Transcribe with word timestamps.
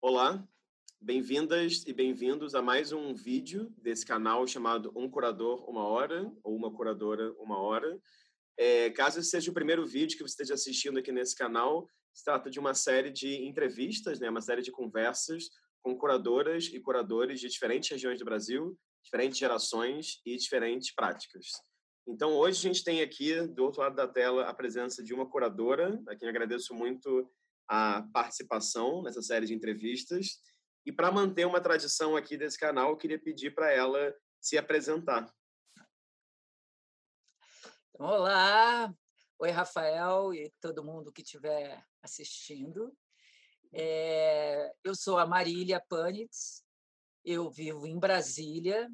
Olá, 0.00 0.48
bem-vindas 1.00 1.84
e 1.84 1.92
bem-vindos 1.92 2.54
a 2.54 2.62
mais 2.62 2.92
um 2.92 3.12
vídeo 3.12 3.74
desse 3.78 4.06
canal 4.06 4.46
chamado 4.46 4.92
Um 4.94 5.10
Curador 5.10 5.68
Uma 5.68 5.82
Hora 5.82 6.32
ou 6.44 6.54
Uma 6.54 6.72
Curadora 6.72 7.32
Uma 7.32 7.58
Hora. 7.58 8.00
É, 8.56 8.90
caso 8.90 9.18
esse 9.18 9.30
seja 9.30 9.50
o 9.50 9.54
primeiro 9.54 9.84
vídeo 9.84 10.16
que 10.16 10.22
você 10.22 10.34
esteja 10.34 10.54
assistindo 10.54 11.00
aqui 11.00 11.10
nesse 11.10 11.34
canal, 11.34 11.88
se 12.14 12.22
trata 12.22 12.48
de 12.48 12.60
uma 12.60 12.74
série 12.74 13.10
de 13.10 13.44
entrevistas, 13.44 14.20
né, 14.20 14.30
uma 14.30 14.40
série 14.40 14.62
de 14.62 14.70
conversas 14.70 15.50
com 15.82 15.98
curadoras 15.98 16.66
e 16.66 16.78
curadores 16.78 17.40
de 17.40 17.48
diferentes 17.48 17.90
regiões 17.90 18.20
do 18.20 18.24
Brasil, 18.24 18.78
diferentes 19.02 19.36
gerações 19.36 20.20
e 20.24 20.36
diferentes 20.36 20.94
práticas. 20.94 21.46
Então, 22.06 22.36
hoje 22.36 22.60
a 22.60 22.72
gente 22.72 22.84
tem 22.84 23.02
aqui, 23.02 23.42
do 23.48 23.64
outro 23.64 23.80
lado 23.80 23.96
da 23.96 24.06
tela, 24.06 24.44
a 24.44 24.54
presença 24.54 25.02
de 25.02 25.12
uma 25.12 25.28
curadora, 25.28 26.00
a 26.06 26.14
quem 26.14 26.28
agradeço 26.28 26.72
muito 26.72 27.28
a 27.68 28.02
participação 28.12 29.02
nessa 29.02 29.20
série 29.20 29.46
de 29.46 29.54
entrevistas. 29.54 30.40
E 30.86 30.92
para 30.92 31.12
manter 31.12 31.46
uma 31.46 31.60
tradição 31.60 32.16
aqui 32.16 32.36
desse 32.36 32.58
canal, 32.58 32.90
eu 32.90 32.96
queria 32.96 33.18
pedir 33.18 33.54
para 33.54 33.70
ela 33.70 34.14
se 34.40 34.56
apresentar. 34.56 35.30
Olá, 37.92 38.92
oi 39.38 39.50
Rafael 39.50 40.32
e 40.32 40.50
todo 40.60 40.84
mundo 40.84 41.12
que 41.12 41.20
estiver 41.20 41.84
assistindo. 42.02 42.96
É, 43.72 44.72
eu 44.82 44.94
sou 44.94 45.18
a 45.18 45.26
Marília 45.26 45.84
Panitz, 45.88 46.64
eu 47.22 47.50
vivo 47.50 47.86
em 47.86 47.98
Brasília 47.98 48.88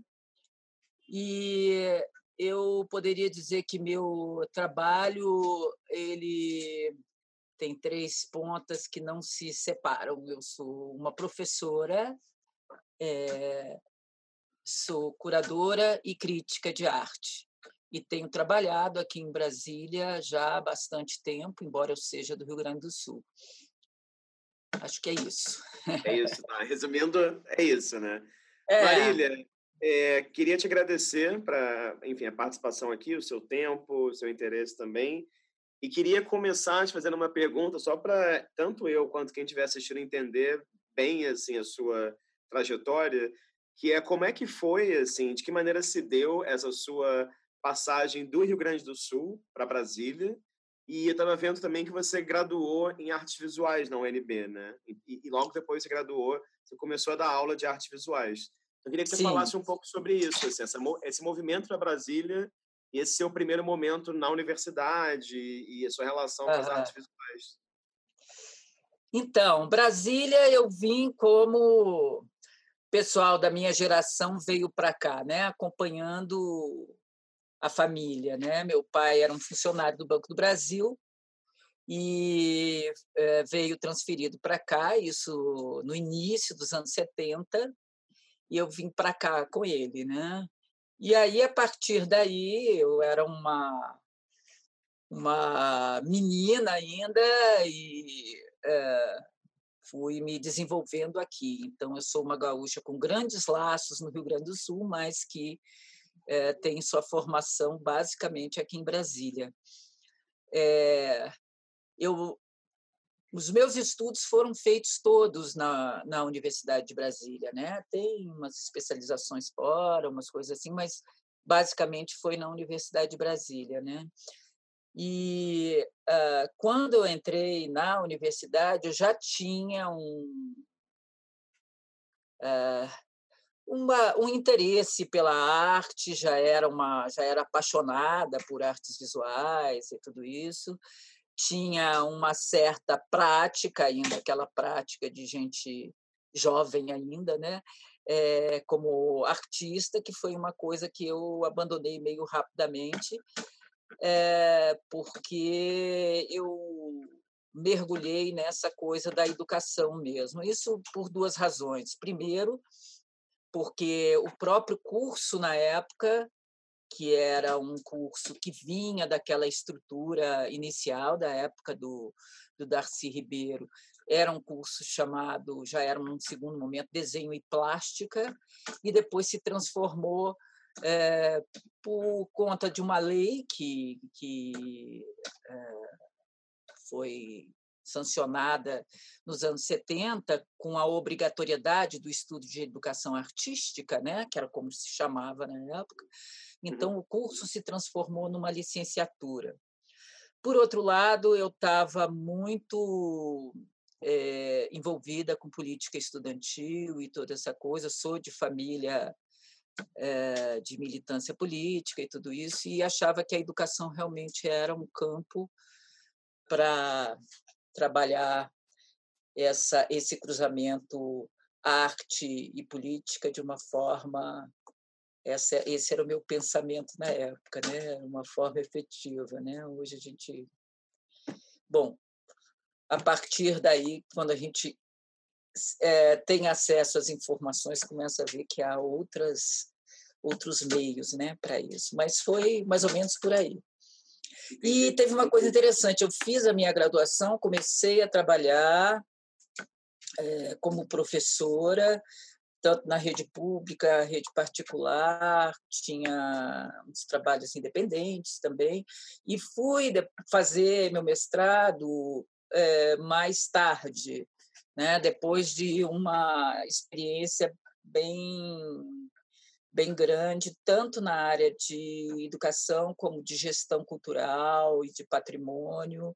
e 1.09 2.03
eu 2.37 2.85
poderia 2.91 3.31
dizer 3.31 3.63
que 3.63 3.79
meu 3.79 4.41
trabalho 4.53 5.73
ele 5.91 6.97
tem 7.65 7.75
três 7.75 8.29
pontas 8.31 8.87
que 8.87 9.01
não 9.01 9.23
se 9.23 9.55
separam. 9.55 10.23
Eu 10.29 10.43
sou 10.43 10.95
uma 10.95 11.11
professora, 11.11 12.15
é, 13.01 13.79
sou 14.63 15.15
curadora 15.15 15.99
e 16.05 16.15
crítica 16.15 16.71
de 16.75 16.87
arte. 16.87 17.49
E 17.91 18.03
tenho 18.03 18.29
trabalhado 18.29 19.01
aqui 19.01 19.19
em 19.19 19.33
Brasília 19.33 20.21
já 20.21 20.59
há 20.59 20.61
bastante 20.61 21.23
tempo, 21.23 21.65
embora 21.65 21.93
eu 21.93 21.97
seja 21.97 22.37
do 22.37 22.45
Rio 22.45 22.57
Grande 22.57 22.81
do 22.81 22.91
Sul. 22.91 23.25
Acho 24.83 25.01
que 25.01 25.09
é 25.09 25.15
isso. 25.15 25.65
É 26.05 26.17
isso, 26.19 26.43
tá? 26.43 26.65
Resumindo, 26.65 27.43
é 27.47 27.63
isso, 27.63 27.99
né? 27.99 28.23
É. 28.69 28.85
Marília, 28.85 29.47
é, 29.81 30.23
queria 30.23 30.59
te 30.59 30.67
agradecer 30.67 31.41
para, 31.43 31.99
enfim, 32.05 32.27
a 32.27 32.33
participação 32.33 32.91
aqui, 32.93 33.17
o 33.17 33.23
seu 33.23 33.41
tempo, 33.41 34.09
o 34.09 34.15
seu 34.15 34.29
interesse 34.29 34.77
também. 34.77 35.27
E 35.85 35.89
queria 35.91 36.25
começar 36.25 36.87
te 36.87 36.95
fazendo 36.95 37.13
uma 37.13 37.29
pergunta 37.29 37.79
só 37.79 37.95
para 37.95 38.49
tanto 38.57 38.89
eu 38.89 39.07
quanto 39.07 39.35
quem 39.35 39.45
estiver 39.45 39.65
assistindo 39.65 39.99
entender 39.99 40.65
bem 40.97 41.27
assim 41.27 41.59
a 41.59 41.63
sua 41.63 42.17
trajetória, 42.51 43.31
que 43.77 43.93
é 43.93 44.01
como 44.01 44.25
é 44.25 44.33
que 44.33 44.47
foi 44.47 44.97
assim, 44.97 45.35
de 45.35 45.43
que 45.45 45.53
maneira 45.53 45.83
se 45.83 46.01
deu 46.01 46.43
essa 46.43 46.73
sua 46.73 47.29
passagem 47.61 48.25
do 48.25 48.43
Rio 48.47 48.57
Grande 48.57 48.83
do 48.83 48.95
Sul 48.95 49.39
para 49.53 49.67
Brasília. 49.67 50.35
E 50.89 51.05
eu 51.05 51.13
estava 51.13 51.37
vendo 51.37 51.61
também 51.61 51.85
que 51.85 51.93
você 51.93 52.23
graduou 52.23 52.91
em 52.99 53.11
artes 53.11 53.37
visuais 53.37 53.91
na 53.91 53.99
UNB, 53.99 54.49
né? 54.49 54.75
E, 54.89 55.21
e, 55.23 55.29
logo 55.29 55.53
depois 55.53 55.83
você 55.83 55.89
graduou, 55.91 56.41
você 56.65 56.75
começou 56.77 57.13
a 57.13 57.17
dar 57.17 57.29
aula 57.29 57.55
de 57.55 57.67
artes 57.67 57.89
visuais. 57.93 58.49
Eu 58.87 58.91
queria 58.91 59.05
que 59.05 59.11
você 59.11 59.17
Sim. 59.17 59.25
falasse 59.25 59.55
um 59.55 59.63
pouco 59.63 59.87
sobre 59.87 60.15
isso, 60.15 60.47
assim, 60.47 60.63
essa, 60.63 60.79
esse 61.03 61.23
movimento 61.23 61.69
para 61.69 61.77
Brasília 61.77 62.51
esse 62.99 63.17
seu 63.17 63.31
primeiro 63.31 63.65
momento 63.65 64.13
na 64.13 64.31
universidade 64.31 65.37
e 65.37 65.85
a 65.85 65.91
sua 65.91 66.05
relação 66.05 66.47
com 66.47 66.53
as 66.53 66.69
artes 66.69 66.93
visuais. 66.95 67.59
Então, 69.13 69.69
Brasília 69.69 70.51
eu 70.51 70.69
vim 70.69 71.13
como 71.13 72.27
pessoal 72.91 73.39
da 73.39 73.51
minha 73.51 73.73
geração 73.73 74.39
veio 74.39 74.71
para 74.71 74.95
cá, 74.95 75.25
né, 75.25 75.47
acompanhando 75.47 76.97
a 77.61 77.69
família, 77.69 78.37
né? 78.37 78.63
Meu 78.63 78.85
pai 78.85 79.23
era 79.23 79.33
um 79.33 79.41
funcionário 79.41 79.99
do 79.99 80.07
Banco 80.07 80.29
do 80.29 80.35
Brasil 80.35 80.99
e 81.89 82.93
é, 83.17 83.43
veio 83.45 83.79
transferido 83.79 84.39
para 84.39 84.59
cá, 84.59 84.97
isso 84.97 85.83
no 85.85 85.95
início 85.95 86.57
dos 86.57 86.73
anos 86.73 86.93
70, 86.93 87.75
e 88.51 88.57
eu 88.57 88.69
vim 88.71 88.91
para 88.91 89.13
cá 89.13 89.47
com 89.47 89.65
ele, 89.65 90.05
né? 90.05 90.47
E 90.99 91.15
aí, 91.15 91.43
a 91.43 91.49
partir 91.49 92.07
daí, 92.07 92.79
eu 92.79 93.03
era 93.03 93.25
uma, 93.25 93.99
uma 95.11 96.01
menina 96.03 96.73
ainda 96.73 97.21
e 97.67 98.37
é, 98.65 99.19
fui 99.83 100.21
me 100.21 100.39
desenvolvendo 100.39 101.19
aqui. 101.19 101.61
Então, 101.67 101.97
eu 101.97 102.03
sou 102.03 102.23
uma 102.23 102.37
gaúcha 102.37 102.81
com 102.81 102.99
grandes 102.99 103.47
laços 103.47 104.01
no 104.01 104.11
Rio 104.11 104.25
Grande 104.25 104.45
do 104.45 104.57
Sul, 104.57 104.85
mas 104.85 105.25
que 105.25 105.61
é, 106.27 106.53
tem 106.53 106.81
sua 106.81 107.03
formação 107.03 107.79
basicamente 107.79 108.61
aqui 108.61 108.79
em 108.79 108.85
Brasília. 108.85 109.53
É, 110.53 111.33
eu 111.99 112.39
os 113.35 113.51
meus 113.51 113.75
estudos 113.75 114.23
foram 114.23 114.55
feitos 114.55 115.01
todos 115.03 115.57
na, 115.57 116.05
na 116.07 116.23
Universidade 116.23 116.87
de 116.87 116.95
Brasília, 116.95 117.51
né? 117.53 117.83
Tem 117.91 118.31
umas 118.31 118.63
especializações 118.63 119.51
fora, 119.51 120.09
umas 120.09 120.31
coisas 120.31 120.57
assim, 120.57 120.71
mas 120.71 121.03
basicamente 121.45 122.17
foi 122.19 122.37
na 122.37 122.49
Universidade 122.49 123.11
de 123.11 123.17
Brasília, 123.17 123.81
né? 123.81 124.07
E 124.95 125.85
uh, 126.09 126.49
quando 126.57 126.95
eu 126.95 127.07
entrei 127.07 127.69
na 127.69 128.01
universidade, 128.01 128.87
eu 128.87 128.93
já 128.93 129.13
tinha 129.13 129.91
um, 129.91 130.55
uh, 132.41 132.89
uma, 133.67 134.17
um 134.17 134.29
interesse 134.29 135.07
pela 135.07 135.35
arte, 135.35 136.15
já 136.15 136.39
era 136.39 136.69
uma, 136.69 137.09
já 137.09 137.25
era 137.25 137.43
apaixonada 137.43 138.39
por 138.47 138.63
artes 138.63 138.97
visuais 138.97 139.91
e 139.91 139.99
tudo 139.99 140.23
isso 140.25 140.79
tinha 141.37 142.05
uma 142.05 142.35
certa 142.35 143.03
prática 143.11 143.85
ainda, 143.87 144.17
aquela 144.17 144.47
prática 144.47 145.11
de 145.11 145.27
gente 145.27 145.95
jovem 146.35 146.93
ainda, 146.93 147.37
né? 147.39 147.61
É, 148.07 148.61
como 148.67 149.25
artista, 149.25 150.01
que 150.03 150.13
foi 150.13 150.35
uma 150.35 150.53
coisa 150.53 150.91
que 150.93 151.07
eu 151.07 151.45
abandonei 151.45 151.99
meio 152.01 152.25
rapidamente, 152.25 153.19
é, 154.03 154.79
porque 154.91 156.27
eu 156.31 156.59
mergulhei 157.55 158.33
nessa 158.33 158.71
coisa 158.71 159.11
da 159.11 159.27
educação 159.27 159.95
mesmo. 159.97 160.43
Isso 160.43 160.83
por 160.93 161.09
duas 161.09 161.37
razões. 161.37 161.97
Primeiro, 161.99 162.61
porque 163.53 164.17
o 164.19 164.37
próprio 164.37 164.79
curso 164.83 165.39
na 165.39 165.55
época 165.55 166.29
que 166.97 167.15
era 167.15 167.59
um 167.59 167.75
curso 167.83 168.35
que 168.41 168.53
vinha 168.53 169.07
daquela 169.07 169.47
estrutura 169.47 170.49
inicial 170.51 171.19
da 171.19 171.29
época 171.29 171.75
do, 171.75 172.15
do 172.59 172.67
Darcy 172.67 173.09
Ribeiro. 173.09 173.69
Era 174.09 174.31
um 174.31 174.41
curso 174.41 174.85
chamado, 174.85 175.65
já 175.65 175.81
era 175.83 176.01
um 176.01 176.19
segundo 176.21 176.59
momento, 176.59 176.89
Desenho 176.93 177.33
e 177.33 177.43
Plástica, 177.51 178.37
e 178.83 178.93
depois 178.93 179.27
se 179.27 179.41
transformou 179.41 180.37
é, 180.83 181.43
por 181.83 182.29
conta 182.33 182.71
de 182.71 182.81
uma 182.81 182.99
lei 182.99 183.45
que, 183.49 183.99
que 184.13 185.03
é, 185.49 185.73
foi 186.89 187.49
sancionada 187.85 188.85
nos 189.27 189.45
anos 189.45 189.65
70 189.67 190.45
com 190.57 190.79
a 190.79 190.87
obrigatoriedade 190.87 191.99
do 191.99 192.09
estudo 192.09 192.47
de 192.47 192.63
educação 192.63 193.15
artística, 193.15 194.01
né, 194.01 194.27
que 194.31 194.39
era 194.39 194.49
como 194.49 194.73
se 194.73 194.89
chamava 194.89 195.47
na 195.47 195.79
época, 195.79 196.07
Uhum. 196.65 196.73
Então, 196.73 196.99
o 196.99 197.05
curso 197.05 197.47
se 197.47 197.63
transformou 197.63 198.29
numa 198.29 198.51
licenciatura. 198.51 199.57
Por 200.43 200.57
outro 200.57 200.83
lado, 200.83 201.37
eu 201.37 201.49
estava 201.49 202.09
muito 202.09 203.55
é, 204.03 204.69
envolvida 204.73 205.37
com 205.37 205.51
política 205.51 205.99
estudantil 205.99 207.01
e 207.01 207.09
toda 207.09 207.35
essa 207.35 207.53
coisa. 207.55 207.89
Sou 207.89 208.19
de 208.19 208.31
família 208.31 209.15
é, 209.97 210.61
de 210.61 210.79
militância 210.79 211.35
política 211.35 212.03
e 212.03 212.09
tudo 212.09 212.33
isso, 212.33 212.69
e 212.69 212.83
achava 212.83 213.25
que 213.25 213.35
a 213.35 213.39
educação 213.39 213.89
realmente 213.89 214.49
era 214.49 214.75
um 214.75 214.87
campo 214.87 215.51
para 216.49 217.17
trabalhar 217.75 218.51
essa, 219.37 219.87
esse 219.91 220.19
cruzamento 220.19 221.29
arte 221.63 222.53
e 222.55 222.63
política 222.65 223.31
de 223.31 223.41
uma 223.41 223.59
forma 223.59 224.49
essa, 225.25 225.63
esse 225.67 225.93
era 225.95 226.05
o 226.05 226.07
meu 226.07 226.21
pensamento 226.21 226.93
na 226.99 227.07
época, 227.07 227.61
né? 227.67 227.97
Uma 228.01 228.23
forma 228.27 228.61
efetiva, 228.61 229.41
né? 229.41 229.67
Hoje 229.67 229.97
a 229.97 229.99
gente, 229.99 230.47
bom, 231.69 231.97
a 232.91 233.03
partir 233.03 233.59
daí, 233.59 234.05
quando 234.13 234.33
a 234.33 234.37
gente 234.37 234.79
é, 235.81 236.17
tem 236.17 236.47
acesso 236.47 236.99
às 236.99 237.09
informações, 237.09 237.81
começa 237.81 238.23
a 238.23 238.31
ver 238.31 238.45
que 238.49 238.63
há 238.63 238.79
outras 238.79 239.73
outros 240.23 240.63
meios, 240.63 241.13
né, 241.13 241.37
para 241.39 241.61
isso. 241.61 241.95
Mas 241.95 242.21
foi 242.21 242.65
mais 242.65 242.83
ou 242.83 242.91
menos 242.93 243.19
por 243.21 243.31
aí. 243.35 243.61
E 244.63 244.93
teve 244.93 245.15
uma 245.15 245.29
coisa 245.29 245.49
interessante. 245.49 246.03
Eu 246.03 246.09
fiz 246.23 246.47
a 246.47 246.53
minha 246.53 246.73
graduação, 246.73 247.39
comecei 247.39 248.03
a 248.03 248.09
trabalhar 248.09 249.03
é, 250.19 250.57
como 250.61 250.87
professora, 250.87 252.03
tanto 252.63 252.89
na 252.89 252.97
rede 252.97 253.29
pública, 253.33 254.05
rede 254.05 254.31
particular, 254.35 255.55
tinha 255.69 256.73
uns 256.89 257.05
trabalhos 257.05 257.55
independentes 257.55 258.39
também, 258.41 258.85
e 259.27 259.39
fui 259.39 259.93
fazer 260.31 260.91
meu 260.91 261.03
mestrado 261.03 262.27
é, 262.53 262.97
mais 262.97 263.49
tarde, 263.49 264.27
né, 264.75 264.99
depois 264.99 265.55
de 265.55 265.85
uma 265.85 266.65
experiência 266.67 267.53
bem 267.83 268.59
bem 269.75 269.93
grande, 269.93 270.57
tanto 270.65 271.01
na 271.01 271.15
área 271.15 271.53
de 271.53 272.25
educação 272.25 272.95
como 272.95 273.21
de 273.23 273.35
gestão 273.35 273.85
cultural 273.85 274.85
e 274.85 274.93
de 274.93 275.05
patrimônio 275.05 276.15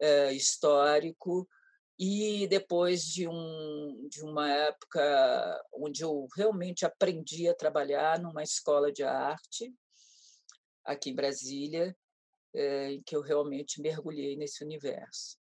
é, 0.00 0.32
histórico, 0.32 1.48
e 1.96 2.48
depois 2.48 3.04
de, 3.04 3.28
um, 3.28 4.08
de 4.10 4.24
uma 4.24 4.50
época 4.50 5.64
onde 5.72 6.02
eu 6.02 6.26
realmente 6.36 6.84
aprendi 6.84 7.48
a 7.48 7.54
trabalhar 7.54 8.18
numa 8.18 8.42
escola 8.42 8.90
de 8.90 9.04
arte, 9.04 9.72
aqui 10.84 11.10
em 11.10 11.14
Brasília, 11.14 11.96
é, 12.52 12.92
em 12.92 13.02
que 13.02 13.14
eu 13.14 13.20
realmente 13.20 13.80
mergulhei 13.80 14.36
nesse 14.36 14.64
universo. 14.64 15.38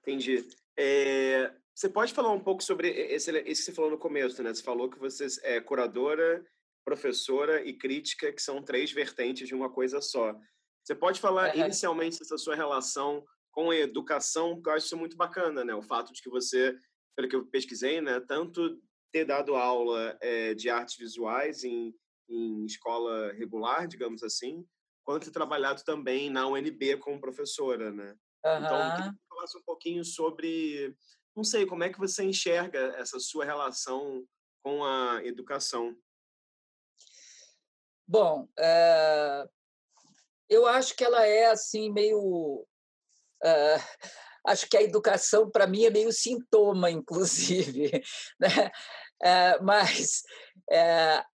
Entendi. 0.00 0.48
É, 0.74 1.52
você 1.78 1.88
pode 1.88 2.12
falar 2.12 2.32
um 2.32 2.40
pouco 2.40 2.60
sobre 2.60 2.88
esse, 2.88 3.30
esse 3.30 3.46
que 3.46 3.66
você 3.66 3.72
falou 3.72 3.92
no 3.92 3.98
começo, 3.98 4.42
né? 4.42 4.52
Você 4.52 4.64
falou 4.64 4.90
que 4.90 4.98
você 4.98 5.28
é 5.44 5.60
curadora, 5.60 6.44
professora 6.84 7.64
e 7.64 7.72
crítica, 7.72 8.32
que 8.32 8.42
são 8.42 8.60
três 8.60 8.90
vertentes 8.90 9.46
de 9.46 9.54
uma 9.54 9.70
coisa 9.70 10.00
só. 10.00 10.34
Você 10.82 10.92
pode 10.92 11.20
falar 11.20 11.54
uhum. 11.54 11.66
inicialmente 11.66 12.18
dessa 12.18 12.36
sua 12.36 12.56
relação 12.56 13.24
com 13.52 13.70
a 13.70 13.76
educação, 13.76 14.56
porque 14.56 14.70
eu 14.70 14.72
acho 14.72 14.86
isso 14.86 14.96
muito 14.96 15.16
bacana, 15.16 15.64
né? 15.64 15.72
O 15.72 15.82
fato 15.82 16.12
de 16.12 16.20
que 16.20 16.28
você, 16.28 16.76
pelo 17.14 17.28
que 17.28 17.36
eu 17.36 17.46
pesquisei, 17.46 18.00
né, 18.00 18.18
tanto 18.26 18.82
ter 19.12 19.24
dado 19.24 19.54
aula 19.54 20.18
é, 20.20 20.54
de 20.54 20.68
artes 20.68 20.96
visuais 20.96 21.62
em, 21.62 21.94
em 22.28 22.64
escola 22.64 23.32
regular, 23.34 23.86
digamos 23.86 24.24
assim, 24.24 24.66
quanto 25.04 25.26
ter 25.26 25.30
trabalhado 25.30 25.84
também 25.84 26.28
na 26.28 26.48
UNB 26.48 26.96
como 26.96 27.20
professora, 27.20 27.92
né? 27.92 28.16
Uhum. 28.44 28.56
Então, 28.58 28.84
eu 28.84 28.96
queria 28.96 29.12
que 29.12 29.28
falasse 29.28 29.56
um 29.56 29.62
pouquinho 29.62 30.04
sobre 30.04 30.96
não 31.38 31.44
sei, 31.44 31.64
como 31.64 31.84
é 31.84 31.88
que 31.88 32.00
você 32.00 32.24
enxerga 32.24 32.96
essa 32.96 33.20
sua 33.20 33.44
relação 33.44 34.26
com 34.60 34.84
a 34.84 35.24
educação? 35.24 35.96
Bom, 38.04 38.48
é, 38.58 39.48
eu 40.48 40.66
acho 40.66 40.96
que 40.96 41.04
ela 41.04 41.24
é 41.24 41.46
assim 41.46 41.92
meio. 41.92 42.66
É, 43.40 43.76
acho 44.48 44.68
que 44.68 44.76
a 44.76 44.82
educação 44.82 45.48
para 45.48 45.68
mim 45.68 45.84
é 45.84 45.90
meio 45.90 46.10
sintoma, 46.12 46.90
inclusive, 46.90 48.02
né? 48.40 48.72
É, 49.22 49.60
mas 49.60 50.24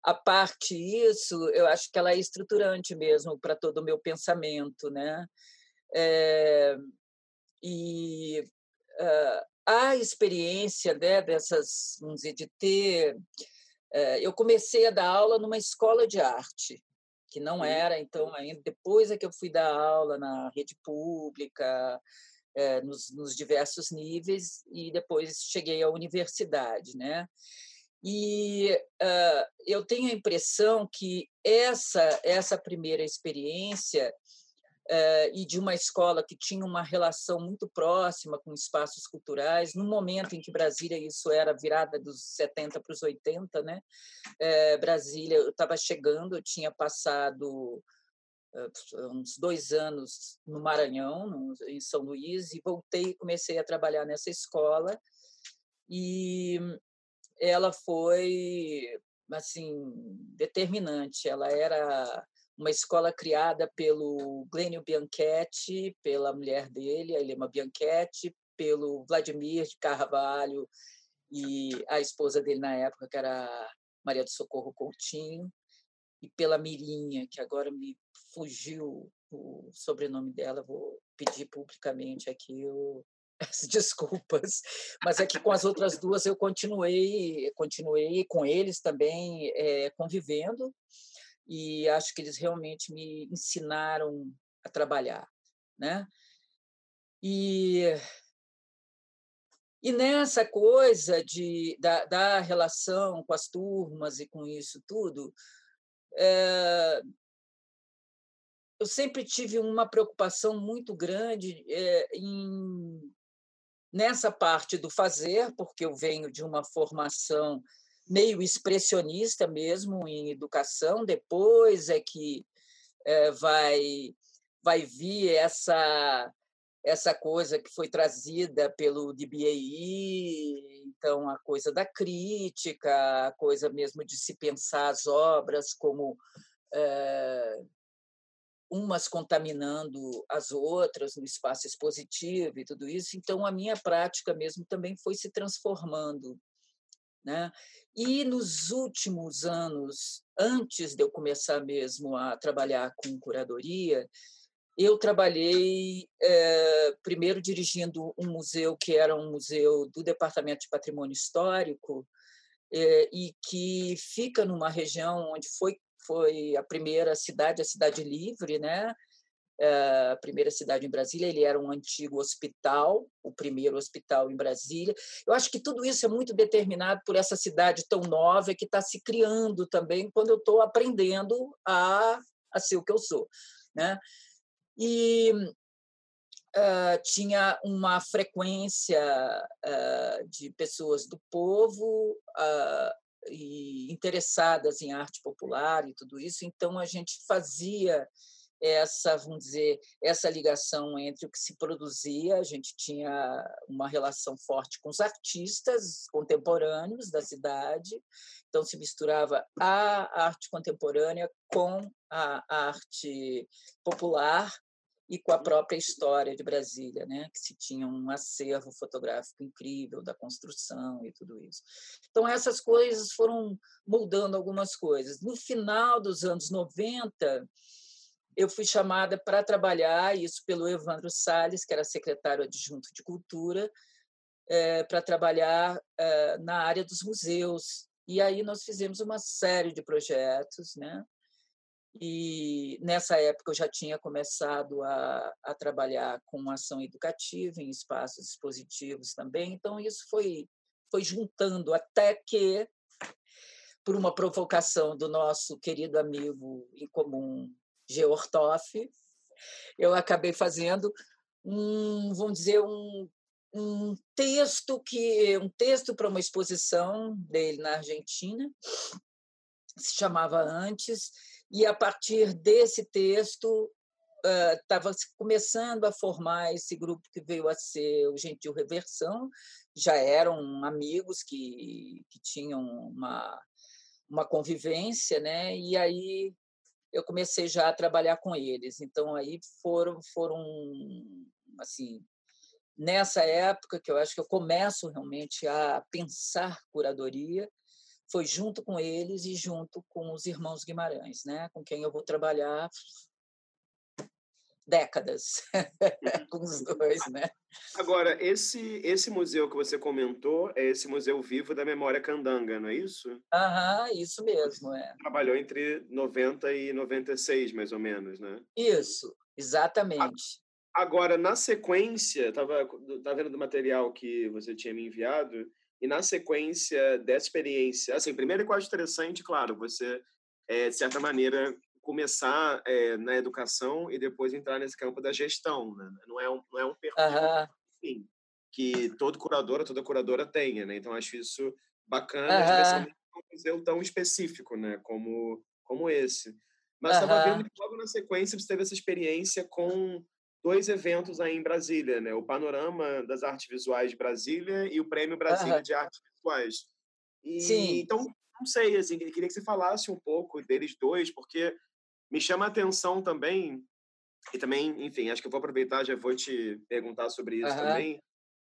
a 0.03 0.15
parte 0.15 0.75
isso, 0.75 1.49
eu 1.51 1.69
acho 1.69 1.89
que 1.93 1.99
ela 1.99 2.11
é 2.11 2.17
estruturante 2.17 2.93
mesmo 2.97 3.39
para 3.39 3.55
todo 3.55 3.79
o 3.79 3.85
meu 3.85 4.01
pensamento, 4.01 4.91
né? 4.91 5.27
e 7.63 8.45
a 9.67 9.97
experiência 9.97 10.95
né, 10.95 11.23
dessas, 11.23 11.97
vamos 12.01 12.23
dizer, 12.23 12.33
de 12.35 12.51
ter. 12.59 13.17
Eh, 13.93 14.21
eu 14.27 14.33
comecei 14.33 14.87
a 14.87 14.91
dar 14.91 15.07
aula 15.07 15.39
numa 15.39 15.57
escola 15.57 16.07
de 16.07 16.21
arte, 16.21 16.83
que 17.29 17.41
não 17.41 17.59
uhum. 17.59 17.65
era, 17.65 17.99
então, 17.99 18.35
ainda 18.35 18.61
depois 18.65 19.11
é 19.11 19.17
que 19.17 19.27
eu 19.27 19.33
fui 19.33 19.51
dar 19.51 19.73
aula 19.73 20.19
na 20.19 20.51
rede 20.55 20.77
pública, 20.85 22.01
eh, 22.55 22.81
nos, 22.83 23.11
nos 23.15 23.37
diversos 23.37 23.91
níveis, 23.91 24.63
e 24.73 24.91
depois 24.91 25.43
cheguei 25.45 25.83
à 25.83 25.91
universidade, 25.91 26.97
né? 26.97 27.27
E 28.05 28.73
uh, 29.01 29.47
eu 29.65 29.85
tenho 29.85 30.11
a 30.11 30.15
impressão 30.15 30.89
que 30.93 31.29
essa 31.45 32.21
essa 32.25 32.59
primeira 32.59 33.05
experiência 33.05 34.13
e 35.33 35.47
de 35.47 35.59
uma 35.59 35.75
escola 35.75 36.25
que 36.27 36.37
tinha 36.37 36.65
uma 36.65 36.83
relação 36.83 37.41
muito 37.41 37.69
próxima 37.69 38.39
com 38.39 38.53
espaços 38.53 39.07
culturais, 39.07 39.75
no 39.75 39.85
momento 39.85 40.35
em 40.35 40.41
que 40.41 40.51
Brasília, 40.51 40.99
isso 40.99 41.31
era 41.31 41.57
virada 41.57 41.99
dos 41.99 42.23
70 42.35 42.81
para 42.81 42.93
os 42.93 43.03
80, 43.03 43.63
né? 43.63 43.81
Uh, 44.41 44.81
Brasília, 44.81 45.37
eu 45.37 45.51
estava 45.51 45.77
chegando, 45.77 46.37
eu 46.37 46.43
tinha 46.43 46.71
passado 46.71 47.83
uns 49.11 49.39
dois 49.39 49.73
anos 49.73 50.39
no 50.47 50.61
Maranhão, 50.61 51.27
no, 51.27 51.55
em 51.69 51.81
São 51.81 52.03
Luís, 52.03 52.53
e 52.53 52.61
voltei 52.65 53.03
e 53.03 53.17
comecei 53.17 53.59
a 53.59 53.65
trabalhar 53.65 54.05
nessa 54.05 54.31
escola. 54.31 54.99
E 55.89 56.59
ela 57.41 57.73
foi 57.73 59.01
assim 59.33 59.93
determinante. 60.37 61.29
Ela 61.29 61.51
era 61.51 62.27
uma 62.63 62.71
escola 62.71 63.13
criada 63.13 63.71
pelo 63.75 64.47
Glênio 64.51 64.85
Bianchetti, 64.85 65.97
pela 66.01 66.33
mulher 66.33 66.69
dele, 66.71 67.17
a 67.17 67.21
Helena 67.21 67.49
Bianchetti, 67.49 68.35
pelo 68.57 69.05
Vladimir 69.05 69.67
de 69.67 69.77
Carvalho 69.81 70.69
e 71.29 71.71
a 71.89 71.99
esposa 71.99 72.41
dele 72.41 72.61
na 72.61 72.77
época, 72.77 73.09
que 73.09 73.17
era 73.17 73.69
Maria 74.05 74.23
do 74.23 74.31
Socorro 74.31 74.73
Coutinho, 74.73 75.53
e 76.23 76.31
pela 76.37 76.57
Mirinha, 76.57 77.27
que 77.29 77.41
agora 77.41 77.69
me 77.73 77.99
fugiu 78.33 79.11
o 79.29 79.69
sobrenome 79.73 80.33
dela, 80.33 80.63
vou 80.63 81.01
pedir 81.17 81.47
publicamente 81.47 82.31
aqui 82.31 82.65
o, 82.65 83.05
as 83.41 83.67
desculpas, 83.67 84.63
mas 85.05 85.19
é 85.19 85.27
que 85.27 85.41
com 85.41 85.51
as 85.51 85.65
outras 85.65 85.99
duas 85.99 86.27
eu 86.27 86.37
continuei, 86.37 87.51
continuei 87.57 88.25
com 88.29 88.47
eles 88.47 88.81
também 88.81 89.51
é, 89.57 89.91
convivendo, 89.91 90.73
e 91.53 91.87
acho 91.91 92.15
que 92.15 92.23
eles 92.23 92.39
realmente 92.39 92.95
me 92.95 93.29
ensinaram 93.31 94.33
a 94.65 94.71
trabalhar, 94.71 95.29
né? 95.79 96.07
E 97.23 97.85
e 99.83 99.93
nessa 99.93 100.47
coisa 100.47 101.23
de, 101.23 101.77
da, 101.79 102.05
da 102.07 102.41
relação 102.41 103.23
com 103.25 103.35
as 103.35 103.49
turmas 103.49 104.21
e 104.21 104.29
com 104.29 104.47
isso 104.47 104.81
tudo, 104.87 105.35
é, 106.15 107.03
eu 108.79 108.87
sempre 108.87 109.25
tive 109.25 109.59
uma 109.59 109.85
preocupação 109.85 110.59
muito 110.59 110.95
grande 110.95 111.65
é, 111.69 112.07
em, 112.17 113.13
nessa 113.93 114.31
parte 114.31 114.79
do 114.79 114.89
fazer, 114.89 115.53
porque 115.57 115.85
eu 115.85 115.97
venho 115.97 116.31
de 116.31 116.45
uma 116.45 116.65
formação 116.65 117.61
meio 118.09 118.43
expressionista 118.43 119.47
mesmo 119.47 120.07
em 120.07 120.31
educação, 120.31 121.05
depois 121.05 121.89
é 121.89 122.01
que 122.01 122.47
é, 123.05 123.31
vai, 123.33 124.15
vai 124.63 124.85
vir 124.85 125.35
essa, 125.35 126.33
essa 126.85 127.15
coisa 127.15 127.59
que 127.59 127.71
foi 127.71 127.89
trazida 127.89 128.71
pelo 128.71 129.13
DBAI, 129.13 130.87
então 130.87 131.29
a 131.29 131.39
coisa 131.39 131.73
da 131.73 131.85
crítica, 131.85 133.27
a 133.29 133.33
coisa 133.33 133.69
mesmo 133.71 134.05
de 134.05 134.17
se 134.17 134.35
pensar 134.37 134.89
as 134.89 135.07
obras 135.07 135.75
como 135.75 136.17
é, 136.75 137.63
umas 138.73 139.07
contaminando 139.07 140.25
as 140.31 140.51
outras 140.51 141.17
no 141.17 141.25
espaço 141.25 141.67
expositivo 141.67 142.59
e 142.59 142.65
tudo 142.65 142.89
isso. 142.89 143.19
Então, 143.19 143.45
a 143.45 143.53
minha 143.53 143.77
prática 143.77 144.33
mesmo 144.33 144.65
também 144.65 144.97
foi 144.97 145.15
se 145.15 145.31
transformando. 145.31 146.41
Né? 147.25 147.51
E 147.95 148.25
nos 148.25 148.71
últimos 148.71 149.45
anos, 149.45 150.23
antes 150.39 150.95
de 150.95 151.03
eu 151.03 151.11
começar 151.11 151.65
mesmo 151.65 152.17
a 152.17 152.37
trabalhar 152.37 152.93
com 152.97 153.19
curadoria, 153.19 154.09
eu 154.77 154.99
trabalhei 154.99 156.09
é, 156.21 156.97
primeiro 157.03 157.41
dirigindo 157.41 158.15
um 158.19 158.31
museu 158.31 158.77
que 158.77 158.97
era 158.97 159.15
um 159.15 159.31
museu 159.31 159.89
do 159.95 160.03
Departamento 160.03 160.63
de 160.63 160.69
Patrimônio 160.69 161.13
Histórico 161.13 162.07
é, 162.73 163.09
e 163.13 163.35
que 163.49 163.95
fica 163.99 164.45
numa 164.45 164.71
região 164.71 165.33
onde 165.35 165.47
foi 165.59 165.77
foi 166.05 166.57
a 166.57 166.63
primeira 166.63 167.15
cidade, 167.15 167.63
a 167.63 167.65
cidade 167.65 168.03
livre, 168.03 168.59
né? 168.59 168.93
Eh, 169.65 170.11
a 170.11 170.17
primeira 170.17 170.51
cidade 170.51 170.85
em 170.85 170.91
Brasília, 170.91 171.29
ele 171.29 171.45
era 171.45 171.57
um 171.57 171.71
antigo 171.71 172.19
hospital, 172.19 173.07
o 173.23 173.33
primeiro 173.33 173.77
hospital 173.77 174.29
em 174.29 174.35
Brasília. 174.35 174.93
Eu 175.25 175.33
acho 175.33 175.49
que 175.53 175.61
tudo 175.61 175.85
isso 175.85 176.05
é 176.05 176.09
muito 176.09 176.35
determinado 176.35 177.01
por 177.07 177.15
essa 177.15 177.37
cidade 177.37 177.85
tão 177.89 178.01
nova 178.01 178.57
que 178.57 178.65
está 178.65 178.81
se 178.81 179.01
criando 179.01 179.65
também 179.65 180.11
quando 180.11 180.31
eu 180.31 180.39
estou 180.39 180.61
aprendendo 180.61 181.57
a, 181.65 182.19
a 182.53 182.59
ser 182.59 182.77
o 182.77 182.83
que 182.83 182.91
eu 182.91 182.99
sou. 182.99 183.29
Né? 183.73 183.97
E 184.77 185.33
uh, 185.33 187.03
tinha 187.05 187.57
uma 187.65 188.01
frequência 188.01 189.01
uh, 189.65 190.29
de 190.29 190.51
pessoas 190.55 191.07
do 191.07 191.21
povo 191.31 192.19
uh, 192.37 193.31
e 193.31 193.93
interessadas 193.93 194.83
em 194.83 194.93
arte 194.93 195.21
popular 195.23 195.89
e 195.89 195.95
tudo 195.95 196.19
isso, 196.19 196.45
então 196.45 196.81
a 196.81 196.85
gente 196.85 197.21
fazia 197.29 198.09
essa, 198.63 199.17
vamos 199.17 199.45
dizer, 199.45 199.81
essa 200.01 200.31
ligação 200.31 200.97
entre 200.97 201.27
o 201.27 201.31
que 201.31 201.39
se 201.39 201.57
produzia, 201.57 202.37
a 202.37 202.43
gente 202.45 202.75
tinha 202.77 203.45
uma 203.69 203.89
relação 203.89 204.37
forte 204.37 204.81
com 204.81 204.89
os 204.89 205.01
artistas 205.01 206.07
contemporâneos 206.13 207.11
da 207.11 207.21
cidade, 207.21 208.01
então 208.49 208.65
se 208.65 208.79
misturava 208.79 209.45
a 209.61 210.25
arte 210.27 210.49
contemporânea 210.49 211.29
com 211.49 211.81
a 212.09 212.45
arte 212.49 213.49
popular 213.83 214.53
e 215.09 215.19
com 215.19 215.33
a 215.33 215.39
própria 215.39 215.77
história 215.77 216.35
de 216.35 216.43
Brasília, 216.43 217.05
né, 217.05 217.29
que 217.35 217.39
se 217.39 217.55
tinha 217.55 217.87
um 217.87 218.09
acervo 218.11 218.71
fotográfico 218.73 219.43
incrível 219.43 220.03
da 220.03 220.15
construção 220.15 221.05
e 221.05 221.13
tudo 221.13 221.39
isso. 221.41 221.63
Então 222.11 222.27
essas 222.27 222.61
coisas 222.61 223.13
foram 223.13 223.59
mudando 223.87 224.37
algumas 224.37 224.77
coisas. 224.77 225.21
No 225.21 225.37
final 225.37 226.01
dos 226.01 226.25
anos 226.25 226.51
90, 226.51 227.47
eu 228.37 228.49
fui 228.49 228.65
chamada 228.65 229.19
para 229.19 229.43
trabalhar, 229.43 230.17
isso 230.17 230.43
pelo 230.47 230.69
Evandro 230.69 231.11
Salles, 231.11 231.65
que 231.65 231.73
era 231.73 231.85
secretário 231.85 232.45
adjunto 232.45 232.89
de 232.93 233.03
Cultura, 233.03 233.71
é, 234.49 234.83
para 234.85 235.03
trabalhar 235.03 235.81
é, 235.99 236.39
na 236.39 236.63
área 236.63 236.85
dos 236.85 237.03
museus. 237.03 237.89
E 238.07 238.21
aí 238.21 238.43
nós 238.43 238.65
fizemos 238.65 239.01
uma 239.01 239.19
série 239.19 239.73
de 239.73 239.83
projetos, 239.83 240.75
né? 240.77 241.05
E 242.01 242.79
nessa 242.81 243.21
época 243.21 243.51
eu 243.51 243.55
já 243.55 243.69
tinha 243.69 243.99
começado 243.99 244.83
a, 244.83 245.35
a 245.43 245.55
trabalhar 245.55 246.21
com 246.25 246.51
ação 246.51 246.81
educativa 246.81 247.61
em 247.61 247.69
espaços 247.69 248.31
expositivos 248.31 249.13
também, 249.13 249.53
então 249.53 249.79
isso 249.79 250.07
foi, 250.09 250.49
foi 250.91 251.05
juntando 251.05 251.75
até 251.75 252.15
que, 252.27 252.67
por 253.85 253.95
uma 253.95 254.15
provocação 254.15 254.97
do 254.97 255.07
nosso 255.07 255.59
querido 255.59 255.99
amigo 255.99 256.67
em 256.73 256.89
comum, 256.89 257.55
Geortoff, 257.93 258.91
eu 259.79 259.95
acabei 259.95 260.33
fazendo 260.33 260.93
um, 261.45 262.13
vamos 262.15 262.39
dizer, 262.39 262.61
um, 262.61 263.09
um 263.53 263.95
texto 264.15 264.81
que 264.81 265.37
um 265.39 265.49
texto 265.49 265.95
para 265.95 266.09
uma 266.09 266.21
exposição 266.21 267.17
dele 267.17 267.59
na 267.59 267.77
Argentina, 267.77 268.51
se 269.77 269.95
chamava 269.95 270.43
Antes, 270.43 271.11
e 271.51 271.67
a 271.67 271.75
partir 271.75 272.33
desse 272.33 272.85
texto 272.85 273.71
estava 274.25 274.91
uh, 274.91 274.95
começando 275.17 275.85
a 275.85 275.93
formar 275.93 276.55
esse 276.55 276.77
grupo 276.77 277.09
que 277.13 277.21
veio 277.21 277.49
a 277.49 277.55
ser 277.55 278.07
o 278.09 278.17
Gentil 278.17 278.53
Reversão, 278.53 279.29
já 279.75 279.95
eram 279.95 280.65
amigos 280.65 281.23
que, 281.23 282.05
que 282.09 282.21
tinham 282.21 282.61
uma, 282.61 283.41
uma 284.09 284.25
convivência, 284.25 285.19
né? 285.19 285.57
E 285.57 285.77
aí 285.77 286.35
eu 286.93 287.03
comecei 287.05 287.49
já 287.49 287.69
a 287.69 287.73
trabalhar 287.73 288.17
com 288.19 288.35
eles. 288.37 288.81
Então 288.81 289.15
aí 289.15 289.41
foram 289.63 290.01
foram 290.13 290.45
assim 291.59 292.05
nessa 292.77 293.23
época 293.23 293.81
que 293.81 293.91
eu 293.91 293.97
acho 293.97 294.15
que 294.15 294.21
eu 294.21 294.27
começo 294.27 294.89
realmente 294.89 295.47
a 295.47 295.85
pensar 295.91 296.59
curadoria 296.73 297.49
foi 298.11 298.27
junto 298.27 298.63
com 298.63 298.79
eles 298.79 299.25
e 299.25 299.35
junto 299.35 299.83
com 299.89 300.13
os 300.13 300.27
irmãos 300.27 300.65
Guimarães, 300.65 301.25
né, 301.25 301.49
com 301.53 301.65
quem 301.65 301.83
eu 301.83 301.91
vou 301.91 302.03
trabalhar 302.03 302.69
décadas 304.67 305.43
com 306.31 306.43
os 306.43 306.63
dois, 306.65 307.01
né? 307.11 307.29
Agora, 307.77 308.17
esse 308.23 308.81
esse 308.85 309.11
museu 309.11 309.49
que 309.49 309.57
você 309.57 309.79
comentou 309.79 310.51
é 310.57 310.65
esse 310.67 310.89
museu 310.89 311.21
vivo 311.21 311.55
da 311.55 311.65
memória 311.65 312.01
candanga, 312.01 312.59
não 312.59 312.69
é 312.69 312.75
isso? 312.75 313.21
Aham, 313.33 313.91
isso 313.95 314.25
mesmo, 314.25 314.73
é. 314.73 314.95
Trabalhou 314.99 315.37
entre 315.37 315.85
90 315.91 316.53
e 316.53 316.73
96, 316.73 317.53
mais 317.53 317.73
ou 317.73 317.79
menos, 317.79 318.19
né? 318.21 318.41
Isso, 318.57 319.15
exatamente. 319.37 320.41
Agora, 320.75 321.19
na 321.19 321.37
sequência, 321.37 322.29
estava 322.29 322.67
tava 323.05 323.17
vendo 323.17 323.31
do 323.31 323.39
material 323.39 323.93
que 323.93 324.29
você 324.31 324.55
tinha 324.55 324.73
me 324.73 324.87
enviado, 324.87 325.47
e 325.83 325.87
na 325.87 326.01
sequência 326.01 326.97
dessa 326.99 327.27
experiência, 327.27 327.97
assim, 327.97 328.15
primeiro 328.15 328.45
que 328.45 328.53
eu 328.53 328.55
acho 328.55 328.69
interessante, 328.69 329.23
claro, 329.23 329.57
você, 329.57 330.01
é, 330.49 330.69
de 330.69 330.77
certa 330.77 331.01
maneira, 331.01 331.55
começar 331.83 332.63
é, 332.65 332.97
na 332.97 333.17
educação 333.17 333.91
e 333.91 333.99
depois 333.99 334.33
entrar 334.33 334.59
nesse 334.59 334.77
campo 334.77 335.01
da 335.01 335.13
gestão, 335.13 335.75
né? 335.77 335.91
Não 336.07 336.21
é 336.21 336.31
um, 336.31 336.43
não 336.51 336.61
é 336.61 336.65
um 336.65 336.75
perfil 336.75 337.05
enfim, 337.83 338.09
que 338.53 338.91
todo 338.97 339.19
curador, 339.19 339.65
toda 339.65 339.83
curadora 339.83 340.25
tenha, 340.25 340.65
né? 340.65 340.77
Então, 340.77 340.93
acho 340.93 341.17
isso 341.17 341.53
bacana, 341.87 342.41
especialmente 342.41 342.97
um 343.17 343.21
museu 343.33 343.65
tão 343.65 343.83
específico, 343.83 344.57
né? 344.57 344.79
Como, 344.83 345.43
como 345.65 345.91
esse. 345.91 346.35
Mas 346.81 346.95
estava 346.95 347.25
vendo 347.25 347.45
que 347.45 347.51
logo 347.59 347.77
na 347.77 347.87
sequência 347.87 348.39
você 348.39 348.47
teve 348.47 348.63
essa 348.63 348.75
experiência 348.75 349.45
com 349.49 350.03
dois 350.43 350.69
eventos 350.69 351.21
aí 351.21 351.37
em 351.37 351.43
Brasília, 351.43 352.01
né? 352.01 352.15
O 352.15 352.23
Panorama 352.23 353.05
das 353.07 353.23
Artes 353.23 353.47
Visuais 353.49 353.91
de 353.91 353.97
Brasília 353.97 354.73
e 354.73 354.81
o 354.81 354.89
Prêmio 354.89 355.17
Brasília 355.17 355.57
uhum. 355.57 355.63
de 355.63 355.75
Artes 355.75 356.01
Visuais. 356.17 356.67
E, 357.25 357.41
Sim. 357.41 357.79
Então, 357.81 358.05
não 358.39 358.47
sei, 358.47 358.77
assim, 358.77 358.99
queria 358.99 359.29
que 359.29 359.31
você 359.31 359.43
falasse 359.43 359.91
um 359.91 359.99
pouco 360.01 360.43
deles 360.43 360.77
dois, 360.81 361.13
porque 361.13 361.55
me 362.13 362.21
chama 362.21 362.45
a 362.45 362.49
atenção 362.49 363.03
também, 363.03 363.65
e 364.35 364.39
também, 364.39 364.85
enfim, 364.85 365.09
acho 365.09 365.23
que 365.23 365.27
eu 365.27 365.31
vou 365.31 365.39
aproveitar, 365.39 365.83
já 365.83 365.97
vou 365.97 366.15
te 366.15 366.61
perguntar 366.69 367.09
sobre 367.09 367.37
isso 367.37 367.49
uhum. 367.49 367.57
também, 367.57 368.03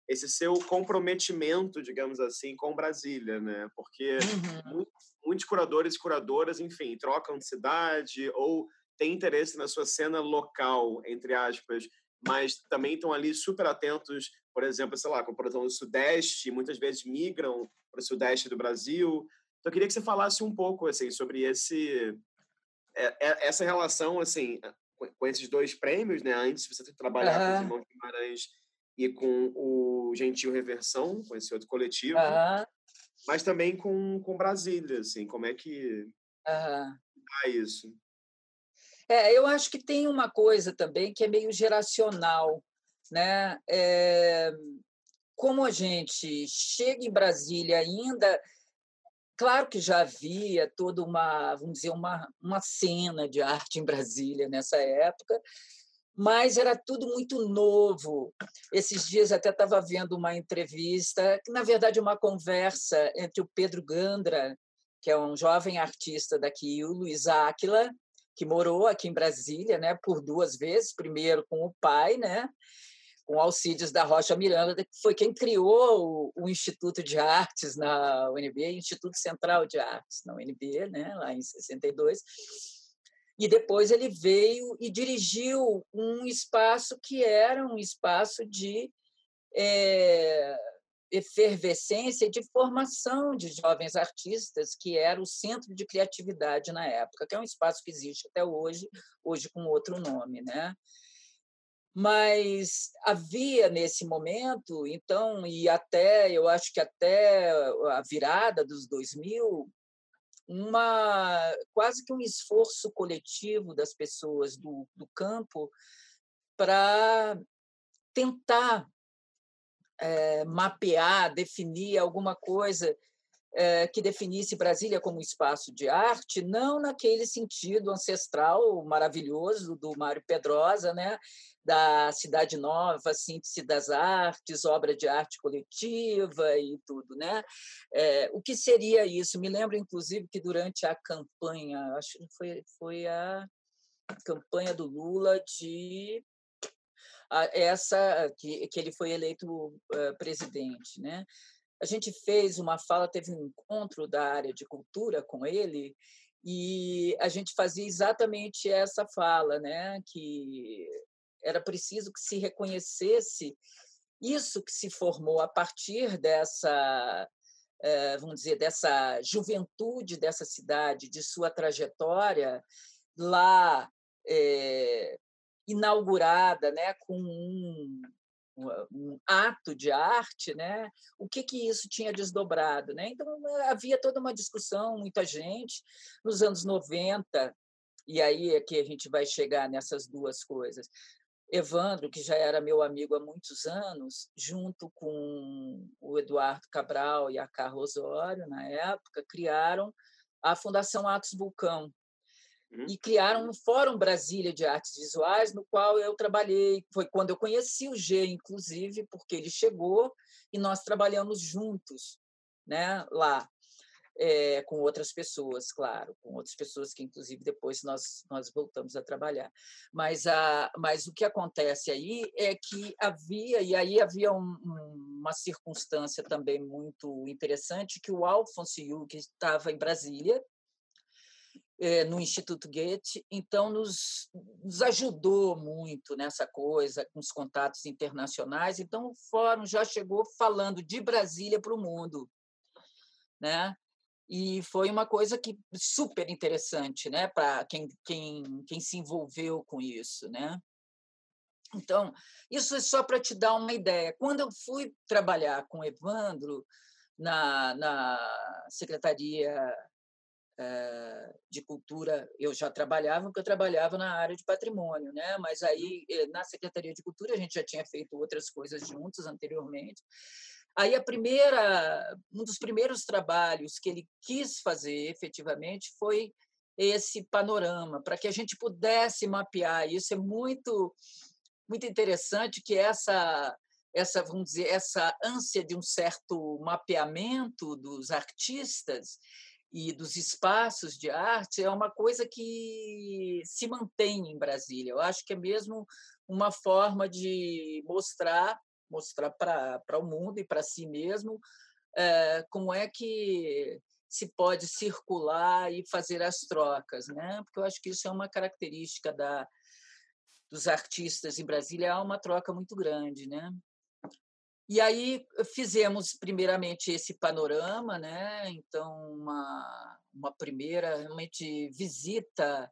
esse 0.07 0.29
seu 0.29 0.53
comprometimento, 0.53 1.83
digamos 1.83 2.19
assim, 2.19 2.55
com 2.55 2.73
Brasília, 2.73 3.41
né? 3.41 3.67
Porque 3.75 4.17
uhum. 4.17 4.73
muitos, 4.75 5.13
muitos 5.25 5.45
curadores 5.45 5.95
e 5.95 5.99
curadoras, 5.99 6.61
enfim, 6.61 6.97
trocam 6.97 7.37
de 7.37 7.45
cidade 7.45 8.31
ou 8.33 8.67
têm 8.97 9.13
interesse 9.13 9.57
na 9.57 9.67
sua 9.67 9.85
cena 9.85 10.21
local, 10.21 11.01
entre 11.05 11.33
aspas, 11.33 11.87
mas 12.25 12.63
também 12.69 12.93
estão 12.93 13.11
ali 13.11 13.33
super 13.33 13.65
atentos, 13.65 14.31
por 14.53 14.63
exemplo, 14.63 14.97
sei 14.97 15.11
lá, 15.11 15.23
com 15.23 15.33
a 15.33 15.35
produção 15.35 15.63
do 15.63 15.69
Sudeste, 15.69 16.49
muitas 16.49 16.79
vezes 16.79 17.03
migram 17.03 17.69
para 17.91 17.99
o 17.99 18.03
Sudeste 18.03 18.47
do 18.47 18.57
Brasil. 18.57 19.27
Então, 19.59 19.69
eu 19.69 19.71
queria 19.71 19.87
que 19.87 19.93
você 19.93 20.01
falasse 20.01 20.41
um 20.41 20.55
pouco 20.55 20.87
assim 20.87 21.11
sobre 21.11 21.43
esse 21.43 22.17
é, 22.97 23.17
é, 23.19 23.47
essa 23.47 23.63
relação 23.63 24.19
assim 24.19 24.59
com 25.19 25.27
esses 25.27 25.47
dois 25.47 25.75
prêmios, 25.75 26.23
né? 26.23 26.33
Antes 26.33 26.63
de 26.63 26.75
você 26.75 26.91
trabalhar 26.93 27.39
uhum. 27.39 27.47
com 27.47 27.53
os 27.53 27.61
irmãos 27.61 27.85
Guimarães 27.91 28.49
e 28.97 29.09
com 29.09 29.51
o 29.55 30.13
Gentil 30.15 30.51
Reversão, 30.51 31.23
com 31.23 31.35
esse 31.35 31.53
outro 31.53 31.67
coletivo, 31.67 32.17
uhum. 32.17 32.65
mas 33.27 33.43
também 33.43 33.77
com, 33.77 34.19
com 34.21 34.35
Brasília, 34.35 34.99
assim, 34.99 35.27
como 35.27 35.45
é 35.45 35.53
que 35.53 36.03
uhum. 36.47 36.97
dá 37.43 37.49
isso? 37.49 37.95
É, 39.07 39.31
eu 39.37 39.45
acho 39.45 39.69
que 39.69 39.81
tem 39.81 40.07
uma 40.07 40.29
coisa 40.29 40.73
também 40.73 41.13
que 41.13 41.23
é 41.23 41.27
meio 41.27 41.51
geracional, 41.51 42.63
né? 43.11 43.57
É, 43.69 44.51
como 45.35 45.63
a 45.63 45.71
gente 45.71 46.47
chega 46.47 47.05
em 47.05 47.11
Brasília 47.11 47.77
ainda, 47.77 48.41
claro 49.37 49.67
que 49.67 49.79
já 49.79 50.01
havia 50.01 50.71
toda 50.75 51.03
uma, 51.03 51.55
vamos 51.55 51.73
dizer, 51.73 51.91
uma, 51.91 52.27
uma 52.41 52.59
cena 52.59 53.29
de 53.29 53.41
arte 53.41 53.79
em 53.79 53.85
Brasília 53.85 54.49
nessa 54.49 54.77
época, 54.77 55.39
mas 56.15 56.57
era 56.57 56.75
tudo 56.75 57.05
muito 57.07 57.47
novo. 57.47 58.33
Esses 58.73 59.07
dias 59.07 59.31
até 59.31 59.49
estava 59.49 59.79
vendo 59.79 60.17
uma 60.17 60.35
entrevista, 60.35 61.39
na 61.49 61.61
verdade 61.61 61.99
é 61.99 62.01
uma 62.01 62.17
conversa 62.17 63.11
entre 63.15 63.41
o 63.41 63.49
Pedro 63.53 63.83
Gandra, 63.83 64.57
que 65.01 65.11
é 65.11 65.17
um 65.17 65.37
jovem 65.37 65.77
artista 65.77 66.39
daqui, 66.39 66.79
e 66.79 66.85
o 66.85 66.91
Luiz 66.91 67.27
Áquila, 67.27 67.89
que 68.35 68.45
morou 68.45 68.87
aqui 68.87 69.07
em 69.07 69.13
Brasília, 69.13 69.77
né, 69.77 69.97
por 70.03 70.21
duas 70.21 70.57
vezes, 70.57 70.93
primeiro 70.93 71.45
com 71.47 71.65
o 71.65 71.73
pai, 71.79 72.17
né, 72.17 72.49
com 73.27 73.39
Alcides 73.39 73.91
da 73.91 74.03
Rocha 74.03 74.35
Miranda, 74.37 74.73
que 74.73 75.01
foi 75.01 75.13
quem 75.13 75.33
criou 75.33 76.31
o, 76.35 76.43
o, 76.45 76.49
Instituto 76.49 77.03
de 77.03 77.19
Artes 77.19 77.75
na 77.75 78.31
UNB, 78.31 78.71
Instituto 78.71 79.17
Central 79.17 79.67
de 79.67 79.77
Artes 79.77 80.21
na 80.25 80.33
UNB, 80.33 80.89
né, 80.89 81.13
lá 81.15 81.33
em 81.33 81.41
62. 81.41 82.19
E 83.37 83.47
depois 83.47 83.91
ele 83.91 84.07
veio 84.07 84.77
e 84.79 84.89
dirigiu 84.89 85.85
um 85.93 86.25
espaço 86.25 86.97
que 87.03 87.23
era 87.23 87.67
um 87.67 87.77
espaço 87.77 88.45
de 88.45 88.89
é, 89.53 90.57
efervescência 91.11 92.29
de 92.29 92.41
formação 92.51 93.35
de 93.35 93.49
jovens 93.49 93.95
artistas, 93.95 94.75
que 94.79 94.97
era 94.97 95.21
o 95.21 95.25
Centro 95.25 95.75
de 95.75 95.85
Criatividade 95.85 96.71
na 96.71 96.87
época, 96.87 97.27
que 97.27 97.35
é 97.35 97.39
um 97.39 97.43
espaço 97.43 97.83
que 97.83 97.91
existe 97.91 98.27
até 98.29 98.43
hoje, 98.43 98.87
hoje 99.23 99.49
com 99.49 99.65
outro 99.65 99.99
nome, 99.99 100.41
né? 100.41 100.73
Mas 101.99 102.91
havia 103.03 103.69
nesse 103.69 104.05
momento, 104.05 104.85
então, 104.85 105.47
e 105.47 105.67
até, 105.67 106.31
eu 106.31 106.47
acho 106.47 106.71
que 106.71 106.79
até 106.79 107.49
a 107.49 108.03
virada 108.07 108.63
dos 108.63 108.85
2000, 108.85 109.67
uma 110.47 111.55
quase 111.73 112.05
que 112.05 112.13
um 112.13 112.21
esforço 112.21 112.91
coletivo 112.91 113.73
das 113.73 113.95
pessoas 113.95 114.55
do, 114.55 114.87
do 114.95 115.07
campo 115.15 115.71
para 116.55 117.35
tentar 118.13 118.87
é, 119.99 120.45
mapear, 120.45 121.33
definir 121.33 121.97
alguma 121.97 122.35
coisa 122.35 122.95
que 123.91 124.01
definisse 124.01 124.55
Brasília 124.55 125.01
como 125.01 125.19
espaço 125.19 125.73
de 125.73 125.89
arte, 125.89 126.43
não 126.43 126.79
naquele 126.79 127.25
sentido 127.25 127.91
ancestral 127.91 128.85
maravilhoso 128.85 129.75
do 129.75 129.93
Mário 129.97 130.21
Pedrosa, 130.27 130.93
né? 130.93 131.17
da 131.67 132.09
Cidade 132.13 132.55
Nova, 132.55 133.13
síntese 133.13 133.61
das 133.61 133.89
artes, 133.89 134.63
obra 134.63 134.95
de 134.95 135.05
arte 135.05 135.37
coletiva 135.41 136.57
e 136.57 136.79
tudo. 136.85 137.13
Né? 137.17 137.43
É, 137.93 138.29
o 138.31 138.41
que 138.41 138.55
seria 138.55 139.05
isso? 139.05 139.37
Me 139.37 139.49
lembro, 139.49 139.75
inclusive, 139.75 140.29
que 140.31 140.39
durante 140.39 140.85
a 140.85 140.95
campanha, 140.95 141.77
acho 141.97 142.17
que 142.17 142.27
foi, 142.37 142.63
foi 142.79 143.07
a 143.07 143.45
campanha 144.23 144.73
do 144.73 144.85
Lula 144.85 145.43
de 145.45 146.23
essa 147.51 148.33
que, 148.37 148.65
que 148.69 148.79
ele 148.79 148.93
foi 148.93 149.11
eleito 149.11 149.47
uh, 149.47 150.17
presidente, 150.17 151.01
né? 151.01 151.25
A 151.81 151.85
gente 151.85 152.11
fez 152.11 152.59
uma 152.59 152.77
fala, 152.77 153.07
teve 153.07 153.31
um 153.31 153.45
encontro 153.45 154.07
da 154.07 154.23
área 154.33 154.53
de 154.53 154.65
cultura 154.65 155.21
com 155.21 155.45
ele 155.45 155.95
e 156.43 157.15
a 157.19 157.27
gente 157.27 157.53
fazia 157.55 157.85
exatamente 157.85 158.69
essa 158.69 159.05
fala, 159.07 159.59
né? 159.59 160.01
Que 160.05 160.87
era 161.43 161.61
preciso 161.61 162.11
que 162.11 162.19
se 162.19 162.37
reconhecesse 162.39 163.55
isso 164.21 164.63
que 164.63 164.71
se 164.71 164.89
formou 164.89 165.39
a 165.39 165.47
partir 165.47 166.17
dessa, 166.17 167.27
eh, 167.81 168.17
vamos 168.17 168.37
dizer, 168.37 168.57
dessa 168.57 169.21
juventude 169.21 170.17
dessa 170.17 170.43
cidade, 170.43 171.09
de 171.09 171.21
sua 171.21 171.51
trajetória 171.51 172.63
lá 173.15 173.89
é, 174.27 175.17
inaugurada, 175.67 176.71
né, 176.71 176.93
com 177.05 177.17
um, 177.19 178.01
um 178.57 179.19
ato 179.25 179.75
de 179.75 179.91
arte, 179.91 180.55
né? 180.55 180.89
O 181.17 181.27
que 181.27 181.43
que 181.43 181.67
isso 181.69 181.87
tinha 181.87 182.11
desdobrado, 182.11 182.93
né? 182.93 183.09
Então 183.09 183.27
havia 183.65 183.99
toda 183.99 184.19
uma 184.19 184.33
discussão, 184.33 184.97
muita 184.97 185.23
gente 185.23 185.83
nos 186.23 186.41
anos 186.41 186.65
90 186.65 187.55
e 188.07 188.21
aí 188.21 188.55
é 188.55 188.61
que 188.61 188.79
a 188.79 188.83
gente 188.83 189.09
vai 189.09 189.25
chegar 189.25 189.69
nessas 189.69 190.07
duas 190.07 190.43
coisas. 190.43 190.89
Evandro, 191.49 192.09
que 192.09 192.21
já 192.21 192.35
era 192.35 192.59
meu 192.59 192.81
amigo 192.81 193.15
há 193.15 193.19
muitos 193.19 193.65
anos, 193.65 194.29
junto 194.35 194.89
com 194.95 195.85
o 195.99 196.19
Eduardo 196.19 196.67
Cabral 196.69 197.31
e 197.31 197.37
a 197.37 197.47
Carla 197.47 197.81
Osório, 197.81 198.47
na 198.47 198.67
época, 198.67 199.23
criaram 199.27 199.93
a 200.41 200.55
Fundação 200.55 201.07
Atos 201.07 201.33
Vulcão, 201.33 201.93
Uhum. 202.71 202.85
e 202.89 202.97
criaram 202.97 203.49
um 203.49 203.53
Fórum 203.53 203.97
Brasília 203.97 204.53
de 204.53 204.65
Artes 204.65 204.95
Visuais, 204.97 205.53
no 205.53 205.65
qual 205.71 205.97
eu 205.99 206.13
trabalhei. 206.15 206.85
Foi 206.93 207.05
quando 207.05 207.29
eu 207.29 207.37
conheci 207.37 207.87
o 207.87 207.95
G, 207.95 208.25
inclusive, 208.25 209.07
porque 209.09 209.37
ele 209.37 209.49
chegou 209.49 210.13
e 210.51 210.59
nós 210.59 210.83
trabalhamos 210.83 211.39
juntos 211.39 212.19
né, 212.65 213.05
lá. 213.11 213.47
É, 214.19 214.63
com 214.63 214.79
outras 214.79 215.13
pessoas, 215.13 215.71
claro, 215.71 216.17
com 216.23 216.33
outras 216.33 216.55
pessoas 216.55 216.91
que, 216.91 217.03
inclusive, 217.03 217.43
depois 217.43 217.83
nós, 217.83 218.25
nós 218.31 218.51
voltamos 218.51 218.95
a 218.95 219.03
trabalhar. 219.03 219.51
Mas, 219.93 220.25
a, 220.25 220.71
mas 220.75 221.05
o 221.05 221.13
que 221.13 221.23
acontece 221.23 221.91
aí 221.91 222.23
é 222.35 222.55
que 222.55 222.95
havia, 222.99 223.61
e 223.61 223.75
aí 223.75 224.01
havia 224.01 224.33
um, 224.33 224.57
um, 224.65 225.19
uma 225.19 225.33
circunstância 225.33 226.23
também 226.23 226.59
muito 226.59 227.27
interessante, 227.27 227.99
que 228.01 228.11
o 228.11 228.25
Alfonso 228.25 228.81
Yu, 228.81 229.05
que 229.05 229.17
estava 229.17 229.71
em 229.71 229.77
Brasília, 229.77 230.43
no 232.09 232.19
Instituto 232.19 232.67
Goethe, 232.67 233.23
então 233.29 233.69
nos, 233.69 234.29
nos, 234.63 234.81
ajudou 234.81 235.55
muito 235.55 236.15
nessa 236.15 236.47
coisa, 236.47 237.07
com 237.13 237.19
os 237.19 237.31
contatos 237.31 237.85
internacionais. 237.85 238.79
Então, 238.79 239.07
o 239.07 239.15
fórum 239.29 239.65
já 239.65 239.85
chegou 239.85 240.25
falando 240.37 240.81
de 240.81 240.99
Brasília 240.99 241.61
para 241.61 241.73
o 241.73 241.81
mundo. 241.81 242.27
Né? 243.39 243.75
E 244.27 244.63
foi 244.63 244.89
uma 244.89 245.05
coisa 245.05 245.37
que 245.37 245.57
super 245.75 246.27
interessante 246.29 247.09
né? 247.09 247.27
para 247.27 247.63
quem, 247.65 247.87
quem, 248.03 248.63
quem 248.65 248.79
se 248.79 248.97
envolveu 248.97 249.63
com 249.63 249.79
isso. 249.79 250.27
Né? 250.29 250.59
Então, 251.75 252.11
isso 252.49 252.75
é 252.75 252.79
só 252.79 253.03
para 253.03 253.19
te 253.19 253.35
dar 253.35 253.53
uma 253.53 253.73
ideia. 253.73 254.15
Quando 254.17 254.39
eu 254.39 254.49
fui 254.51 254.93
trabalhar 255.07 255.67
com 255.67 255.83
Evandro 255.83 256.65
na, 257.17 257.75
na 257.75 258.65
Secretaria 258.69 259.51
eh, 259.51 259.86
de 261.49 261.61
cultura 261.61 262.27
eu 262.39 262.53
já 262.53 262.69
trabalhava, 262.69 263.25
porque 263.25 263.39
eu 263.39 263.43
trabalhava 263.43 263.97
na 263.97 264.15
área 264.15 264.35
de 264.35 264.43
patrimônio, 264.43 265.11
né? 265.13 265.37
Mas 265.37 265.61
aí 265.61 266.05
eh, 266.09 266.27
na 266.27 266.43
Secretaria 266.43 266.93
de 266.93 267.03
Cultura 267.03 267.33
a 267.33 267.37
gente 267.37 267.53
já 267.53 267.63
tinha 267.63 267.85
feito 267.85 268.17
outras 268.17 268.49
coisas 268.49 268.87
juntos 268.87 269.27
anteriormente. 269.27 270.01
Aí 270.75 270.95
a 270.95 271.03
primeira, 271.03 272.15
um 272.33 272.43
dos 272.43 272.57
primeiros 272.57 273.03
trabalhos 273.03 273.79
que 273.79 273.89
ele 273.89 274.07
quis 274.21 274.59
fazer 274.59 275.09
efetivamente 275.09 275.91
foi 275.99 276.33
esse 276.77 277.23
panorama, 277.23 278.01
para 278.01 278.17
que 278.17 278.27
a 278.27 278.31
gente 278.31 278.55
pudesse 278.57 279.27
mapear. 279.27 279.87
Isso 279.91 280.13
é 280.13 280.17
muito 280.17 280.93
muito 281.69 281.85
interessante 281.85 282.61
que 282.63 282.75
essa 282.77 283.55
essa 283.93 284.23
vamos 284.23 284.45
dizer 284.45 284.67
essa 284.67 285.15
ânsia 285.23 285.63
de 285.63 285.75
um 285.75 285.81
certo 285.81 286.59
mapeamento 286.63 287.75
dos 287.75 288.11
artistas 288.11 289.17
e 289.71 289.91
dos 289.91 290.15
espaços 290.15 290.97
de 290.97 291.09
arte 291.09 291.63
é 291.63 291.69
uma 291.69 291.91
coisa 291.91 292.27
que 292.27 293.41
se 293.45 293.67
mantém 293.67 294.31
em 294.31 294.37
Brasília. 294.37 294.91
Eu 294.91 294.99
acho 294.99 295.25
que 295.25 295.33
é 295.33 295.35
mesmo 295.35 295.85
uma 296.27 296.51
forma 296.51 297.07
de 297.07 297.83
mostrar 297.85 298.59
mostrar 298.89 299.29
para 299.31 299.99
o 299.99 300.05
mundo 300.05 300.39
e 300.39 300.45
para 300.45 300.63
si 300.63 300.87
mesmo 300.87 301.39
é, 301.95 302.45
como 302.49 302.73
é 302.73 302.87
que 302.87 303.81
se 304.07 304.31
pode 304.35 304.67
circular 304.67 305.71
e 305.71 305.85
fazer 305.89 306.23
as 306.23 306.39
trocas, 306.39 307.07
né? 307.07 307.41
Porque 307.43 307.59
eu 307.59 307.65
acho 307.65 307.81
que 307.81 307.89
isso 307.89 308.07
é 308.07 308.11
uma 308.11 308.29
característica 308.29 309.11
da 309.11 309.47
dos 310.49 310.65
artistas 310.65 311.39
em 311.39 311.45
Brasília, 311.45 311.93
há 311.93 312.01
uma 312.01 312.17
troca 312.17 312.53
muito 312.53 312.73
grande, 312.73 313.27
né? 313.27 313.51
E 314.69 314.81
aí 314.81 315.25
fizemos 315.53 316.13
primeiramente 316.13 316.91
esse 316.91 317.13
panorama, 317.13 317.97
né? 317.97 318.49
Então 318.51 319.13
uma, 319.13 319.99
uma 320.13 320.31
primeira 320.33 320.97
realmente 320.97 321.69
visita 321.69 322.69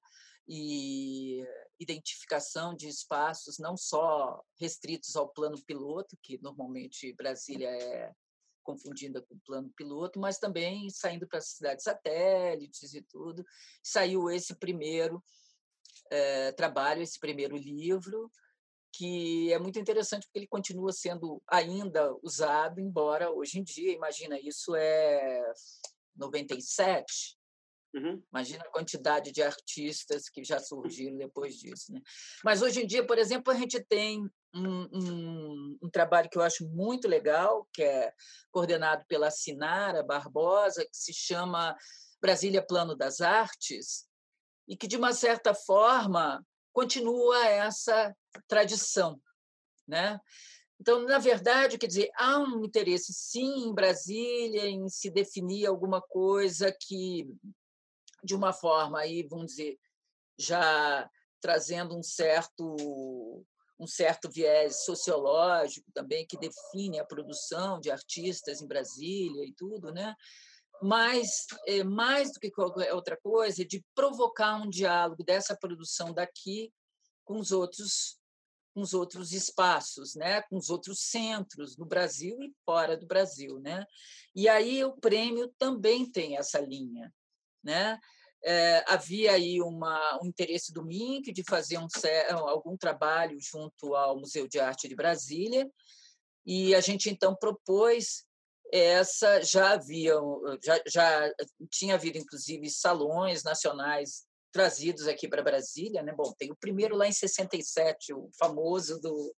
e 0.47 1.43
identificação 1.79 2.75
de 2.75 2.87
espaços 2.87 3.57
não 3.57 3.75
só 3.75 4.43
restritos 4.59 5.15
ao 5.15 5.29
plano 5.29 5.61
piloto, 5.65 6.17
que 6.21 6.37
normalmente 6.41 7.13
Brasília 7.13 7.69
é 7.69 8.13
confundida 8.61 9.21
com 9.21 9.35
o 9.35 9.41
plano 9.45 9.71
piloto, 9.75 10.19
mas 10.19 10.39
também 10.39 10.89
saindo 10.89 11.27
para 11.27 11.39
cidades 11.39 11.83
satélites 11.83 12.93
e 12.93 13.01
tudo. 13.03 13.45
Saiu 13.81 14.29
esse 14.29 14.55
primeiro 14.55 15.23
é, 16.09 16.51
trabalho, 16.51 17.01
esse 17.01 17.19
primeiro 17.19 17.55
livro, 17.55 18.29
que 18.97 19.51
é 19.51 19.59
muito 19.59 19.79
interessante 19.79 20.25
porque 20.25 20.39
ele 20.39 20.47
continua 20.47 20.91
sendo 20.93 21.41
ainda 21.47 22.15
usado, 22.23 22.79
embora 22.79 23.31
hoje 23.31 23.59
em 23.59 23.63
dia, 23.63 23.91
imagina, 23.91 24.39
isso 24.39 24.75
é 24.75 25.41
97. 26.15 27.37
Uhum. 27.93 28.21
Imagina 28.31 28.63
a 28.63 28.71
quantidade 28.71 29.31
de 29.31 29.41
artistas 29.41 30.27
que 30.29 30.43
já 30.43 30.59
surgiram 30.59 31.17
depois 31.17 31.55
disso. 31.55 31.93
Né? 31.93 32.01
Mas 32.43 32.61
hoje 32.61 32.83
em 32.83 32.87
dia, 32.87 33.05
por 33.05 33.17
exemplo, 33.17 33.51
a 33.51 33.55
gente 33.55 33.81
tem 33.83 34.21
um, 34.53 34.83
um, 34.91 35.77
um, 35.83 35.89
trabalho 35.89 36.29
que 36.29 36.37
eu 36.37 36.41
acho 36.41 36.67
muito 36.67 37.07
legal, 37.07 37.67
que 37.73 37.83
é 37.83 38.13
coordenado 38.51 39.05
pela 39.07 39.31
Sinara 39.31 40.03
Barbosa, 40.03 40.83
que 40.83 40.97
se 40.97 41.13
chama 41.13 41.75
Brasília 42.21 42.65
Plano 42.65 42.95
das 42.95 43.21
Artes, 43.21 44.05
e 44.67 44.75
que, 44.75 44.87
de 44.87 44.97
uma 44.97 45.13
certa 45.13 45.53
forma, 45.53 46.45
continua 46.73 47.45
essa 47.47 48.13
tradição, 48.47 49.21
né? 49.87 50.19
Então, 50.79 51.03
na 51.03 51.17
verdade, 51.19 51.77
quer 51.77 51.87
dizer, 51.87 52.09
há 52.17 52.37
um 52.37 52.65
interesse, 52.65 53.13
sim, 53.13 53.67
em 53.67 53.73
Brasília, 53.73 54.67
em 54.67 54.89
se 54.89 55.09
definir 55.09 55.65
alguma 55.65 56.01
coisa 56.01 56.75
que, 56.79 57.27
de 58.23 58.35
uma 58.35 58.51
forma, 58.51 58.99
aí, 58.99 59.23
vamos 59.23 59.47
dizer, 59.47 59.79
já 60.37 61.09
trazendo 61.39 61.97
um 61.97 62.03
certo 62.03 63.45
um 63.77 63.87
certo 63.87 64.29
viés 64.29 64.85
sociológico 64.85 65.91
também 65.93 66.25
que 66.25 66.37
define 66.37 66.97
a 66.97 67.05
produção 67.05 67.77
de 67.79 67.91
artistas 67.91 68.61
em 68.61 68.67
Brasília 68.67 69.43
e 69.43 69.53
tudo, 69.53 69.91
né? 69.91 70.15
Mas 70.81 71.45
é, 71.67 71.83
mais 71.83 72.31
do 72.31 72.39
que 72.39 72.51
qualquer 72.51 72.93
outra 72.93 73.17
coisa, 73.17 73.61
é 73.61 73.65
de 73.65 73.83
provocar 73.93 74.55
um 74.55 74.69
diálogo 74.69 75.23
dessa 75.23 75.57
produção 75.57 76.13
daqui 76.13 76.71
com 77.25 77.37
os 77.37 77.51
outros 77.51 78.17
com 78.75 78.81
os 78.81 78.93
outros 78.93 79.31
espaços, 79.31 80.15
né, 80.15 80.41
com 80.41 80.57
os 80.57 80.69
outros 80.69 80.99
centros 80.99 81.77
no 81.77 81.85
Brasil 81.85 82.37
e 82.41 82.53
fora 82.65 82.97
do 82.97 83.07
Brasil, 83.07 83.57
né? 83.59 83.85
E 84.35 84.49
aí 84.49 84.83
o 84.83 84.91
prêmio 84.97 85.47
também 85.57 86.05
tem 86.05 86.35
essa 86.35 86.59
linha, 86.59 87.11
né? 87.63 87.97
É, 88.43 88.83
havia 88.87 89.31
aí 89.31 89.61
uma, 89.61 90.19
um 90.21 90.27
interesse 90.27 90.73
do 90.73 90.83
MINC 90.83 91.31
de 91.31 91.41
fazer 91.49 91.79
um, 91.79 91.87
algum 92.47 92.77
trabalho 92.77 93.37
junto 93.39 93.95
ao 93.95 94.19
Museu 94.19 94.45
de 94.45 94.59
Arte 94.59 94.89
de 94.89 94.95
Brasília, 94.95 95.71
e 96.45 96.75
a 96.75 96.81
gente 96.81 97.09
então 97.09 97.33
propôs 97.33 98.25
essa 98.73 99.41
já 99.41 99.71
haviam, 99.71 100.41
já, 100.61 100.81
já 100.85 101.33
tinha 101.71 101.95
havido 101.95 102.17
inclusive 102.17 102.69
salões 102.69 103.41
nacionais 103.41 104.24
trazidos 104.55 105.05
aqui 105.05 105.27
para 105.27 105.43
Brasília, 105.43 106.01
né? 106.01 106.13
Bom, 106.13 106.33
tem 106.39 106.49
o 106.49 106.55
primeiro 106.55 106.95
lá 106.95 107.05
em 107.05 107.11
67, 107.11 108.13
o 108.13 108.29
famoso 108.39 109.01
do, 109.01 109.35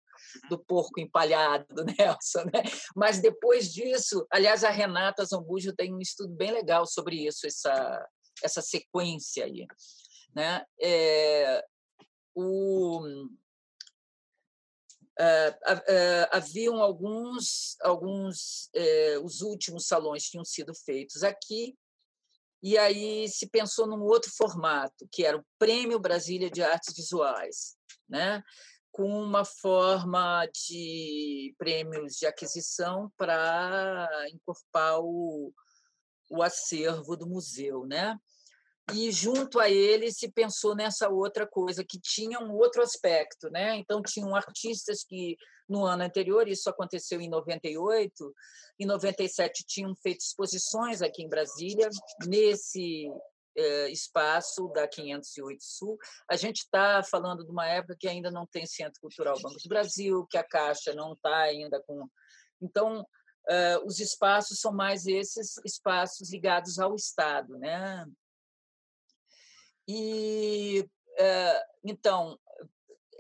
do 0.48 0.60
porco 0.60 1.00
empalhado 1.00 1.66
do 1.74 1.84
Nelson, 1.84 2.44
né? 2.54 2.62
Mas 2.96 3.20
depois 3.20 3.74
disso, 3.74 4.28
aliás, 4.32 4.64
a 4.64 4.70
Renata 4.70 5.26
Zambujo 5.26 5.74
tem 5.74 5.92
um 5.92 6.00
estudo 6.00 6.36
bem 6.36 6.52
legal 6.52 6.86
sobre 6.86 7.26
isso, 7.26 7.48
essa 7.48 8.08
essa 8.44 8.62
sequência 8.62 9.46
aí, 9.46 9.66
né? 10.36 10.64
É, 10.80 11.66
o 12.36 13.28
Uh, 15.20 15.50
uh, 15.74 16.28
haviam 16.32 16.80
alguns, 16.80 17.76
alguns 17.82 18.70
uh, 18.76 19.26
os 19.26 19.42
últimos 19.42 19.88
salões 19.88 20.30
tinham 20.30 20.46
sido 20.46 20.76
feitos 20.76 21.24
aqui, 21.24 21.76
e 22.62 22.78
aí 22.78 23.28
se 23.28 23.48
pensou 23.48 23.88
num 23.88 24.02
outro 24.02 24.32
formato, 24.36 25.08
que 25.12 25.26
era 25.26 25.38
o 25.38 25.46
Prêmio 25.60 26.00
Brasília 26.00 26.50
de 26.50 26.62
Artes 26.64 26.96
Visuais, 26.96 27.76
né? 28.08 28.44
com 28.92 29.08
uma 29.22 29.46
forma 29.46 30.48
de 30.48 31.54
prêmios 31.58 32.16
de 32.16 32.26
aquisição 32.26 33.12
para 33.16 34.10
incorporar 34.34 35.00
o, 35.00 35.54
o 36.32 36.42
acervo 36.42 37.16
do 37.16 37.28
museu. 37.28 37.86
Né? 37.86 38.18
e 38.94 39.12
junto 39.12 39.60
a 39.60 39.70
ele 39.70 40.12
se 40.12 40.32
pensou 40.32 40.76
nessa 40.76 41.10
outra 41.10 41.46
coisa 41.46 41.84
que 41.84 42.00
tinha 42.00 42.40
um 42.40 42.54
outro 42.54 42.82
aspecto, 42.82 43.50
né? 43.50 43.76
Então 43.76 44.02
tinham 44.02 44.34
artistas 44.34 45.04
que 45.04 45.38
no 45.68 45.86
ano 45.86 46.04
anterior, 46.04 46.48
isso 46.48 46.70
aconteceu 46.70 47.20
em 47.20 47.30
98, 47.30 48.34
em 48.80 48.86
97 48.86 49.66
tinham 49.66 49.96
feito 49.96 50.22
exposições 50.22 51.02
aqui 51.02 51.24
em 51.24 51.30
Brasília 51.30 51.90
nesse 52.26 53.10
eh, 53.58 53.90
espaço 53.90 54.68
da 54.70 54.88
508 54.88 55.64
Sul. 55.64 55.98
A 56.30 56.36
gente 56.36 56.58
está 56.58 57.02
falando 57.04 57.44
de 57.44 57.52
uma 57.52 57.68
época 57.68 57.98
que 58.00 58.08
ainda 58.08 58.30
não 58.30 58.46
tem 58.46 58.66
Centro 58.66 59.02
Cultural 59.02 59.40
Banco 59.42 59.58
do 59.62 59.70
Brasil, 59.70 60.26
que 60.30 60.38
a 60.38 60.44
Caixa 60.44 60.94
não 60.94 61.14
está 61.14 61.36
ainda 61.40 61.82
com. 61.82 62.08
Então, 62.62 63.06
eh, 63.50 63.80
os 63.84 64.00
espaços 64.00 64.60
são 64.60 64.72
mais 64.72 65.08
esses 65.08 65.58
espaços 65.66 66.32
ligados 66.32 66.78
ao 66.80 66.96
Estado, 66.96 67.58
né? 67.58 68.06
E 69.88 70.88
eh, 71.18 71.64
então 71.84 72.38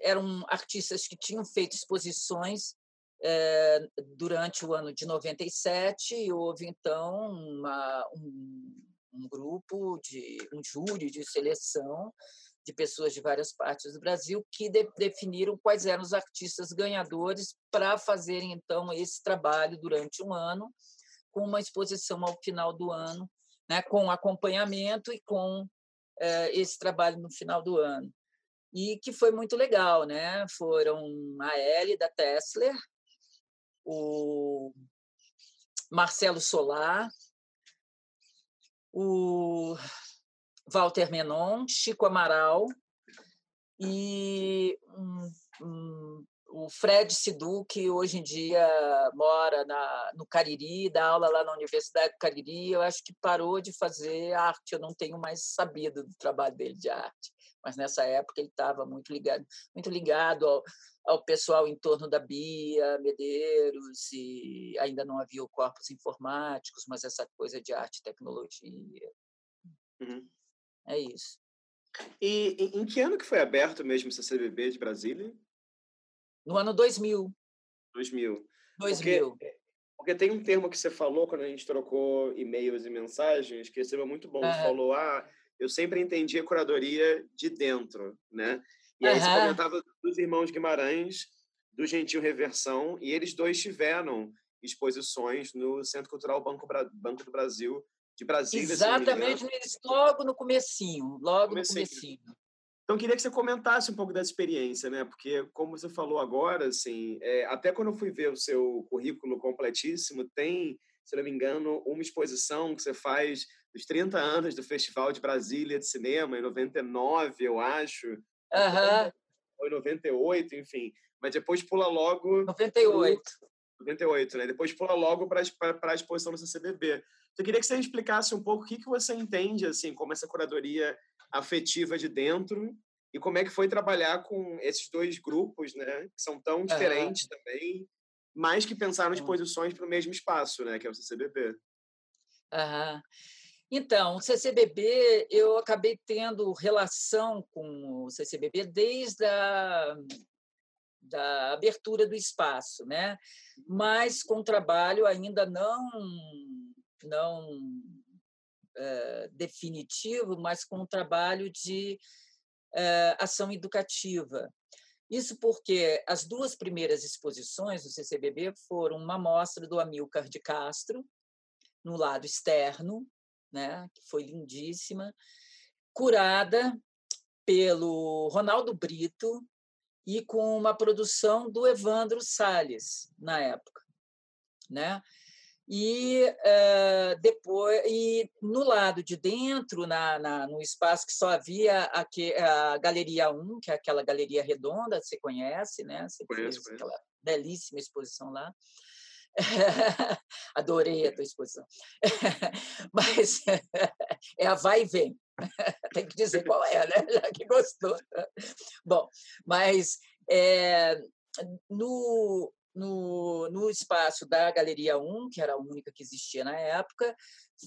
eram 0.01 0.43
artistas 0.47 1.07
que 1.07 1.17
tinham 1.17 1.43
feito 1.45 1.75
exposições 1.75 2.75
eh, 3.23 3.79
durante 4.15 4.65
o 4.65 4.73
ano 4.73 4.93
de 4.93 5.05
97 5.05 6.15
e 6.15 6.31
houve 6.31 6.67
então 6.67 7.31
uma, 7.31 8.07
um, 8.15 8.83
um 9.13 9.27
grupo 9.27 9.99
de 10.03 10.37
um 10.53 10.61
júri 10.63 11.09
de 11.09 11.23
seleção 11.27 12.13
de 12.65 12.73
pessoas 12.73 13.13
de 13.13 13.21
várias 13.21 13.53
partes 13.53 13.93
do 13.93 13.99
Brasil 13.99 14.45
que 14.51 14.69
de, 14.69 14.87
definiram 14.97 15.57
quais 15.57 15.85
eram 15.85 16.03
os 16.03 16.13
artistas 16.13 16.71
ganhadores 16.73 17.55
para 17.71 17.97
fazerem 17.97 18.51
então 18.51 18.91
esse 18.93 19.23
trabalho 19.23 19.79
durante 19.79 20.21
um 20.21 20.33
ano 20.33 20.71
com 21.31 21.45
uma 21.45 21.59
exposição 21.59 22.23
ao 22.25 22.37
final 22.43 22.73
do 22.73 22.91
ano, 22.91 23.29
né, 23.69 23.81
com 23.83 24.09
acompanhamento 24.11 25.13
e 25.13 25.21
com 25.21 25.65
eh, 26.19 26.51
esse 26.59 26.77
trabalho 26.79 27.19
no 27.19 27.31
final 27.31 27.63
do 27.63 27.77
ano. 27.77 28.11
E 28.79 28.99
que 28.99 29.11
foi 29.11 29.31
muito 29.31 29.55
legal, 29.55 30.03
né? 30.03 30.45
Foram 30.55 31.03
a 31.41 31.57
Ellie 31.57 31.97
da 31.97 32.07
Tesla, 32.09 32.71
o 33.83 34.71
Marcelo 35.89 36.39
Solar, 36.39 37.09
o 38.93 39.75
Walter 40.71 41.09
Menon, 41.09 41.65
Chico 41.67 42.05
Amaral 42.05 42.67
e 43.79 44.77
um, 44.95 45.31
um, 45.59 46.25
o 46.49 46.69
Fred 46.69 47.11
Sidu, 47.11 47.65
que 47.65 47.89
hoje 47.89 48.19
em 48.19 48.23
dia 48.23 48.69
mora 49.15 49.65
na, 49.65 50.11
no 50.13 50.27
Cariri, 50.27 50.87
dá 50.91 51.07
aula 51.07 51.29
lá 51.29 51.43
na 51.43 51.53
Universidade 51.53 52.13
do 52.13 52.19
Cariri, 52.19 52.73
eu 52.73 52.83
acho 52.83 53.03
que 53.03 53.15
parou 53.19 53.59
de 53.59 53.75
fazer 53.75 54.33
arte, 54.33 54.73
eu 54.73 54.79
não 54.79 54.93
tenho 54.93 55.17
mais 55.17 55.45
sabido 55.45 56.03
do 56.03 56.13
trabalho 56.19 56.55
dele 56.55 56.75
de 56.75 56.91
arte. 56.91 57.36
Mas 57.67 57.75
nessa 57.75 58.05
época 58.05 58.39
ele 58.39 58.47
estava 58.47 58.85
muito 58.85 59.11
ligado, 59.11 59.45
muito 59.75 59.89
ligado 59.89 60.47
ao, 60.47 60.63
ao 61.05 61.25
pessoal 61.25 61.67
em 61.67 61.77
torno 61.77 62.07
da 62.07 62.17
Bia 62.17 62.97
Medeiros 62.99 64.09
e 64.13 64.73
ainda 64.79 65.03
não 65.03 65.19
havia 65.19 65.43
o 65.43 65.49
corpos 65.49 65.91
informáticos, 65.91 66.85
mas 66.87 67.03
essa 67.03 67.27
coisa 67.35 67.59
de 67.59 67.73
arte 67.73 67.97
e 67.97 68.03
tecnologia. 68.03 69.11
Uhum. 69.99 70.25
É 70.87 70.97
isso. 70.97 71.37
E 72.21 72.55
em 72.73 72.85
que 72.85 73.01
ano 73.01 73.17
que 73.17 73.25
foi 73.25 73.41
aberto 73.41 73.83
mesmo 73.83 74.07
o 74.07 74.13
CCBB 74.13 74.71
de 74.71 74.79
Brasília? 74.79 75.35
No 76.45 76.55
ano 76.55 76.73
2000. 76.73 77.35
2000. 77.93 78.49
2000. 78.79 79.29
Porque, 79.31 79.57
porque 79.97 80.15
tem 80.15 80.31
um 80.31 80.41
termo 80.41 80.69
que 80.69 80.77
você 80.77 80.89
falou 80.89 81.27
quando 81.27 81.41
a 81.41 81.49
gente 81.49 81.65
trocou 81.65 82.31
e-mails 82.37 82.85
e 82.85 82.89
mensagens, 82.89 83.67
que 83.67 83.83
seria 83.83 84.05
muito 84.05 84.29
bom. 84.29 84.39
Você 84.39 84.61
falou, 84.61 84.93
ah, 84.93 85.29
eu 85.59 85.69
sempre 85.69 85.99
entendi 85.99 86.39
a 86.39 86.43
curadoria 86.43 87.25
de 87.35 87.49
dentro, 87.49 88.17
né? 88.31 88.61
E 88.99 89.07
aí 89.07 89.15
uhum. 89.15 89.19
você 89.19 89.39
comentava 89.39 89.83
dos 90.03 90.17
irmãos 90.17 90.51
Guimarães, 90.51 91.27
do 91.73 91.85
Gentil 91.85 92.21
Reversão, 92.21 92.97
e 92.99 93.11
eles 93.11 93.33
dois 93.35 93.61
tiveram 93.61 94.31
exposições 94.63 95.53
no 95.53 95.83
Centro 95.83 96.09
Cultural 96.09 96.43
Banco, 96.43 96.67
Banco 96.93 97.23
do 97.23 97.31
Brasil 97.31 97.83
de 98.17 98.25
Brasília. 98.25 98.63
Exatamente, 98.63 99.45
logo 99.85 100.23
no 100.23 100.33
comecinho, 100.33 101.19
logo 101.21 101.49
comecinho. 101.49 101.81
no 101.81 101.87
comecinho. 101.87 102.19
Então, 102.83 102.97
queria 102.97 103.15
que 103.17 103.21
você 103.21 103.29
comentasse 103.29 103.91
um 103.91 103.95
pouco 103.95 104.13
dessa 104.13 104.31
experiência, 104.31 104.89
né? 104.89 105.03
Porque, 105.03 105.43
como 105.53 105.77
você 105.77 105.89
falou 105.89 106.19
agora, 106.19 106.67
assim, 106.67 107.19
é, 107.21 107.45
até 107.45 107.71
quando 107.71 107.89
eu 107.89 107.97
fui 107.97 108.09
ver 108.11 108.31
o 108.31 108.37
seu 108.37 108.87
currículo 108.89 109.37
completíssimo, 109.37 110.27
tem, 110.33 110.79
se 111.03 111.15
não 111.15 111.23
me 111.23 111.29
engano, 111.29 111.83
uma 111.85 112.01
exposição 112.01 112.73
que 112.73 112.81
você 112.81 112.93
faz 112.93 113.45
dos 113.77 113.85
30 113.85 114.17
anos 114.17 114.55
do 114.55 114.63
Festival 114.63 115.11
de 115.11 115.21
Brasília 115.21 115.79
de 115.79 115.87
Cinema, 115.87 116.37
em 116.37 116.41
99, 116.41 117.43
eu 117.43 117.59
acho. 117.59 118.07
Uhum. 118.07 119.11
Ou 119.59 119.67
em 119.67 119.71
98, 119.71 120.55
enfim. 120.55 120.91
Mas 121.21 121.33
depois 121.33 121.63
pula 121.63 121.87
logo... 121.87 122.43
98. 122.43 123.21
98, 123.79 124.37
né? 124.37 124.47
Depois 124.47 124.73
pula 124.73 124.93
logo 124.93 125.27
para 125.27 125.41
a 125.83 125.95
exposição 125.95 126.31
do 126.31 126.37
CCBB. 126.37 126.95
Então, 126.95 127.05
eu 127.39 127.45
queria 127.45 127.59
que 127.59 127.65
você 127.65 127.77
explicasse 127.77 128.33
um 128.33 128.41
pouco 128.41 128.63
o 128.63 128.67
que, 128.67 128.77
que 128.77 128.89
você 128.89 129.13
entende, 129.13 129.65
assim, 129.65 129.93
como 129.93 130.11
essa 130.11 130.27
curadoria 130.27 130.97
afetiva 131.31 131.97
de 131.97 132.09
dentro 132.09 132.75
e 133.13 133.19
como 133.19 133.37
é 133.37 133.43
que 133.43 133.49
foi 133.49 133.67
trabalhar 133.67 134.23
com 134.23 134.57
esses 134.61 134.89
dois 134.89 135.19
grupos, 135.19 135.75
né, 135.75 136.03
que 136.07 136.21
são 136.21 136.41
tão 136.41 136.65
diferentes 136.65 137.23
uhum. 137.23 137.29
também, 137.29 137.89
mas 138.35 138.65
que 138.65 138.75
pensaram 138.75 139.13
em 139.13 139.25
posições 139.25 139.73
para 139.73 139.85
o 139.85 139.89
mesmo 139.89 140.11
espaço, 140.11 140.63
né, 140.65 140.79
que 140.79 140.87
é 140.87 140.89
o 140.89 140.93
CCBB. 140.93 141.55
Uhum. 142.53 143.01
Então, 143.69 144.15
o 144.15 144.21
CCBB, 144.21 145.27
eu 145.29 145.57
acabei 145.57 145.99
tendo 146.05 146.53
relação 146.53 147.45
com 147.51 148.05
o 148.05 148.09
CCBB 148.09 148.65
desde 148.65 149.25
a 149.25 149.95
da 151.01 151.53
abertura 151.53 152.05
do 152.05 152.15
espaço, 152.15 152.85
né? 152.85 153.17
mas 153.65 154.21
com 154.21 154.43
trabalho 154.43 155.05
ainda 155.05 155.45
não 155.45 155.89
não 157.03 157.47
eh, 158.79 159.29
definitivo, 159.31 160.37
mas 160.37 160.63
com 160.63 160.85
trabalho 160.85 161.49
de 161.49 161.99
uh, 162.75 163.17
ação 163.17 163.51
educativa. 163.51 164.53
Isso 165.09 165.39
porque 165.39 166.03
as 166.07 166.25
duas 166.25 166.55
primeiras 166.55 167.03
exposições 167.03 167.81
do 167.81 167.89
CCBB 167.89 168.53
foram 168.67 168.97
uma 168.97 169.17
mostra 169.17 169.65
do 169.65 169.79
Amilcar 169.79 170.29
de 170.29 170.39
Castro, 170.39 171.03
no 171.83 171.97
lado 171.97 172.25
externo, 172.27 173.03
né, 173.51 173.87
que 173.93 174.01
foi 174.09 174.23
lindíssima, 174.23 175.13
curada 175.93 176.77
pelo 177.45 178.29
Ronaldo 178.29 178.73
Brito 178.73 179.43
e 180.05 180.23
com 180.23 180.57
uma 180.57 180.75
produção 180.75 181.49
do 181.49 181.67
Evandro 181.67 182.21
Salles 182.21 183.11
na 183.17 183.39
época, 183.39 183.81
né? 184.69 185.01
e 185.67 186.23
uh, 186.23 187.19
depois 187.19 187.81
e 187.85 188.31
no 188.41 188.63
lado 188.63 189.03
de 189.03 189.17
dentro 189.17 189.85
na, 189.85 190.17
na, 190.17 190.47
no 190.47 190.61
espaço 190.61 191.05
que 191.05 191.11
só 191.11 191.29
havia 191.29 191.83
aqui, 191.85 192.33
a 192.35 192.77
galeria 192.77 193.29
1, 193.29 193.59
que 193.59 193.69
é 193.69 193.73
aquela 193.73 194.01
galeria 194.01 194.41
redonda 194.41 195.01
você 195.01 195.19
conhece 195.19 195.83
né 195.83 196.07
você 196.07 196.25
conheço, 196.25 196.63
conheço. 196.63 196.85
aquela 196.85 196.97
belíssima 197.21 197.79
exposição 197.79 198.31
lá 198.31 198.49
adorei 200.55 201.07
a 201.07 201.13
tua 201.13 201.23
exposição 201.23 201.65
mas 202.93 203.41
é 204.39 204.47
a 204.47 204.55
vai 204.55 204.81
e 204.81 204.85
vem 204.85 205.19
tem 205.93 206.07
que 206.07 206.15
dizer 206.15 206.43
qual 206.43 206.63
é 206.65 206.87
né 206.87 207.05
já 207.13 207.31
que 207.31 207.45
gostou 207.45 207.95
bom 208.85 209.07
mas 209.45 209.99
é, 210.29 210.99
no 211.69 212.51
no, 212.77 213.49
no 213.49 213.69
espaço 213.71 214.23
da 214.27 214.51
Galeria 214.51 214.99
1, 214.99 215.29
que 215.31 215.41
era 215.41 215.53
a 215.53 215.57
única 215.57 215.91
que 215.91 216.03
existia 216.03 216.43
na 216.43 216.55
época, 216.55 217.15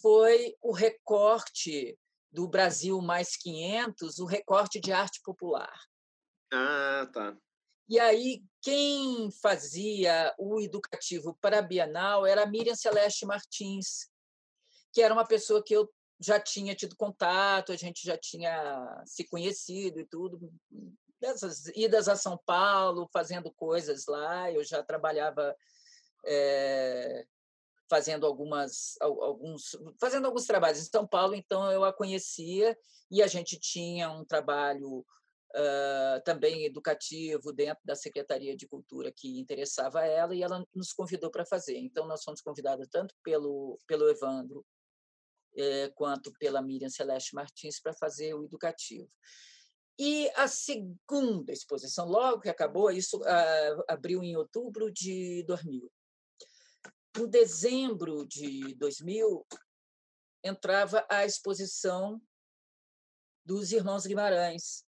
foi 0.00 0.54
o 0.62 0.72
recorte 0.72 1.98
do 2.30 2.48
Brasil 2.48 3.00
mais 3.00 3.37
500, 3.37 4.18
o 4.20 4.24
recorte 4.24 4.80
de 4.80 4.92
arte 4.92 5.20
popular. 5.24 5.76
Ah, 6.52 7.11
tá. 7.12 7.37
E 7.88 7.98
aí, 7.98 8.42
quem 8.62 9.31
fazia 9.31 10.35
o 10.38 10.61
educativo 10.61 11.37
para 11.40 11.59
a 11.59 11.62
Bienal 11.62 12.27
era 12.27 12.42
a 12.42 12.46
Miriam 12.46 12.75
Celeste 12.75 13.25
Martins, 13.25 14.09
que 14.92 15.03
era 15.03 15.14
uma 15.14 15.27
pessoa 15.27 15.62
que 15.62 15.75
eu 15.75 15.90
já 16.20 16.38
tinha 16.38 16.75
tido 16.75 16.94
contato, 16.96 17.73
a 17.73 17.77
gente 17.77 18.05
já 18.05 18.16
tinha 18.18 19.03
se 19.07 19.27
conhecido 19.27 20.01
e 20.01 20.07
tudo. 20.07 20.53
Dessas 21.18 21.66
idas 21.68 22.09
a 22.09 22.16
São 22.16 22.38
Paulo, 22.44 23.09
fazendo 23.12 23.51
coisas 23.53 24.07
lá, 24.07 24.51
eu 24.53 24.62
já 24.62 24.83
trabalhava 24.83 25.55
é, 26.27 27.25
fazendo 27.88 28.27
algumas 28.27 28.96
alguns 29.01 29.77
fazendo 29.99 30.27
alguns 30.27 30.44
trabalhos 30.44 30.81
em 30.81 30.90
São 30.90 31.07
Paulo, 31.07 31.35
então 31.35 31.70
eu 31.73 31.85
a 31.85 31.92
conhecia 31.92 32.77
e 33.11 33.23
a 33.23 33.27
gente 33.27 33.59
tinha 33.59 34.11
um 34.11 34.25
trabalho 34.25 35.05
uh, 35.54 36.22
também 36.24 36.64
educativo 36.64 37.52
dentro 37.52 37.82
da 37.84 37.94
Secretaria 37.94 38.56
de 38.56 38.66
Cultura 38.66 39.12
que 39.14 39.38
interessava 39.38 40.00
a 40.00 40.06
ela 40.06 40.34
e 40.34 40.42
ela 40.42 40.64
nos 40.74 40.92
convidou 40.92 41.30
para 41.30 41.46
fazer. 41.46 41.78
Então 41.78 42.06
nós 42.06 42.22
fomos 42.22 42.40
convidados 42.40 42.88
tanto 42.90 43.14
pelo 43.22 43.78
pelo 43.86 44.08
Evandro 44.08 44.64
eh, 45.56 45.90
quanto 45.96 46.32
pela 46.38 46.62
Miriam 46.62 46.88
Celeste 46.88 47.34
Martins 47.34 47.80
para 47.80 47.92
fazer 47.92 48.34
o 48.34 48.44
educativo. 48.44 49.10
E 49.98 50.30
a 50.36 50.46
segunda 50.46 51.52
exposição, 51.52 52.06
logo 52.06 52.40
que 52.40 52.48
acabou, 52.48 52.90
isso 52.90 53.18
uh, 53.18 53.84
abriu 53.88 54.22
em 54.22 54.36
outubro 54.36 54.90
de 54.90 55.42
2000. 55.46 55.92
Em 57.18 57.28
dezembro 57.28 58.26
de 58.26 58.74
2000, 58.76 59.46
entrava 60.44 61.04
a 61.10 61.26
exposição 61.26 62.22
dos 63.44 63.72
Irmãos 63.72 64.06
Guimarães, 64.06 64.84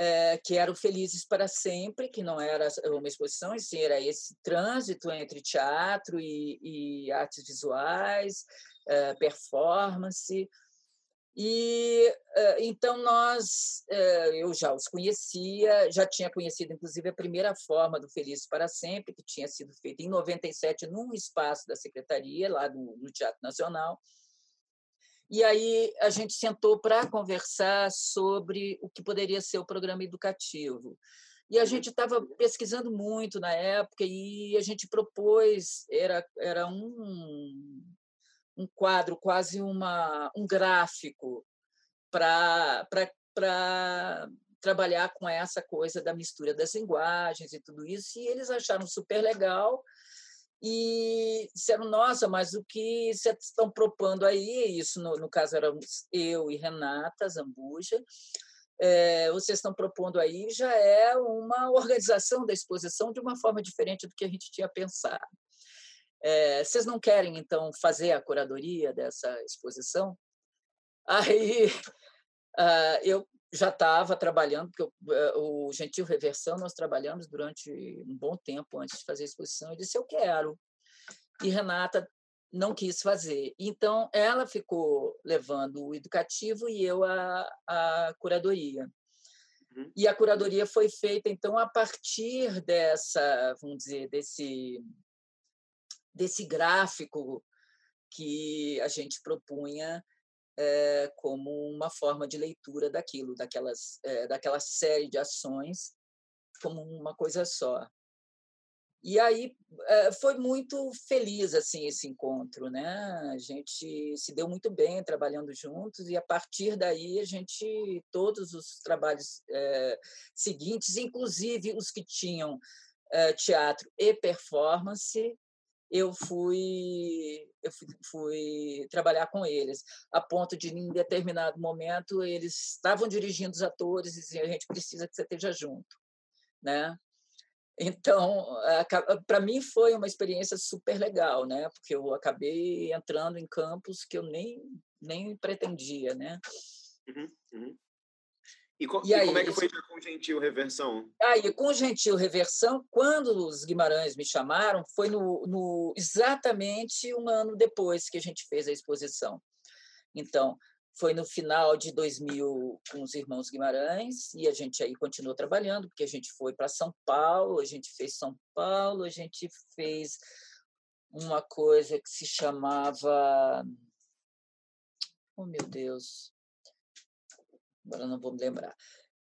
é, 0.00 0.38
que 0.38 0.56
era 0.56 0.70
o 0.70 0.76
Felizes 0.76 1.24
para 1.24 1.48
Sempre, 1.48 2.08
que 2.08 2.22
não 2.22 2.40
era 2.40 2.68
uma 2.86 3.08
exposição, 3.08 3.52
e 3.52 3.58
sim 3.58 3.80
era 3.80 4.00
esse 4.00 4.36
trânsito 4.44 5.10
entre 5.10 5.42
teatro 5.42 6.20
e, 6.20 6.60
e 6.62 7.10
artes 7.10 7.44
visuais, 7.44 8.44
é, 8.86 9.12
performance. 9.14 10.48
E 11.36 12.14
então 12.58 12.96
nós, 12.96 13.84
eu 14.34 14.52
já 14.52 14.74
os 14.74 14.88
conhecia, 14.88 15.88
já 15.88 16.04
tinha 16.04 16.28
conhecido 16.28 16.72
inclusive 16.72 17.08
a 17.08 17.14
primeira 17.14 17.54
forma 17.54 18.00
do 18.00 18.08
Feliz 18.08 18.44
para 18.44 18.66
Sempre, 18.66 19.14
que 19.14 19.22
tinha 19.22 19.46
sido 19.46 19.72
feita 19.80 20.02
em 20.02 20.08
97 20.08 20.88
num 20.88 21.12
espaço 21.12 21.64
da 21.68 21.76
secretaria 21.76 22.52
lá 22.52 22.68
no 22.68 23.12
Teatro 23.12 23.38
Nacional. 23.40 24.00
E 25.30 25.44
aí 25.44 25.92
a 26.00 26.08
gente 26.08 26.32
sentou 26.32 26.78
para 26.80 27.06
conversar 27.06 27.90
sobre 27.90 28.78
o 28.80 28.88
que 28.88 29.02
poderia 29.02 29.40
ser 29.40 29.58
o 29.58 29.66
programa 29.66 30.02
educativo. 30.02 30.98
E 31.50 31.58
a 31.58 31.64
gente 31.64 31.90
estava 31.90 32.24
pesquisando 32.36 32.90
muito 32.90 33.40
na 33.40 33.52
época 33.52 34.04
e 34.04 34.56
a 34.56 34.60
gente 34.60 34.88
propôs, 34.88 35.86
era, 35.90 36.26
era 36.38 36.66
um, 36.66 37.82
um 38.56 38.66
quadro, 38.74 39.16
quase 39.16 39.60
uma, 39.60 40.30
um 40.36 40.46
gráfico 40.46 41.44
para 42.10 42.86
trabalhar 44.60 45.12
com 45.14 45.28
essa 45.28 45.62
coisa 45.62 46.02
da 46.02 46.14
mistura 46.14 46.54
das 46.54 46.74
linguagens 46.74 47.52
e 47.52 47.60
tudo 47.60 47.86
isso. 47.86 48.18
E 48.18 48.26
eles 48.26 48.50
acharam 48.50 48.86
super 48.86 49.22
legal 49.22 49.82
e 50.62 51.48
disseram: 51.54 51.84
Nossa, 51.84 52.28
mas 52.28 52.54
o 52.54 52.64
que 52.64 53.12
vocês 53.14 53.36
estão 53.40 53.70
propondo 53.70 54.24
aí? 54.24 54.78
Isso, 54.78 55.00
no, 55.00 55.16
no 55.16 55.28
caso, 55.28 55.56
éramos 55.56 56.06
eu 56.12 56.50
e 56.50 56.56
Renata 56.56 57.28
Zambuja. 57.28 58.02
É, 58.80 59.30
vocês 59.32 59.58
estão 59.58 59.74
propondo 59.74 60.20
aí 60.20 60.48
já 60.50 60.72
é 60.72 61.16
uma 61.16 61.70
organização 61.72 62.46
da 62.46 62.52
exposição 62.52 63.12
de 63.12 63.18
uma 63.18 63.36
forma 63.36 63.60
diferente 63.60 64.06
do 64.06 64.14
que 64.16 64.24
a 64.24 64.28
gente 64.28 64.50
tinha 64.52 64.68
pensado. 64.68 65.26
É, 66.22 66.64
vocês 66.64 66.84
não 66.84 66.98
querem, 66.98 67.38
então, 67.38 67.70
fazer 67.80 68.12
a 68.12 68.22
curadoria 68.22 68.92
dessa 68.92 69.30
exposição? 69.44 70.16
Aí 71.06 71.66
uh, 71.66 72.98
eu 73.02 73.26
já 73.52 73.70
estava 73.70 74.16
trabalhando, 74.16 74.70
porque 74.70 74.82
uh, 74.82 75.38
o 75.38 75.72
Gentil 75.72 76.04
Reversão 76.04 76.56
nós 76.58 76.74
trabalhamos 76.74 77.26
durante 77.26 77.70
um 78.06 78.16
bom 78.16 78.36
tempo 78.36 78.78
antes 78.78 78.98
de 78.98 79.04
fazer 79.04 79.24
a 79.24 79.26
exposição. 79.26 79.70
Eu 79.70 79.76
disse, 79.76 79.96
eu 79.96 80.04
quero. 80.04 80.58
E 81.42 81.48
Renata 81.48 82.08
não 82.52 82.74
quis 82.74 83.00
fazer. 83.00 83.54
Então, 83.58 84.08
ela 84.12 84.46
ficou 84.46 85.18
levando 85.24 85.84
o 85.84 85.94
educativo 85.94 86.68
e 86.68 86.84
eu 86.84 87.04
a, 87.04 87.48
a 87.66 88.14
curadoria. 88.18 88.90
Uhum. 89.76 89.92
E 89.96 90.08
a 90.08 90.14
curadoria 90.14 90.66
foi 90.66 90.88
feita, 90.88 91.28
então, 91.28 91.56
a 91.58 91.68
partir 91.68 92.60
dessa, 92.62 93.54
vamos 93.60 93.78
dizer, 93.78 94.08
desse 94.08 94.82
desse 96.18 96.44
gráfico 96.44 97.44
que 98.10 98.80
a 98.80 98.88
gente 98.88 99.20
propunha 99.22 100.04
é, 100.60 101.12
como 101.14 101.70
uma 101.70 101.88
forma 101.88 102.26
de 102.26 102.36
leitura 102.36 102.90
daquilo, 102.90 103.34
daquelas, 103.36 104.00
é, 104.04 104.26
daquela 104.26 104.58
série 104.58 105.08
de 105.08 105.16
ações, 105.16 105.94
como 106.60 106.82
uma 106.82 107.14
coisa 107.14 107.44
só. 107.44 107.88
E 109.00 109.20
aí 109.20 109.56
é, 109.86 110.10
foi 110.10 110.36
muito 110.36 110.90
feliz 111.06 111.54
assim 111.54 111.86
esse 111.86 112.08
encontro, 112.08 112.68
né? 112.68 112.88
A 113.32 113.38
gente 113.38 114.16
se 114.16 114.34
deu 114.34 114.48
muito 114.48 114.68
bem 114.68 115.00
trabalhando 115.04 115.54
juntos 115.54 116.08
e 116.08 116.16
a 116.16 116.22
partir 116.22 116.76
daí 116.76 117.20
a 117.20 117.24
gente 117.24 118.02
todos 118.10 118.52
os 118.52 118.80
trabalhos 118.80 119.44
seguintes, 120.34 120.96
inclusive 120.96 121.72
os 121.76 121.92
que 121.92 122.04
tinham 122.04 122.58
teatro 123.36 123.88
e 123.96 124.12
performance, 124.12 125.38
eu 125.90 126.12
fui 126.12 127.46
eu 127.62 127.72
fui, 127.72 127.88
fui, 128.04 128.88
trabalhar 128.90 129.26
com 129.26 129.44
eles 129.44 129.82
a 130.12 130.20
ponto 130.20 130.56
de 130.56 130.68
em 130.68 130.92
determinado 130.92 131.58
momento 131.58 132.22
eles 132.22 132.74
estavam 132.74 133.08
dirigindo 133.08 133.52
os 133.52 133.62
atores 133.62 134.16
e 134.16 134.20
diziam 134.20 134.44
a 134.44 134.48
gente 134.48 134.66
precisa 134.66 135.08
que 135.08 135.14
você 135.14 135.22
esteja 135.22 135.52
junto 135.52 135.96
né? 136.62 136.96
Então 137.80 138.46
para 139.26 139.40
mim 139.40 139.60
foi 139.60 139.94
uma 139.94 140.06
experiência 140.06 140.56
super 140.56 140.98
legal 140.98 141.46
né? 141.46 141.68
Porque 141.70 141.94
eu 141.94 142.14
acabei 142.14 142.92
entrando 142.92 143.38
em 143.38 143.46
campos 143.46 144.04
que 144.04 144.18
eu 144.18 144.22
nem 144.22 144.62
nem 145.00 145.36
pretendia 145.36 146.14
né? 146.14 146.38
Uhum, 147.08 147.32
uhum. 147.52 147.78
E, 148.80 148.86
co 148.86 149.02
e, 149.04 149.08
e 149.08 149.14
aí, 149.14 149.26
como 149.26 149.38
é 149.38 149.44
que 149.44 149.52
foi 149.52 149.68
com 149.68 150.00
Gentil 150.00 150.38
Reversão? 150.38 151.10
Aí, 151.20 151.52
com 151.52 151.72
Gentil 151.72 152.14
Reversão, 152.14 152.84
quando 152.90 153.46
os 153.46 153.64
Guimarães 153.64 154.14
me 154.14 154.24
chamaram, 154.24 154.84
foi 154.94 155.08
no, 155.08 155.44
no, 155.46 155.92
exatamente 155.96 157.12
um 157.14 157.28
ano 157.28 157.56
depois 157.56 158.08
que 158.08 158.18
a 158.18 158.20
gente 158.20 158.46
fez 158.48 158.68
a 158.68 158.72
exposição. 158.72 159.42
Então, 160.14 160.56
foi 160.98 161.12
no 161.12 161.24
final 161.24 161.76
de 161.76 161.92
2000 161.92 162.80
com 162.90 163.02
os 163.02 163.14
irmãos 163.14 163.50
Guimarães 163.50 164.32
e 164.34 164.48
a 164.48 164.52
gente 164.52 164.82
aí 164.82 164.94
continuou 164.94 165.34
trabalhando, 165.34 165.88
porque 165.88 166.04
a 166.04 166.08
gente 166.08 166.30
foi 166.32 166.52
para 166.52 166.68
São 166.68 166.94
Paulo, 167.04 167.60
a 167.60 167.64
gente 167.64 167.90
fez 167.96 168.16
São 168.16 168.36
Paulo, 168.54 169.04
a 169.04 169.08
gente 169.08 169.48
fez 169.74 170.18
uma 171.10 171.42
coisa 171.42 171.98
que 172.00 172.08
se 172.08 172.26
chamava... 172.26 173.64
Oh, 175.36 175.46
meu 175.46 175.66
Deus! 175.68 176.32
Agora 177.88 178.06
não 178.06 178.20
vou 178.20 178.32
me 178.32 178.40
lembrar. 178.40 178.74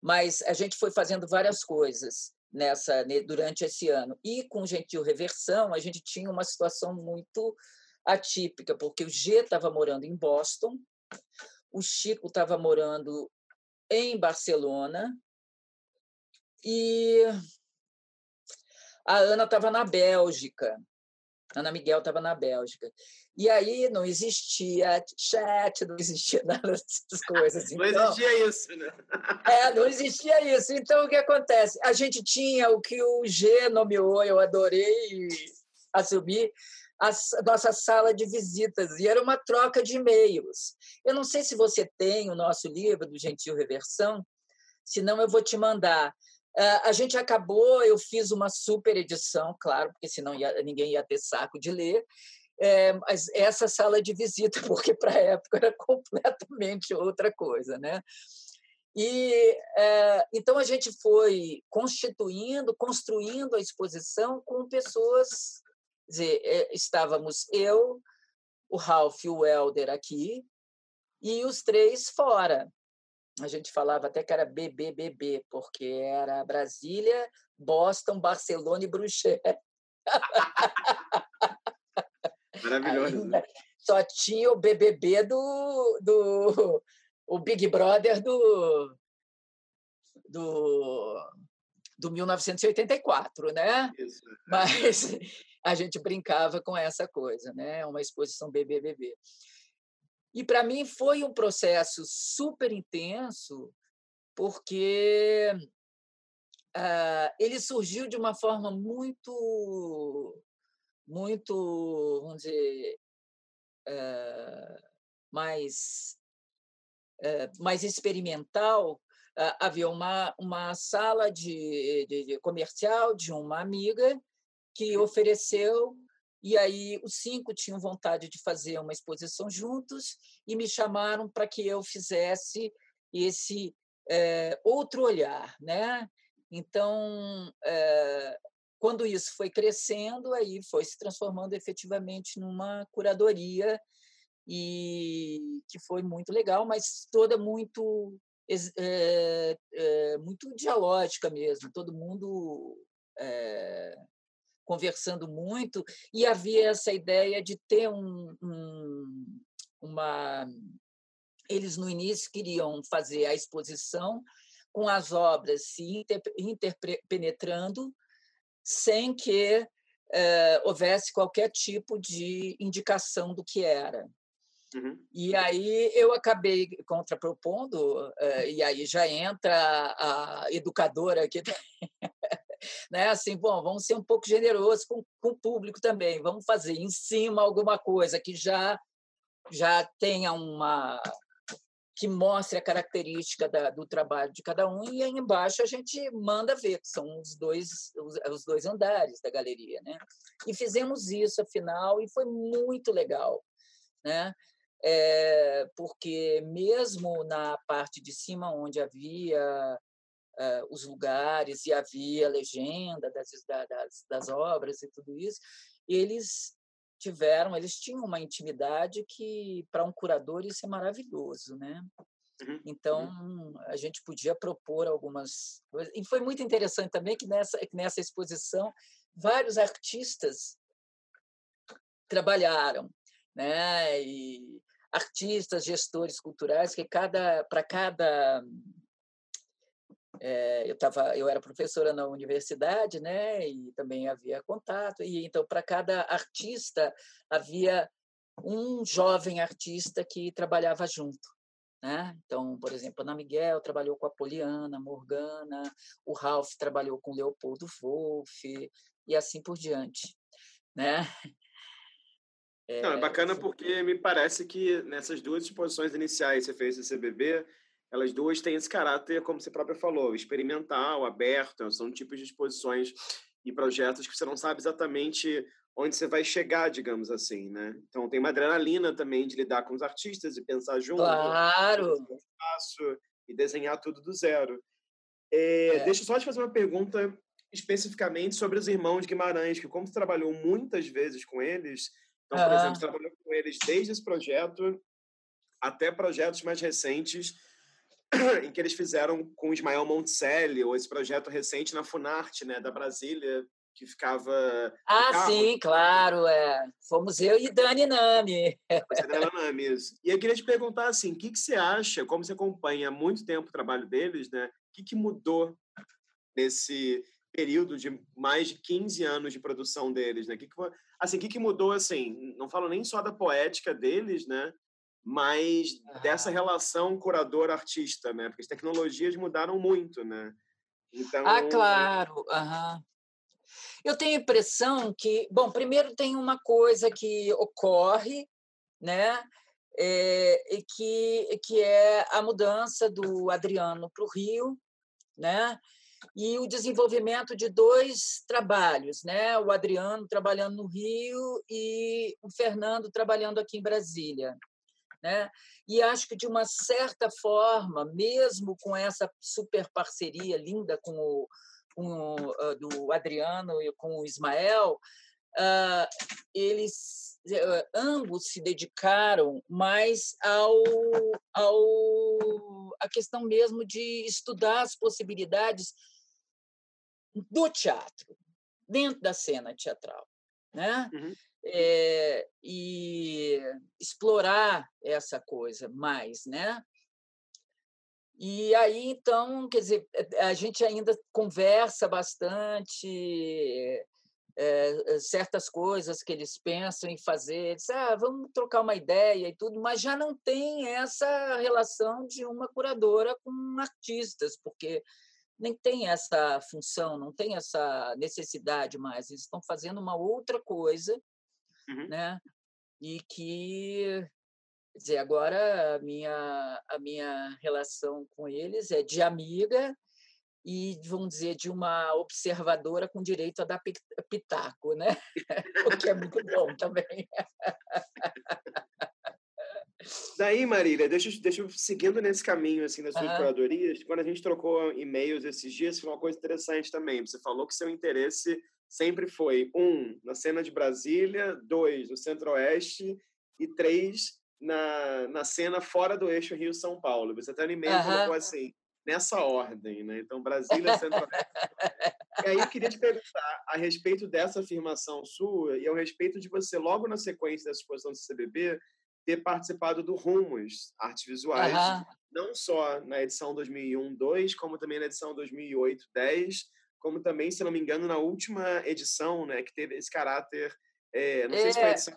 Mas 0.00 0.42
a 0.42 0.52
gente 0.52 0.76
foi 0.76 0.90
fazendo 0.90 1.26
várias 1.28 1.62
coisas 1.62 2.34
nessa 2.52 3.04
durante 3.26 3.64
esse 3.64 3.88
ano. 3.88 4.18
E 4.24 4.44
com 4.48 4.66
Gentil 4.66 5.02
Reversão, 5.02 5.74
a 5.74 5.78
gente 5.78 6.00
tinha 6.00 6.30
uma 6.30 6.44
situação 6.44 6.94
muito 6.94 7.56
atípica, 8.04 8.76
porque 8.76 9.04
o 9.04 9.08
G 9.10 9.40
estava 9.40 9.70
morando 9.70 10.04
em 10.04 10.16
Boston, 10.16 10.78
o 11.72 11.82
Chico 11.82 12.28
estava 12.28 12.56
morando 12.56 13.30
em 13.90 14.18
Barcelona 14.18 15.14
e 16.64 17.22
a 19.06 19.18
Ana 19.18 19.44
estava 19.44 19.70
na 19.70 19.84
Bélgica. 19.84 20.76
Ana 21.54 21.70
Miguel 21.70 21.98
estava 21.98 22.20
na 22.20 22.34
Bélgica. 22.34 22.90
E 23.36 23.50
aí 23.50 23.88
não 23.90 24.04
existia 24.04 25.04
chat, 25.16 25.84
não 25.84 25.96
existia 25.98 26.42
nada 26.46 26.72
dessas 26.72 27.20
coisas. 27.26 27.70
Então, 27.70 27.86
não 27.86 28.02
existia 28.04 28.48
isso, 28.48 28.76
né? 28.76 28.92
É, 29.46 29.74
não 29.74 29.86
existia 29.86 30.56
isso. 30.56 30.72
Então, 30.72 31.04
o 31.04 31.08
que 31.08 31.16
acontece? 31.16 31.78
A 31.84 31.92
gente 31.92 32.22
tinha 32.22 32.70
o 32.70 32.80
que 32.80 33.02
o 33.02 33.22
G 33.24 33.68
nomeou, 33.68 34.24
eu 34.24 34.38
adorei 34.38 35.28
assumir, 35.92 36.52
a 37.00 37.10
nossa 37.44 37.72
sala 37.72 38.14
de 38.14 38.24
visitas, 38.24 38.98
e 38.98 39.06
era 39.06 39.22
uma 39.22 39.36
troca 39.36 39.82
de 39.82 39.96
e-mails. 39.96 40.74
Eu 41.04 41.14
não 41.14 41.24
sei 41.24 41.42
se 41.42 41.54
você 41.54 41.90
tem 41.98 42.30
o 42.30 42.34
nosso 42.34 42.68
livro 42.68 43.06
do 43.06 43.18
Gentil 43.18 43.54
Reversão, 43.54 44.24
senão 44.84 45.20
eu 45.20 45.28
vou 45.28 45.42
te 45.42 45.56
mandar. 45.56 46.14
A 46.84 46.92
gente 46.92 47.16
acabou, 47.18 47.82
eu 47.84 47.98
fiz 47.98 48.30
uma 48.30 48.48
super 48.48 48.96
edição, 48.96 49.54
claro, 49.60 49.92
porque 49.92 50.08
senão 50.08 50.34
ia, 50.34 50.62
ninguém 50.62 50.92
ia 50.92 51.04
ter 51.04 51.18
saco 51.18 51.58
de 51.58 51.70
ler, 51.70 52.04
é, 52.58 52.94
mas 52.94 53.28
essa 53.34 53.68
sala 53.68 54.00
de 54.00 54.14
visita, 54.14 54.60
porque 54.66 54.94
para 54.94 55.12
a 55.12 55.18
época 55.18 55.58
era 55.58 55.74
completamente 55.76 56.94
outra 56.94 57.32
coisa, 57.32 57.78
né? 57.78 58.02
E 58.94 59.32
é, 59.76 60.26
então 60.32 60.56
a 60.56 60.64
gente 60.64 60.90
foi 61.02 61.62
constituindo, 61.68 62.74
construindo 62.74 63.54
a 63.54 63.60
exposição 63.60 64.40
com 64.42 64.66
pessoas, 64.66 65.60
dizer, 66.08 66.40
é, 66.42 66.74
estávamos 66.74 67.46
eu, 67.52 68.00
o 68.70 68.78
Ralph 68.78 69.22
e 69.22 69.28
o 69.28 69.44
Helder 69.44 69.90
aqui 69.90 70.42
e 71.22 71.44
os 71.44 71.62
três 71.62 72.08
fora. 72.08 72.72
A 73.42 73.48
gente 73.48 73.70
falava 73.70 74.06
até 74.06 74.22
que 74.22 74.32
era 74.32 74.46
BBBB, 74.46 75.44
porque 75.50 75.84
era 75.84 76.44
Brasília, 76.44 77.28
Boston, 77.58 78.18
Barcelona 78.18 78.84
e 78.84 78.88
Bruxelas. 78.88 79.40
Maravilhoso. 82.62 83.22
Ainda 83.22 83.44
só 83.78 84.02
tinha 84.02 84.50
o 84.50 84.56
BBB 84.56 85.22
do, 85.22 85.98
do 86.02 86.82
o 87.26 87.38
Big 87.38 87.68
Brother 87.68 88.22
do, 88.22 88.96
do, 90.28 91.30
do 91.98 92.10
1984, 92.10 93.52
né? 93.52 93.92
Isso. 93.98 94.22
Mas 94.48 95.16
a 95.64 95.74
gente 95.74 95.98
brincava 95.98 96.60
com 96.60 96.76
essa 96.76 97.06
coisa, 97.06 97.52
né? 97.52 97.86
Uma 97.86 98.00
exposição 98.00 98.50
BBBB. 98.50 99.16
E 100.36 100.44
para 100.44 100.62
mim 100.62 100.84
foi 100.84 101.24
um 101.24 101.32
processo 101.32 102.02
super 102.04 102.70
intenso, 102.70 103.72
porque 104.34 105.50
uh, 106.76 107.34
ele 107.40 107.58
surgiu 107.58 108.06
de 108.06 108.18
uma 108.18 108.34
forma 108.34 108.70
muito, 108.70 110.38
muito, 111.08 112.20
vamos 112.20 112.42
dizer, 112.42 112.98
uh, 113.88 114.82
mais, 115.32 116.18
uh, 117.20 117.62
mais 117.64 117.82
experimental. 117.82 119.00
havia 119.58 119.88
uma, 119.88 120.34
uma 120.38 120.74
sala 120.74 121.30
de, 121.30 122.04
de, 122.10 122.26
de 122.26 122.38
comercial 122.40 123.14
de 123.14 123.32
uma 123.32 123.58
amiga 123.58 124.20
que 124.74 124.98
ofereceu 124.98 125.96
e 126.42 126.56
aí 126.56 127.00
os 127.02 127.14
cinco 127.16 127.54
tinham 127.54 127.78
vontade 127.78 128.28
de 128.28 128.40
fazer 128.42 128.78
uma 128.78 128.92
exposição 128.92 129.48
juntos 129.50 130.16
e 130.46 130.54
me 130.54 130.68
chamaram 130.68 131.28
para 131.28 131.46
que 131.46 131.66
eu 131.66 131.82
fizesse 131.82 132.72
esse 133.12 133.74
é, 134.08 134.58
outro 134.64 135.02
olhar, 135.02 135.56
né? 135.60 136.08
Então, 136.50 137.52
é, 137.64 138.38
quando 138.78 139.04
isso 139.04 139.34
foi 139.36 139.50
crescendo, 139.50 140.32
aí 140.32 140.60
foi 140.70 140.84
se 140.84 140.96
transformando 140.98 141.54
efetivamente 141.54 142.38
numa 142.38 142.86
curadoria 142.92 143.80
e 144.46 145.60
que 145.68 145.78
foi 145.80 146.02
muito 146.02 146.32
legal, 146.32 146.64
mas 146.64 147.08
toda 147.10 147.36
muito 147.36 148.16
é, 148.78 149.58
muito 150.18 150.54
dialógica 150.54 151.28
mesmo, 151.28 151.72
todo 151.72 151.92
mundo 151.92 152.78
conversando 154.66 155.26
muito, 155.26 155.82
e 156.12 156.26
havia 156.26 156.70
essa 156.70 156.92
ideia 156.92 157.42
de 157.42 157.58
ter 157.66 157.88
um, 157.88 158.36
um, 158.42 159.40
uma. 159.80 160.46
Eles, 161.48 161.76
no 161.76 161.88
início, 161.88 162.30
queriam 162.30 162.82
fazer 162.90 163.24
a 163.24 163.34
exposição 163.34 164.22
com 164.72 164.88
as 164.88 165.12
obras 165.12 165.68
se 165.68 165.82
inter, 165.82 166.20
interpenetrando, 166.36 167.94
sem 168.62 169.14
que 169.14 169.66
eh, 170.12 170.62
houvesse 170.64 171.12
qualquer 171.12 171.50
tipo 171.50 171.98
de 171.98 172.56
indicação 172.60 173.32
do 173.32 173.44
que 173.44 173.64
era. 173.64 174.06
Uhum. 174.74 174.98
E 175.12 175.34
aí 175.34 175.90
eu 175.94 176.12
acabei 176.12 176.68
contrapropondo, 176.84 178.12
eh, 178.18 178.50
e 178.50 178.62
aí 178.62 178.84
já 178.84 179.08
entra 179.08 179.54
a 179.98 180.46
educadora 180.50 181.28
que 181.28 181.42
né? 182.90 183.08
Assim, 183.08 183.36
bom, 183.36 183.62
vamos 183.62 183.84
ser 183.84 183.94
um 183.94 184.04
pouco 184.04 184.28
generosos 184.28 184.84
com, 184.84 185.04
com 185.20 185.30
o 185.30 185.36
público 185.36 185.80
também, 185.80 186.22
vamos 186.22 186.44
fazer 186.44 186.74
em 186.74 186.88
cima 186.88 187.42
alguma 187.42 187.78
coisa 187.78 188.20
que 188.20 188.34
já 188.34 188.78
já 189.52 189.88
tenha 190.00 190.32
uma 190.32 191.00
que 191.96 192.06
mostre 192.06 192.58
a 192.58 192.62
característica 192.62 193.48
da, 193.48 193.70
do 193.70 193.86
trabalho 193.86 194.30
de 194.30 194.42
cada 194.42 194.68
um 194.68 194.84
e 194.92 195.02
aí 195.02 195.10
embaixo 195.10 195.62
a 195.62 195.66
gente 195.66 196.10
manda 196.10 196.54
ver 196.54 196.78
que 196.78 196.88
são 196.88 197.20
os 197.20 197.34
dois 197.36 197.92
os, 197.96 198.16
os 198.30 198.44
dois 198.44 198.66
andares 198.66 199.18
da 199.22 199.30
galeria, 199.30 199.80
né? 199.82 199.96
E 200.46 200.54
fizemos 200.54 201.10
isso 201.10 201.40
afinal 201.40 202.00
e 202.00 202.08
foi 202.10 202.26
muito 202.26 202.92
legal, 202.92 203.42
né? 204.04 204.34
É, 204.84 205.66
porque 205.74 206.42
mesmo 206.46 207.24
na 207.24 207.56
parte 207.66 208.00
de 208.02 208.12
cima 208.12 208.54
onde 208.54 208.78
havia 208.78 209.78
uh, 210.38 210.66
os 210.70 210.84
lugares 210.84 211.66
e 211.66 211.72
havia 211.72 212.28
legenda 212.28 213.10
das, 213.10 213.30
das, 213.46 214.04
das 214.08 214.28
obras 214.28 214.82
e 214.82 214.88
tudo 214.88 215.16
isso, 215.18 215.40
eles 215.88 216.54
tiveram, 216.98 217.56
eles 217.56 217.78
tinham 217.78 218.04
uma 218.04 218.20
intimidade 218.20 219.04
que 219.08 219.66
para 219.70 219.84
um 219.84 219.92
curador 219.92 220.44
isso 220.44 220.66
é 220.66 220.68
maravilhoso, 220.68 221.56
né? 221.56 221.82
Uhum, 222.42 222.54
uhum. 222.54 222.60
Então 222.66 223.54
a 223.66 223.76
gente 223.76 224.02
podia 224.02 224.34
propor 224.34 224.86
algumas 224.86 225.62
coisas 225.70 225.92
e 225.94 226.04
foi 226.04 226.20
muito 226.20 226.42
interessante 226.42 226.90
também 226.90 227.16
que 227.16 227.26
nessa 227.26 227.58
que 227.58 227.74
nessa 227.74 228.00
exposição 228.00 228.72
vários 229.14 229.56
artistas 229.56 230.56
trabalharam, 232.08 232.90
né? 233.34 234.02
E 234.02 234.60
artistas, 234.92 235.64
gestores 235.64 236.20
culturais 236.20 236.74
que 236.74 236.84
cada 236.84 237.44
para 237.44 237.62
cada 237.62 238.42
é, 240.20 240.70
eu 240.70 240.76
tava, 240.76 241.16
eu 241.16 241.28
era 241.28 241.40
professora 241.40 241.92
na 241.92 242.06
universidade, 242.06 243.00
né? 243.00 243.46
E 243.48 243.72
também 243.72 244.08
havia 244.08 244.42
contato. 244.42 245.02
E 245.02 245.24
então 245.24 245.46
para 245.46 245.62
cada 245.62 246.02
artista 246.02 246.94
havia 247.30 247.88
um 248.44 248.84
jovem 248.84 249.40
artista 249.40 250.04
que 250.04 250.32
trabalhava 250.32 250.86
junto. 250.86 251.36
Né? 251.82 252.16
Então, 252.24 252.58
por 252.58 252.72
exemplo, 252.72 253.02
Ana 253.02 253.14
Miguel 253.14 253.60
trabalhou 253.60 253.96
com 253.96 254.06
a 254.06 254.10
Poliana 254.10 254.80
Morgana, 254.80 255.62
o 256.04 256.14
Ralph 256.14 256.50
trabalhou 256.58 256.98
com 256.98 257.14
Leopoldo 257.14 257.66
Wolff 257.80 258.70
e 259.06 259.14
assim 259.14 259.42
por 259.42 259.56
diante, 259.56 260.16
né? 260.74 261.06
É, 262.68 262.82
Não, 262.82 262.94
é 262.94 262.96
bacana 263.00 263.36
porque 263.36 263.82
me 263.82 263.96
parece 263.96 264.44
que 264.44 264.82
nessas 264.82 265.20
duas 265.20 265.44
exposições 265.44 265.94
iniciais 265.94 266.44
você 266.44 266.54
fez 266.54 266.76
esse 266.76 266.96
CBB, 266.96 267.46
elas 267.92 268.12
duas 268.12 268.40
têm 268.40 268.54
esse 268.54 268.68
caráter, 268.68 269.22
como 269.22 269.40
você 269.40 269.50
própria 269.50 269.76
falou, 269.76 270.14
experimental, 270.14 271.04
aberto, 271.04 271.70
são 271.70 271.92
tipos 271.92 272.18
de 272.18 272.24
exposições 272.24 272.92
e 273.44 273.52
projetos 273.52 274.06
que 274.06 274.16
você 274.16 274.24
não 274.24 274.36
sabe 274.36 274.60
exatamente 274.60 275.44
onde 275.76 275.94
você 275.94 276.06
vai 276.06 276.24
chegar, 276.24 276.70
digamos 276.70 277.10
assim, 277.10 277.50
né? 277.50 277.74
Então 277.88 278.08
tem 278.08 278.18
uma 278.18 278.30
adrenalina 278.30 278.94
também 278.94 279.26
de 279.26 279.36
lidar 279.36 279.62
com 279.62 279.74
os 279.74 279.82
artistas 279.82 280.36
e 280.36 280.44
pensar 280.44 280.80
junto, 280.80 281.02
claro, 281.02 281.92
espaço 281.92 282.98
e 283.28 283.34
desenhar 283.34 283.78
tudo 283.80 284.00
do 284.00 284.12
zero. 284.12 284.60
É, 285.30 285.76
é. 285.76 285.84
Deixa 285.84 286.02
eu 286.02 286.06
só 286.06 286.18
te 286.18 286.24
fazer 286.24 286.40
uma 286.40 286.52
pergunta 286.52 287.16
especificamente 287.52 288.34
sobre 288.34 288.58
os 288.58 288.68
irmãos 288.68 289.06
Guimarães, 289.06 289.60
que 289.60 289.68
como 289.68 289.86
você 289.86 289.92
trabalhou 289.92 290.32
muitas 290.32 290.86
vezes 290.88 291.24
com 291.24 291.42
eles, 291.42 291.90
então, 292.26 292.44
por 292.44 292.56
exemplo, 292.56 292.74
você 292.74 292.80
trabalhou 292.80 293.12
com 293.24 293.34
eles 293.34 293.56
desde 293.64 293.92
esse 293.92 294.02
projeto 294.02 294.82
até 295.60 295.92
projetos 295.92 296.42
mais 296.42 296.60
recentes 296.60 297.34
em 298.44 298.52
que 298.52 298.60
eles 298.60 298.72
fizeram 298.72 299.24
com 299.34 299.50
o 299.50 299.54
Ismael 299.54 299.84
Monticelli, 299.84 300.62
ou 300.62 300.76
esse 300.76 300.88
projeto 300.88 301.30
recente 301.30 301.74
na 301.74 301.84
Funarte, 301.84 302.44
né, 302.44 302.60
da 302.60 302.70
Brasília, 302.70 303.46
que 303.76 303.86
ficava. 303.86 304.74
Ah, 304.86 305.26
sim, 305.26 305.58
claro, 305.58 306.26
é. 306.26 306.66
Fomos 306.88 307.20
eu 307.20 307.38
e 307.38 307.50
Dani 307.50 307.86
Nami. 307.86 308.58
Você 308.90 309.06
Dani 309.06 309.30
Nami, 309.32 309.66
isso. 309.66 309.94
E 310.02 310.10
eu 310.10 310.18
queria 310.18 310.34
te 310.34 310.44
perguntar 310.44 310.88
assim, 310.88 311.12
o 311.12 311.16
que, 311.16 311.30
que 311.30 311.38
você 311.38 311.54
acha, 311.54 312.04
como 312.04 312.24
você 312.24 312.32
acompanha 312.32 312.88
há 312.88 312.90
muito 312.90 313.24
tempo 313.24 313.48
o 313.48 313.52
trabalho 313.52 313.86
deles, 313.86 314.30
né? 314.30 314.46
O 314.46 314.50
que, 314.72 314.82
que 314.82 314.96
mudou 314.96 315.56
nesse 316.34 317.04
período 317.32 317.76
de 317.76 318.00
mais 318.16 318.48
de 318.48 318.54
15 318.54 319.04
anos 319.04 319.32
de 319.32 319.38
produção 319.38 319.92
deles, 319.92 320.26
né? 320.26 320.36
Que 320.36 320.46
que, 320.46 320.54
assim, 320.98 321.18
o 321.18 321.20
que, 321.20 321.28
que 321.28 321.38
mudou, 321.38 321.72
assim, 321.72 322.34
não 322.38 322.48
falo 322.48 322.68
nem 322.68 322.82
só 322.82 323.02
da 323.02 323.12
poética 323.12 323.74
deles, 323.74 324.26
né? 324.26 324.52
Mas 325.08 325.80
dessa 326.02 326.30
relação 326.30 326.98
curador-artista, 326.98 328.12
né? 328.12 328.28
Porque 328.28 328.42
as 328.42 328.48
tecnologias 328.48 329.14
mudaram 329.14 329.56
muito, 329.56 330.04
né? 330.04 330.34
Então... 330.92 331.24
Ah, 331.24 331.48
claro. 331.48 332.24
Uhum. 332.28 332.82
Eu 333.84 333.96
tenho 333.96 334.18
a 334.18 334.20
impressão 334.20 334.92
que, 334.98 335.28
bom, 335.30 335.52
primeiro 335.52 335.94
tem 335.94 336.16
uma 336.16 336.36
coisa 336.40 336.90
que 336.90 337.32
ocorre, 337.34 338.28
né? 338.80 339.22
É, 339.78 340.42
que, 340.74 341.40
que 341.44 341.62
é 341.62 342.04
a 342.10 342.20
mudança 342.20 342.90
do 342.90 343.30
Adriano 343.30 343.88
para 343.94 344.04
o 344.04 344.10
Rio, 344.12 344.58
né? 345.16 345.56
e 346.14 346.38
o 346.38 346.46
desenvolvimento 346.46 347.36
de 347.36 347.48
dois 347.48 348.24
trabalhos, 348.26 349.02
né? 349.02 349.38
O 349.38 349.50
Adriano 349.50 350.06
trabalhando 350.08 350.56
no 350.56 350.66
Rio 350.66 351.42
e 351.48 352.16
o 352.22 352.30
Fernando 352.30 352.90
trabalhando 352.90 353.38
aqui 353.38 353.58
em 353.58 353.62
Brasília, 353.62 354.36
né? 355.06 355.30
E 355.68 355.80
acho 355.80 356.08
que 356.08 356.16
de 356.16 356.26
uma 356.26 356.44
certa 356.44 357.08
forma, 357.22 357.84
mesmo 357.94 358.56
com 358.60 358.74
essa 358.74 359.08
super 359.20 359.68
parceria 359.72 360.36
linda 360.36 360.76
com 360.82 360.98
o, 360.98 361.28
com 361.76 361.86
o 361.86 362.30
uh, 362.30 362.56
do 362.56 362.92
Adriano 362.92 363.62
e 363.62 363.72
com 363.74 364.00
o 364.00 364.04
Ismael, 364.04 364.80
uh, 365.38 365.86
eles 366.34 367.20
uh, 367.28 367.68
ambos 367.72 368.24
se 368.24 368.42
dedicaram 368.42 369.40
mais 369.48 370.16
ao, 370.20 370.60
ao 371.32 372.74
a 372.80 372.88
questão 372.88 373.22
mesmo 373.22 373.64
de 373.64 374.04
estudar 374.06 374.62
as 374.62 374.74
possibilidades 374.74 375.72
do 377.30 377.48
teatro 377.48 378.18
dentro 378.68 379.00
da 379.00 379.14
cena 379.14 379.54
teatral, 379.54 380.06
né? 380.56 380.90
Uhum. 380.92 381.14
É, 381.44 382.28
e 382.42 383.40
explorar 383.78 384.68
essa 384.82 385.20
coisa 385.20 385.68
mais, 385.68 386.24
né? 386.26 386.60
E 388.18 388.54
aí, 388.54 388.88
então, 388.88 389.46
quer 389.48 389.60
dizer, 389.60 389.86
a 390.20 390.32
gente 390.32 390.64
ainda 390.64 390.98
conversa 391.12 391.86
bastante, 391.86 392.88
é, 394.34 394.98
certas 394.98 395.50
coisas 395.50 396.02
que 396.02 396.12
eles 396.12 396.38
pensam 396.38 396.88
em 396.88 396.96
fazer, 396.96 397.56
diz, 397.56 397.68
ah, 397.68 397.94
vamos 397.94 398.30
trocar 398.32 398.62
uma 398.62 398.74
ideia 398.74 399.28
e 399.28 399.36
tudo, 399.36 399.60
mas 399.60 399.82
já 399.82 399.94
não 399.94 400.16
tem 400.16 400.66
essa 400.68 401.36
relação 401.36 402.06
de 402.06 402.24
uma 402.24 402.48
curadora 402.48 403.14
com 403.22 403.56
artistas, 403.60 404.38
porque 404.42 404.82
nem 405.38 405.54
tem 405.54 405.88
essa 405.88 406.40
função, 406.40 406.98
não 406.98 407.12
tem 407.12 407.36
essa 407.36 407.94
necessidade 407.96 408.78
mais. 408.78 409.10
Eles 409.10 409.22
estão 409.22 409.40
fazendo 409.42 409.80
uma 409.80 409.94
outra 409.94 410.40
coisa, 410.40 410.94
uhum. 411.68 411.88
né? 411.88 412.18
E 412.80 413.00
que, 413.08 414.06
quer 414.72 414.78
dizer, 414.78 414.98
agora 414.98 415.76
a 415.76 415.78
minha 415.78 416.62
a 416.68 416.78
minha 416.78 417.36
relação 417.42 418.06
com 418.16 418.28
eles 418.28 418.70
é 418.70 418.82
de 418.82 419.02
amiga 419.02 419.76
e, 420.44 420.80
vamos 420.84 421.08
dizer, 421.08 421.34
de 421.34 421.50
uma 421.50 421.92
observadora 421.94 422.88
com 422.88 423.02
direito 423.02 423.40
a 423.40 423.44
dar 423.44 423.60
pitaco, 424.08 424.74
né? 424.74 424.86
o 425.66 425.76
que 425.76 425.88
é 425.90 425.94
muito 425.94 426.24
bom 426.24 426.54
também. 426.56 427.08
Daí, 430.18 430.46
Marília, 430.46 430.88
deixa, 430.88 431.10
deixa 431.20 431.42
eu 431.42 431.48
seguindo 431.50 432.00
nesse 432.00 432.22
caminho 432.22 432.64
assim 432.64 432.82
das 432.82 432.92
suas 432.92 433.06
uhum. 433.06 433.16
curadorias. 433.16 433.82
Quando 433.84 434.00
a 434.00 434.04
gente 434.04 434.22
trocou 434.22 434.72
e-mails 434.72 435.24
esses 435.24 435.52
dias, 435.52 435.80
foi 435.80 435.90
uma 435.90 435.98
coisa 435.98 436.18
interessante 436.18 436.70
também. 436.70 437.04
Você 437.04 437.18
falou 437.20 437.46
que 437.46 437.54
seu 437.54 437.68
interesse 437.68 438.40
sempre 438.68 439.08
foi 439.08 439.50
um 439.54 439.98
na 440.04 440.14
cena 440.14 440.42
de 440.42 440.50
Brasília, 440.50 441.34
dois 441.44 441.88
no 441.88 441.96
Centro-Oeste 441.96 442.98
e 443.38 443.46
três 443.46 444.18
na, 444.40 445.08
na 445.08 445.24
cena 445.24 445.60
fora 445.60 445.96
do 445.96 446.10
eixo 446.10 446.34
Rio-São 446.34 446.80
Paulo. 446.80 447.14
Você 447.14 447.30
até 447.30 447.46
no 447.46 447.52
e-mail 447.52 447.76
uhum. 447.76 447.84
colocou 447.84 448.14
assim 448.14 448.54
nessa 448.86 449.20
ordem, 449.20 449.82
né? 449.82 449.98
Então, 449.98 450.22
Brasília, 450.22 450.78
Centro-Oeste. 450.78 451.26
e 452.24 452.28
aí 452.28 452.38
eu 452.38 452.48
queria 452.48 452.68
te 452.68 452.78
perguntar 452.78 453.44
a 453.48 453.56
respeito 453.56 454.06
dessa 454.06 454.40
afirmação 454.40 455.04
sua 455.04 455.58
e 455.58 455.66
ao 455.66 455.74
respeito 455.74 456.20
de 456.20 456.28
você, 456.28 456.56
logo 456.56 456.86
na 456.86 456.96
sequência 456.96 457.46
da 457.46 457.50
exposição 457.50 457.92
do 457.92 457.98
CBB, 457.98 458.58
ter 459.06 459.22
participado 459.22 459.82
do 459.82 459.94
Rumos 459.94 460.74
Artes 460.78 461.04
Visuais, 461.06 461.54
uhum. 461.54 461.84
não 462.12 462.34
só 462.34 462.80
na 462.80 463.02
edição 463.02 463.34
2001-2, 463.34 464.34
como 464.36 464.58
também 464.58 464.80
na 464.80 464.86
edição 464.86 465.14
2008-10, 465.14 466.44
como 466.80 467.00
também, 467.00 467.30
se 467.30 467.42
não 467.44 467.50
me 467.50 467.60
engano, 467.60 467.86
na 467.86 467.96
última 467.96 468.62
edição, 468.66 469.24
né, 469.24 469.42
que 469.42 469.54
teve 469.54 469.76
esse 469.76 469.90
caráter, 469.90 470.54
é, 470.92 471.26
não 471.28 471.36
sei 471.38 471.48
é, 471.48 471.52
se 471.52 471.60
foi 471.60 471.68
a 471.68 471.70
edição 471.72 471.94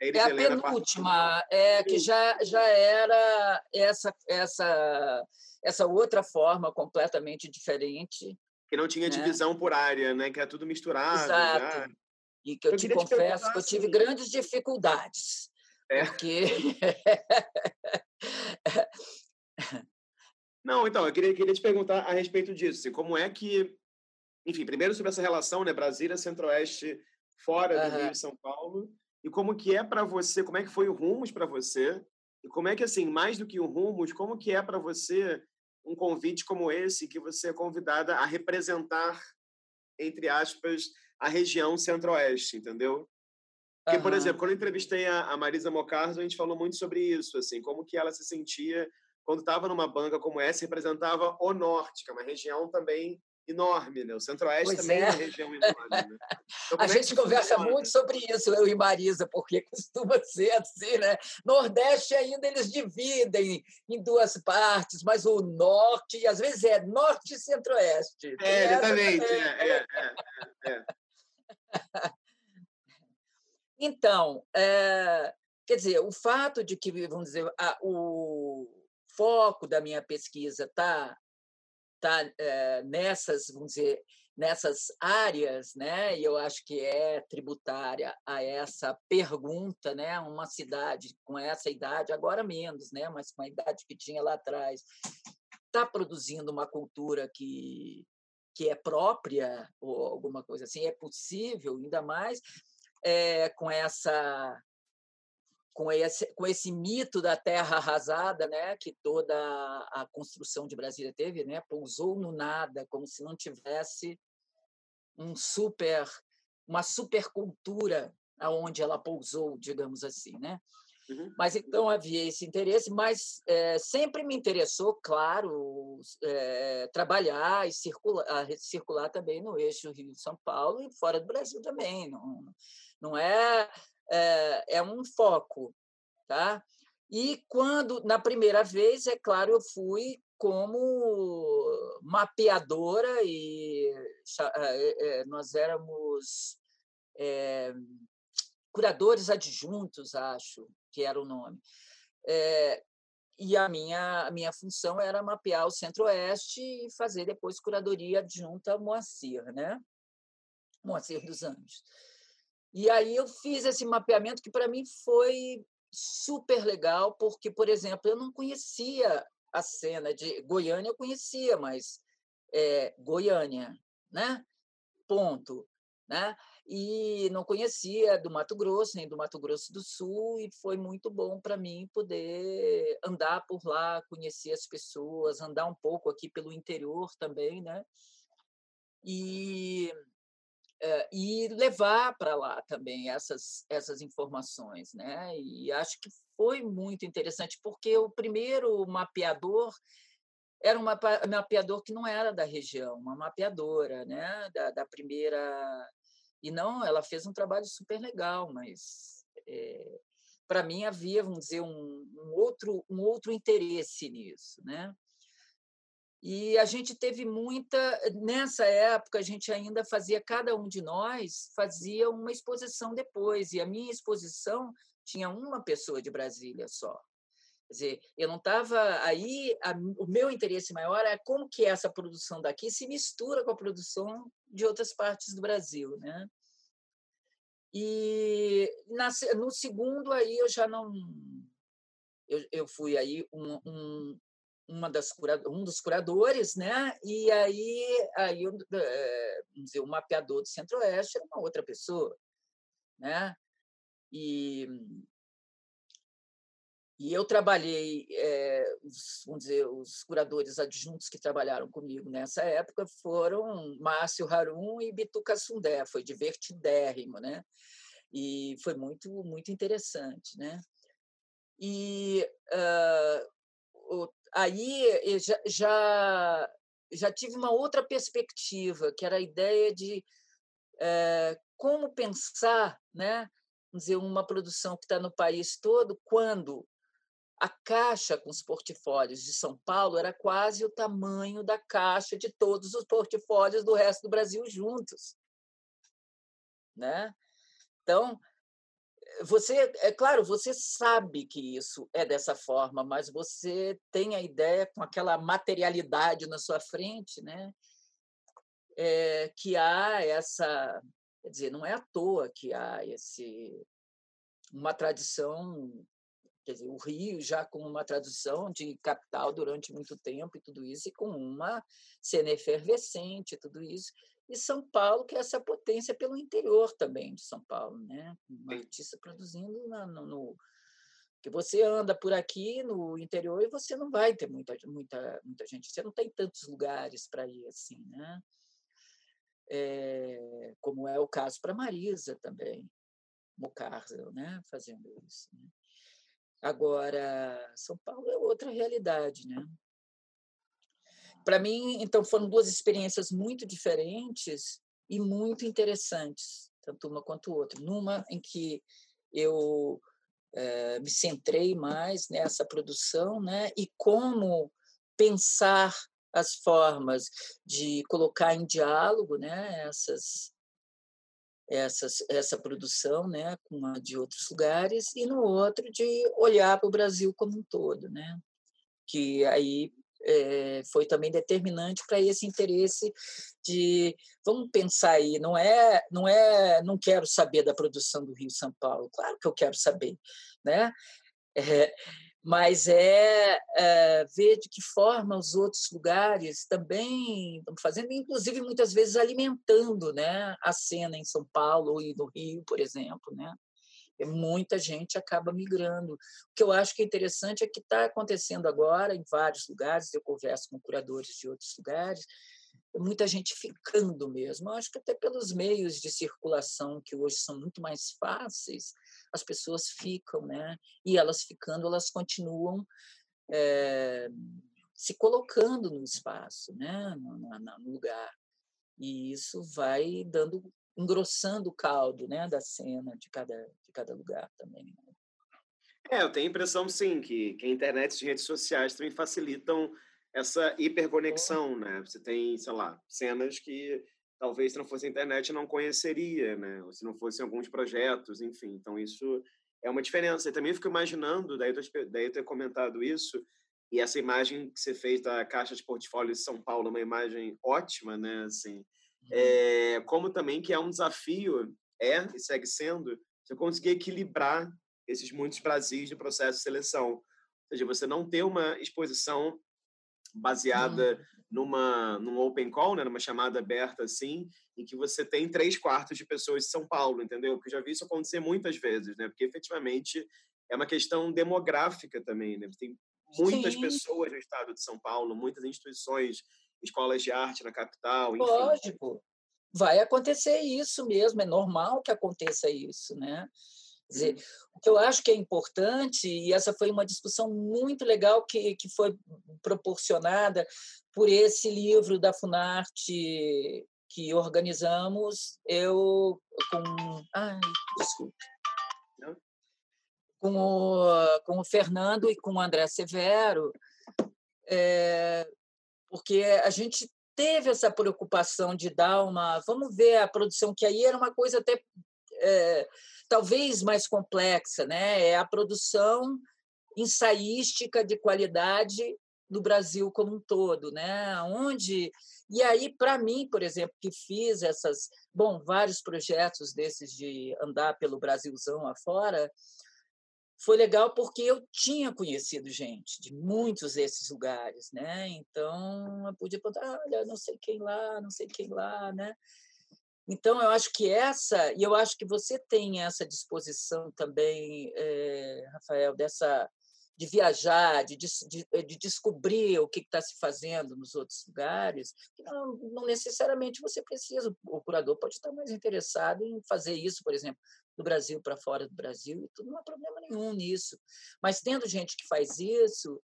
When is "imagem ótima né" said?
456.80-458.24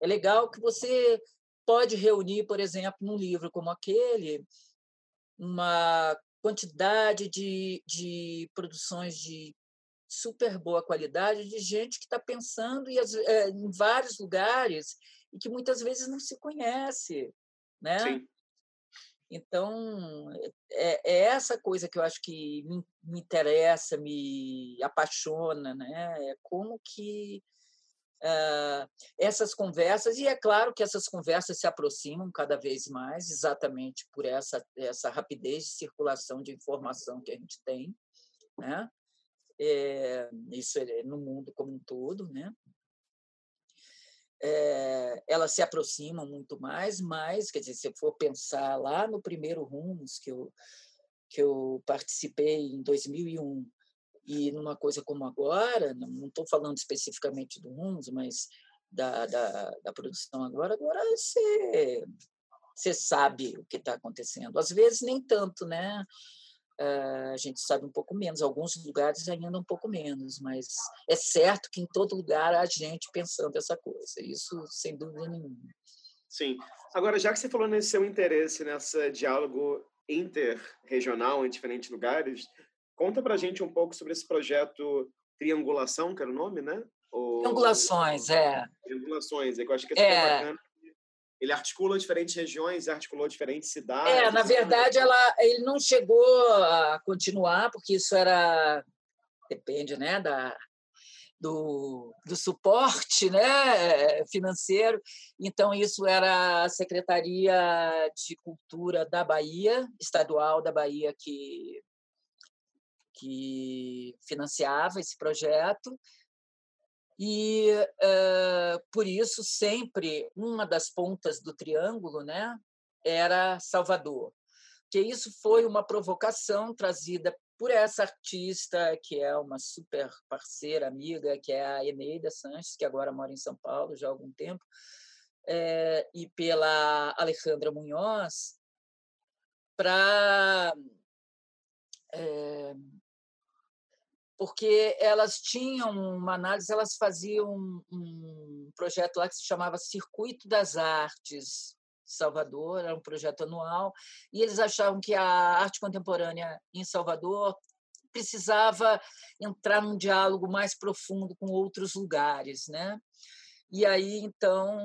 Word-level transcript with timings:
é 0.00 0.06
legal 0.06 0.50
que 0.50 0.60
você 0.60 1.20
pode 1.64 1.94
reunir, 1.94 2.44
por 2.44 2.58
exemplo, 2.58 2.98
num 3.00 3.16
livro 3.16 3.50
como 3.50 3.70
aquele, 3.70 4.44
uma 5.38 6.18
quantidade 6.42 7.28
de, 7.28 7.82
de 7.86 8.50
produções 8.54 9.16
de 9.16 9.54
super 10.08 10.58
boa 10.58 10.82
qualidade 10.82 11.48
de 11.48 11.58
gente 11.58 11.98
que 11.98 12.06
está 12.06 12.18
pensando 12.18 12.90
e, 12.90 12.98
é, 12.98 13.50
em 13.50 13.70
vários 13.70 14.18
lugares 14.18 14.96
e 15.32 15.38
que 15.38 15.48
muitas 15.48 15.80
vezes 15.80 16.08
não 16.08 16.18
se 16.18 16.38
conhece, 16.38 17.32
né? 17.80 17.98
Sim. 17.98 18.28
Então, 19.30 20.30
é, 20.72 21.00
é, 21.04 21.18
essa 21.24 21.60
coisa 21.60 21.86
que 21.86 21.98
eu 21.98 22.02
acho 22.02 22.18
que 22.22 22.62
me, 22.62 22.82
me 23.02 23.20
interessa, 23.20 23.98
me 23.98 24.82
apaixona, 24.82 25.74
né? 25.74 26.30
É 26.30 26.34
como 26.42 26.80
que 26.82 27.42
uh, 28.22 28.88
essas 29.18 29.54
conversas, 29.54 30.16
e 30.16 30.26
é 30.26 30.34
claro 30.34 30.72
que 30.72 30.82
essas 30.82 31.06
conversas 31.06 31.58
se 31.58 31.66
aproximam 31.66 32.30
cada 32.32 32.56
vez 32.56 32.86
mais, 32.88 33.30
exatamente 33.30 34.08
por 34.12 34.24
essa, 34.24 34.64
essa 34.76 35.10
rapidez 35.10 35.64
de 35.64 35.70
circulação 35.70 36.42
de 36.42 36.52
informação 36.52 37.20
que 37.20 37.32
a 37.32 37.36
gente 37.36 37.60
tem, 37.66 37.94
né? 38.58 38.88
É, 39.60 40.30
isso 40.52 40.78
é 40.78 41.02
no 41.02 41.18
mundo 41.18 41.52
como 41.52 41.74
um 41.74 41.78
todo, 41.80 42.28
né? 42.32 42.52
É, 44.40 45.22
elas 45.26 45.52
se 45.52 45.62
aproximam 45.62 46.24
muito 46.26 46.60
mais, 46.60 47.00
mas, 47.00 47.50
quer 47.50 47.58
dizer, 47.58 47.74
se 47.74 47.88
eu 47.88 47.92
for 47.96 48.12
pensar 48.12 48.76
lá 48.76 49.08
no 49.08 49.20
primeiro 49.20 49.64
Rumos, 49.64 50.18
que 50.20 50.30
eu, 50.30 50.52
que 51.28 51.42
eu 51.42 51.82
participei 51.84 52.56
em 52.56 52.82
2001, 52.82 53.68
e 54.24 54.52
numa 54.52 54.76
coisa 54.76 55.02
como 55.02 55.24
agora, 55.24 55.94
não 55.94 56.28
estou 56.28 56.46
falando 56.46 56.76
especificamente 56.76 57.60
do 57.60 57.70
Rumos, 57.70 58.08
mas 58.10 58.48
da, 58.90 59.26
da, 59.26 59.70
da, 59.82 59.92
produção 59.92 60.44
agora, 60.44 60.74
agora 60.74 61.02
você, 61.16 62.04
você 62.76 62.94
sabe 62.94 63.56
o 63.58 63.64
que 63.64 63.78
está 63.78 63.94
acontecendo. 63.94 64.58
Às 64.58 64.68
vezes 64.68 65.00
nem 65.00 65.20
tanto, 65.20 65.66
né? 65.66 66.04
Uh, 66.80 67.32
a 67.32 67.36
gente 67.36 67.60
sabe 67.60 67.84
um 67.84 67.90
pouco 67.90 68.14
menos, 68.14 68.40
alguns 68.40 68.84
lugares 68.84 69.28
ainda 69.28 69.58
um 69.58 69.64
pouco 69.64 69.88
menos, 69.88 70.38
mas 70.40 70.66
é 71.10 71.16
certo 71.16 71.68
que 71.72 71.80
em 71.80 71.86
todo 71.92 72.14
lugar 72.14 72.54
há 72.54 72.64
gente 72.66 73.08
pensando 73.12 73.56
essa 73.56 73.76
coisa, 73.76 74.20
isso 74.22 74.64
sem 74.68 74.96
dúvida 74.96 75.28
nenhuma. 75.28 75.56
Sim. 76.28 76.56
Agora, 76.94 77.18
já 77.18 77.32
que 77.32 77.38
você 77.38 77.48
falou 77.48 77.66
nesse 77.66 77.90
seu 77.90 78.04
interesse 78.04 78.62
nesse 78.62 79.10
diálogo 79.10 79.84
interregional 80.08 81.44
em 81.44 81.50
diferentes 81.50 81.90
lugares, 81.90 82.46
Conta 82.98 83.22
para 83.22 83.34
a 83.34 83.36
gente 83.36 83.62
um 83.62 83.72
pouco 83.72 83.94
sobre 83.94 84.12
esse 84.12 84.26
projeto 84.26 85.08
Triangulação, 85.38 86.16
que 86.16 86.20
era 86.20 86.30
o 86.30 86.34
nome, 86.34 86.60
né? 86.60 86.82
Ou... 87.12 87.38
Triangulações, 87.38 88.28
é. 88.28 88.66
Triangulações, 88.82 89.56
é 89.56 89.64
que 89.64 89.70
eu 89.70 89.74
acho 89.74 89.86
que 89.86 89.98
é, 89.98 90.02
é. 90.02 90.38
bacana. 90.38 90.58
Ele 91.40 91.52
articula 91.52 91.98
diferentes 91.98 92.34
regiões, 92.34 92.88
articulou 92.88 93.28
diferentes 93.28 93.70
cidades. 93.70 94.12
É, 94.12 94.30
na 94.30 94.42
verdade, 94.42 94.98
ela, 94.98 95.34
ele 95.38 95.62
não 95.62 95.78
chegou 95.78 96.52
a 96.62 97.00
continuar, 97.04 97.70
porque 97.70 97.94
isso 97.94 98.14
era. 98.16 98.84
Depende, 99.48 99.96
né? 99.96 100.20
Da, 100.20 100.56
do, 101.40 102.12
do, 102.26 102.36
suporte 102.36 103.30
né, 103.30 104.24
financeiro. 104.26 105.00
Então, 105.38 105.72
isso 105.72 106.06
era 106.06 106.64
a 106.64 106.68
Secretaria 106.68 108.10
de 108.16 108.36
Cultura 108.36 109.06
da 109.06 109.22
Bahia, 109.22 109.86
estadual 110.00 110.60
da 110.60 110.72
Bahia, 110.72 111.14
que 111.16 111.80
que 113.18 114.14
financiava 114.26 115.00
esse 115.00 115.16
projeto. 115.16 115.98
E, 117.18 117.72
uh, 117.74 118.80
por 118.92 119.06
isso, 119.06 119.42
sempre 119.42 120.30
uma 120.36 120.64
das 120.64 120.88
pontas 120.88 121.40
do 121.40 121.52
triângulo 121.52 122.22
né, 122.22 122.56
era 123.04 123.58
Salvador. 123.58 124.32
Que 124.90 125.00
isso 125.00 125.30
foi 125.42 125.66
uma 125.66 125.82
provocação 125.82 126.74
trazida 126.74 127.36
por 127.58 127.72
essa 127.72 128.02
artista, 128.02 128.96
que 129.02 129.20
é 129.20 129.36
uma 129.36 129.58
super 129.58 130.08
parceira, 130.28 130.86
amiga, 130.86 131.38
que 131.42 131.50
é 131.50 131.66
a 131.66 131.84
Eneida 131.84 132.30
Sanches, 132.30 132.76
que 132.76 132.84
agora 132.84 133.10
mora 133.10 133.32
em 133.32 133.36
São 133.36 133.56
Paulo 133.56 133.96
já 133.96 134.06
há 134.06 134.10
algum 134.10 134.30
tempo, 134.32 134.64
é, 135.46 136.08
e 136.14 136.28
pela 136.28 137.14
Alejandra 137.18 137.72
Munhoz, 137.72 138.56
para 139.76 140.72
é, 142.14 142.74
porque 144.38 144.96
elas 145.00 145.40
tinham 145.40 145.90
uma 145.90 146.34
análise, 146.34 146.72
elas 146.72 146.94
faziam 146.96 147.82
um 147.90 148.70
projeto 148.76 149.16
lá 149.16 149.28
que 149.28 149.34
se 149.34 149.44
chamava 149.44 149.76
Circuito 149.76 150.46
das 150.46 150.76
Artes 150.76 151.76
Salvador, 152.06 152.80
era 152.80 152.94
um 152.94 153.00
projeto 153.00 153.42
anual, 153.42 153.92
e 154.32 154.40
eles 154.40 154.58
achavam 154.58 155.00
que 155.00 155.12
a 155.12 155.22
arte 155.24 155.80
contemporânea 155.80 156.58
em 156.72 156.84
Salvador 156.84 157.54
precisava 158.10 159.00
entrar 159.40 159.82
num 159.82 159.96
diálogo 159.96 160.50
mais 160.50 160.76
profundo 160.76 161.36
com 161.36 161.46
outros 161.46 161.94
lugares, 161.94 162.66
né? 162.68 162.98
E 163.70 163.84
aí, 163.84 164.20
então, 164.20 164.78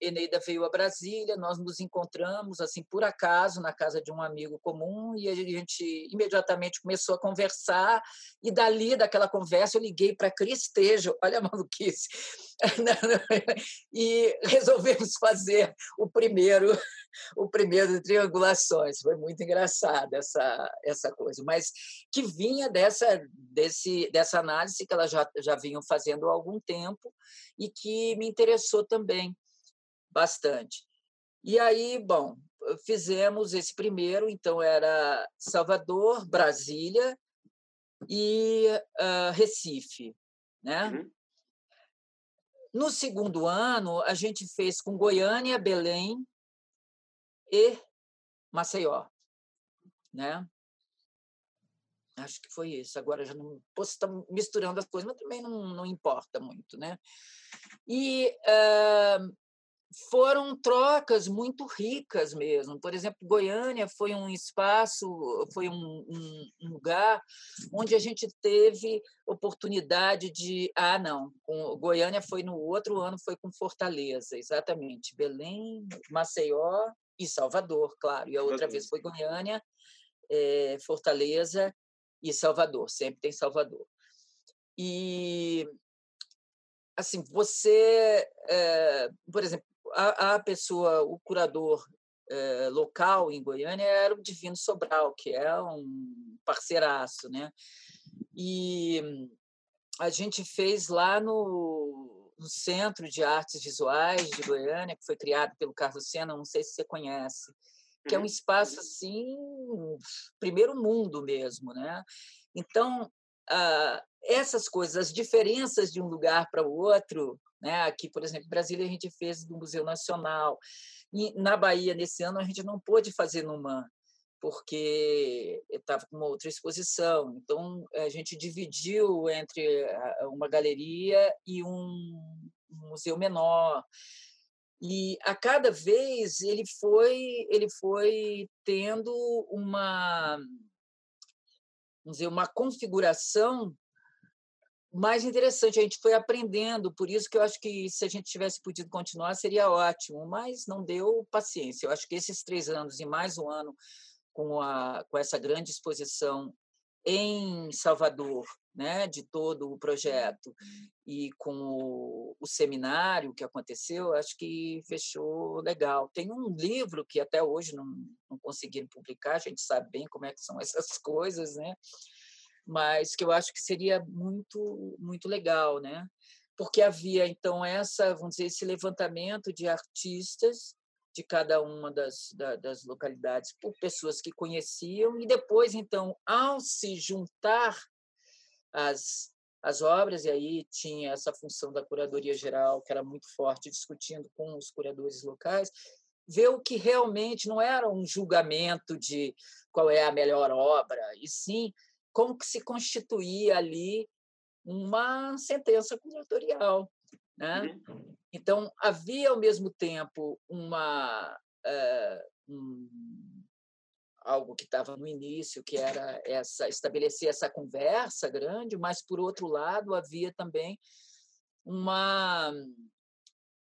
Eneida 0.00 0.38
veio 0.46 0.64
a 0.64 0.70
Brasília, 0.70 1.36
nós 1.36 1.58
nos 1.58 1.80
encontramos, 1.80 2.60
assim, 2.60 2.80
por 2.84 3.02
acaso, 3.02 3.60
na 3.60 3.72
casa 3.72 4.00
de 4.00 4.12
um 4.12 4.22
amigo 4.22 4.60
comum, 4.62 5.16
e 5.18 5.28
a 5.28 5.34
gente 5.34 6.08
imediatamente 6.08 6.80
começou 6.80 7.16
a 7.16 7.20
conversar, 7.20 8.00
e 8.40 8.52
dali, 8.52 8.94
daquela 8.94 9.28
conversa, 9.28 9.76
eu 9.76 9.82
liguei 9.82 10.14
para 10.14 10.30
Cris 10.30 10.68
Tejo, 10.68 11.16
olha 11.22 11.38
a 11.38 11.42
maluquice, 11.42 12.08
e 13.92 14.38
resolvemos 14.44 15.14
fazer 15.18 15.74
o 15.98 16.08
primeiro, 16.08 16.70
o 17.36 17.48
primeiro 17.48 18.00
triangulações. 18.00 19.00
Foi 19.00 19.16
muito 19.16 19.42
engraçada 19.42 20.16
essa, 20.16 20.72
essa 20.84 21.10
coisa, 21.10 21.42
mas 21.44 21.72
que 22.12 22.22
vinha 22.22 22.70
dessa, 22.70 23.20
desse, 23.34 24.08
dessa 24.12 24.38
análise 24.38 24.86
que 24.86 24.94
elas 24.94 25.10
já, 25.10 25.28
já 25.38 25.56
vinham 25.56 25.82
fazendo 25.82 26.28
há 26.28 26.32
algum 26.32 26.60
tempo, 26.60 27.12
e 27.58 27.68
que 27.68 28.11
me 28.16 28.26
interessou 28.26 28.84
também 28.84 29.36
bastante. 30.10 30.84
E 31.44 31.58
aí, 31.58 31.98
bom, 31.98 32.36
fizemos 32.84 33.52
esse 33.52 33.74
primeiro, 33.74 34.28
então 34.28 34.62
era 34.62 35.28
Salvador, 35.38 36.26
Brasília 36.26 37.18
e 38.08 38.66
uh, 39.00 39.32
Recife, 39.32 40.14
né? 40.62 40.88
Uhum. 40.88 41.10
No 42.72 42.90
segundo 42.90 43.46
ano, 43.46 44.00
a 44.02 44.14
gente 44.14 44.46
fez 44.54 44.80
com 44.80 44.96
Goiânia, 44.96 45.58
Belém 45.58 46.26
e 47.50 47.78
Maceió, 48.50 49.06
né? 50.12 50.46
Acho 52.16 52.40
que 52.40 52.52
foi 52.52 52.70
isso. 52.70 52.98
Agora 52.98 53.24
já 53.24 53.34
não 53.34 53.60
posso 53.74 53.92
estar 53.92 54.08
misturando 54.30 54.78
as 54.78 54.86
coisas, 54.86 55.06
mas 55.10 55.20
também 55.20 55.40
não, 55.40 55.74
não 55.74 55.86
importa 55.86 56.38
muito, 56.38 56.78
né? 56.78 56.98
E 57.86 58.34
uh, 58.46 59.34
foram 60.10 60.56
trocas 60.56 61.28
muito 61.28 61.66
ricas 61.66 62.34
mesmo. 62.34 62.78
Por 62.80 62.94
exemplo, 62.94 63.18
Goiânia 63.22 63.88
foi 63.88 64.14
um 64.14 64.28
espaço, 64.28 65.08
foi 65.52 65.68
um, 65.68 65.74
um, 65.74 66.50
um, 66.62 66.68
lugar 66.68 67.22
onde 67.72 67.94
a 67.94 67.98
gente 67.98 68.28
teve 68.40 69.00
oportunidade 69.26 70.30
de. 70.30 70.70
Ah, 70.76 70.98
não, 70.98 71.32
com, 71.42 71.76
Goiânia 71.76 72.22
foi 72.22 72.42
no 72.42 72.56
outro 72.56 73.00
ano, 73.00 73.16
foi 73.18 73.36
com 73.36 73.52
Fortaleza, 73.52 74.36
exatamente. 74.36 75.16
Belém, 75.16 75.86
Maceió 76.10 76.90
e 77.18 77.26
Salvador, 77.26 77.94
claro. 77.98 78.28
E 78.28 78.36
a 78.36 78.42
outra 78.42 78.68
vez 78.68 78.86
foi 78.86 79.00
Goiânia, 79.00 79.62
é, 80.30 80.76
Fortaleza 80.84 81.74
e 82.22 82.32
Salvador, 82.32 82.88
sempre 82.88 83.20
tem 83.20 83.32
Salvador. 83.32 83.86
E 84.76 85.68
assim, 86.96 87.22
você, 87.30 88.28
é, 88.48 89.10
por 89.30 89.42
exemplo, 89.42 89.64
a, 89.92 90.34
a 90.34 90.38
pessoa, 90.38 91.02
o 91.02 91.18
curador 91.20 91.86
é, 92.30 92.68
local 92.70 93.30
em 93.30 93.42
Goiânia 93.42 93.84
era 93.84 94.14
o 94.14 94.22
Divino 94.22 94.56
Sobral, 94.56 95.14
que 95.14 95.34
é 95.34 95.60
um 95.60 96.36
parceiraço, 96.44 97.28
né? 97.28 97.50
E 98.34 99.28
a 99.98 100.08
gente 100.08 100.44
fez 100.44 100.88
lá 100.88 101.20
no, 101.20 102.32
no 102.38 102.48
Centro 102.48 103.08
de 103.08 103.22
Artes 103.22 103.62
Visuais 103.62 104.30
de 104.30 104.42
Goiânia, 104.42 104.96
que 104.96 105.04
foi 105.04 105.16
criado 105.16 105.54
pelo 105.58 105.74
Carlos 105.74 106.08
Sena, 106.08 106.36
não 106.36 106.44
sei 106.44 106.62
se 106.62 106.72
você 106.72 106.84
conhece, 106.84 107.52
que 108.08 108.14
é 108.14 108.18
um 108.18 108.22
uhum. 108.22 108.26
espaço 108.26 108.80
assim, 108.80 109.36
primeiro 110.40 110.74
mundo 110.74 111.22
mesmo, 111.22 111.72
né? 111.72 112.02
Então, 112.54 113.10
ah, 113.48 114.02
essas 114.24 114.68
coisas, 114.68 114.96
as 114.96 115.12
diferenças 115.12 115.92
de 115.92 116.00
um 116.00 116.06
lugar 116.06 116.48
para 116.50 116.66
o 116.66 116.72
outro, 116.72 117.38
né? 117.60 117.82
Aqui, 117.82 118.08
por 118.08 118.24
exemplo, 118.24 118.46
em 118.46 118.50
Brasília 118.50 118.84
a 118.84 118.88
gente 118.88 119.10
fez 119.10 119.46
no 119.48 119.58
Museu 119.58 119.84
Nacional. 119.84 120.58
E 121.12 121.32
na 121.34 121.56
Bahia 121.56 121.94
nesse 121.94 122.22
ano 122.22 122.38
a 122.38 122.44
gente 122.44 122.62
não 122.62 122.80
pôde 122.80 123.12
fazer 123.12 123.42
numa 123.42 123.88
porque 124.40 125.62
estava 125.70 126.04
com 126.10 126.16
uma 126.16 126.26
outra 126.26 126.48
exposição. 126.48 127.36
Então 127.36 127.86
a 127.94 128.08
gente 128.08 128.36
dividiu 128.36 129.28
entre 129.30 129.86
uma 130.22 130.48
galeria 130.48 131.32
e 131.46 131.62
um 131.62 132.40
museu 132.68 133.16
menor. 133.16 133.84
E 134.84 135.16
a 135.22 135.34
cada 135.34 135.70
vez 135.70 136.40
ele 136.40 136.64
foi 136.80 137.46
ele 137.48 137.70
foi 137.70 138.50
tendo 138.64 139.12
uma 139.48 140.36
vamos 142.04 142.18
dizer, 142.18 142.26
uma 142.26 142.48
configuração 142.48 143.72
mais 144.92 145.24
interessante. 145.24 145.78
A 145.78 145.82
gente 145.82 146.00
foi 146.02 146.14
aprendendo, 146.14 146.92
por 146.92 147.08
isso 147.08 147.30
que 147.30 147.38
eu 147.38 147.42
acho 147.42 147.60
que 147.60 147.88
se 147.88 148.04
a 148.04 148.08
gente 148.08 148.30
tivesse 148.30 148.60
podido 148.60 148.90
continuar 148.90 149.34
seria 149.34 149.70
ótimo, 149.70 150.26
mas 150.26 150.66
não 150.66 150.84
deu 150.84 151.26
paciência. 151.30 151.86
Eu 151.86 151.92
acho 151.92 152.06
que 152.08 152.16
esses 152.16 152.42
três 152.42 152.68
anos 152.68 152.98
e 152.98 153.06
mais 153.06 153.38
um 153.38 153.48
ano 153.48 153.74
com, 154.32 154.60
a, 154.60 155.04
com 155.08 155.16
essa 155.16 155.38
grande 155.38 155.70
exposição 155.70 156.52
em 157.06 157.70
Salvador, 157.72 158.44
né, 158.74 159.06
de 159.06 159.22
todo 159.22 159.70
o 159.70 159.78
projeto 159.78 160.54
e 161.06 161.30
com 161.36 161.52
o, 161.52 162.36
o, 162.40 162.46
seminário 162.46 163.34
que 163.34 163.44
aconteceu, 163.44 164.14
acho 164.14 164.36
que 164.36 164.80
fechou 164.88 165.60
legal. 165.60 166.10
Tem 166.14 166.32
um 166.32 166.54
livro 166.56 167.04
que 167.04 167.20
até 167.20 167.42
hoje 167.42 167.74
não, 167.74 167.84
não 168.30 168.38
conseguiram 168.38 168.88
publicar, 168.88 169.36
a 169.36 169.38
gente 169.38 169.60
sabe 169.60 169.90
bem 169.90 170.06
como 170.08 170.24
é 170.24 170.32
que 170.32 170.40
são 170.40 170.58
essas 170.62 170.96
coisas, 170.98 171.56
né? 171.56 171.74
mas 172.66 173.14
que 173.14 173.24
eu 173.24 173.32
acho 173.32 173.52
que 173.52 173.60
seria 173.60 174.04
muito 174.08 174.96
muito 174.98 175.28
legal, 175.28 175.80
né? 175.80 176.06
Porque 176.56 176.82
havia 176.82 177.26
então 177.26 177.64
essa, 177.64 178.14
vamos 178.14 178.36
dizer, 178.36 178.46
esse 178.46 178.64
levantamento 178.64 179.52
de 179.52 179.66
artistas 179.68 180.74
de 181.14 181.22
cada 181.22 181.60
uma 181.60 181.92
das, 181.92 182.34
das 182.60 182.84
localidades 182.84 183.54
por 183.60 183.74
pessoas 183.78 184.20
que 184.20 184.32
conheciam 184.32 185.20
e 185.20 185.26
depois 185.26 185.74
então 185.74 186.16
ao 186.24 186.58
se 186.60 186.96
juntar 186.96 187.76
as 188.72 189.30
as 189.62 189.80
obras 189.80 190.24
e 190.24 190.30
aí 190.30 190.66
tinha 190.72 191.12
essa 191.12 191.32
função 191.32 191.72
da 191.72 191.84
curadoria 191.84 192.34
geral 192.34 192.82
que 192.82 192.90
era 192.90 193.02
muito 193.04 193.32
forte 193.36 193.70
discutindo 193.70 194.28
com 194.34 194.56
os 194.56 194.72
curadores 194.72 195.22
locais 195.22 195.70
ver 196.26 196.48
o 196.48 196.58
que 196.58 196.76
realmente 196.76 197.46
não 197.46 197.60
era 197.60 197.88
um 197.88 198.04
julgamento 198.04 198.98
de 198.98 199.34
qual 199.70 199.88
é 199.88 200.02
a 200.04 200.10
melhor 200.10 200.50
obra 200.50 201.00
e 201.16 201.28
sim 201.28 201.72
como 202.12 202.36
que 202.36 202.46
se 202.46 202.60
constituía 202.60 203.56
ali 203.56 204.08
uma 204.64 205.36
sentença 205.38 205.98
curatorial. 205.98 206.90
Né? 207.36 207.80
Uhum. 207.88 208.14
Então, 208.32 208.72
havia, 208.78 209.30
ao 209.30 209.38
mesmo 209.38 209.70
tempo, 209.70 210.38
uma, 210.48 211.36
uh, 211.66 212.52
um, 212.52 213.41
algo 214.24 214.54
que 214.54 214.64
estava 214.64 214.96
no 214.96 215.06
início, 215.06 215.62
que 215.62 215.76
era 215.76 216.20
essa 216.24 216.68
estabelecer 216.68 217.28
essa 217.28 217.50
conversa 217.50 218.28
grande, 218.28 218.76
mas, 218.76 219.04
por 219.04 219.20
outro 219.20 219.46
lado, 219.46 219.94
havia 219.94 220.32
também 220.32 220.78
uma, 221.64 222.52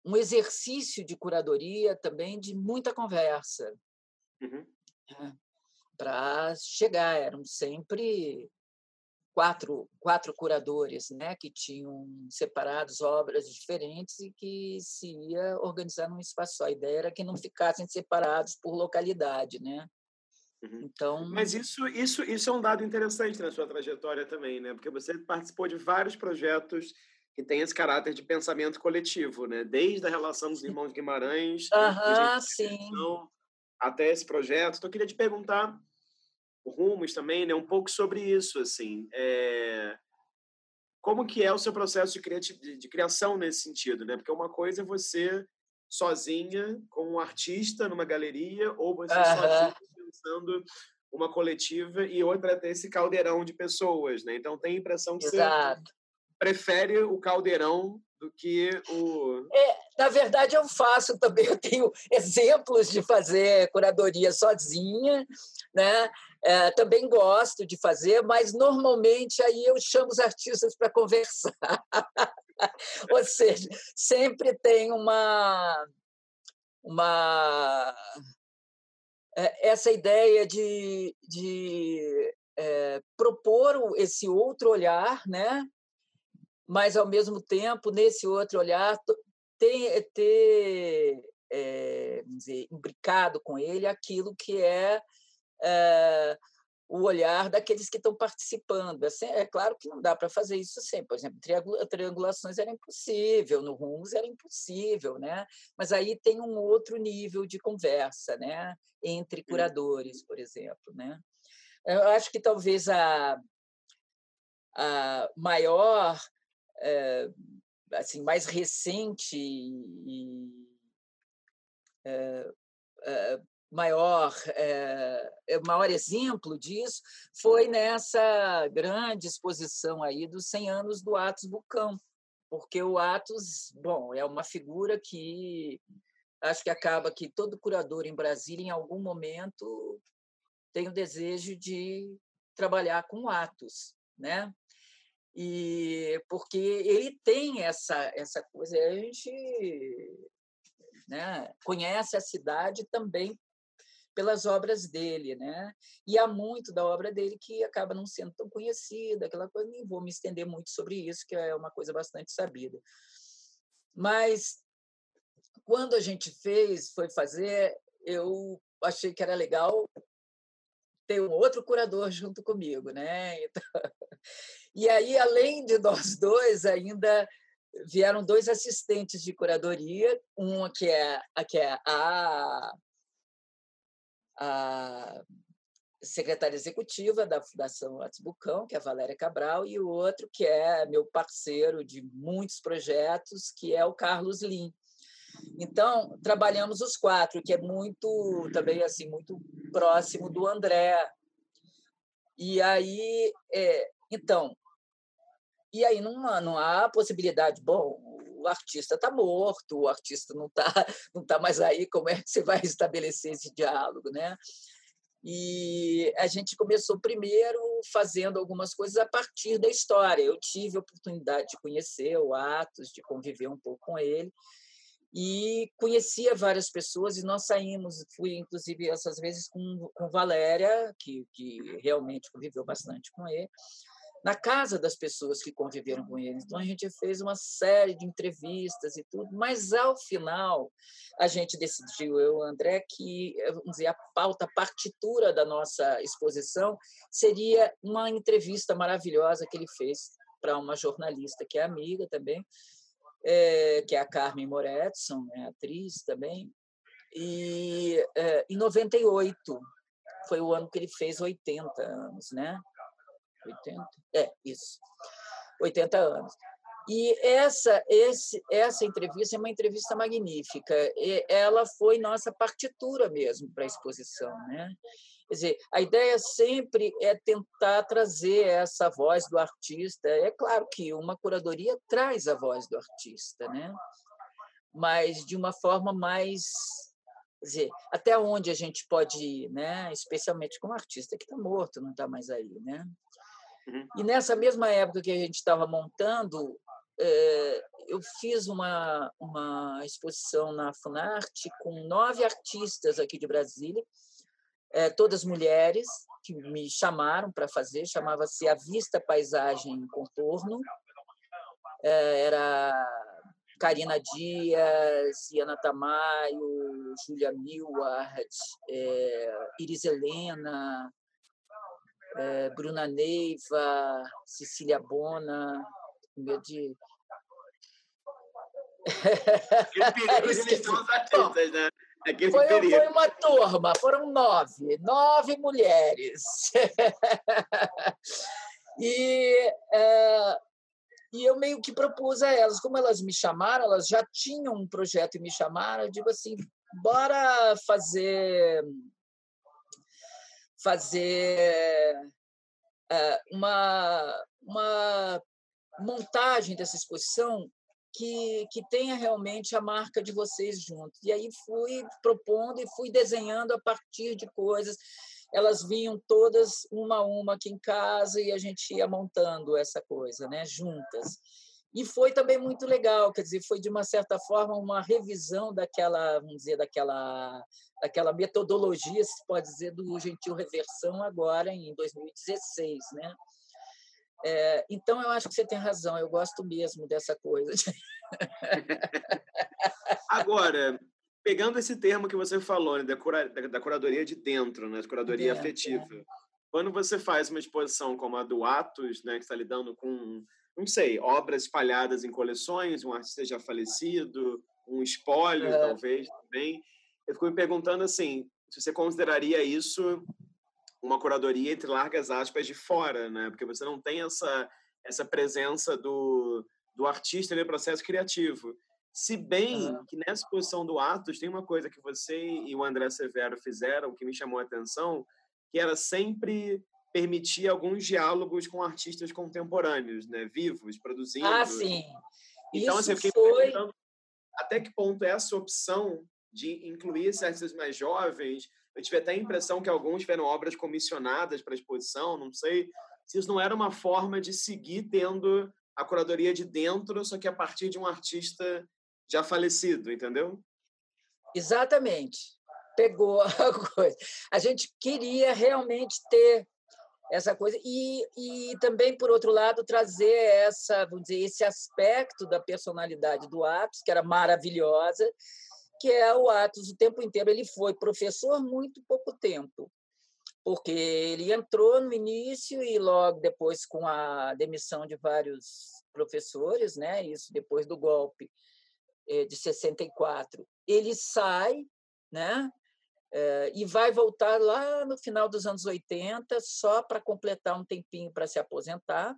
um 0.04 0.16
exercício 0.16 1.04
de 1.04 1.16
curadoria 1.16 1.96
também 1.96 2.38
de 2.38 2.54
muita 2.54 2.94
conversa. 2.94 3.74
Uhum. 4.40 4.66
Né? 5.10 5.38
para 5.98 6.54
chegar. 6.54 7.20
Eram 7.20 7.44
sempre 7.44 8.48
quatro, 9.34 9.90
quatro 9.98 10.32
curadores 10.32 11.10
né, 11.10 11.34
que 11.34 11.50
tinham 11.50 12.06
separados 12.30 13.00
obras 13.00 13.46
diferentes 13.52 14.20
e 14.20 14.30
que 14.30 14.78
se 14.80 15.08
ia 15.08 15.58
organizar 15.58 16.08
num 16.08 16.20
espaço 16.20 16.56
só. 16.56 16.64
A 16.66 16.70
ideia 16.70 16.98
era 16.98 17.12
que 17.12 17.24
não 17.24 17.36
ficassem 17.36 17.86
separados 17.86 18.56
por 18.62 18.74
localidade. 18.74 19.60
Né? 19.60 19.84
Uhum. 20.62 20.82
Então, 20.84 21.24
mas 21.28 21.54
isso, 21.54 21.86
isso, 21.88 22.22
isso 22.24 22.50
é 22.50 22.52
um 22.52 22.60
dado 22.60 22.82
interessante 22.84 23.40
na 23.40 23.50
sua 23.50 23.66
trajetória 23.66 24.26
também, 24.26 24.60
né? 24.60 24.74
Porque 24.74 24.90
você 24.90 25.16
participou 25.16 25.68
de 25.68 25.76
vários 25.76 26.16
projetos 26.16 26.92
que 27.34 27.44
têm 27.44 27.60
esse 27.60 27.74
caráter 27.74 28.12
de 28.12 28.22
pensamento 28.22 28.80
coletivo, 28.80 29.46
né? 29.46 29.62
Desde 29.62 30.04
a 30.06 30.10
relação 30.10 30.50
dos 30.50 30.64
irmãos 30.64 30.92
Guimarães, 30.92 31.68
uhum, 31.72 32.40
sim. 32.40 32.90
até 33.78 34.10
esse 34.10 34.26
projeto. 34.26 34.78
Então, 34.78 34.88
eu 34.88 34.92
queria 34.92 35.06
te 35.06 35.14
perguntar 35.14 35.78
rumos 36.66 37.12
também, 37.12 37.46
né? 37.46 37.54
Um 37.54 37.66
pouco 37.66 37.88
sobre 37.88 38.20
isso, 38.20 38.58
assim. 38.58 39.08
É... 39.12 39.96
Como 41.00 41.24
que 41.24 41.44
é 41.44 41.52
o 41.52 41.58
seu 41.58 41.72
processo 41.72 42.14
de, 42.14 42.20
criati... 42.20 42.54
de 42.76 42.88
criação 42.88 43.38
nesse 43.38 43.62
sentido, 43.62 44.04
né? 44.04 44.16
Porque 44.16 44.32
uma 44.32 44.48
coisa 44.48 44.82
é 44.82 44.84
você 44.84 45.46
sozinha, 45.88 46.82
como 46.90 47.12
um 47.12 47.20
artista 47.20 47.88
numa 47.88 48.04
galeria, 48.04 48.72
ou 48.72 48.96
você 48.96 49.16
uhum. 49.16 49.24
sozinha 49.24 49.74
pensando 50.08 50.64
uma 51.12 51.32
coletiva, 51.32 52.04
e 52.04 52.22
outra 52.22 52.52
é 52.52 52.56
ter 52.56 52.70
esse 52.70 52.90
caldeirão 52.90 53.44
de 53.44 53.52
pessoas, 53.52 54.24
né? 54.24 54.36
Então, 54.36 54.58
tem 54.58 54.76
a 54.76 54.78
impressão 54.78 55.18
que 55.18 55.26
Exato. 55.26 55.82
você 55.82 55.94
prefere 56.38 56.98
o 56.98 57.18
caldeirão 57.18 58.00
do 58.20 58.30
que 58.36 58.70
o. 58.90 59.48
É, 59.52 59.76
na 59.98 60.08
verdade, 60.08 60.54
eu 60.54 60.68
faço 60.68 61.18
também, 61.18 61.46
eu 61.46 61.56
tenho 61.58 61.90
exemplos 62.12 62.90
de 62.90 63.02
fazer 63.02 63.70
curadoria 63.70 64.32
sozinha, 64.32 65.26
né? 65.74 66.10
É, 66.44 66.70
também 66.72 67.08
gosto 67.08 67.66
de 67.66 67.78
fazer, 67.80 68.22
mas 68.22 68.52
normalmente 68.52 69.42
aí 69.42 69.64
eu 69.64 69.74
chamo 69.80 70.08
os 70.08 70.18
artistas 70.18 70.76
para 70.76 70.90
conversar. 70.90 71.52
Ou 73.10 73.24
seja, 73.24 73.68
sempre 73.94 74.56
tem 74.58 74.92
uma, 74.92 75.86
uma 76.82 77.94
essa 79.60 79.90
ideia 79.90 80.46
de, 80.46 81.14
de 81.22 82.34
é, 82.56 83.00
propor 83.16 83.94
esse 83.96 84.28
outro 84.28 84.70
olhar, 84.70 85.22
né? 85.26 85.64
mas 86.68 86.98
ao 86.98 87.08
mesmo 87.08 87.40
tempo 87.40 87.90
nesse 87.90 88.26
outro 88.26 88.58
olhar 88.58 88.98
ter, 89.58 90.06
ter 90.12 91.18
é, 91.50 92.22
dizer, 92.26 92.66
imbricado 92.70 93.40
com 93.42 93.58
ele 93.58 93.86
aquilo 93.86 94.36
que 94.36 94.60
é, 94.60 95.00
é 95.62 96.38
o 96.88 97.02
olhar 97.02 97.50
daqueles 97.50 97.90
que 97.90 97.98
estão 97.98 98.14
participando. 98.14 99.04
Assim, 99.04 99.26
é 99.26 99.44
claro 99.44 99.76
que 99.78 99.88
não 99.88 100.00
dá 100.00 100.16
para 100.16 100.28
fazer 100.28 100.56
isso 100.56 100.80
sempre. 100.80 101.08
Por 101.08 101.16
exemplo, 101.16 101.38
triangulações 101.86 102.58
era 102.58 102.70
impossível, 102.70 103.60
no 103.60 103.74
Rumos 103.74 104.14
era 104.14 104.26
impossível, 104.26 105.18
né? 105.18 105.46
mas 105.76 105.92
aí 105.92 106.18
tem 106.18 106.40
um 106.40 106.56
outro 106.56 106.96
nível 106.96 107.44
de 107.44 107.58
conversa 107.58 108.36
né? 108.38 108.74
entre 109.02 109.42
curadores, 109.42 110.24
por 110.24 110.38
exemplo. 110.38 110.94
Né? 110.94 111.20
Eu 111.84 112.08
acho 112.08 112.30
que 112.30 112.40
talvez 112.40 112.88
a, 112.88 113.38
a 114.74 115.30
maior, 115.36 116.18
é, 116.78 117.28
assim, 117.92 118.22
mais 118.22 118.46
recente 118.46 119.36
e 119.36 120.68
é, 122.04 122.50
é, 123.02 123.40
maior, 123.70 124.34
é, 124.48 125.30
maior 125.66 125.90
exemplo 125.90 126.58
disso 126.58 127.02
foi 127.40 127.68
nessa 127.68 128.66
grande 128.68 129.26
exposição 129.26 130.02
aí 130.02 130.26
dos 130.26 130.46
100 130.48 130.70
anos 130.70 131.02
do 131.02 131.16
Atos 131.16 131.44
Bucão, 131.44 131.98
porque 132.50 132.82
o 132.82 132.98
Atos, 132.98 133.72
bom, 133.74 134.14
é 134.14 134.24
uma 134.24 134.42
figura 134.42 134.98
que 134.98 135.80
acho 136.40 136.62
que 136.62 136.70
acaba 136.70 137.10
que 137.10 137.28
todo 137.28 137.58
curador 137.58 138.06
em 138.06 138.14
Brasília, 138.14 138.66
em 138.66 138.70
algum 138.70 139.00
momento, 139.00 140.00
tem 140.72 140.88
o 140.88 140.92
desejo 140.92 141.56
de 141.56 142.16
trabalhar 142.54 143.06
com 143.06 143.28
Atos, 143.28 143.94
né? 144.16 144.52
E 145.34 146.22
porque 146.28 146.58
ele 146.58 147.18
tem 147.22 147.62
essa 147.62 147.96
essa 148.14 148.42
coisa, 148.50 148.76
a 148.76 148.94
gente 148.94 149.30
né, 151.06 151.52
conhece 151.64 152.16
a 152.16 152.20
cidade 152.20 152.84
também 152.90 153.38
pelas 154.18 154.46
obras 154.46 154.88
dele, 154.88 155.36
né? 155.36 155.72
E 156.04 156.18
há 156.18 156.26
muito 156.26 156.72
da 156.72 156.84
obra 156.84 157.12
dele 157.12 157.38
que 157.40 157.62
acaba 157.62 157.94
não 157.94 158.04
sendo 158.04 158.32
tão 158.32 158.48
conhecida, 158.48 159.26
aquela 159.26 159.48
coisa, 159.48 159.70
nem 159.70 159.86
vou 159.86 160.02
me 160.02 160.10
estender 160.10 160.44
muito 160.44 160.70
sobre 160.70 160.96
isso, 161.08 161.24
que 161.24 161.36
é 161.36 161.54
uma 161.54 161.70
coisa 161.70 161.92
bastante 161.92 162.32
sabida. 162.32 162.80
Mas 163.94 164.58
quando 165.64 165.94
a 165.94 166.00
gente 166.00 166.32
fez, 166.32 166.90
foi 166.90 167.08
fazer, 167.08 167.78
eu 168.02 168.60
achei 168.82 169.14
que 169.14 169.22
era 169.22 169.36
legal 169.36 169.88
ter 171.06 171.22
um 171.22 171.30
outro 171.30 171.62
curador 171.62 172.10
junto 172.10 172.42
comigo, 172.42 172.90
né? 172.90 173.40
Então, 173.44 173.62
e 174.74 174.88
aí, 174.88 175.16
além 175.16 175.64
de 175.64 175.78
nós 175.78 176.18
dois, 176.18 176.64
ainda 176.64 177.24
vieram 177.86 178.24
dois 178.24 178.48
assistentes 178.48 179.22
de 179.22 179.32
curadoria, 179.32 180.20
uma 180.36 180.68
que 180.72 180.88
é, 180.88 181.22
que 181.48 181.56
é 181.56 181.78
a 181.86 182.72
a 184.38 185.22
secretária 186.02 186.54
executiva 186.54 187.26
da 187.26 187.40
Fundação 187.40 188.00
Atos 188.00 188.20
Bucão, 188.20 188.66
que 188.66 188.74
é 188.74 188.78
a 188.78 188.82
Valéria 188.82 189.16
Cabral, 189.16 189.66
e 189.66 189.78
o 189.80 189.88
outro 189.88 190.28
que 190.32 190.46
é 190.46 190.86
meu 190.86 191.04
parceiro 191.06 191.84
de 191.84 192.02
muitos 192.02 192.60
projetos, 192.60 193.52
que 193.56 193.74
é 193.74 193.84
o 193.84 193.94
Carlos 193.94 194.42
Lim. 194.42 194.72
Então, 195.58 196.16
trabalhamos 196.22 196.80
os 196.80 196.96
quatro, 196.96 197.42
que 197.42 197.52
é 197.52 197.58
muito, 197.58 198.48
também 198.52 198.82
assim, 198.82 199.08
muito 199.08 199.40
próximo 199.72 200.30
do 200.30 200.46
André. 200.46 201.08
E 202.36 202.60
aí, 202.62 203.32
é, 203.52 203.90
então, 204.10 204.56
e 205.72 205.84
aí 205.84 206.00
não, 206.00 206.40
não 206.40 206.56
há 206.56 206.88
possibilidade, 206.88 207.60
bom, 207.60 208.00
artista 208.48 208.94
está 208.94 209.10
morto, 209.10 209.80
o 209.80 209.88
artista 209.88 210.34
não 210.34 210.46
está 210.46 210.64
não 211.14 211.24
tá 211.24 211.38
mais 211.38 211.60
aí, 211.60 211.86
como 211.86 212.08
é 212.08 212.16
que 212.16 212.28
você 212.28 212.42
vai 212.42 212.60
estabelecer 212.62 213.32
esse 213.32 213.52
diálogo, 213.54 214.10
né? 214.10 214.36
E 215.22 216.12
a 216.16 216.26
gente 216.26 216.56
começou 216.56 216.98
primeiro 217.00 217.58
fazendo 217.92 218.38
algumas 218.38 218.72
coisas 218.72 218.96
a 218.96 219.06
partir 219.06 219.58
da 219.58 219.68
história. 219.68 220.22
Eu 220.22 220.38
tive 220.38 220.76
a 220.76 220.80
oportunidade 220.80 221.48
de 221.48 221.58
conhecer 221.60 222.16
o 222.18 222.34
Atos, 222.34 222.88
de 222.88 223.02
conviver 223.02 223.48
um 223.48 223.58
pouco 223.58 223.80
com 223.84 223.98
ele, 223.98 224.32
e 225.12 225.70
conhecia 225.76 226.34
várias 226.34 226.70
pessoas 226.70 227.16
e 227.16 227.24
nós 227.24 227.46
saímos, 227.46 228.04
fui 228.14 228.36
inclusive 228.36 228.88
essas 228.88 229.18
vezes 229.18 229.48
com, 229.48 229.90
com 229.94 230.08
Valéria, 230.08 230.94
que, 230.98 231.26
que 231.32 231.58
realmente 231.82 232.30
conviveu 232.30 232.64
bastante 232.64 233.10
com 233.12 233.26
ele, 233.26 233.48
na 234.24 234.34
casa 234.34 234.78
das 234.78 234.96
pessoas 234.96 235.42
que 235.42 235.52
conviveram 235.52 236.04
com 236.06 236.18
ele. 236.18 236.38
Então 236.42 236.58
a 236.58 236.64
gente 236.64 236.88
fez 236.98 237.20
uma 237.20 237.34
série 237.34 237.94
de 237.94 238.04
entrevistas 238.04 238.96
e 238.96 239.04
tudo, 239.10 239.28
mas 239.32 239.72
ao 239.72 239.96
final 239.96 240.70
a 241.20 241.26
gente 241.26 241.58
decidiu, 241.58 242.18
eu 242.18 242.32
e 242.32 242.36
o 242.36 242.42
André, 242.42 242.84
que 242.88 243.34
vamos 243.48 243.72
dizer, 243.72 243.86
a 243.86 243.96
pauta, 244.14 244.44
a 244.44 244.52
partitura 244.54 245.32
da 245.32 245.44
nossa 245.44 246.02
exposição 246.02 246.76
seria 247.10 247.72
uma 247.82 248.10
entrevista 248.10 248.74
maravilhosa 248.74 249.46
que 249.50 249.56
ele 249.56 249.68
fez 249.76 250.10
para 250.40 250.56
uma 250.56 250.76
jornalista 250.76 251.44
que 251.48 251.58
é 251.58 251.62
amiga 251.62 252.06
também, 252.08 252.44
é, 253.24 253.82
que 253.82 253.96
é 253.96 254.00
a 254.00 254.06
Carmen 254.06 254.46
Moretson, 254.46 255.26
é 255.34 255.44
atriz 255.44 256.02
também. 256.04 256.50
E 257.14 258.04
é, 258.16 258.46
em 258.48 258.56
98 258.56 259.34
foi 260.28 260.40
o 260.40 260.52
ano 260.52 260.68
que 260.68 260.78
ele 260.78 260.88
fez 260.88 261.20
80 261.20 261.82
anos, 261.82 262.28
né? 262.32 262.58
80? 263.48 263.88
É, 264.14 264.32
isso. 264.44 264.78
80 265.60 265.98
anos. 265.98 266.34
E 266.88 267.18
essa, 267.22 267.84
esse, 267.86 268.42
essa 268.50 268.84
entrevista 268.84 269.36
é 269.36 269.38
uma 269.38 269.50
entrevista 269.50 269.94
magnífica. 269.94 270.74
E 270.96 271.24
ela 271.28 271.66
foi 271.66 271.98
nossa 271.98 272.32
partitura 272.32 273.10
mesmo 273.10 273.50
para 273.52 273.64
a 273.64 273.66
exposição. 273.66 274.34
Né? 274.48 274.72
Quer 275.28 275.34
dizer, 275.34 275.58
a 275.72 275.80
ideia 275.82 276.18
sempre 276.18 276.90
é 277.02 277.14
tentar 277.14 277.82
trazer 277.82 278.46
essa 278.46 278.88
voz 278.88 279.28
do 279.28 279.38
artista. 279.38 280.08
É 280.08 280.30
claro 280.30 280.66
que 280.72 280.94
uma 280.94 281.16
curadoria 281.18 281.78
traz 281.86 282.26
a 282.26 282.34
voz 282.34 282.66
do 282.66 282.78
artista, 282.78 283.46
né? 283.48 283.70
mas 284.74 285.26
de 285.26 285.36
uma 285.36 285.52
forma 285.52 285.92
mais. 285.92 286.44
Quer 287.40 287.46
dizer, 287.46 287.70
até 287.92 288.18
onde 288.18 288.50
a 288.50 288.54
gente 288.54 288.86
pode 288.88 289.18
ir, 289.18 289.50
né? 289.50 289.92
especialmente 289.92 290.58
com 290.58 290.68
um 290.68 290.72
artista 290.72 291.16
que 291.16 291.24
está 291.24 291.36
morto, 291.36 291.82
não 291.82 291.90
está 291.90 292.08
mais 292.08 292.30
aí. 292.30 292.58
Né? 292.62 292.82
Uhum. 293.68 293.86
E 293.96 294.02
nessa 294.02 294.34
mesma 294.34 294.68
época 294.68 295.02
que 295.02 295.10
a 295.10 295.16
gente 295.16 295.34
estava 295.34 295.66
montando, 295.66 296.58
é, 296.98 297.64
eu 297.88 298.00
fiz 298.20 298.48
uma, 298.48 299.12
uma 299.20 299.80
exposição 299.84 300.52
na 300.52 300.72
Funarte 300.72 301.50
com 301.60 301.86
nove 301.86 302.24
artistas 302.24 302.98
aqui 302.98 303.18
de 303.18 303.26
Brasília, 303.26 303.84
é, 304.72 304.90
todas 304.90 305.24
mulheres, 305.24 305.86
que 306.22 306.34
me 306.34 306.68
chamaram 306.68 307.30
para 307.30 307.48
fazer, 307.48 307.86
chamava-se 307.86 308.48
A 308.48 308.54
Vista, 308.54 309.00
Paisagem 309.00 309.82
e 309.82 309.88
Contorno. 309.88 310.60
É, 311.82 312.22
era 312.26 312.72
Karina 313.58 313.98
Dias, 313.98 315.30
Iana 315.30 315.56
Tamayo, 315.56 316.94
Júlia 317.06 317.32
Milward, 317.32 318.28
Iris 319.58 319.84
Helena, 319.84 320.92
é, 322.18 322.50
Bruna 322.50 322.86
Neiva, 322.86 324.02
Cecília 324.26 324.78
Bona, 324.80 325.64
medo 326.16 326.42
de. 326.42 326.76
Aquele 328.86 328.86
período 329.92 330.22
de 330.22 330.52
eles 330.52 330.64
são 330.64 330.74
artistas, 330.74 331.52
né? 331.52 331.68
Aquele 332.06 332.30
foi, 332.30 332.48
foi 332.48 332.88
uma 332.88 333.10
turma, 333.10 333.72
foram 333.78 334.10
nove, 334.10 334.78
nove 334.80 335.36
mulheres. 335.36 336.22
e, 338.80 339.52
é, 339.74 340.38
e 341.12 341.24
eu 341.24 341.38
meio 341.38 341.60
que 341.60 341.72
propus 341.72 342.22
a 342.22 342.32
elas, 342.32 342.60
como 342.60 342.78
elas 342.78 343.02
me 343.02 343.12
chamaram, 343.12 343.64
elas 343.64 343.86
já 343.86 344.02
tinham 344.12 344.54
um 344.54 344.66
projeto 344.66 345.16
e 345.16 345.20
me 345.20 345.30
chamaram, 345.30 345.84
eu 345.84 345.90
digo 345.90 346.08
assim, 346.08 346.36
bora 346.82 347.54
fazer 347.66 348.64
fazer 350.62 351.94
eh, 352.90 353.20
uma, 353.32 354.24
uma 354.42 355.22
montagem 355.80 356.56
dessa 356.56 356.76
exposição 356.76 357.50
que, 357.92 358.46
que 358.50 358.62
tenha 358.68 358.94
realmente 358.94 359.56
a 359.56 359.60
marca 359.60 360.02
de 360.02 360.12
vocês 360.12 360.62
juntos. 360.62 360.98
E 361.02 361.12
aí 361.12 361.28
fui 361.44 361.82
propondo 362.02 362.60
e 362.60 362.68
fui 362.76 362.90
desenhando 362.90 363.52
a 363.52 363.60
partir 363.60 364.14
de 364.14 364.26
coisas. 364.32 364.76
Elas 365.32 365.66
vinham 365.66 366.00
todas 366.06 366.66
uma 366.70 366.96
a 366.96 367.02
uma 367.02 367.34
aqui 367.34 367.50
em 367.50 367.58
casa 367.58 368.20
e 368.20 368.32
a 368.32 368.38
gente 368.38 368.74
ia 368.74 368.88
montando 368.88 369.56
essa 369.56 369.82
coisa, 369.82 370.28
né, 370.28 370.44
juntas. 370.46 371.18
E 371.78 371.84
foi 371.84 372.10
também 372.10 372.36
muito 372.36 372.66
legal, 372.66 373.12
quer 373.12 373.22
dizer, 373.22 373.40
foi 373.46 373.60
de 373.60 373.68
uma 373.68 373.84
certa 373.84 374.18
forma 374.18 374.56
uma 374.56 374.82
revisão 374.82 375.54
daquela, 375.54 376.18
vamos 376.18 376.38
dizer, 376.38 376.56
daquela, 376.56 377.40
daquela 377.80 378.12
metodologia, 378.12 379.04
se 379.04 379.24
pode 379.28 379.46
dizer, 379.46 379.70
do 379.70 379.96
Gentil 380.00 380.34
Reversão 380.34 381.00
agora 381.04 381.52
em 381.52 381.72
2016, 381.76 382.78
né? 382.94 383.14
É, 384.24 384.66
então 384.68 385.00
eu 385.00 385.08
acho 385.10 385.28
que 385.28 385.36
você 385.36 385.46
tem 385.46 385.56
razão, 385.56 385.96
eu 385.96 386.08
gosto 386.08 386.42
mesmo 386.42 386.88
dessa 386.88 387.14
coisa. 387.14 387.72
agora, 390.10 390.80
pegando 391.22 391.60
esse 391.60 391.76
termo 391.76 392.08
que 392.08 392.16
você 392.16 392.40
falou, 392.40 392.78
né, 392.78 392.82
da, 392.82 392.96
cura, 392.96 393.28
da, 393.28 393.60
curadoria 393.60 394.04
de 394.04 394.16
dentro, 394.16 394.68
né, 394.68 394.82
da 394.82 394.88
curadoria 394.88 395.32
dentro, 395.32 395.48
afetiva. 395.48 395.86
É 395.94 396.02
quando 396.50 396.72
você 396.72 396.98
faz 396.98 397.30
uma 397.30 397.38
exposição 397.38 397.96
como 397.96 398.16
a 398.16 398.24
do 398.24 398.44
Atos, 398.44 399.04
né, 399.04 399.14
que 399.14 399.22
está 399.22 399.36
lidando 399.36 399.76
com, 399.76 400.24
não 400.58 400.66
sei, 400.66 400.98
obras 400.98 401.44
espalhadas 401.44 402.02
em 402.02 402.10
coleções, 402.10 402.84
um 402.84 402.92
artista 402.92 403.24
já 403.24 403.38
falecido, 403.38 404.42
um 404.66 404.82
espólio, 404.82 405.46
é. 405.46 405.58
talvez, 405.58 406.08
também, 406.08 406.62
eu 407.06 407.14
fico 407.14 407.26
me 407.26 407.34
perguntando, 407.34 407.84
assim, 407.84 408.28
se 408.50 408.60
você 408.60 408.72
consideraria 408.72 409.42
isso 409.42 410.04
uma 410.82 410.98
curadoria, 410.98 411.52
entre 411.52 411.68
largas 411.68 412.10
aspas, 412.10 412.46
de 412.46 412.54
fora, 412.54 413.08
né? 413.08 413.30
Porque 413.30 413.44
você 413.44 413.64
não 413.64 413.80
tem 413.80 414.02
essa, 414.02 414.48
essa 414.84 415.04
presença 415.04 415.76
do, 415.76 416.44
do 416.74 416.86
artista 416.86 417.34
no 417.34 417.46
processo 417.46 417.82
criativo. 417.82 418.54
Se 418.92 419.16
bem 419.16 419.68
uhum. 419.68 419.84
que 419.86 419.96
nessa 419.96 420.22
exposição 420.22 420.64
do 420.66 420.78
Atos 420.78 421.18
tem 421.18 421.28
uma 421.28 421.44
coisa 421.44 421.70
que 421.70 421.80
você 421.80 422.16
e 422.18 422.54
o 422.54 422.64
André 422.64 422.90
Severo 422.90 423.36
fizeram 423.38 423.94
que 423.94 424.04
me 424.04 424.14
chamou 424.14 424.38
a 424.38 424.42
atenção, 424.42 425.06
que 425.50 425.58
era 425.58 425.76
sempre 425.76 426.62
permitir 426.98 427.46
alguns 427.46 427.86
diálogos 427.86 428.48
com 428.48 428.60
artistas 428.60 429.12
contemporâneos, 429.12 430.08
né, 430.08 430.24
vivos, 430.24 430.76
produzindo. 430.78 431.26
Ah, 431.26 431.46
sim. 431.46 431.84
Então, 432.52 432.78
Isso 432.78 432.78
assim, 432.78 432.90
eu 432.90 432.96
fiquei 432.96 433.12
foi... 433.14 433.36
perguntando 433.36 433.74
até 434.34 434.60
que 434.60 434.74
ponto 434.74 435.04
essa 435.04 435.36
opção 435.36 436.04
de 436.32 436.66
incluir 436.68 437.08
artistas 437.22 437.52
mais 437.52 437.76
jovens. 437.76 438.48
Eu 438.74 438.82
tive 438.82 438.96
até 438.96 439.12
a 439.12 439.16
impressão 439.16 439.62
que 439.62 439.68
alguns 439.68 440.00
tiveram 440.00 440.24
obras 440.24 440.56
comissionadas 440.56 441.40
para 441.40 441.54
a 441.54 441.56
exposição, 441.56 442.16
não 442.16 442.32
sei 442.32 442.68
se 443.06 443.18
isso 443.18 443.28
não 443.28 443.40
era 443.40 443.54
uma 443.54 443.70
forma 443.70 444.20
de 444.20 444.32
seguir 444.32 444.82
tendo 444.82 445.52
a 445.76 445.84
curadoria 445.84 446.34
de 446.34 446.44
dentro, 446.44 447.04
só 447.04 447.16
que 447.16 447.28
a 447.28 447.32
partir 447.32 447.68
de 447.68 447.78
um 447.78 447.86
artista 447.86 448.68
já 449.10 449.22
falecido, 449.22 449.90
entendeu? 449.90 450.40
Exatamente 451.34 452.38
pegou 452.78 453.20
a 453.26 453.68
coisa. 453.74 453.96
A 454.32 454.38
gente 454.38 454.72
queria 454.80 455.34
realmente 455.34 456.00
ter 456.08 456.46
essa 457.10 457.34
coisa. 457.34 457.58
E, 457.64 458.02
e 458.16 458.58
também 458.58 458.96
por 458.96 459.10
outro 459.10 459.32
lado 459.32 459.64
trazer 459.64 460.12
essa 460.12 460.84
vamos 460.86 461.02
dizer 461.02 461.20
esse 461.20 461.44
aspecto 461.44 462.26
da 462.26 462.40
personalidade 462.40 463.28
do 463.28 463.44
Atos 463.44 463.80
que 463.84 463.90
era 463.90 464.02
maravilhosa 464.02 465.08
que 465.80 465.90
é 465.90 466.14
o 466.14 466.28
Atos 466.28 466.70
o 466.70 466.76
tempo 466.76 467.00
inteiro. 467.02 467.30
Ele 467.30 467.44
foi 467.44 467.72
professor 467.74 468.40
muito 468.40 468.82
pouco 468.86 469.16
tempo 469.16 469.70
porque 470.44 470.70
ele 470.70 471.30
entrou 471.30 471.78
no 471.80 471.92
início 471.92 472.62
e 472.62 472.78
logo 472.78 473.20
depois 473.20 473.66
com 473.66 473.86
a 473.86 474.32
demissão 474.34 474.86
de 474.86 474.96
vários 474.96 475.84
professores 475.92 476.74
né 476.74 477.02
isso 477.02 477.30
depois 477.32 477.66
do 477.66 477.76
golpe 477.76 478.30
eh, 479.06 479.26
de 479.26 479.36
64 479.36 480.46
ele 480.66 480.94
sai 480.94 481.66
né 482.10 482.50
e 483.54 483.64
vai 483.64 483.90
voltar 483.90 484.40
lá 484.40 484.84
no 484.84 484.96
final 484.98 485.28
dos 485.28 485.46
anos 485.46 485.64
80, 485.64 486.40
só 486.40 486.82
para 486.82 487.00
completar 487.00 487.58
um 487.58 487.64
tempinho 487.64 488.12
para 488.12 488.26
se 488.26 488.38
aposentar. 488.38 489.16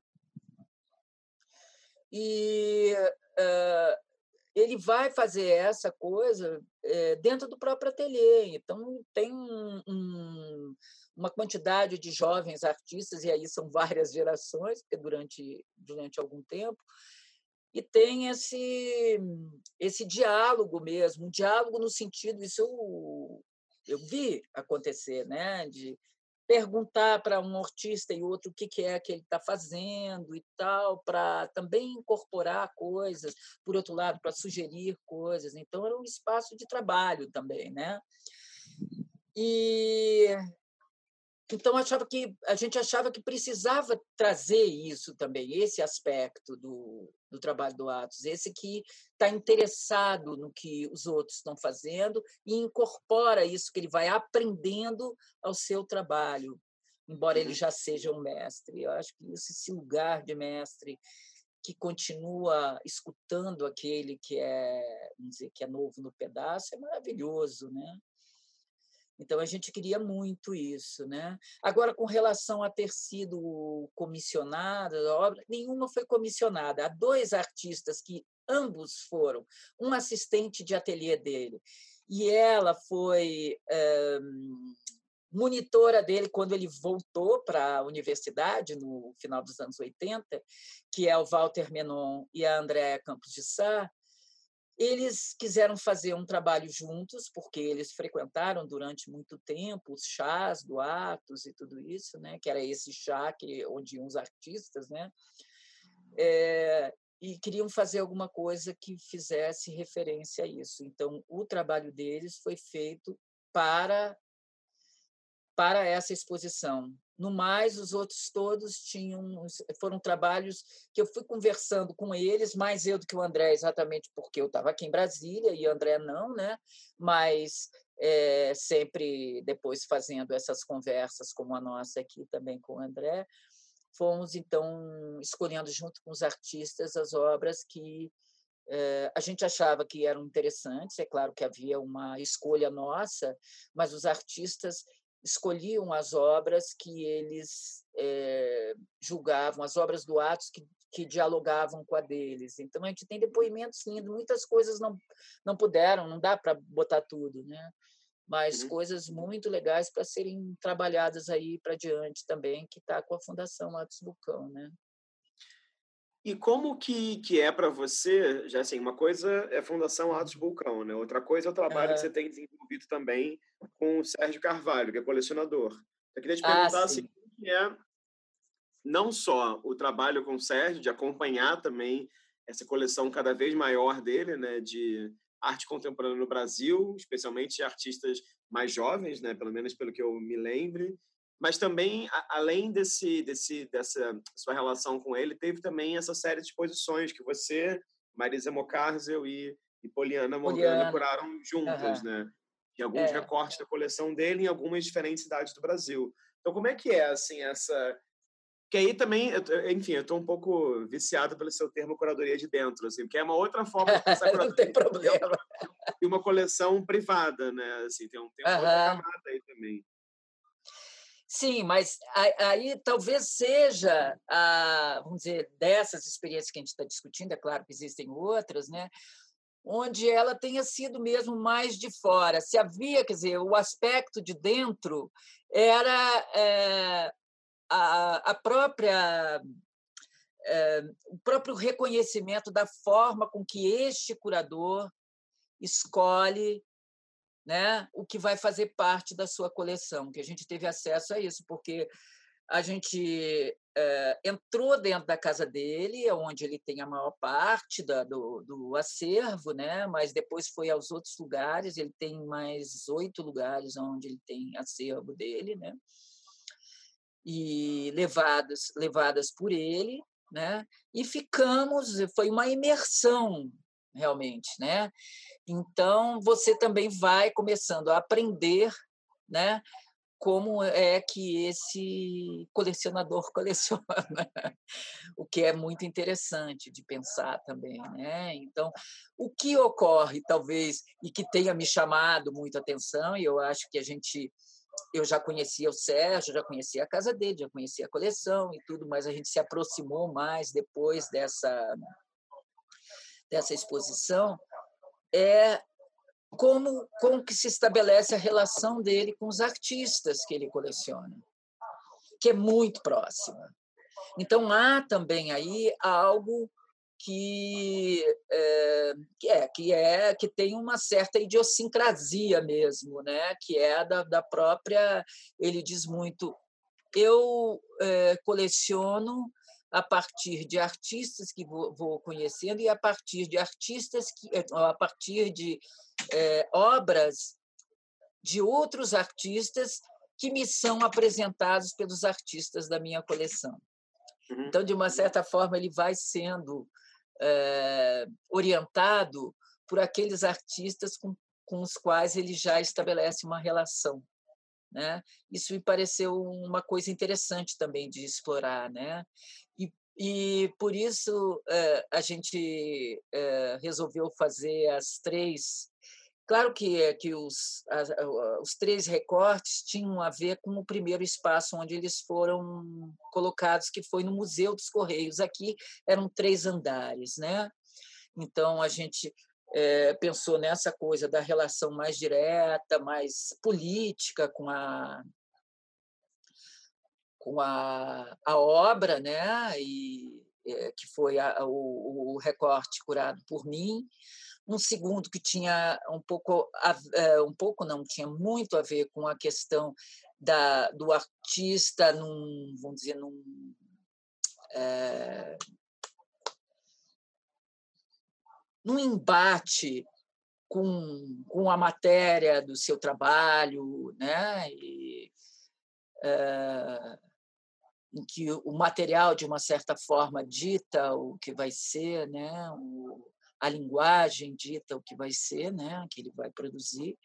E 2.12 2.94
uh, 3.38 4.10
ele 4.54 4.76
vai 4.76 5.10
fazer 5.10 5.48
essa 5.48 5.90
coisa 5.92 6.60
é, 6.84 7.16
dentro 7.16 7.48
do 7.48 7.58
próprio 7.58 7.90
ateliê. 7.90 8.56
Então, 8.56 9.00
tem 9.14 9.32
um, 9.32 9.82
um, 9.86 10.74
uma 11.16 11.30
quantidade 11.30 11.98
de 11.98 12.10
jovens 12.10 12.64
artistas, 12.64 13.24
e 13.24 13.30
aí 13.30 13.46
são 13.48 13.68
várias 13.70 14.12
gerações, 14.12 14.82
porque 14.82 14.96
durante, 14.96 15.64
durante 15.76 16.18
algum 16.18 16.42
tempo, 16.42 16.82
e 17.72 17.80
tem 17.80 18.28
esse, 18.28 19.20
esse 19.78 20.04
diálogo 20.04 20.80
mesmo, 20.80 21.26
um 21.26 21.30
diálogo 21.30 21.78
no 21.78 21.88
sentido, 21.88 22.42
isso 22.42 22.62
eu 22.62 23.44
eu 23.92 23.98
vi 23.98 24.42
acontecer, 24.54 25.26
né? 25.26 25.68
De 25.68 25.98
perguntar 26.46 27.22
para 27.22 27.40
um 27.40 27.58
artista 27.58 28.12
e 28.12 28.22
outro 28.22 28.50
o 28.50 28.54
que, 28.54 28.66
que 28.66 28.82
é 28.82 28.98
que 28.98 29.12
ele 29.12 29.22
está 29.22 29.38
fazendo 29.38 30.34
e 30.34 30.44
tal, 30.56 31.00
para 31.04 31.46
também 31.48 31.92
incorporar 31.92 32.72
coisas, 32.74 33.34
por 33.64 33.76
outro 33.76 33.94
lado, 33.94 34.18
para 34.20 34.32
sugerir 34.32 34.98
coisas. 35.06 35.54
Então, 35.54 35.86
era 35.86 35.96
um 35.96 36.02
espaço 36.02 36.56
de 36.56 36.66
trabalho 36.66 37.30
também, 37.30 37.70
né? 37.70 38.00
E 39.36 40.36
então 41.54 41.76
achava 41.76 42.06
que 42.06 42.34
a 42.46 42.54
gente 42.54 42.78
achava 42.78 43.10
que 43.10 43.22
precisava 43.22 44.00
trazer 44.16 44.64
isso 44.64 45.14
também, 45.14 45.58
esse 45.58 45.82
aspecto 45.82 46.56
do, 46.56 47.12
do 47.30 47.38
trabalho 47.38 47.76
do 47.76 47.88
Atos, 47.88 48.24
esse 48.24 48.52
que 48.52 48.82
está 49.12 49.28
interessado 49.28 50.36
no 50.36 50.52
que 50.52 50.88
os 50.92 51.06
outros 51.06 51.36
estão 51.36 51.56
fazendo 51.56 52.22
e 52.46 52.54
incorpora 52.54 53.44
isso 53.44 53.70
que 53.72 53.80
ele 53.80 53.88
vai 53.88 54.08
aprendendo 54.08 55.16
ao 55.42 55.54
seu 55.54 55.84
trabalho, 55.84 56.60
embora 57.08 57.38
ele 57.38 57.50
uhum. 57.50 57.54
já 57.54 57.70
seja 57.70 58.12
um 58.12 58.20
mestre. 58.20 58.82
Eu 58.82 58.92
acho 58.92 59.14
que 59.16 59.32
esse 59.32 59.72
lugar 59.72 60.22
de 60.22 60.34
mestre 60.34 60.98
que 61.62 61.74
continua 61.74 62.80
escutando 62.84 63.66
aquele 63.66 64.18
que 64.18 64.38
é, 64.38 65.12
vamos 65.18 65.32
dizer, 65.32 65.50
que 65.54 65.62
é 65.62 65.66
novo 65.66 66.00
no 66.00 66.12
pedaço 66.12 66.74
é 66.74 66.78
maravilhoso, 66.78 67.70
né? 67.70 67.98
Então 69.20 69.38
a 69.38 69.46
gente 69.46 69.70
queria 69.70 69.98
muito 69.98 70.54
isso, 70.54 71.06
né? 71.06 71.38
Agora 71.62 71.94
com 71.94 72.06
relação 72.06 72.62
a 72.62 72.70
ter 72.70 72.90
sido 72.90 73.88
comissionada 73.94 74.98
a 74.98 75.16
obra, 75.16 75.44
nenhuma 75.48 75.88
foi 75.88 76.04
comissionada. 76.06 76.86
Há 76.86 76.88
dois 76.88 77.32
artistas 77.32 78.00
que 78.00 78.24
ambos 78.48 79.00
foram, 79.08 79.46
um 79.78 79.92
assistente 79.92 80.64
de 80.64 80.74
ateliê 80.74 81.16
dele 81.16 81.60
e 82.08 82.28
ela 82.28 82.74
foi 82.74 83.56
é, 83.70 84.18
monitora 85.32 86.02
dele 86.02 86.28
quando 86.28 86.52
ele 86.52 86.66
voltou 86.66 87.42
para 87.44 87.78
a 87.78 87.82
universidade 87.82 88.74
no 88.74 89.14
final 89.18 89.42
dos 89.42 89.60
anos 89.60 89.78
80, 89.78 90.42
que 90.92 91.08
é 91.08 91.16
o 91.16 91.24
Walter 91.24 91.70
Menon 91.70 92.26
e 92.34 92.44
a 92.44 92.58
Andréa 92.58 93.00
Campos 93.00 93.30
de 93.30 93.42
Sá, 93.42 93.88
eles 94.80 95.34
quiseram 95.38 95.76
fazer 95.76 96.14
um 96.14 96.24
trabalho 96.24 96.66
juntos, 96.72 97.28
porque 97.28 97.60
eles 97.60 97.92
frequentaram 97.92 98.66
durante 98.66 99.10
muito 99.10 99.36
tempo 99.36 99.92
os 99.92 100.04
chás 100.06 100.62
do 100.62 100.80
Atos 100.80 101.44
e 101.44 101.52
tudo 101.52 101.78
isso, 101.86 102.18
né? 102.18 102.38
que 102.40 102.48
era 102.48 102.64
esse 102.64 102.90
chá 102.90 103.30
que, 103.30 103.66
onde 103.66 103.96
iam 103.96 104.06
os 104.06 104.16
artistas, 104.16 104.88
né? 104.88 105.12
É, 106.16 106.94
e 107.20 107.38
queriam 107.38 107.68
fazer 107.68 107.98
alguma 107.98 108.26
coisa 108.26 108.74
que 108.74 108.96
fizesse 108.96 109.70
referência 109.70 110.44
a 110.44 110.46
isso. 110.46 110.82
Então, 110.82 111.22
o 111.28 111.44
trabalho 111.44 111.92
deles 111.92 112.38
foi 112.38 112.56
feito 112.56 113.20
para 113.52 114.16
para 115.54 115.84
essa 115.84 116.14
exposição. 116.14 116.90
No 117.20 117.30
mais, 117.30 117.76
os 117.76 117.92
outros 117.92 118.30
todos 118.30 118.78
tinham 118.78 119.46
foram 119.78 120.00
trabalhos 120.00 120.64
que 120.94 121.02
eu 121.02 121.06
fui 121.06 121.22
conversando 121.22 121.94
com 121.94 122.14
eles, 122.14 122.54
mais 122.54 122.86
eu 122.86 122.98
do 122.98 123.06
que 123.06 123.14
o 123.14 123.20
André, 123.20 123.52
exatamente 123.52 124.10
porque 124.14 124.40
eu 124.40 124.46
estava 124.46 124.70
aqui 124.70 124.86
em 124.86 124.90
Brasília 124.90 125.52
e 125.52 125.68
o 125.68 125.70
André 125.70 125.98
não, 125.98 126.32
né? 126.32 126.56
Mas 126.98 127.68
é, 128.00 128.54
sempre 128.54 129.42
depois 129.42 129.84
fazendo 129.84 130.32
essas 130.32 130.64
conversas, 130.64 131.30
como 131.30 131.54
a 131.54 131.60
nossa 131.60 132.00
aqui 132.00 132.26
também 132.30 132.58
com 132.58 132.76
o 132.76 132.80
André, 132.80 133.26
fomos 133.98 134.34
então 134.34 135.20
escolhendo 135.20 135.70
junto 135.70 136.00
com 136.02 136.10
os 136.10 136.22
artistas 136.22 136.96
as 136.96 137.12
obras 137.12 137.66
que 137.68 138.10
é, 138.70 139.12
a 139.14 139.20
gente 139.20 139.44
achava 139.44 139.84
que 139.84 140.06
eram 140.06 140.24
interessantes. 140.24 140.98
É 140.98 141.04
claro 141.04 141.34
que 141.34 141.44
havia 141.44 141.78
uma 141.78 142.18
escolha 142.18 142.70
nossa, 142.70 143.36
mas 143.74 143.92
os 143.92 144.06
artistas 144.06 144.86
escolhiam 145.22 145.92
as 145.92 146.12
obras 146.12 146.74
que 146.78 147.04
eles 147.04 147.84
é, 147.96 148.74
julgavam, 149.00 149.62
as 149.62 149.76
obras 149.76 150.04
do 150.04 150.18
Atos 150.18 150.50
que, 150.50 150.66
que 150.92 151.04
dialogavam 151.04 151.84
com 151.84 151.96
a 151.96 152.00
deles. 152.00 152.58
Então, 152.58 152.84
a 152.84 152.88
gente 152.88 153.06
tem 153.06 153.20
depoimentos 153.20 153.86
lindos, 153.86 154.08
muitas 154.10 154.44
coisas 154.44 154.80
não, 154.80 154.98
não 155.44 155.56
puderam, 155.56 156.08
não 156.08 156.18
dá 156.18 156.36
para 156.36 156.54
botar 156.54 157.00
tudo, 157.02 157.44
né? 157.44 157.70
mas 158.30 158.62
uhum. 158.62 158.68
coisas 158.68 159.08
muito 159.08 159.50
legais 159.50 159.90
para 159.92 160.04
serem 160.04 160.56
trabalhadas 160.60 161.28
aí 161.28 161.58
para 161.58 161.74
diante 161.74 162.24
também, 162.24 162.64
que 162.70 162.78
está 162.78 163.02
com 163.02 163.16
a 163.16 163.20
Fundação 163.20 163.76
Atos 163.76 163.98
Vulcão, 164.00 164.48
né? 164.50 164.70
E 166.22 166.36
como 166.36 166.76
que, 166.76 167.16
que 167.20 167.40
é 167.40 167.50
para 167.50 167.70
você, 167.70 168.46
já 168.48 168.60
assim, 168.60 168.78
uma 168.78 168.94
coisa 168.94 169.30
é 169.50 169.58
a 169.58 169.62
Fundação 169.62 170.12
Atos 170.12 170.34
Vulcão, 170.34 170.84
né? 170.84 170.94
Outra 170.94 171.20
coisa 171.20 171.48
é 171.48 171.50
o 171.50 171.54
trabalho 171.54 171.94
que 171.94 172.00
você 172.00 172.10
tem 172.10 172.28
desenvolvido 172.28 172.86
também 172.88 173.40
com 173.78 174.00
o 174.00 174.04
Sérgio 174.04 174.40
Carvalho, 174.40 174.92
que 174.92 174.98
é 174.98 175.02
colecionador. 175.02 175.72
Eu 176.14 176.22
queria 176.22 176.36
te 176.36 176.44
ah, 176.44 176.54
perguntar 176.54 176.80
ah, 176.80 176.84
assim, 176.84 177.08
que 177.38 177.50
é 177.50 177.74
não 178.84 179.10
só 179.10 179.60
o 179.64 179.74
trabalho 179.74 180.22
com 180.24 180.34
o 180.34 180.40
Sérgio, 180.40 180.82
de 180.82 180.90
acompanhar 180.90 181.60
também 181.62 182.08
essa 182.46 182.66
coleção 182.66 183.10
cada 183.10 183.32
vez 183.32 183.54
maior 183.54 184.02
dele, 184.02 184.36
né, 184.36 184.60
de 184.60 185.10
arte 185.40 185.66
contemporânea 185.66 186.18
no 186.18 186.26
Brasil, 186.26 186.94
especialmente 186.98 187.62
artistas 187.62 188.20
mais 188.50 188.72
jovens, 188.72 189.20
né, 189.20 189.34
pelo 189.34 189.52
menos 189.52 189.74
pelo 189.74 189.92
que 189.92 190.02
eu 190.02 190.12
me 190.12 190.36
lembre, 190.36 190.98
mas 191.40 191.58
também 191.58 192.08
além 192.28 192.70
desse 192.70 193.22
desse 193.22 193.66
dessa 193.66 194.20
sua 194.36 194.54
relação 194.54 195.00
com 195.00 195.16
ele 195.16 195.34
teve 195.34 195.60
também 195.60 195.96
essa 195.96 196.14
série 196.14 196.40
de 196.40 196.48
exposições 196.48 197.12
que 197.12 197.22
você 197.22 197.80
Marisa 198.16 198.50
Mocarzel 198.50 199.26
e, 199.26 199.56
e 199.82 199.88
Poliana 199.88 200.38
Morgana 200.38 200.90
curaram 200.90 201.38
juntas 201.44 201.98
uhum. 202.00 202.04
né 202.04 202.30
de 202.80 202.84
alguns 202.84 203.10
é. 203.10 203.12
recortes 203.12 203.58
da 203.58 203.66
coleção 203.66 204.14
dele 204.14 204.44
em 204.44 204.46
algumas 204.46 204.84
diferentes 204.84 205.24
cidades 205.24 205.52
do 205.52 205.60
Brasil 205.60 206.14
Então, 206.40 206.54
como 206.54 206.66
é 206.66 206.74
que 206.74 206.90
é, 206.90 207.10
assim, 207.10 207.42
essa... 207.42 207.98
Que 208.70 208.78
aí 208.78 208.94
também, 208.94 209.32
enfim, 209.68 209.94
eu 209.94 210.02
estou 210.02 210.18
um 210.18 210.24
pouco 210.24 210.86
viciado 210.86 211.36
pelo 211.36 211.50
seu 211.50 211.68
termo 211.70 211.96
curadoria 211.96 212.36
de 212.36 212.48
dentro, 212.48 212.86
assim, 212.86 213.06
que 213.08 213.18
é 213.18 213.22
uma 213.22 213.34
outra 213.34 213.66
forma 213.66 213.92
de 213.92 214.04
pensar 214.04 214.30
curadoria 214.30 214.46
Não 214.48 214.54
tem 214.54 214.72
problema. 214.72 215.38
E 216.00 216.06
uma 216.06 216.22
coleção 216.22 216.86
privada, 216.86 217.52
né? 217.52 217.84
Assim, 217.84 218.08
tem, 218.08 218.20
um, 218.20 218.30
tem 218.36 218.46
uma 218.46 218.54
uhum. 218.54 218.60
outra 218.60 218.86
camada 218.86 219.22
aí 219.26 219.42
também. 219.42 219.84
Sim, 221.32 221.62
mas 221.62 221.96
aí 222.40 222.76
talvez 222.82 223.28
seja, 223.28 224.18
a, 224.28 225.00
vamos 225.04 225.22
dizer, 225.22 225.48
dessas 225.60 226.04
experiências 226.04 226.50
que 226.50 226.58
a 226.58 226.62
gente 226.62 226.70
está 226.70 226.84
discutindo, 226.84 227.30
é 227.30 227.36
claro 227.36 227.64
que 227.64 227.72
existem 227.72 228.10
outras, 228.10 228.68
né? 228.68 228.90
onde 229.64 230.10
ela 230.10 230.34
tenha 230.34 230.64
sido 230.64 230.98
mesmo 230.98 231.36
mais 231.36 231.78
de 231.78 231.88
fora. 232.00 232.40
Se 232.40 232.58
havia, 232.58 233.04
quer 233.04 233.12
dizer, 233.12 233.38
o 233.38 233.54
aspecto 233.54 234.20
de 234.20 234.34
dentro 234.34 235.08
era 235.52 236.28
é, 236.34 237.12
a, 237.68 238.30
a 238.30 238.34
própria 238.34 239.40
é, 240.46 240.82
o 241.06 241.18
próprio 241.18 241.54
reconhecimento 241.54 242.50
da 242.50 242.66
forma 242.66 243.28
com 243.30 243.44
que 243.44 243.68
este 243.68 244.16
curador 244.16 244.90
escolhe 245.60 246.60
né, 247.44 247.88
o 247.92 248.04
que 248.04 248.18
vai 248.18 248.36
fazer 248.36 248.74
parte 248.76 249.14
da 249.14 249.26
sua 249.26 249.50
coleção, 249.50 250.10
que 250.10 250.20
a 250.20 250.24
gente 250.24 250.46
teve 250.46 250.66
acesso 250.66 251.14
a 251.14 251.20
isso, 251.20 251.44
porque 251.46 251.88
a 252.50 252.60
gente 252.60 253.56
é, 253.76 254.20
entrou 254.24 254.80
dentro 254.80 255.06
da 255.06 255.16
casa 255.16 255.46
dele, 255.46 256.10
onde 256.10 256.44
ele 256.44 256.58
tem 256.58 256.80
a 256.80 256.86
maior 256.86 257.12
parte 257.20 257.82
da, 257.82 258.02
do, 258.02 258.42
do 258.42 258.76
acervo, 258.76 259.52
né? 259.52 259.86
mas 259.86 260.12
depois 260.12 260.48
foi 260.48 260.68
aos 260.68 260.90
outros 260.90 261.16
lugares, 261.18 261.76
ele 261.76 261.94
tem 261.98 262.26
mais 262.26 262.88
oito 262.88 263.22
lugares 263.22 263.76
onde 263.76 264.08
ele 264.08 264.20
tem 264.26 264.56
acervo 264.56 265.14
dele, 265.14 265.54
né? 265.54 265.72
e 267.24 267.92
levadas, 267.94 268.72
levadas 268.76 269.30
por 269.30 269.52
ele, 269.52 270.02
né? 270.32 270.66
e 270.92 271.04
ficamos, 271.04 271.96
foi 272.16 272.28
uma 272.28 272.48
imersão 272.48 273.48
realmente, 273.94 274.50
né? 274.58 274.90
Então 275.48 276.20
você 276.20 276.56
também 276.56 276.88
vai 276.88 277.30
começando 277.30 277.88
a 277.88 277.98
aprender, 277.98 278.72
né? 279.28 279.62
Como 280.18 280.62
é 280.62 281.00
que 281.00 281.46
esse 281.46 282.46
colecionador 282.52 283.30
coleciona, 283.32 283.82
o 285.16 285.24
que 285.24 285.42
é 285.42 285.52
muito 285.52 285.84
interessante 285.84 286.70
de 286.70 286.84
pensar 286.84 287.38
também, 287.40 287.80
né? 287.96 288.34
Então, 288.34 288.70
o 289.16 289.30
que 289.30 289.56
ocorre, 289.56 290.20
talvez, 290.28 290.82
e 291.02 291.10
que 291.10 291.24
tenha 291.30 291.54
me 291.54 291.64
chamado 291.64 292.32
muito 292.32 292.56
a 292.56 292.60
atenção, 292.60 293.16
e 293.16 293.24
eu 293.24 293.38
acho 293.38 293.66
que 293.70 293.78
a 293.78 293.82
gente 293.82 294.30
eu 294.94 295.04
já 295.04 295.20
conhecia 295.20 295.68
o 295.68 295.72
Sérgio, 295.72 296.34
já 296.34 296.42
conhecia 296.42 296.84
a 296.84 296.86
casa 296.86 297.12
dele, 297.12 297.38
já 297.38 297.50
conhecia 297.50 297.86
a 297.86 297.88
coleção 297.88 298.50
e 298.54 298.58
tudo, 298.66 298.86
mas 298.88 299.06
a 299.06 299.12
gente 299.12 299.28
se 299.28 299.38
aproximou 299.38 300.12
mais 300.12 300.52
depois 300.52 301.08
dessa 301.10 301.76
dessa 303.30 303.54
exposição 303.54 304.38
é 305.12 305.60
como, 306.30 306.88
como 307.00 307.24
que 307.24 307.34
se 307.34 307.48
estabelece 307.48 308.14
a 308.14 308.18
relação 308.18 308.80
dele 308.82 309.14
com 309.18 309.26
os 309.26 309.40
artistas 309.40 310.24
que 310.24 310.34
ele 310.34 310.48
coleciona, 310.48 311.16
que 312.20 312.30
é 312.30 312.32
muito 312.32 312.82
próxima. 312.82 313.52
Então 314.18 314.50
há 314.52 314.82
também 314.82 315.32
aí 315.32 315.74
algo 315.80 316.50
que 317.02 318.04
é, 318.30 318.94
que 319.18 319.28
é 319.28 319.48
que 319.48 319.72
é 319.72 320.14
que 320.14 320.28
tem 320.28 320.54
uma 320.54 320.76
certa 320.76 321.18
idiosincrasia 321.18 322.42
mesmo, 322.42 323.02
né? 323.02 323.34
Que 323.40 323.58
é 323.58 323.84
da, 323.84 324.02
da 324.02 324.22
própria. 324.22 325.04
Ele 325.38 325.62
diz 325.62 325.86
muito. 325.86 326.36
Eu 326.94 327.60
é, 327.80 328.16
coleciono 328.24 329.30
a 329.70 329.82
partir 329.82 330.44
de 330.44 330.58
artistas 330.58 331.30
que 331.32 331.44
vou, 331.44 332.00
conhecendo 332.00 332.60
e 332.60 332.68
a 332.68 332.76
partir 332.76 333.28
de 333.28 333.38
artistas 333.38 334.10
que 334.10 334.28
eh, 334.32 334.44
a 334.52 334.74
partir 334.74 335.30
de 335.32 335.60
é, 336.12 336.48
obras 336.52 337.36
de 338.22 338.42
outros 338.42 338.94
artistas 338.94 339.80
que 340.18 340.30
me 340.30 340.46
são 340.46 340.84
apresentados 340.84 341.72
pelos 341.72 342.04
artistas 342.04 342.68
da 342.68 342.78
minha 342.78 343.02
coleção. 343.02 343.58
Uhum. 344.30 344.46
Então, 344.46 344.62
de 344.62 344.74
uma 344.74 344.90
certa 344.90 345.24
forma, 345.24 345.56
ele 345.56 345.70
vai 345.70 345.94
sendo 345.94 346.68
é, 347.20 348.06
orientado 348.28 349.34
por 349.66 349.78
aqueles 349.78 350.22
artistas 350.22 350.96
com, 350.96 351.16
com 351.46 351.60
os 351.60 351.74
quais 351.74 352.16
ele 352.16 352.34
já 352.34 352.60
estabelece 352.60 353.24
uma 353.24 353.38
relação. 353.38 354.02
Né? 354.70 355.02
Isso 355.30 355.52
me 355.52 355.60
pareceu 355.60 356.14
uma 356.22 356.62
coisa 356.62 356.90
interessante 356.90 357.58
também 357.58 357.90
de 357.90 358.04
explorar, 358.04 358.70
né? 358.70 359.04
E 360.02 360.50
por 360.58 360.74
isso 360.74 361.42
eh, 361.46 361.86
a 361.92 362.00
gente 362.00 362.98
eh, 363.12 363.58
resolveu 363.60 364.10
fazer 364.16 364.68
as 364.68 364.98
três. 364.98 365.68
Claro 366.26 366.54
que, 366.54 366.94
que 366.94 367.14
os, 367.14 367.62
os 368.40 368.54
três 368.54 368.86
recortes 368.86 369.62
tinham 369.62 370.00
a 370.00 370.08
ver 370.08 370.38
com 370.40 370.52
o 370.52 370.64
primeiro 370.64 371.02
espaço 371.02 371.54
onde 371.54 371.74
eles 371.74 372.00
foram 372.00 372.64
colocados, 373.12 373.68
que 373.68 373.82
foi 373.82 374.02
no 374.02 374.14
Museu 374.14 374.54
dos 374.54 374.70
Correios. 374.70 375.20
Aqui 375.20 375.54
eram 375.86 376.08
três 376.08 376.46
andares, 376.46 377.18
né? 377.18 377.50
Então 378.16 378.62
a 378.62 378.68
gente 378.68 379.12
é, 379.52 379.94
pensou 379.94 380.38
nessa 380.38 380.72
coisa 380.72 381.08
da 381.08 381.20
relação 381.20 381.70
mais 381.70 381.96
direta, 381.96 382.78
mais 382.78 383.36
política 383.42 384.28
com 384.28 384.48
a 384.48 385.02
com 387.18 387.38
a, 387.38 388.16
a 388.24 388.38
obra, 388.38 388.98
né? 388.98 389.60
E, 389.60 390.24
é, 390.46 390.72
que 390.72 390.86
foi 390.86 391.18
a, 391.18 391.44
o, 391.44 392.14
o, 392.14 392.18
recorte 392.18 392.82
curado 392.84 393.20
por 393.28 393.44
mim. 393.44 393.86
Um 394.48 394.58
segundo 394.58 395.10
que 395.10 395.20
tinha 395.20 395.78
um 395.90 396.00
pouco, 396.00 396.50
é, 396.94 397.20
um 397.20 397.32
pouco 397.32 397.64
não, 397.64 397.84
tinha 397.84 398.06
muito 398.06 398.56
a 398.56 398.62
ver 398.62 398.88
com 398.94 399.06
a 399.06 399.16
questão 399.16 399.74
da, 400.18 400.70
do 400.70 400.90
artista 400.92 401.92
num, 401.92 402.56
vamos 402.60 402.80
dizer, 402.80 402.96
num, 402.96 403.54
é, 404.54 405.38
num 408.64 408.78
embate 408.78 409.84
com, 410.48 411.22
com 411.28 411.50
a 411.50 411.56
matéria 411.56 412.42
do 412.42 412.56
seu 412.56 412.76
trabalho, 412.78 413.94
né? 413.98 414.50
E, 414.50 415.10
é, 416.02 416.98
em 417.92 418.04
que 418.04 418.30
o 418.32 418.52
material, 418.52 419.14
de 419.14 419.24
uma 419.24 419.38
certa 419.38 419.76
forma, 419.76 420.24
dita 420.24 420.94
o 420.94 421.18
que 421.18 421.32
vai 421.32 421.50
ser, 421.50 422.08
né? 422.08 422.50
O, 422.52 423.10
a 423.40 423.48
linguagem 423.48 424.34
dita 424.34 424.76
o 424.76 424.82
que 424.82 424.94
vai 424.94 425.10
ser, 425.10 425.50
né? 425.50 425.86
que 425.90 426.02
ele 426.02 426.12
vai 426.14 426.30
produzir, 426.30 426.96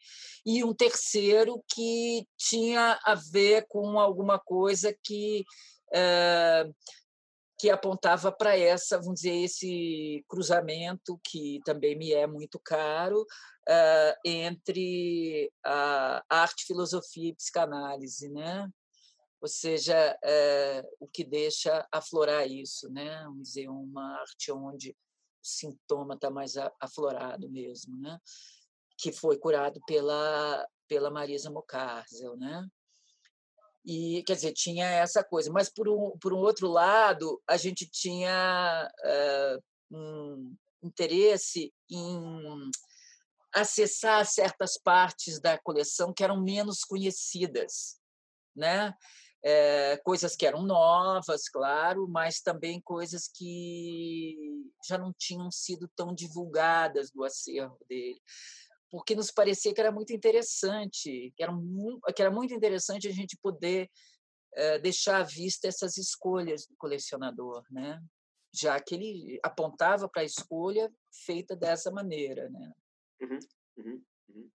e 0.44 0.62
um 0.62 0.74
terceiro 0.74 1.64
que 1.66 2.28
tinha 2.36 3.00
a 3.02 3.14
ver 3.14 3.66
com 3.68 3.98
alguma 3.98 4.38
coisa 4.38 4.94
que 5.02 5.44
é, 5.94 6.68
que 7.58 7.70
apontava 7.70 8.30
para 8.30 8.56
essa, 8.56 8.98
vamos 8.98 9.20
dizer, 9.20 9.34
esse 9.44 10.24
cruzamento 10.28 11.18
que 11.24 11.60
também 11.64 11.96
me 11.96 12.12
é 12.12 12.26
muito 12.26 12.60
caro 12.62 13.22
uh, 13.22 14.14
entre 14.24 15.50
a 15.64 16.22
arte, 16.28 16.66
filosofia 16.66 17.30
e 17.30 17.34
psicanálise, 17.34 18.28
né? 18.28 18.68
ou 19.40 19.48
seja, 19.48 20.18
é, 20.24 20.82
o 20.98 21.06
que 21.06 21.22
deixa 21.22 21.86
aflorar 21.92 22.48
isso, 22.48 22.90
né? 22.90 23.22
Vamos 23.24 23.48
dizer, 23.48 23.68
uma 23.68 24.20
arte 24.20 24.50
onde 24.50 24.90
o 24.90 24.94
sintoma 25.40 26.14
está 26.14 26.30
mais 26.30 26.54
aflorado 26.80 27.48
mesmo, 27.48 27.96
né? 27.96 28.18
Que 28.98 29.12
foi 29.12 29.38
curado 29.38 29.80
pela 29.86 30.66
pela 30.88 31.10
Marisa 31.10 31.50
Mocarzel, 31.50 32.36
né? 32.36 32.66
E 33.86 34.22
quer 34.24 34.34
dizer 34.34 34.52
tinha 34.52 34.86
essa 34.86 35.22
coisa, 35.22 35.50
mas 35.52 35.70
por 35.70 35.88
um 35.88 36.18
por 36.18 36.32
um 36.32 36.38
outro 36.38 36.68
lado 36.68 37.40
a 37.48 37.56
gente 37.56 37.88
tinha 37.88 38.90
é, 39.04 39.58
um 39.90 40.54
interesse 40.82 41.72
em 41.90 42.70
acessar 43.54 44.26
certas 44.26 44.76
partes 44.76 45.40
da 45.40 45.56
coleção 45.56 46.12
que 46.12 46.24
eram 46.24 46.42
menos 46.42 46.80
conhecidas, 46.80 47.96
né? 48.54 48.92
é, 49.48 49.96
coisas 49.98 50.34
que 50.34 50.44
eram 50.44 50.62
novas, 50.62 51.48
claro, 51.48 52.08
mas 52.08 52.40
também 52.40 52.80
coisas 52.80 53.28
que 53.28 54.34
já 54.88 54.98
não 54.98 55.12
tinham 55.16 55.52
sido 55.52 55.88
tão 55.94 56.12
divulgadas 56.12 57.12
do 57.12 57.22
acervo 57.22 57.78
dele, 57.88 58.20
porque 58.90 59.14
nos 59.14 59.30
parecia 59.30 59.74
que 59.74 59.80
era 59.80 59.92
muito 59.92 60.12
interessante, 60.12 61.32
que 61.36 61.42
era 61.42 61.52
muito, 61.52 62.00
que 62.14 62.22
era 62.22 62.30
muito 62.30 62.54
interessante 62.54 63.08
a 63.08 63.12
gente 63.12 63.36
poder 63.42 63.90
é, 64.54 64.78
deixar 64.78 65.20
à 65.20 65.22
vista 65.22 65.68
essas 65.68 65.96
escolhas 65.96 66.66
do 66.66 66.76
colecionador, 66.76 67.62
né? 67.70 68.00
já 68.56 68.80
que 68.80 68.94
ele 68.94 69.38
apontava 69.42 70.08
para 70.08 70.22
a 70.22 70.24
escolha 70.24 70.90
feita 71.24 71.54
dessa 71.54 71.90
maneira, 71.90 72.48
né? 72.48 72.72
Uhum, 73.20 73.38
uhum, 73.76 74.02
uhum. 74.30 74.50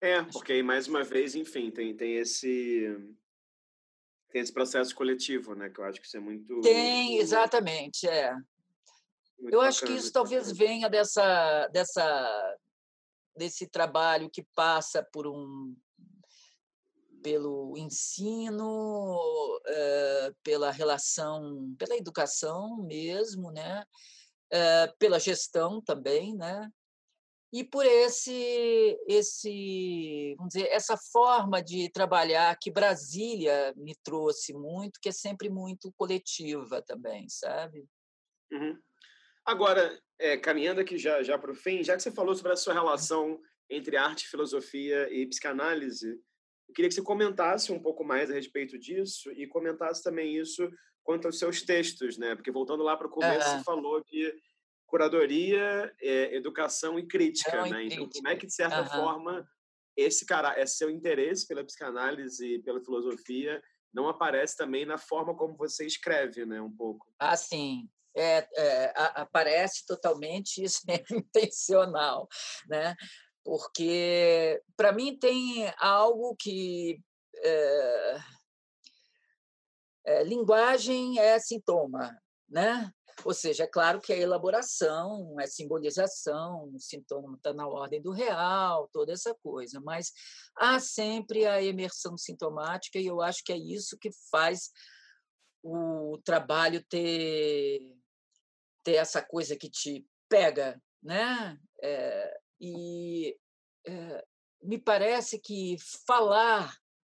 É, 0.00 0.22
porque 0.24 0.52
aí 0.52 0.62
mais 0.62 0.86
uma 0.86 1.02
vez, 1.02 1.34
enfim, 1.34 1.70
tem, 1.70 1.96
tem 1.96 2.16
esse 2.16 2.96
tem 4.30 4.40
esse 4.40 4.52
processo 4.52 4.94
coletivo, 4.94 5.54
né? 5.54 5.68
Que 5.68 5.80
eu 5.80 5.84
acho 5.84 6.00
que 6.00 6.06
isso 6.06 6.16
é 6.16 6.20
muito. 6.20 6.60
Tem, 6.60 7.18
exatamente, 7.18 8.06
é. 8.08 8.32
Muito 9.38 9.54
eu 9.54 9.60
bacana, 9.60 9.68
acho 9.68 9.84
que 9.84 9.92
isso 9.92 10.12
talvez 10.12 10.50
bacana. 10.50 10.66
venha 10.66 10.88
dessa, 10.88 11.68
dessa, 11.68 12.58
desse 13.36 13.66
trabalho 13.66 14.30
que 14.30 14.46
passa 14.54 15.02
por 15.12 15.26
um 15.26 15.74
pelo 17.22 17.76
ensino, 17.76 18.66
uh, 19.60 20.34
pela 20.42 20.72
relação, 20.72 21.72
pela 21.78 21.96
educação 21.96 22.78
mesmo, 22.78 23.52
né? 23.52 23.84
Uh, 24.52 24.96
pela 24.98 25.20
gestão 25.20 25.80
também, 25.80 26.34
né? 26.34 26.68
e 27.52 27.62
por 27.62 27.84
esse 27.84 28.98
esse 29.06 30.34
vamos 30.38 30.54
dizer 30.54 30.68
essa 30.70 30.96
forma 30.96 31.62
de 31.62 31.90
trabalhar 31.90 32.56
que 32.58 32.70
Brasília 32.70 33.74
me 33.76 33.94
trouxe 34.02 34.54
muito 34.54 34.98
que 35.00 35.10
é 35.10 35.12
sempre 35.12 35.50
muito 35.50 35.92
coletiva 35.92 36.80
também 36.80 37.28
sabe 37.28 37.84
uhum. 38.50 38.78
Agora 39.44 39.98
é, 40.18 40.36
caminhando 40.36 40.80
aqui 40.80 40.98
já 40.98 41.22
já 41.22 41.38
para 41.38 41.50
o 41.50 41.54
fim 41.54 41.82
já 41.82 41.96
que 41.96 42.02
você 42.02 42.12
falou 42.12 42.34
sobre 42.34 42.52
a 42.52 42.56
sua 42.56 42.74
relação 42.74 43.40
entre 43.70 43.96
arte 43.96 44.28
filosofia 44.28 45.08
e 45.12 45.26
psicanálise 45.26 46.20
eu 46.68 46.74
queria 46.74 46.88
que 46.88 46.94
você 46.94 47.02
comentasse 47.02 47.72
um 47.72 47.80
pouco 47.80 48.04
mais 48.04 48.30
a 48.30 48.34
respeito 48.34 48.78
disso 48.78 49.30
e 49.32 49.46
comentasse 49.46 50.02
também 50.02 50.36
isso 50.36 50.68
quanto 51.02 51.26
aos 51.26 51.38
seus 51.38 51.62
textos 51.62 52.16
né 52.18 52.34
porque 52.34 52.50
voltando 52.50 52.82
lá 52.82 52.96
para 52.96 53.06
o 53.06 53.10
começo 53.10 53.48
uhum. 53.48 53.58
você 53.58 53.64
falou 53.64 54.02
que 54.04 54.32
curadoria, 54.92 55.90
é, 56.02 56.36
educação 56.36 56.98
e 56.98 57.06
crítica, 57.06 57.64
né? 57.64 57.84
Então, 57.84 58.06
como 58.06 58.28
é 58.28 58.36
que, 58.36 58.46
de 58.46 58.52
certa 58.52 58.82
uhum. 58.82 58.88
forma, 58.88 59.48
esse 59.96 60.26
cara, 60.26 60.60
esse 60.60 60.76
seu 60.76 60.90
interesse 60.90 61.48
pela 61.48 61.64
psicanálise 61.64 62.56
e 62.56 62.62
pela 62.62 62.78
filosofia 62.78 63.62
não 63.90 64.06
aparece 64.06 64.54
também 64.54 64.84
na 64.84 64.98
forma 64.98 65.34
como 65.34 65.56
você 65.56 65.86
escreve, 65.86 66.44
né? 66.44 66.60
Um 66.60 66.70
pouco. 66.70 67.10
Ah, 67.18 67.34
sim. 67.34 67.88
É, 68.14 68.46
é, 68.56 68.92
aparece 68.96 69.86
totalmente, 69.86 70.62
isso 70.62 70.80
é 70.88 71.02
intencional, 71.10 72.28
né? 72.68 72.94
Porque, 73.44 74.62
para 74.76 74.92
mim, 74.92 75.18
tem 75.18 75.72
algo 75.78 76.36
que... 76.38 77.00
É, 77.44 78.20
é, 80.04 80.24
linguagem 80.24 81.18
é 81.18 81.38
sintoma, 81.38 82.16
né? 82.48 82.92
Ou 83.24 83.32
seja, 83.32 83.64
é 83.64 83.66
claro 83.66 84.00
que 84.00 84.12
a 84.12 84.16
elaboração, 84.16 85.36
a 85.38 85.46
simbolização, 85.46 86.70
o 86.74 86.80
sintoma 86.80 87.36
está 87.36 87.52
na 87.52 87.68
ordem 87.68 88.00
do 88.00 88.10
real, 88.10 88.88
toda 88.92 89.12
essa 89.12 89.34
coisa, 89.42 89.80
mas 89.80 90.10
há 90.56 90.80
sempre 90.80 91.46
a 91.46 91.62
emersão 91.62 92.16
sintomática 92.16 92.98
e 92.98 93.06
eu 93.06 93.20
acho 93.20 93.44
que 93.44 93.52
é 93.52 93.56
isso 93.56 93.98
que 93.98 94.10
faz 94.30 94.70
o 95.62 96.18
trabalho 96.24 96.84
ter, 96.88 97.80
ter 98.82 98.94
essa 98.94 99.22
coisa 99.22 99.56
que 99.56 99.70
te 99.70 100.06
pega, 100.28 100.80
né? 101.02 101.58
É, 101.82 102.40
e 102.60 103.36
é, 103.86 104.24
me 104.62 104.78
parece 104.78 105.38
que 105.38 105.76
falar 106.06 106.74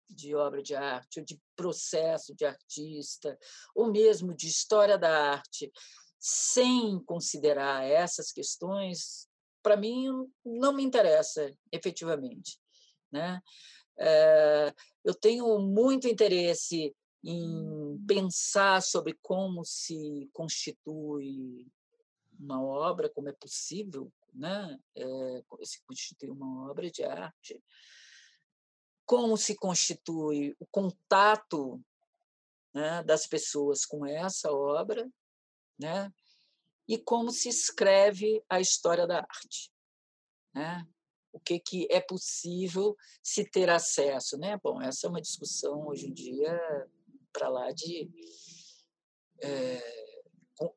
de 0.08 0.34
obra 0.34 0.62
de 0.62 0.74
arte, 0.74 1.20
ou 1.20 1.24
de 1.24 1.40
processo 1.56 2.34
de 2.34 2.44
artista, 2.44 3.38
ou 3.74 3.90
mesmo 3.90 4.34
de 4.34 4.46
história 4.46 4.98
da 4.98 5.32
arte, 5.32 5.72
sem 6.18 7.02
considerar 7.04 7.84
essas 7.84 8.30
questões, 8.30 9.26
para 9.62 9.76
mim 9.76 10.06
não 10.44 10.72
me 10.72 10.82
interessa 10.82 11.52
efetivamente. 11.72 12.58
Né? 13.10 13.40
Eh, 13.98 14.72
eu 15.04 15.14
tenho 15.14 15.58
muito 15.58 16.06
interesse 16.06 16.94
em 17.24 18.04
pensar 18.06 18.82
sobre 18.82 19.16
como 19.22 19.64
se 19.64 20.28
constitui 20.32 21.66
uma 22.38 22.62
obra, 22.62 23.08
como 23.08 23.28
é 23.28 23.32
possível 23.32 24.12
né? 24.32 24.78
É, 24.96 25.42
se 25.62 25.82
constituir 25.82 26.30
uma 26.30 26.70
obra 26.70 26.90
de 26.90 27.04
arte, 27.04 27.62
como 29.04 29.36
se 29.36 29.54
constitui 29.54 30.56
o 30.58 30.66
contato 30.66 31.82
né, 32.74 33.02
das 33.02 33.26
pessoas 33.26 33.84
com 33.84 34.06
essa 34.06 34.50
obra, 34.50 35.08
né, 35.78 36.10
e 36.88 36.96
como 36.96 37.30
se 37.30 37.48
escreve 37.48 38.42
a 38.48 38.60
história 38.60 39.06
da 39.06 39.18
arte, 39.18 39.70
né? 40.54 40.86
O 41.32 41.40
que 41.40 41.58
que 41.58 41.88
é 41.90 41.98
possível 41.98 42.94
se 43.22 43.48
ter 43.48 43.70
acesso, 43.70 44.36
né? 44.36 44.58
Bom, 44.62 44.82
essa 44.82 45.06
é 45.06 45.10
uma 45.10 45.20
discussão 45.20 45.86
hoje 45.86 46.08
em 46.08 46.12
dia 46.12 46.60
para 47.32 47.48
lá 47.48 47.70
de 47.72 48.10
é, 49.42 50.02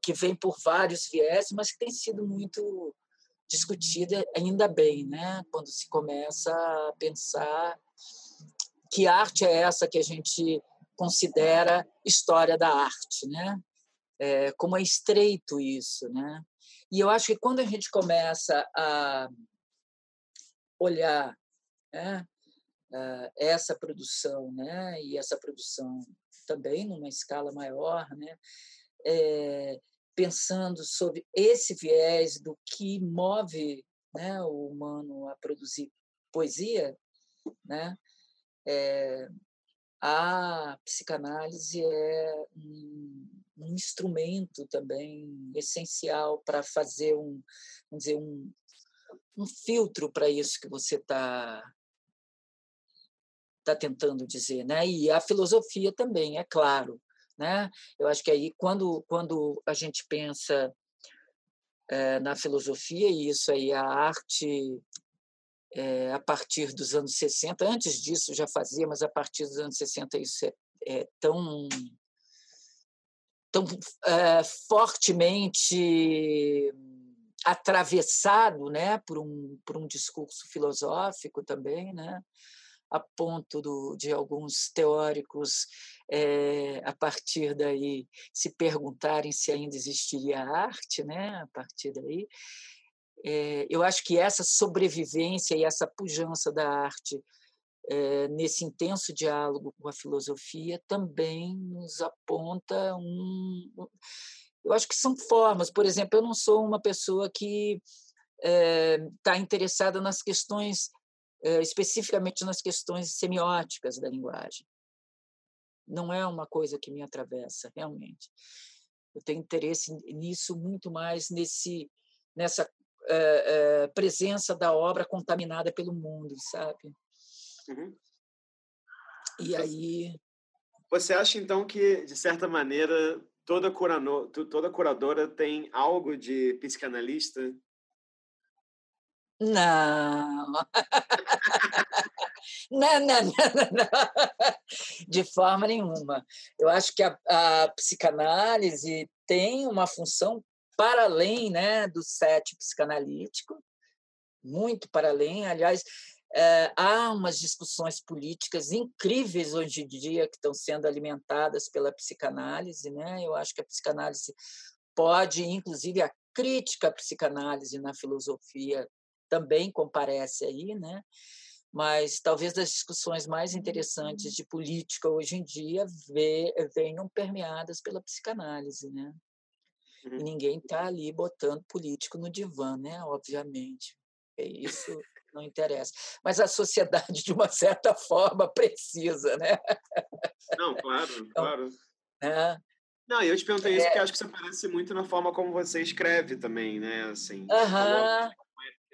que 0.02 0.14
vem 0.14 0.36
por 0.36 0.58
vários 0.64 1.08
viés, 1.12 1.48
mas 1.52 1.72
que 1.72 1.80
tem 1.80 1.92
sido 1.92 2.26
muito 2.26 2.96
discutida 3.50 4.26
ainda 4.36 4.68
bem, 4.68 5.06
né? 5.06 5.44
Quando 5.52 5.68
se 5.68 5.88
começa 5.88 6.52
a 6.52 6.94
pensar 6.98 7.80
que 8.92 9.08
arte 9.08 9.46
é 9.46 9.52
essa 9.52 9.88
que 9.88 9.98
a 9.98 10.04
gente 10.04 10.62
considera 10.96 11.88
história 12.04 12.58
da 12.58 12.70
arte, 12.70 13.28
né? 13.28 13.60
É, 14.18 14.52
como 14.54 14.78
é 14.78 14.82
estreito 14.82 15.60
isso, 15.60 16.10
né? 16.10 16.42
E 16.92 17.00
eu 17.00 17.10
acho 17.10 17.28
que 17.28 17.38
quando 17.38 17.60
a 17.60 17.66
gente 17.66 17.90
começa 17.92 18.68
a 18.76 19.28
olhar 20.80 21.38
né, 21.94 22.26
essa 23.38 23.76
produção, 23.76 24.52
né, 24.52 25.02
e 25.02 25.18
essa 25.18 25.38
produção 25.38 26.02
também 26.46 26.88
numa 26.88 27.08
escala 27.08 27.52
maior, 27.52 28.08
né, 28.16 28.38
é, 29.06 29.80
pensando 30.16 30.84
sobre 30.84 31.26
esse 31.34 31.74
viés 31.74 32.40
do 32.40 32.58
que 32.66 33.00
move 33.00 33.86
né, 34.14 34.42
o 34.42 34.68
humano 34.68 35.28
a 35.30 35.36
produzir 35.36 35.92
poesia, 36.32 36.98
né, 37.64 37.98
é, 38.66 39.28
a 40.02 40.78
psicanálise 40.84 41.84
é 41.84 42.46
um, 42.56 43.28
um, 43.58 43.66
instrumento 43.74 44.66
também 44.68 45.52
essencial 45.56 46.40
para 46.46 46.62
fazer 46.62 47.16
um, 47.16 47.42
vamos 47.90 48.06
dizer, 48.06 48.18
um, 48.18 48.52
um 49.38 49.46
filtro 49.46 50.12
para 50.12 50.30
isso 50.30 50.60
que 50.62 50.70
você 50.70 50.96
está 50.96 51.64
tá 53.66 53.76
tentando 53.76 54.28
dizer, 54.28 54.64
né? 54.64 54.88
E 54.88 55.10
a 55.10 55.20
filosofia 55.20 55.92
também, 55.94 56.38
é 56.38 56.44
claro, 56.44 57.02
né? 57.38 57.70
Eu 58.00 58.08
acho 58.08 58.24
que 58.24 58.32
aí 58.32 58.54
quando 58.58 59.04
quando 59.08 59.62
a 59.66 59.74
gente 59.74 60.06
pensa 60.08 60.74
é, 61.90 62.20
na 62.20 62.36
filosofia 62.36 63.10
e 63.10 63.30
isso 63.30 63.52
aí 63.52 63.72
a 63.72 63.84
arte 63.84 64.82
é, 65.74 66.14
a 66.14 66.20
partir 66.20 66.74
dos 66.74 66.96
anos 66.96 67.18
60, 67.18 67.68
antes 67.68 68.02
disso 68.02 68.34
já 68.34 68.48
fazia, 68.48 68.88
mas 68.88 69.02
a 69.02 69.10
partir 69.10 69.44
dos 69.44 69.58
anos 69.58 69.78
60 69.78 70.18
isso 70.18 70.46
é, 70.46 70.54
é 70.88 71.08
tão, 71.20 71.68
tão 73.52 73.66
é, 74.06 74.42
fortemente 74.68 76.74
atravessado 77.46 78.70
né, 78.70 78.98
por, 79.00 79.20
um, 79.20 79.60
por 79.66 79.78
um 79.78 79.86
discurso 79.86 80.48
filosófico 80.50 81.44
também, 81.44 81.94
né, 81.94 82.22
a 82.92 83.00
ponto 83.00 83.62
do, 83.62 83.96
de 83.98 84.12
alguns 84.12 84.70
teóricos, 84.74 85.68
é, 86.12 86.82
a 86.86 86.94
partir 86.94 87.56
daí, 87.56 88.08
se 88.34 88.54
perguntarem 88.56 89.32
se 89.32 89.52
ainda 89.52 89.76
existiria 89.76 90.44
arte, 90.44 91.04
né, 91.04 91.36
a 91.42 91.48
partir 91.54 91.92
daí. 91.92 92.28
É, 93.26 93.66
eu 93.70 93.82
acho 93.82 94.04
que 94.04 94.18
essa 94.18 94.44
sobrevivência 94.44 95.56
e 95.56 95.64
essa 95.64 95.88
pujança 95.88 96.52
da 96.52 96.70
arte 96.70 97.20
é, 97.90 98.28
nesse 98.30 98.64
intenso 98.64 99.14
diálogo 99.14 99.74
com 99.80 99.88
a 99.88 99.94
filosofia 99.94 100.82
também 100.88 101.56
nos 101.56 102.02
aponta 102.02 102.96
um. 102.96 103.72
Eu 104.64 104.74
acho 104.74 104.88
que 104.88 104.96
são 104.96 105.16
formas. 105.16 105.72
Por 105.72 105.86
exemplo, 105.86 106.20
eu 106.20 106.24
não 106.24 106.34
sou 106.34 106.66
uma 106.66 106.82
pessoa 106.82 107.30
que 107.34 107.82
está 108.40 109.36
é, 109.36 109.40
interessada 109.40 110.02
nas 110.02 110.22
questões, 110.22 110.90
especificamente 111.62 112.44
nas 112.44 112.62
questões 112.62 113.16
semióticas 113.16 114.00
da 114.00 114.10
linguagem. 114.10 114.66
Não 115.88 116.12
é 116.12 116.26
uma 116.26 116.48
coisa 116.48 116.80
que 116.80 116.92
me 116.92 117.04
atravessa, 117.04 117.72
realmente. 117.76 118.30
Eu 119.14 119.22
tenho 119.22 119.40
interesse 119.40 119.94
nisso 120.14 120.58
muito 120.58 120.92
mais 120.92 121.30
nesse 121.30 121.90
nessa 122.36 122.70
é, 123.08 123.84
é, 123.84 123.88
presença 123.88 124.56
da 124.56 124.74
obra 124.74 125.06
contaminada 125.06 125.72
pelo 125.72 125.94
mundo, 125.94 126.36
sabe? 126.52 126.92
Uhum. 127.70 127.96
E 129.40 129.56
aí. 129.56 130.20
Você 130.90 131.14
acha 131.14 131.38
então 131.38 131.66
que, 131.66 132.06
de 132.06 132.16
certa 132.16 132.48
maneira, 132.48 133.22
toda, 133.46 133.72
curano, 133.72 134.28
toda 134.28 134.70
curadora 134.70 135.28
tem 135.28 135.70
algo 135.72 136.18
de 136.18 136.56
psicanalista? 136.56 137.54
Não. 139.42 140.54
não, 142.72 143.00
não, 143.02 143.06
não, 143.06 143.32
não, 143.74 143.90
de 145.10 145.24
forma 145.26 145.68
nenhuma. 145.68 146.26
Eu 146.58 146.70
acho 146.70 146.94
que 146.96 147.04
a, 147.04 147.18
a 147.28 147.68
psicanálise 147.76 149.10
tem 149.28 149.68
uma 149.68 149.86
função 149.86 150.42
para 150.78 151.04
além 151.04 151.50
né, 151.50 151.88
do 151.88 152.02
set 152.02 152.56
psicanalítico, 152.56 153.62
muito 154.44 154.90
para 154.90 155.10
além. 155.10 155.46
Aliás, 155.46 155.84
é, 156.34 156.72
há 156.76 157.12
umas 157.12 157.40
discussões 157.40 158.02
políticas 158.02 158.72
incríveis 158.72 159.54
hoje 159.54 159.82
em 159.82 159.88
dia 159.88 160.28
que 160.28 160.36
estão 160.36 160.54
sendo 160.54 160.86
alimentadas 160.86 161.70
pela 161.70 161.92
psicanálise. 161.94 162.90
Né? 162.92 163.24
Eu 163.24 163.36
acho 163.36 163.54
que 163.54 163.62
a 163.62 163.66
psicanálise 163.66 164.34
pode, 164.94 165.44
inclusive, 165.44 166.02
a 166.02 166.12
crítica 166.34 166.90
à 166.90 166.92
psicanálise 166.92 167.80
na 167.80 167.94
filosofia 167.94 168.88
também 169.30 169.72
comparece 169.72 170.46
aí, 170.46 170.76
né? 170.76 171.02
mas 171.76 172.22
talvez 172.22 172.54
das 172.54 172.70
discussões 172.70 173.28
mais 173.28 173.54
interessantes 173.54 174.32
de 174.34 174.46
política 174.46 175.10
hoje 175.10 175.36
em 175.36 175.44
dia 175.44 175.86
venham 176.74 177.10
permeadas 177.10 177.82
pela 177.82 178.02
psicanálise, 178.02 178.90
né? 178.92 179.14
Uhum. 180.06 180.20
E 180.20 180.24
ninguém 180.24 180.58
está 180.58 180.86
ali 180.86 181.12
botando 181.12 181.62
político 181.68 182.18
no 182.18 182.32
divã, 182.32 182.78
né? 182.78 183.04
Obviamente, 183.04 183.94
é 184.38 184.48
isso 184.48 184.98
não 185.34 185.42
interessa. 185.44 185.92
Mas 186.24 186.40
a 186.40 186.48
sociedade, 186.48 187.22
de 187.22 187.34
uma 187.34 187.50
certa 187.50 187.94
forma, 187.94 188.48
precisa, 188.48 189.36
né? 189.36 189.58
Não, 190.58 190.76
claro, 190.76 191.12
então, 191.12 191.44
claro. 191.44 191.70
É, 192.24 192.58
não, 193.08 193.22
eu 193.22 193.36
te 193.36 193.46
perguntei 193.46 193.74
é... 193.74 193.78
isso 193.78 193.86
porque 193.86 194.00
acho 194.00 194.12
que 194.14 194.18
você 194.18 194.28
parece 194.28 194.68
muito 194.68 194.94
na 194.94 195.04
forma 195.04 195.34
como 195.34 195.52
você 195.52 195.82
escreve 195.82 196.38
também, 196.38 196.80
né? 196.80 197.04
Assim, 197.12 197.42
uhum. 197.42 197.68
uma, 197.68 198.32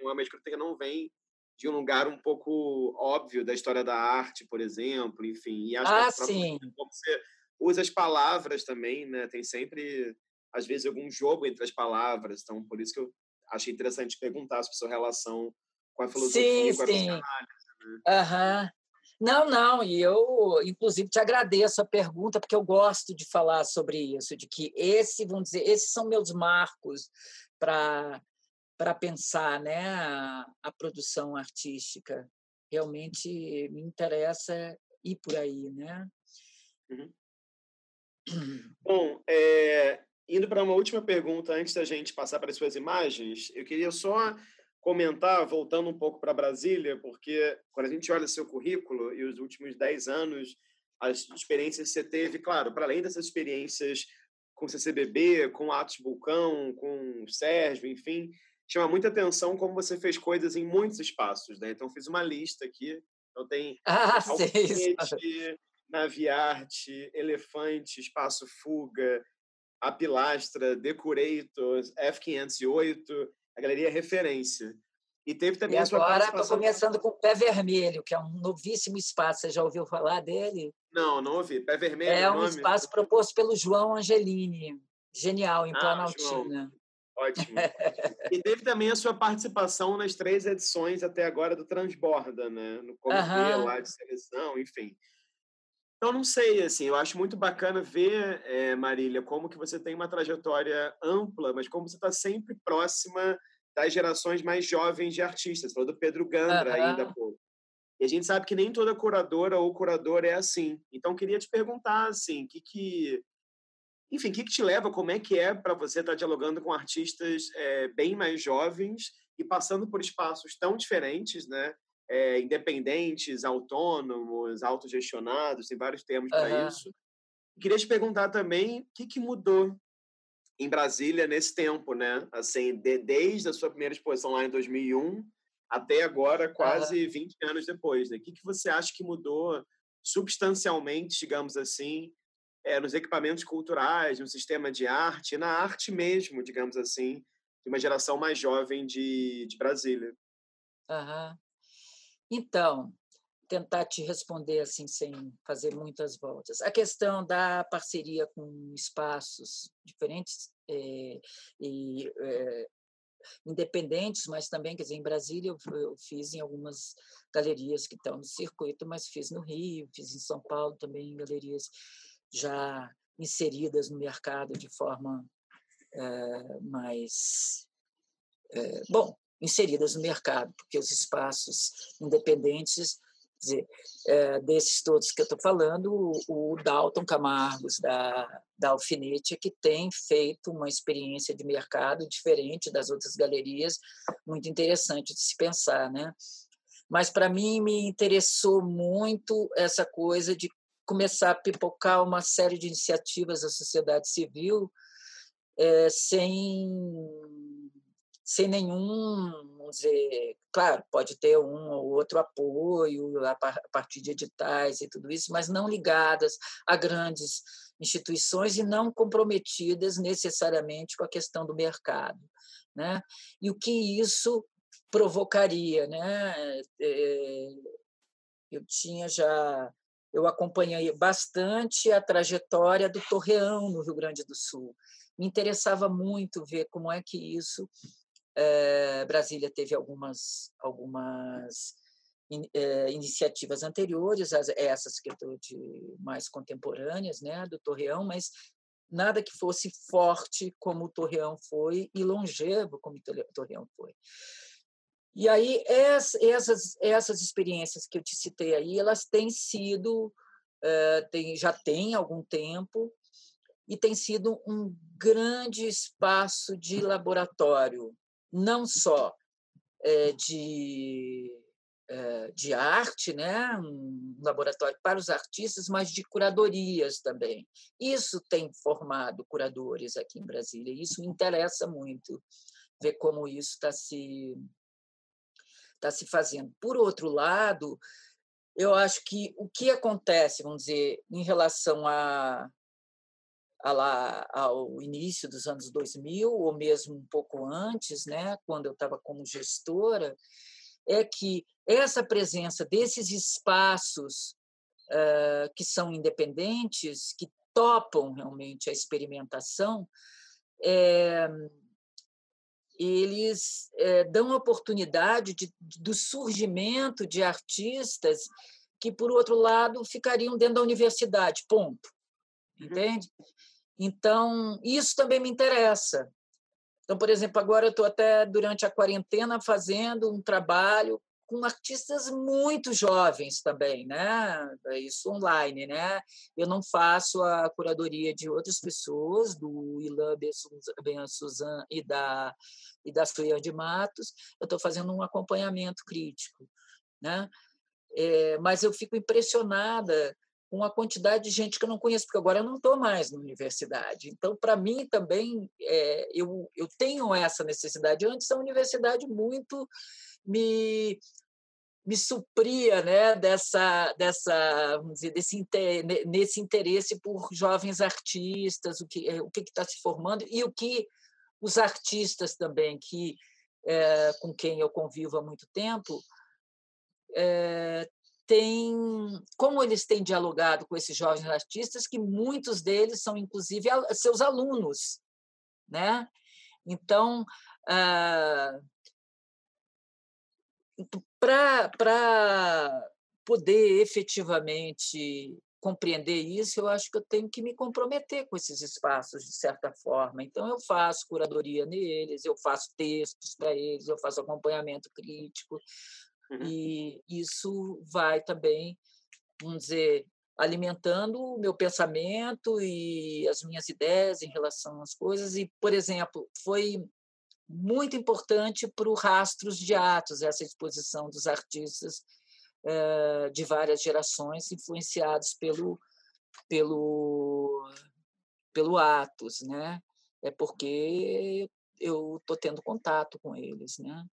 uma 0.03 0.22
escrita 0.22 0.49
que 0.49 0.57
não 0.57 0.76
vem 0.76 1.11
de 1.57 1.69
um 1.69 1.73
lugar 1.73 2.07
um 2.07 2.18
pouco 2.18 2.95
óbvio 2.98 3.45
da 3.45 3.53
história 3.53 3.84
da 3.84 3.95
arte, 3.95 4.45
por 4.48 4.60
exemplo, 4.60 5.26
enfim. 5.26 5.68
E 5.68 5.78
acho 5.78 5.91
ah, 5.91 6.06
que 6.07 6.26
sim. 6.26 6.57
como 6.76 6.91
você 6.91 7.22
usa 7.60 7.82
as 7.82 7.90
palavras 7.90 8.64
também, 8.64 9.06
né? 9.06 9.28
Tem 9.28 9.44
sempre, 9.44 10.15
às 10.53 10.65
vezes, 10.65 10.88
algum 10.88 11.10
jogo 11.11 11.45
entre 11.45 11.64
as 11.64 11.72
palavras. 11.72 12.41
Então, 12.41 12.64
por 12.64 12.82
isso 12.82 12.94
que 12.94 12.99
eu 12.99 13.14
achei 13.52 13.72
interessante 13.72 14.18
perguntar 14.19 14.64
sobre 14.64 14.78
sua 14.78 14.90
relação 14.90 15.53
com 15.94 16.03
a 16.03 16.07
filosofia, 16.07 16.73
sim, 16.73 16.78
com 16.78 16.84
a 16.84 16.88
sim. 16.88 16.94
psicanálise. 16.94 17.68
Né? 17.80 18.02
Aham. 18.07 18.64
Uhum. 18.64 18.69
Não, 19.22 19.48
não, 19.48 19.84
e 19.84 20.02
eu, 20.02 20.60
inclusive, 20.65 21.07
te 21.07 21.19
agradeço 21.19 21.80
a 21.80 21.86
pergunta, 21.86 22.40
porque 22.40 22.56
eu 22.56 22.64
gosto 22.64 23.15
de 23.15 23.23
falar 23.30 23.64
sobre 23.65 23.99
isso, 24.18 24.36
de 24.36 24.48
que 24.48 24.73
esse, 24.76 25.28
vamos 25.28 25.52
dizer, 25.52 25.61
esses 25.61 25.91
são 25.91 26.07
meus 26.07 26.32
marcos 26.32 27.07
para 27.60 28.19
para 28.82 28.95
pensar 28.95 29.62
né, 29.62 29.90
a, 29.90 30.44
a, 30.64 30.72
produção 30.72 31.36
artística. 31.36 32.28
Realmente 32.72 33.30
me 33.70 33.80
interessa 33.80 34.76
ir 35.03 35.18
por 35.18 35.36
aí, 35.36 35.70
né? 35.70 36.08
Uhum. 36.90 37.14
Bom, 38.82 39.22
é, 39.30 40.02
indo 40.28 40.48
para 40.48 40.64
uma 40.64 40.74
última 40.74 40.99
pergunta 40.99 41.53
antes 41.53 41.76
da 41.76 41.84
gente 41.84 42.12
passar 42.12 42.40
para 42.40 42.49
as 42.49 42.58
suas 42.58 42.76
imagens, 42.76 43.52
eu 43.53 43.64
queria 43.66 43.91
só 43.91 44.36
comentar, 44.80 45.45
voltando 45.45 45.88
um 45.88 45.99
pouco 45.99 46.20
para 46.20 46.34
Brasília, 46.34 46.99
porque 46.99 47.56
quando 47.72 47.86
a 47.86 47.90
gente 47.94 48.12
olha 48.12 48.28
seu 48.28 48.48
currículo 48.48 49.14
e 49.14 49.24
os 49.26 49.38
últimos 49.38 49.76
10 49.76 50.08
anos, 50.08 50.58
as 50.99 51.30
experiências 51.30 51.90
que 51.90 51.94
você 51.94 52.03
teve, 52.03 52.40
claro, 52.40 52.74
para 52.74 52.86
além 52.86 53.03
dessas 53.03 53.26
experiências 53.26 54.08
com 54.56 54.66
o 54.66 54.70
CCBB, 54.70 55.49
com 55.49 55.72
Atos 55.72 55.99
Vulcão, 55.99 56.74
com 56.74 57.24
o 57.24 57.30
Sérgio, 57.30 57.86
enfim, 57.86 58.32
chama 58.72 58.88
muita 58.88 59.10
atenção 59.10 59.57
como 59.57 59.73
você 59.73 59.99
fez 59.99 60.18
coisas 60.18 60.56
em 60.56 60.65
muitos 60.65 60.99
espaços, 60.99 61.60
né? 61.60 61.72
Então, 61.72 61.89
fiz 61.89 62.07
uma 62.07 62.23
lista 62.23 62.65
aqui. 62.65 63.02
Então, 63.31 63.48
tem 63.48 63.80
ah, 63.85 64.15
Alfinete, 64.30 65.60
Naviarte, 65.89 67.11
Elefante, 67.14 67.99
Espaço 67.99 68.45
Fuga, 68.61 69.23
A 69.81 69.91
Pilastra, 69.91 70.76
Decorator, 70.76 71.81
F508, 71.99 73.30
a 73.57 73.61
galeria 73.61 73.89
referência. 73.89 74.73
E 75.27 75.35
teve 75.35 75.57
também 75.57 75.77
e 75.77 75.81
a 75.81 75.85
sua 75.85 76.03
agora 76.03 76.26
estou 76.26 76.57
começando 76.57 76.99
com 76.99 77.10
o 77.10 77.19
Pé 77.19 77.35
Vermelho, 77.35 78.02
que 78.03 78.15
é 78.15 78.19
um 78.19 78.30
novíssimo 78.39 78.98
espaço. 78.98 79.41
Você 79.41 79.49
já 79.52 79.64
ouviu 79.64 79.85
falar 79.85 80.22
dele? 80.22 80.73
Não, 80.91 81.22
não 81.22 81.35
ouvi. 81.35 81.60
Pé 81.60 81.77
Vermelho. 81.77 82.11
É, 82.11 82.22
é 82.22 82.31
um 82.31 82.35
nome? 82.35 82.49
espaço 82.49 82.89
proposto 82.89 83.35
pelo 83.35 83.56
João 83.56 83.95
Angelini. 83.95 84.81
Genial, 85.14 85.68
em 85.68 85.76
ah, 85.76 85.80
Planaltina. 85.80 86.72
Ótimo. 87.17 87.59
e 88.31 88.41
teve 88.41 88.63
também 88.63 88.89
a 88.89 88.95
sua 88.95 89.13
participação 89.13 89.97
nas 89.97 90.15
três 90.15 90.45
edições 90.45 91.03
até 91.03 91.25
agora 91.25 91.55
do 91.55 91.65
Transborda, 91.65 92.49
né? 92.49 92.81
No 92.81 92.97
comitê 92.97 93.55
uhum. 93.55 93.65
lá 93.65 93.79
de 93.79 93.91
seleção, 93.91 94.57
enfim. 94.57 94.95
Então, 95.97 96.11
não 96.11 96.23
sei, 96.23 96.63
assim, 96.63 96.85
eu 96.85 96.95
acho 96.95 97.15
muito 97.15 97.38
bacana 97.38 97.79
ver, 97.79 98.41
é, 98.45 98.75
Marília, 98.75 99.21
como 99.21 99.47
que 99.47 99.57
você 99.57 99.79
tem 99.79 99.93
uma 99.93 100.07
trajetória 100.07 100.91
ampla, 101.03 101.53
mas 101.53 101.67
como 101.67 101.88
você 101.88 101.95
está 101.95 102.11
sempre 102.11 102.57
próxima 102.65 103.38
das 103.75 103.93
gerações 103.93 104.41
mais 104.41 104.65
jovens 104.65 105.13
de 105.13 105.21
artistas. 105.21 105.71
Você 105.71 105.75
falou 105.75 105.93
do 105.93 105.99
Pedro 105.99 106.27
Gandra 106.27 106.71
uhum. 106.71 106.83
ainda 106.83 107.03
há 107.03 107.13
pouco. 107.13 107.39
E 107.99 108.05
a 108.05 108.07
gente 108.07 108.25
sabe 108.25 108.47
que 108.47 108.55
nem 108.55 108.73
toda 108.73 108.95
curadora 108.95 109.59
ou 109.59 109.73
curador 109.75 110.25
é 110.25 110.33
assim. 110.33 110.81
Então, 110.91 111.15
queria 111.15 111.38
te 111.38 111.47
perguntar, 111.47 112.07
assim, 112.07 112.47
que 112.47 112.59
que... 112.61 113.23
Enfim, 114.11 114.29
o 114.29 114.31
que, 114.31 114.43
que 114.43 114.51
te 114.51 114.61
leva, 114.61 114.91
como 114.91 115.11
é 115.11 115.19
que 115.19 115.39
é 115.39 115.53
para 115.53 115.73
você 115.73 116.01
estar 116.01 116.13
tá 116.13 116.17
dialogando 116.17 116.61
com 116.61 116.73
artistas 116.73 117.49
é, 117.55 117.88
bem 117.89 118.15
mais 118.15 118.41
jovens 118.41 119.11
e 119.39 119.43
passando 119.43 119.88
por 119.88 120.01
espaços 120.01 120.57
tão 120.57 120.75
diferentes, 120.75 121.47
né? 121.47 121.73
é, 122.11 122.41
independentes, 122.41 123.45
autônomos, 123.45 124.63
autogestionados, 124.63 125.67
tem 125.67 125.77
vários 125.77 126.03
termos 126.03 126.29
uhum. 126.33 126.39
para 126.39 126.67
isso. 126.67 126.93
Queria 127.59 127.77
te 127.77 127.88
perguntar 127.88 128.27
também 128.29 128.81
o 128.81 128.88
que, 128.93 129.07
que 129.07 129.19
mudou 129.19 129.77
em 130.59 130.67
Brasília 130.67 131.25
nesse 131.25 131.55
tempo, 131.55 131.93
né? 131.93 132.27
Assim, 132.33 132.75
de, 132.75 132.97
desde 132.97 133.47
a 133.47 133.53
sua 133.53 133.69
primeira 133.69 133.93
exposição 133.93 134.31
lá 134.31 134.43
em 134.43 134.49
2001 134.49 135.23
até 135.69 136.03
agora, 136.03 136.53
quase 136.53 137.05
uhum. 137.05 137.11
20 137.11 137.38
anos 137.43 137.65
depois, 137.65 138.09
né? 138.09 138.17
O 138.17 138.21
que, 138.21 138.33
que 138.33 138.43
você 138.43 138.69
acha 138.69 138.91
que 138.93 139.05
mudou 139.05 139.63
substancialmente, 140.03 141.17
digamos 141.17 141.55
assim, 141.55 142.11
é, 142.63 142.79
nos 142.79 142.93
equipamentos 142.93 143.43
culturais, 143.43 144.19
no 144.19 144.27
sistema 144.27 144.71
de 144.71 144.88
arte, 144.88 145.38
na 145.38 145.47
arte 145.47 145.91
mesmo, 145.91 146.43
digamos 146.43 146.77
assim, 146.77 147.15
de 147.63 147.69
uma 147.69 147.79
geração 147.79 148.17
mais 148.17 148.38
jovem 148.38 148.85
de, 148.85 149.45
de 149.47 149.57
Brasília? 149.57 150.15
Uhum. 150.89 151.38
Então, 152.29 152.93
tentar 153.47 153.85
te 153.85 154.01
responder 154.03 154.59
assim 154.59 154.88
sem 154.88 155.11
fazer 155.45 155.75
muitas 155.75 156.17
voltas. 156.17 156.61
A 156.61 156.71
questão 156.71 157.25
da 157.25 157.65
parceria 157.65 158.25
com 158.27 158.71
espaços 158.73 159.69
diferentes 159.85 160.49
é, 160.69 161.19
e 161.59 162.09
é, 162.17 162.67
independentes, 163.45 164.25
mas 164.27 164.47
também, 164.47 164.75
quer 164.75 164.83
dizer, 164.83 164.95
em 164.95 165.01
Brasília 165.01 165.53
eu, 165.73 165.95
fiz 165.99 166.33
em 166.33 166.39
algumas 166.39 166.95
galerias 167.33 167.88
que 167.88 167.95
estão 167.95 168.17
no 168.17 168.23
circuito, 168.23 168.85
mas 168.85 169.09
fiz 169.09 169.31
no 169.31 169.41
Rio, 169.41 169.89
fiz 169.93 170.15
em 170.15 170.19
São 170.19 170.39
Paulo 170.39 170.77
também 170.77 171.09
em 171.09 171.17
galerias 171.17 171.69
já 172.32 172.90
inseridas 173.20 173.90
no 173.90 173.98
mercado 173.98 174.53
de 174.53 174.70
forma 174.70 175.26
é, 175.94 176.60
mais 176.62 177.68
bom 178.90 179.16
inseridas 179.41 179.95
no 179.95 180.02
mercado, 180.02 180.53
porque 180.56 180.78
os 180.78 180.91
espaços 180.91 181.74
independentes, 181.99 182.99
dizer, 183.41 183.68
é, 184.08 184.40
desses 184.41 184.84
todos 184.84 185.12
que 185.12 185.22
eu 185.22 185.24
estou 185.24 185.40
falando, 185.41 185.91
o, 185.91 186.53
o 186.53 186.56
Dalton 186.64 187.03
Camargos, 187.03 187.80
da, 187.80 188.44
da 188.58 188.70
Alfinete, 188.70 189.36
que 189.36 189.52
tem 189.60 189.90
feito 189.91 190.52
uma 190.52 190.68
experiência 190.68 191.36
de 191.36 191.44
mercado 191.44 192.08
diferente 192.08 192.72
das 192.72 192.91
outras 192.91 193.16
galerias, 193.16 193.80
muito 194.28 194.48
interessante 194.48 195.14
de 195.14 195.20
se 195.20 195.36
pensar. 195.36 195.91
Né? 195.91 196.14
Mas, 196.88 197.10
para 197.10 197.28
mim, 197.28 197.60
me 197.62 197.88
interessou 197.88 198.62
muito 198.62 199.49
essa 199.58 199.84
coisa 199.86 200.36
de 200.36 200.48
começar 200.86 201.32
a 201.32 201.36
pipocar 201.36 202.03
uma 202.03 202.22
série 202.22 202.58
de 202.58 202.68
iniciativas 202.68 203.41
da 203.41 203.49
sociedade 203.49 204.10
civil 204.10 204.72
é, 205.58 205.90
sem 205.90 206.70
sem 208.24 208.48
nenhum, 208.48 209.30
vamos 209.58 209.76
dizer, 209.76 210.38
claro, 210.53 210.82
pode 210.90 211.18
ter 211.20 211.38
um 211.38 211.70
ou 211.72 211.91
outro 211.91 212.18
apoio 212.18 213.26
a 213.26 213.36
partir 213.74 214.02
de 214.02 214.12
editais 214.12 214.80
e 214.80 214.88
tudo 214.88 215.12
isso, 215.12 215.34
mas 215.34 215.49
não 215.49 215.68
ligadas 215.68 216.38
a 216.66 216.78
grandes 216.78 217.44
instituições 217.78 218.58
e 218.58 218.64
não 218.64 218.90
comprometidas 218.90 219.98
necessariamente 219.98 220.95
com 220.95 221.03
a 221.03 221.10
questão 221.10 221.45
do 221.45 221.53
mercado, 221.53 222.20
né? 222.74 223.02
E 223.41 223.52
o 223.52 223.56
que 223.56 223.99
isso 223.99 224.45
provocaria, 224.90 225.86
né? 225.88 226.62
É, 226.80 227.48
eu 228.49 228.64
tinha 228.66 229.10
já 229.10 229.74
eu 230.13 230.27
acompanhei 230.27 230.91
bastante 230.91 231.91
a 231.91 232.01
trajetória 232.01 232.89
do 232.89 233.01
Torreão 233.09 233.69
no 233.69 233.81
Rio 233.81 233.95
Grande 233.95 234.23
do 234.23 234.35
Sul. 234.35 234.75
Me 235.17 235.25
interessava 235.25 235.88
muito 235.88 236.43
ver 236.45 236.67
como 236.69 236.91
é 236.91 237.01
que 237.01 237.35
isso 237.35 237.69
eh, 238.35 239.05
Brasília 239.05 239.49
teve 239.49 239.75
algumas, 239.75 240.51
algumas 240.59 241.75
é, 242.53 242.91
iniciativas 242.91 243.61
anteriores, 243.63 244.31
as, 244.31 244.49
essas 244.49 244.99
que 244.99 245.09
eu 245.09 245.13
estou 245.13 245.38
de 245.38 245.57
mais 245.99 246.29
contemporâneas, 246.29 247.21
né, 247.21 247.45
do 247.45 247.59
Torreão, 247.59 248.05
mas 248.05 248.31
nada 248.89 249.21
que 249.21 249.38
fosse 249.38 249.71
forte 249.89 250.55
como 250.59 250.85
o 250.85 250.89
Torreão 250.89 251.38
foi 251.49 251.89
e 251.93 252.03
longevo 252.03 252.79
como 252.79 252.97
o 252.97 253.33
Torreão 253.33 253.67
foi. 253.75 253.93
E 255.15 255.27
aí 255.27 255.63
essas 255.67 256.75
essas 256.81 257.21
experiências 257.21 257.88
que 257.88 257.97
eu 257.97 258.03
te 258.03 258.15
citei 258.15 258.55
aí, 258.55 258.79
elas 258.79 259.05
têm 259.05 259.29
sido 259.29 260.13
tem, 261.09 261.35
já 261.35 261.51
tem 261.51 261.95
algum 261.95 262.23
tempo 262.23 262.93
e 263.67 263.75
tem 263.75 263.95
sido 263.95 264.39
um 264.47 264.75
grande 264.97 265.65
espaço 265.65 266.55
de 266.57 266.81
laboratório, 266.81 267.95
não 268.31 268.65
só 268.65 269.15
é, 269.83 270.11
de 270.11 271.31
é, 271.89 272.31
de 272.31 272.53
arte, 272.53 273.11
né? 273.13 273.57
um 273.57 274.15
laboratório 274.21 274.77
para 274.81 274.97
os 274.97 275.09
artistas, 275.09 275.67
mas 275.67 275.91
de 275.91 276.03
curadorias 276.03 277.01
também. 277.01 277.45
Isso 277.77 278.21
tem 278.29 278.49
formado 278.63 279.25
curadores 279.27 279.97
aqui 279.97 280.19
em 280.19 280.25
Brasília, 280.25 280.73
e 280.73 280.81
isso 280.81 281.01
me 281.01 281.07
interessa 281.07 281.67
muito, 281.67 282.23
ver 282.81 282.93
como 282.93 283.27
isso 283.27 283.51
está 283.55 283.73
se, 283.73 284.33
tá 285.82 285.91
se 285.91 286.06
fazendo. 286.06 286.53
Por 286.62 286.78
outro 286.78 287.10
lado, 287.10 287.78
eu 288.56 288.74
acho 288.74 289.02
que 289.06 289.34
o 289.38 289.49
que 289.49 289.70
acontece, 289.70 290.44
vamos 290.44 290.66
dizer, 290.66 291.02
em 291.12 291.24
relação 291.24 291.88
a, 291.88 292.49
a 293.64 293.72
lá, 293.72 294.28
ao 294.34 294.82
início 294.82 295.30
dos 295.30 295.48
anos 295.48 295.72
2000, 295.72 296.32
ou 296.32 296.56
mesmo 296.56 296.95
um 296.95 297.06
pouco 297.10 297.45
antes, 297.45 298.06
né, 298.06 298.38
quando 298.45 298.68
eu 298.68 298.74
estava 298.74 298.99
como 299.03 299.26
gestora, 299.26 300.16
é 300.88 301.03
que 301.03 301.45
essa 301.68 302.03
presença 302.03 302.66
desses 302.66 303.12
espaços 303.12 304.36
uh, 304.90 305.52
que 305.56 305.64
são 305.64 305.94
independentes, 305.94 307.14
que 307.18 307.30
topam 307.53 308.14
realmente 308.14 308.70
a 308.70 308.74
experimentação, 308.74 309.88
é, 310.64 311.28
eles 312.84 313.70
é, 313.76 314.03
dão 314.06 314.36
oportunidade 314.36 315.34
de, 315.34 315.53
do 315.60 315.94
surgimento 315.94 317.06
de 317.06 317.22
artistas 317.22 318.28
que, 318.80 318.91
por 318.91 319.12
outro 319.12 319.36
lado, 319.36 319.84
ficariam 319.86 320.38
dentro 320.38 320.56
da 320.56 320.62
universidade, 320.62 321.45
ponto. 321.48 321.90
Uhum. 322.60 322.68
Entende? 322.68 323.08
Então, 323.78 324.60
isso 324.64 324.95
também 324.95 325.20
me 325.20 325.30
interessa. 325.30 326.08
Então, 326.84 326.98
por 326.98 327.10
exemplo, 327.10 327.40
agora 327.40 327.66
eu 327.66 327.70
estou 327.70 327.86
até 327.86 328.26
durante 328.26 328.66
a 328.66 328.72
quarentena 328.72 329.40
fazendo 329.41 330.12
um 330.12 330.22
trabalho 330.22 331.02
com 331.32 331.45
artistas 331.45 332.10
muito 332.10 332.74
jovens 332.74 333.41
também, 333.41 333.88
né? 333.88 334.38
Isso 334.74 335.10
online, 335.10 335.66
né? 335.66 336.02
Eu 336.36 336.45
não 336.45 336.62
faço 336.62 337.24
a 337.24 337.49
curadoria 337.49 338.14
de 338.14 338.30
outras 338.30 338.60
pessoas, 338.60 339.34
do 339.34 339.80
Ilan 339.80 340.18
Ben 340.18 341.08
Suzan 341.08 341.66
e 341.72 341.82
da 341.82 342.36
e 342.84 342.91
da 342.91 343.06
Suia 343.06 343.40
de 343.40 343.49
Matos. 343.49 344.14
Eu 344.41 344.45
estou 344.45 344.60
fazendo 344.60 344.94
um 344.94 345.02
acompanhamento 345.02 345.86
crítico, 345.86 346.49
né? 347.02 347.30
É, 347.95 348.38
mas 348.40 348.62
eu 348.62 348.74
fico 348.74 348.98
impressionada 348.98 350.14
com 350.49 350.66
a 350.66 350.70
quantidade 350.70 351.24
de 351.24 351.30
gente 351.30 351.58
que 351.58 351.64
eu 351.64 351.70
não 351.70 351.80
conheço, 351.80 352.06
porque 352.06 352.18
agora 352.18 352.40
eu 352.40 352.44
não 352.44 352.58
estou 352.58 352.76
mais 352.76 353.10
na 353.10 353.18
universidade. 353.18 354.10
Então, 354.10 354.36
para 354.36 354.58
mim 354.58 354.86
também, 354.86 355.49
é, 355.62 356.10
eu, 356.14 356.52
eu 356.58 356.68
tenho 356.78 357.16
essa 357.16 357.41
necessidade. 357.41 358.06
Antes, 358.06 358.30
a 358.30 358.38
universidade 358.38 359.08
muito 359.08 359.66
me 360.26 360.99
me 361.84 361.98
supria 361.98 362.84
né 362.84 363.15
dessa 363.15 363.93
dessa 363.93 364.77
vamos 364.77 364.99
dizer 364.99 365.11
desse 365.11 365.48
nesse 366.06 366.39
interesse 366.39 366.99
por 366.99 367.27
jovens 367.31 367.81
artistas 367.81 368.81
o 368.81 368.88
que 368.88 369.10
o 369.22 369.31
que 369.31 369.41
está 369.41 369.64
se 369.64 369.81
formando 369.81 370.23
e 370.30 370.43
o 370.43 370.52
que 370.52 370.88
os 371.41 371.57
artistas 371.57 372.35
também 372.35 372.77
que 372.80 373.15
é, 373.65 374.11
com 374.22 374.34
quem 374.34 374.60
eu 374.60 374.69
convivo 374.69 375.18
há 375.18 375.22
muito 375.22 375.48
tempo 375.53 375.99
é, 377.15 377.89
tem, 378.31 378.73
como 379.35 379.61
eles 379.61 379.85
têm 379.85 380.02
dialogado 380.02 380.65
com 380.65 380.77
esses 380.77 380.95
jovens 380.95 381.27
artistas, 381.27 381.85
que 381.85 381.99
muitos 381.99 382.61
deles 382.61 383.02
são, 383.02 383.18
inclusive, 383.18 383.68
seus 383.91 384.22
alunos. 384.22 385.02
Né? 385.68 386.07
Então, 386.65 387.26
ah, 387.68 388.57
para 391.20 392.90
poder 393.26 393.82
efetivamente 393.82 395.38
compreender 395.60 396.20
isso, 396.20 396.60
eu 396.60 396.68
acho 396.68 396.90
que 396.90 396.98
eu 396.98 397.06
tenho 397.08 397.30
que 397.30 397.41
me 397.41 397.53
comprometer 397.53 398.28
com 398.28 398.36
esses 398.36 398.62
espaços, 398.62 399.24
de 399.24 399.34
certa 399.36 399.72
forma. 399.84 400.24
Então, 400.24 400.48
eu 400.48 400.60
faço 400.60 401.06
curadoria 401.08 401.68
neles, 401.68 402.26
eu 402.26 402.36
faço 402.36 402.72
textos 402.76 403.36
para 403.36 403.53
eles, 403.53 403.88
eu 403.88 403.98
faço 403.99 404.22
acompanhamento 404.22 404.90
crítico, 404.91 405.60
Uhum. 406.32 406.45
E 406.45 407.03
isso 407.10 407.84
vai 407.91 408.22
também, 408.24 408.78
vamos 409.41 409.64
dizer, 409.64 410.06
alimentando 410.38 411.20
o 411.20 411.38
meu 411.38 411.53
pensamento 411.53 412.62
e 412.62 413.28
as 413.28 413.44
minhas 413.44 413.68
ideias 413.68 414.22
em 414.22 414.30
relação 414.30 414.82
às 414.82 414.94
coisas. 414.94 415.36
E, 415.36 415.52
por 415.60 415.74
exemplo, 415.74 416.30
foi 416.44 416.84
muito 417.53 417.95
importante 417.95 418.68
para 418.68 418.90
o 418.90 418.94
Rastros 418.94 419.57
de 419.57 419.73
Atos, 419.73 420.22
essa 420.22 420.44
exposição 420.44 421.10
dos 421.10 421.28
artistas 421.28 422.03
eh, 422.64 423.30
de 423.32 423.44
várias 423.44 423.82
gerações 423.82 424.52
influenciados 424.52 425.34
pelo, 425.34 425.80
pelo, 426.48 427.68
pelo 428.53 428.78
Atos, 428.78 429.41
né? 429.41 429.82
É 430.22 430.32
porque 430.32 431.49
eu 431.80 432.18
estou 432.18 432.38
tendo 432.38 432.61
contato 432.61 433.19
com 433.19 433.36
eles, 433.36 433.78
né? 433.80 434.06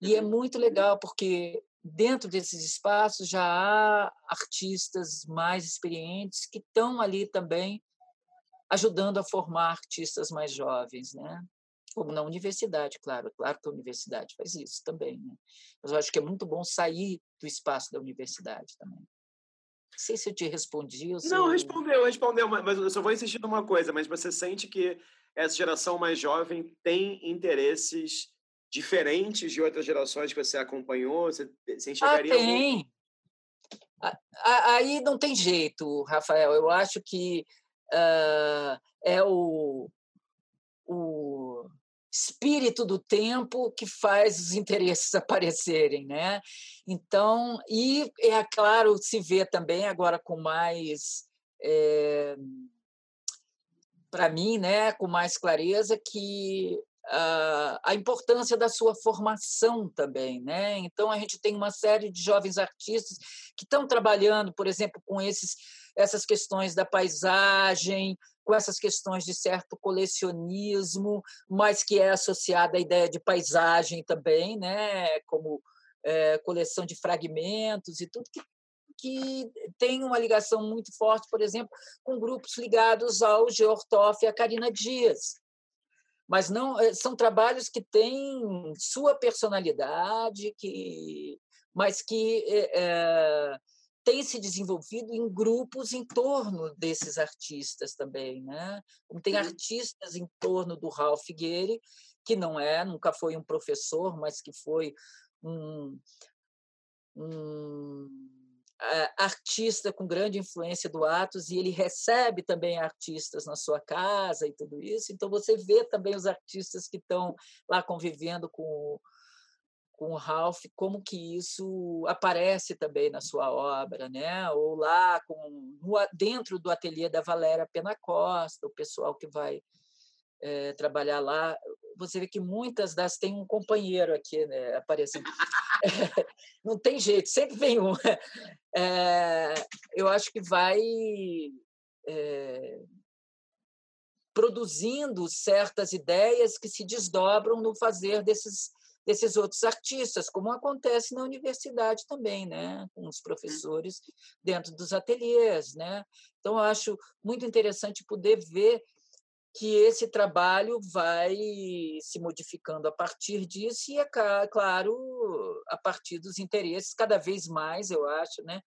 E 0.00 0.14
é 0.14 0.22
muito 0.22 0.58
legal 0.58 0.98
porque 0.98 1.62
dentro 1.84 2.28
desses 2.28 2.64
espaços 2.64 3.28
já 3.28 3.42
há 3.44 4.12
artistas 4.28 5.24
mais 5.26 5.64
experientes 5.64 6.46
que 6.46 6.58
estão 6.58 7.00
ali 7.00 7.26
também 7.26 7.82
ajudando 8.70 9.18
a 9.18 9.24
formar 9.24 9.72
artistas 9.72 10.30
mais 10.30 10.52
jovens, 10.52 11.12
né? 11.12 11.44
Como 11.94 12.12
na 12.12 12.22
universidade, 12.22 12.98
claro, 13.02 13.32
claro 13.36 13.58
que 13.60 13.68
a 13.68 13.72
universidade 13.72 14.34
faz 14.36 14.54
isso 14.54 14.82
também, 14.84 15.18
né? 15.18 15.34
Mas 15.82 15.92
eu 15.92 15.98
acho 15.98 16.12
que 16.12 16.18
é 16.18 16.22
muito 16.22 16.46
bom 16.46 16.62
sair 16.62 17.20
do 17.40 17.46
espaço 17.46 17.90
da 17.92 17.98
universidade 17.98 18.76
também. 18.78 18.98
Não 18.98 19.98
sei 19.98 20.16
se 20.16 20.30
eu 20.30 20.34
te 20.34 20.46
respondi. 20.48 21.12
Ou 21.12 21.20
se 21.20 21.28
Não, 21.28 21.48
respondeu, 21.48 22.04
respondeu, 22.04 22.48
mas 22.48 22.78
eu 22.78 22.90
só 22.90 23.02
vou 23.02 23.12
insistir 23.12 23.40
numa 23.40 23.66
coisa, 23.66 23.92
mas 23.92 24.06
você 24.06 24.30
sente 24.30 24.68
que 24.68 24.98
essa 25.34 25.54
geração 25.54 25.98
mais 25.98 26.18
jovem 26.18 26.74
tem 26.82 27.28
interesses 27.28 28.32
diferentes 28.70 29.52
de 29.52 29.60
outras 29.60 29.84
gerações 29.84 30.32
que 30.32 30.42
você 30.42 30.56
acompanhou? 30.56 31.26
Você, 31.26 31.50
você 31.66 31.90
ah, 31.90 31.92
enxergaria? 31.92 32.34
Ah, 32.34 32.36
tem. 32.36 32.90
Algum... 34.00 34.16
Aí 34.42 35.00
não 35.00 35.18
tem 35.18 35.34
jeito, 35.34 36.02
Rafael. 36.04 36.52
Eu 36.52 36.70
acho 36.70 37.00
que 37.04 37.44
uh, 37.92 38.80
é 39.04 39.22
o, 39.22 39.90
o 40.86 41.49
espírito 42.12 42.84
do 42.84 42.98
tempo 42.98 43.70
que 43.72 43.86
faz 43.86 44.38
os 44.38 44.52
interesses 44.52 45.14
aparecerem, 45.14 46.06
né? 46.06 46.40
Então, 46.86 47.58
e 47.68 48.10
é 48.20 48.44
claro, 48.44 48.96
se 48.98 49.20
vê 49.20 49.46
também 49.46 49.86
agora 49.86 50.18
com 50.18 50.40
mais 50.40 51.24
é, 51.62 52.36
para 54.10 54.28
mim, 54.28 54.58
né, 54.58 54.92
com 54.92 55.06
mais 55.06 55.38
clareza 55.38 56.00
que 56.04 56.78
a 57.82 57.94
importância 57.94 58.56
da 58.56 58.68
sua 58.68 58.94
formação 58.94 59.88
também, 59.88 60.40
né? 60.42 60.78
Então 60.78 61.10
a 61.10 61.18
gente 61.18 61.40
tem 61.40 61.56
uma 61.56 61.70
série 61.70 62.10
de 62.10 62.22
jovens 62.22 62.56
artistas 62.56 63.18
que 63.56 63.64
estão 63.64 63.86
trabalhando, 63.86 64.52
por 64.54 64.66
exemplo, 64.66 65.02
com 65.04 65.20
esses 65.20 65.56
essas 65.96 66.24
questões 66.24 66.74
da 66.74 66.84
paisagem, 66.84 68.16
com 68.50 68.54
essas 68.56 68.80
questões 68.80 69.24
de 69.24 69.32
certo 69.32 69.78
colecionismo, 69.80 71.22
mas 71.48 71.84
que 71.84 72.00
é 72.00 72.10
associada 72.10 72.76
à 72.76 72.80
ideia 72.80 73.08
de 73.08 73.20
paisagem 73.20 74.02
também, 74.02 74.58
né? 74.58 75.20
Como 75.20 75.62
é, 76.04 76.36
coleção 76.38 76.84
de 76.84 76.96
fragmentos 76.96 78.00
e 78.00 78.08
tudo 78.08 78.24
que 78.32 78.42
que 78.98 79.50
tem 79.78 80.04
uma 80.04 80.18
ligação 80.18 80.68
muito 80.68 80.94
forte, 80.94 81.26
por 81.30 81.40
exemplo, 81.40 81.70
com 82.04 82.20
grupos 82.20 82.58
ligados 82.58 83.22
ao 83.22 83.48
Geortoff 83.48 84.22
e 84.22 84.28
a 84.28 84.32
Karina 84.32 84.70
Dias, 84.70 85.36
mas 86.28 86.50
não 86.50 86.78
eh, 86.78 86.92
são 86.92 87.16
trabalhos 87.16 87.70
que 87.70 87.80
têm 87.80 88.42
sua 88.76 89.14
personalidade, 89.14 90.54
que, 90.58 91.40
mas 91.74 92.02
que 92.02 92.44
é, 92.46 93.56
têm 94.10 94.24
se 94.24 94.40
desenvolvido 94.40 95.14
em 95.14 95.28
grupos 95.32 95.92
em 95.92 96.04
torno 96.04 96.74
desses 96.76 97.16
artistas 97.16 97.94
também, 97.94 98.42
né? 98.42 98.82
Como 99.06 99.20
tem 99.20 99.36
artistas 99.36 100.16
em 100.16 100.28
torno 100.40 100.76
do 100.76 100.88
Ralph 100.88 101.26
Guerre, 101.30 101.80
que 102.24 102.34
não 102.34 102.58
é, 102.58 102.84
nunca 102.84 103.12
foi 103.12 103.36
um 103.36 103.42
professor, 103.42 104.18
mas 104.18 104.40
que 104.40 104.52
foi 104.52 104.92
um, 105.42 105.96
um 107.16 108.08
artista 109.16 109.92
com 109.92 110.06
grande 110.06 110.38
influência 110.38 110.90
do 110.90 111.04
Atos 111.04 111.50
e 111.50 111.58
ele 111.58 111.70
recebe 111.70 112.42
também 112.42 112.78
artistas 112.78 113.44
na 113.44 113.54
sua 113.54 113.78
casa 113.78 114.46
e 114.46 114.52
tudo 114.52 114.82
isso. 114.82 115.12
Então 115.12 115.30
você 115.30 115.56
vê 115.56 115.84
também 115.84 116.16
os 116.16 116.26
artistas 116.26 116.88
que 116.88 116.96
estão 116.96 117.34
lá 117.68 117.82
convivendo 117.82 118.48
com 118.48 118.98
com 120.00 120.12
o 120.12 120.16
Ralph, 120.16 120.64
como 120.74 121.02
que 121.02 121.36
isso 121.36 122.06
aparece 122.08 122.74
também 122.74 123.10
na 123.10 123.20
sua 123.20 123.52
obra, 123.52 124.08
né? 124.08 124.50
Ou 124.52 124.74
lá 124.74 125.20
com 125.28 125.78
no, 125.82 125.94
dentro 126.10 126.58
do 126.58 126.70
ateliê 126.70 127.10
da 127.10 127.20
Valéria 127.20 127.68
Pena 127.70 127.94
Costa, 127.94 128.66
o 128.66 128.70
pessoal 128.70 129.14
que 129.14 129.26
vai 129.26 129.62
é, 130.40 130.72
trabalhar 130.72 131.20
lá, 131.20 131.54
você 131.98 132.18
vê 132.18 132.26
que 132.26 132.40
muitas 132.40 132.94
das 132.94 133.18
têm 133.18 133.34
um 133.34 133.46
companheiro 133.46 134.14
aqui, 134.14 134.46
né? 134.46 134.74
Aparecendo. 134.76 135.30
não 136.64 136.78
tem 136.78 136.98
jeito, 136.98 137.28
sempre 137.28 137.56
vem 137.56 137.78
um. 137.78 137.92
É, 138.74 139.52
eu 139.94 140.08
acho 140.08 140.32
que 140.32 140.40
vai 140.40 140.80
é, 142.08 142.80
produzindo 144.32 145.28
certas 145.28 145.92
ideias 145.92 146.56
que 146.56 146.70
se 146.70 146.86
desdobram 146.86 147.60
no 147.60 147.76
fazer 147.76 148.22
desses 148.22 148.72
desses 149.10 149.36
outros 149.36 149.64
artistas, 149.64 150.30
como 150.30 150.52
acontece 150.52 151.14
na 151.14 151.24
universidade 151.24 152.06
também, 152.06 152.46
né, 152.46 152.86
com 152.94 153.08
os 153.08 153.20
professores 153.20 154.00
dentro 154.42 154.72
dos 154.72 154.92
ateliês, 154.92 155.74
né. 155.74 156.04
Então 156.38 156.56
acho 156.56 156.96
muito 157.22 157.44
interessante 157.44 158.04
poder 158.06 158.38
ver 158.46 158.80
que 159.52 159.74
esse 159.74 160.06
trabalho 160.06 160.78
vai 160.92 161.36
se 162.00 162.20
modificando 162.20 162.86
a 162.86 162.92
partir 162.92 163.44
disso 163.44 163.90
e 163.90 163.98
é 163.98 164.08
claro 164.46 164.96
a 165.66 165.76
partir 165.76 166.20
dos 166.20 166.38
interesses 166.38 166.94
cada 166.94 167.18
vez 167.18 167.48
mais 167.48 167.90
eu 167.90 168.08
acho 168.08 168.44
né 168.44 168.62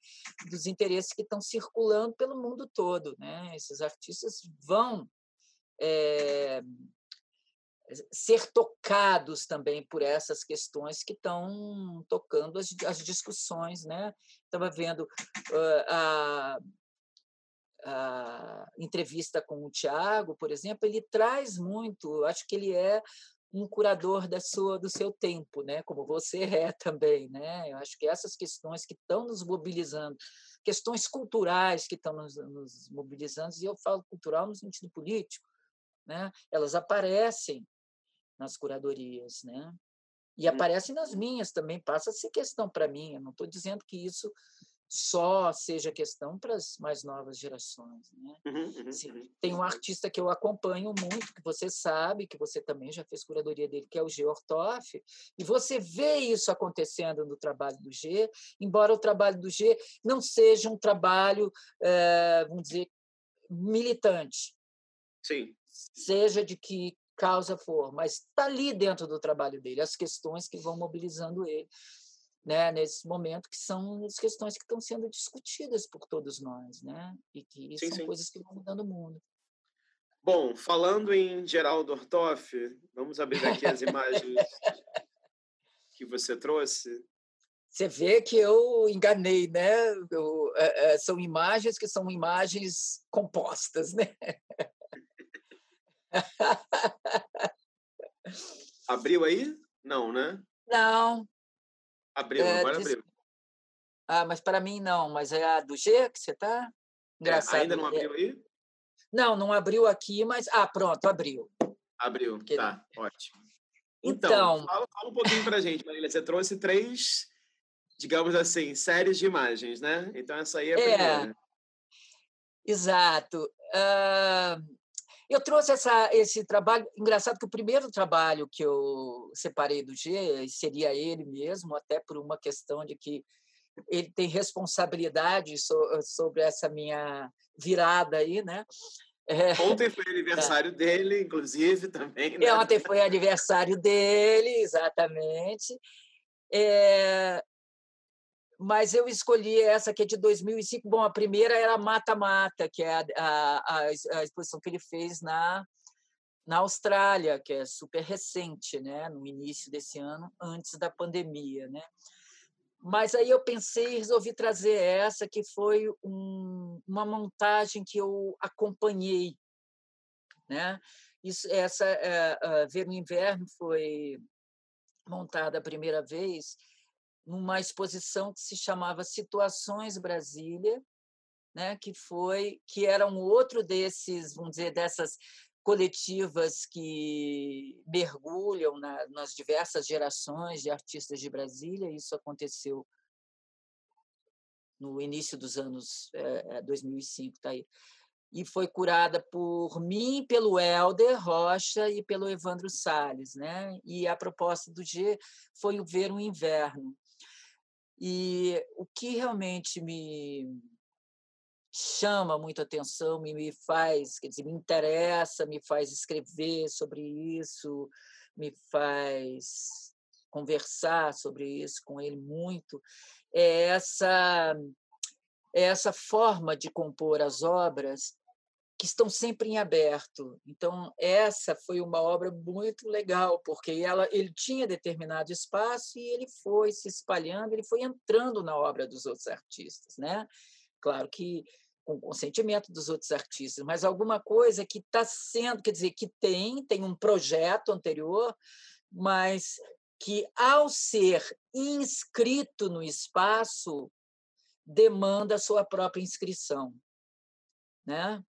dos 0.52 0.66
interesses 0.66 1.14
que 1.14 1.22
estão 1.22 1.40
circulando 1.40 2.14
pelo 2.16 2.36
mundo 2.36 2.70
todo 2.76 3.16
né 3.18 3.56
esses 3.56 3.80
artistas 3.80 4.42
vão 4.68 5.10
é, 5.80 6.62
ser 8.12 8.52
tocados 8.52 9.46
também 9.46 9.86
por 9.86 10.02
essas 10.02 10.44
questões 10.44 11.04
que 11.04 11.14
estão 11.14 12.04
tocando 12.08 12.58
as, 12.58 12.70
as 12.88 13.00
discussões, 13.00 13.84
né? 13.84 14.14
Estava 14.46 14.70
vendo 14.70 15.02
uh, 15.02 15.84
a, 15.90 16.60
a 17.86 18.66
entrevista 18.78 19.42
com 19.42 19.66
o 19.66 19.72
Tiago, 19.72 20.36
por 20.36 20.52
exemplo, 20.52 20.88
ele 20.88 21.02
traz 21.12 21.58
muito, 21.58 22.24
acho 22.26 22.46
que 22.48 22.56
ele 22.56 22.74
é 22.74 23.02
um 23.54 23.68
curador 23.68 24.28
da 24.28 24.40
sua 24.40 24.80
do 24.80 24.90
seu 24.90 25.12
tempo, 25.12 25.62
né? 25.62 25.84
Como 25.84 26.06
você 26.06 26.42
é 26.68 26.72
também, 26.72 27.30
né? 27.30 27.72
Eu 27.72 27.78
acho 27.78 27.98
que 28.00 28.08
essas 28.08 28.36
questões 28.36 28.86
que 28.86 28.96
estão 28.96 29.28
nos 29.28 29.44
mobilizando, 29.44 30.18
questões 30.64 31.08
culturais 31.08 31.86
que 31.86 31.96
estão 31.96 32.14
nos, 32.14 32.36
nos 32.36 32.90
mobilizando, 32.90 33.54
e 33.62 33.66
eu 33.66 33.76
falo 33.78 34.04
cultural 34.10 34.48
no 34.48 34.56
sentido 34.56 34.90
político, 34.90 35.48
né? 36.08 36.32
Elas 36.52 36.74
aparecem 36.74 37.66
nas 38.38 38.58
curadorias, 38.58 39.44
né? 39.44 39.74
E 40.38 40.48
hum. 40.48 40.54
aparece 40.54 40.94
nas 40.94 41.14
minhas 41.14 41.52
também, 41.52 41.80
passa 41.80 42.10
a 42.10 42.14
ser 42.14 42.30
questão 42.30 42.70
para 42.70 42.88
mim. 42.88 43.14
Eu 43.14 43.22
não 43.22 43.32
estou 43.32 43.48
dizendo 43.48 43.84
que 43.86 44.04
isso 44.04 44.32
só 44.96 45.52
seja 45.52 45.92
questão 45.92 46.38
para 46.38 46.54
as 46.54 46.78
mais 46.78 47.04
novas 47.04 47.40
gerações. 47.40 48.12
Né? 48.12 48.36
Uhum, 48.46 48.66
uhum, 48.66 49.16
uhum. 49.16 49.30
Tem 49.42 49.56
um 49.56 49.64
artista 49.64 50.08
que 50.08 50.22
eu 50.22 50.30
acompanho 50.30 50.94
muito, 51.00 51.34
que 51.34 51.42
você 51.44 51.68
sabe, 51.68 52.28
que 52.28 52.38
você 52.38 52.62
também 52.62 52.92
já 52.92 53.04
fez 53.04 53.24
curadoria 53.24 53.68
dele, 53.68 53.88
que 53.90 53.98
é 53.98 54.04
o 54.04 54.08
G. 54.08 54.24
Ortoff, 54.24 55.04
e 55.36 55.44
você 55.44 55.80
vê 55.80 56.18
isso 56.18 56.52
acontecendo 56.52 57.26
no 57.26 57.36
trabalho 57.36 57.78
do 57.80 57.92
G, 57.92 58.30
embora 58.62 58.94
o 58.94 58.98
trabalho 58.98 59.42
do 59.42 59.50
G 59.50 59.76
não 60.04 60.22
seja 60.22 60.70
um 60.70 60.78
trabalho, 60.78 61.52
é, 61.82 62.46
vamos 62.48 62.68
dizer, 62.68 62.88
militante. 63.50 64.56
Sim. 65.24 65.56
Seja 65.72 66.46
de 66.46 66.56
que 66.56 66.96
causa 67.16 67.58
for, 67.58 67.92
mas 67.92 68.14
está 68.14 68.46
ali 68.46 68.74
dentro 68.74 69.08
do 69.08 69.20
trabalho 69.20 69.62
dele, 69.62 69.82
as 69.82 69.96
questões 69.96 70.48
que 70.48 70.58
vão 70.58 70.78
mobilizando 70.78 71.46
ele. 71.46 71.68
Né, 72.46 72.74
nesse 72.74 73.08
momento, 73.08 73.50
que 73.50 73.56
são 73.56 74.04
as 74.04 74.16
questões 74.16 74.56
que 74.56 74.66
estão 74.66 74.82
sendo 74.82 75.10
discutidas 75.10 75.88
por 75.88 76.06
todos 76.06 76.42
nós, 76.42 76.82
né? 76.82 77.16
E 77.34 77.42
que 77.42 77.78
sim, 77.78 77.88
são 77.88 78.00
sim. 78.00 78.06
coisas 78.06 78.30
que 78.30 78.44
vão 78.44 78.56
mudando 78.56 78.82
o 78.82 78.86
mundo. 78.86 79.22
Bom, 80.22 80.54
falando 80.54 81.14
em 81.14 81.48
Geraldo 81.48 81.94
Ortoff, 81.94 82.54
vamos 82.94 83.20
abrir 83.20 83.46
aqui 83.46 83.66
as 83.66 83.82
imagens 83.82 84.36
que 85.92 86.06
você 86.06 86.36
trouxe. 86.36 87.06
Você 87.70 87.88
vê 87.88 88.22
que 88.22 88.38
eu 88.38 88.88
enganei, 88.88 89.48
né? 89.48 89.94
Eu, 90.12 90.54
é, 90.56 90.94
é, 90.94 90.98
são 90.98 91.20
imagens 91.20 91.78
que 91.78 91.88
são 91.88 92.10
imagens 92.10 93.06
compostas, 93.10 93.94
né? 93.94 94.16
Abriu 98.88 99.24
aí? 99.24 99.58
Não, 99.84 100.12
né? 100.12 100.42
Não. 100.68 101.28
Abriu, 102.16 102.44
é, 102.44 102.60
agora 102.60 102.78
diz... 102.78 102.88
abriu. 102.88 103.04
Ah, 104.08 104.26
mas 104.26 104.40
para 104.40 104.60
mim 104.60 104.80
não, 104.80 105.10
mas 105.10 105.32
é 105.32 105.44
a 105.44 105.62
do 105.62 105.76
G 105.76 106.10
que 106.10 106.20
você 106.20 106.32
está? 106.32 106.70
Engraçado. 107.20 107.56
É, 107.56 107.62
ainda 107.62 107.76
não 107.76 107.86
abriu 107.86 108.14
aí? 108.14 108.42
Não, 109.12 109.36
não 109.36 109.54
abriu 109.54 109.88
aqui, 109.88 110.26
mas. 110.26 110.48
Ah, 110.50 110.68
pronto, 110.68 111.06
abriu. 111.06 111.50
Abriu, 111.98 112.38
Porque... 112.38 112.56
tá, 112.56 112.84
ótimo. 112.98 113.44
Então, 114.04 114.30
então... 114.58 114.66
Fala, 114.66 114.88
fala, 114.92 115.10
um 115.10 115.14
pouquinho 115.14 115.44
para 115.44 115.62
gente, 115.62 115.86
Marília. 115.86 116.10
Você 116.10 116.22
trouxe 116.22 116.60
três, 116.60 117.28
digamos 117.98 118.36
assim, 118.36 118.76
séries 118.76 119.18
de 119.18 119.26
imagens, 119.26 119.80
né? 119.80 120.12
Então, 120.14 120.36
essa 120.36 120.60
aí 120.60 120.72
é 120.72 120.76
a 120.76 120.80
é, 120.80 120.98
primeira. 120.98 121.38
Exato. 122.66 123.50
Uh, 123.74 124.78
eu 125.36 125.42
trouxe 125.42 125.72
essa, 125.72 126.10
esse 126.14 126.46
trabalho. 126.46 126.86
Engraçado 126.98 127.38
que 127.38 127.46
o 127.46 127.50
primeiro 127.50 127.90
trabalho 127.92 128.48
que 128.52 128.64
eu 128.64 129.30
separei 129.34 129.84
do 129.84 129.96
G 129.96 130.48
seria 130.48 130.94
ele 130.94 131.26
mesmo, 131.26 131.76
até 131.76 132.00
por 132.00 132.18
uma 132.18 132.38
questão 132.38 132.86
de 132.86 132.96
que 132.96 133.24
ele 133.90 134.12
tem 134.12 134.28
responsabilidade 134.28 135.58
so, 135.58 135.76
sobre 136.04 136.42
essa 136.42 136.70
minha 136.70 137.32
virada 137.58 138.18
aí, 138.18 138.44
né? 138.44 138.66
É, 139.28 139.54
ontem 139.62 139.90
foi 139.90 140.04
aniversário 140.12 140.72
é. 140.72 140.76
dele, 140.76 141.22
inclusive, 141.22 141.88
também. 141.88 142.38
Né? 142.38 142.54
Ontem 142.54 142.80
foi 142.80 143.02
aniversário 143.02 143.80
dele, 143.80 144.50
exatamente. 144.62 145.80
É, 146.52 147.44
mas 148.64 148.94
eu 148.94 149.10
escolhi 149.10 149.62
essa 149.62 149.94
que 149.94 150.04
é 150.04 150.06
de 150.06 150.16
2005. 150.16 150.88
Bom, 150.88 151.02
a 151.02 151.10
primeira 151.10 151.54
era 151.54 151.78
Mata 151.78 152.16
Mata, 152.16 152.70
que 152.70 152.82
é 152.82 152.96
a, 152.96 153.06
a, 153.18 153.80
a, 153.88 154.24
exposição 154.24 154.60
que 154.62 154.70
ele 154.70 154.80
fez 154.80 155.22
na, 155.22 155.66
na 156.48 156.60
Austrália, 156.60 157.42
que 157.44 157.52
é 157.52 157.66
super 157.66 158.02
recente, 158.02 158.80
né? 158.80 159.10
no 159.10 159.28
início 159.28 159.70
desse 159.70 160.00
ano, 160.00 160.32
antes 160.42 160.78
da 160.80 160.90
pandemia. 160.90 161.68
Né? 161.68 161.84
Mas 162.82 163.14
aí 163.14 163.30
eu 163.30 163.44
pensei 163.44 163.96
e 163.96 163.98
resolvi 163.98 164.34
trazer 164.34 164.76
essa, 164.76 165.28
que 165.28 165.44
foi 165.44 165.90
um, 166.02 166.82
uma 166.88 167.06
montagem 167.06 167.84
que 167.86 167.98
eu 167.98 168.34
acompanhei. 168.40 169.36
Né? 170.48 170.80
Isso, 171.22 171.52
essa 171.52 171.86
é, 171.86 172.66
Ver 172.68 172.88
no 172.88 172.94
Inverno 172.94 173.46
foi 173.58 174.18
montada 175.06 175.58
a 175.58 175.62
primeira 175.62 176.02
vez 176.02 176.56
numa 177.26 177.60
exposição 177.60 178.34
que 178.34 178.40
se 178.40 178.56
chamava 178.56 179.04
Situações 179.04 179.98
Brasília, 179.98 180.84
né, 181.54 181.78
que 181.78 181.94
foi 181.94 182.60
que 182.66 182.86
era 182.86 183.08
um 183.08 183.18
outro 183.18 183.64
desses, 183.64 184.34
vamos 184.34 184.52
dizer, 184.52 184.72
dessas 184.72 185.18
coletivas 185.62 186.66
que 186.66 187.82
mergulham 187.88 188.78
na, 188.78 189.08
nas 189.10 189.34
diversas 189.34 189.86
gerações 189.86 190.62
de 190.62 190.70
artistas 190.70 191.20
de 191.20 191.30
Brasília. 191.30 191.90
Isso 191.90 192.14
aconteceu 192.16 192.86
no 194.80 195.00
início 195.00 195.38
dos 195.38 195.58
anos 195.58 196.10
é, 196.14 196.62
2005, 196.64 197.40
tá 197.40 197.52
aí. 197.52 197.66
E 198.34 198.44
foi 198.44 198.68
curada 198.68 199.22
por 199.32 199.80
mim, 199.80 200.26
pelo 200.28 200.60
Helder 200.60 201.24
Rocha 201.24 201.90
e 201.90 202.04
pelo 202.04 202.28
Evandro 202.28 202.70
Salles, 202.70 203.36
né? 203.36 203.80
E 203.86 204.08
a 204.08 204.16
proposta 204.16 204.72
do 204.72 204.84
G 204.84 205.18
foi 205.54 205.82
Ver 205.86 206.12
um 206.12 206.20
Inverno, 206.20 206.98
e 208.00 208.64
o 208.76 208.86
que 208.86 209.16
realmente 209.16 209.82
me 209.82 210.62
chama 211.72 212.38
muito 212.38 212.62
atenção, 212.62 213.20
me, 213.20 213.34
me 213.34 213.52
faz, 213.52 214.20
quer 214.20 214.28
dizer, 214.28 214.44
me 214.44 214.52
interessa, 214.52 215.46
me 215.46 215.60
faz 215.60 215.92
escrever 215.92 216.70
sobre 216.70 217.02
isso, 217.02 217.90
me 218.38 218.54
faz 218.72 219.92
conversar 220.30 221.14
sobre 221.14 221.64
isso 221.64 221.82
com 221.84 222.00
ele 222.00 222.18
muito, 222.18 222.82
é 223.34 223.64
essa, 223.64 224.56
é 225.54 225.64
essa 225.64 225.92
forma 225.92 226.56
de 226.56 226.70
compor 226.70 227.22
as 227.22 227.42
obras 227.42 228.16
que 228.78 228.86
estão 228.86 229.10
sempre 229.10 229.50
em 229.50 229.58
aberto. 229.58 230.40
Então, 230.46 230.94
essa 230.98 231.56
foi 231.56 231.80
uma 231.80 232.02
obra 232.02 232.32
muito 232.32 232.90
legal, 232.90 233.40
porque 233.40 233.72
ela, 233.72 234.08
ele 234.12 234.34
tinha 234.34 234.68
determinado 234.68 235.32
espaço 235.32 235.98
e 235.98 236.14
ele 236.14 236.28
foi 236.44 236.72
se 236.72 236.88
espalhando, 236.88 237.54
ele 237.54 237.64
foi 237.64 237.82
entrando 237.82 238.44
na 238.44 238.56
obra 238.56 238.88
dos 238.88 239.06
outros 239.06 239.28
artistas. 239.28 239.98
Né? 239.98 240.28
Claro 240.82 241.08
que 241.10 241.44
com 241.86 242.00
consentimento 242.00 242.72
dos 242.72 242.88
outros 242.88 243.12
artistas, 243.12 243.64
mas 243.66 243.84
alguma 243.84 244.20
coisa 244.20 244.66
que 244.66 244.80
está 244.80 245.04
sendo, 245.04 245.62
quer 245.62 245.72
dizer, 245.72 245.92
que 245.92 246.08
tem, 246.20 246.64
tem 246.66 246.84
um 246.84 246.96
projeto 246.96 247.74
anterior, 247.74 248.34
mas 248.90 249.60
que, 250.00 250.26
ao 250.36 250.70
ser 250.70 251.24
inscrito 251.54 252.70
no 252.70 252.82
espaço, 252.82 253.92
demanda 254.66 255.36
a 255.36 255.40
sua 255.40 255.64
própria 255.64 256.02
inscrição. 256.02 256.74
Né? 257.86 258.24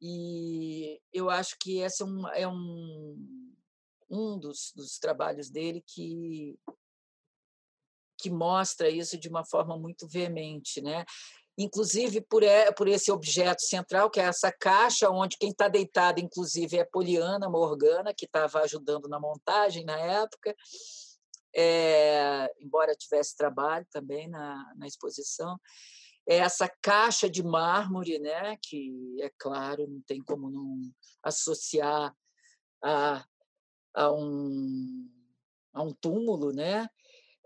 E 0.00 1.00
eu 1.12 1.28
acho 1.28 1.56
que 1.58 1.78
esse 1.78 2.02
é 2.02 2.06
um, 2.06 2.28
é 2.28 2.48
um, 2.48 3.56
um 4.08 4.38
dos, 4.38 4.72
dos 4.74 4.98
trabalhos 4.98 5.50
dele 5.50 5.82
que, 5.86 6.58
que 8.18 8.30
mostra 8.30 8.88
isso 8.88 9.18
de 9.18 9.28
uma 9.28 9.44
forma 9.44 9.76
muito 9.76 10.08
veemente. 10.08 10.80
Né? 10.80 11.04
inclusive 11.62 12.22
por, 12.22 12.42
por 12.76 12.88
esse 12.88 13.12
objeto 13.12 13.62
central, 13.62 14.10
que 14.10 14.20
é 14.20 14.24
essa 14.24 14.50
caixa, 14.50 15.10
onde 15.10 15.36
quem 15.36 15.50
está 15.50 15.68
deitado, 15.68 16.20
inclusive, 16.20 16.78
é 16.78 16.84
Poliana 16.84 17.48
Morgana, 17.50 18.14
que 18.14 18.24
estava 18.24 18.60
ajudando 18.60 19.08
na 19.08 19.20
montagem 19.20 19.84
na 19.84 19.98
época, 19.98 20.54
é, 21.54 22.50
embora 22.60 22.94
tivesse 22.94 23.36
trabalho 23.36 23.86
também 23.90 24.28
na, 24.28 24.72
na 24.76 24.86
exposição. 24.86 25.58
É 26.30 26.36
essa 26.36 26.68
caixa 26.80 27.28
de 27.28 27.42
mármore, 27.42 28.18
né, 28.20 28.56
que, 28.62 29.16
é 29.20 29.30
claro, 29.36 29.88
não 29.88 30.00
tem 30.02 30.22
como 30.22 30.48
não 30.48 30.80
associar 31.24 32.14
a, 32.82 33.24
a, 33.94 34.12
um, 34.12 35.10
a 35.74 35.82
um 35.82 35.92
túmulo, 35.92 36.52
né? 36.52 36.88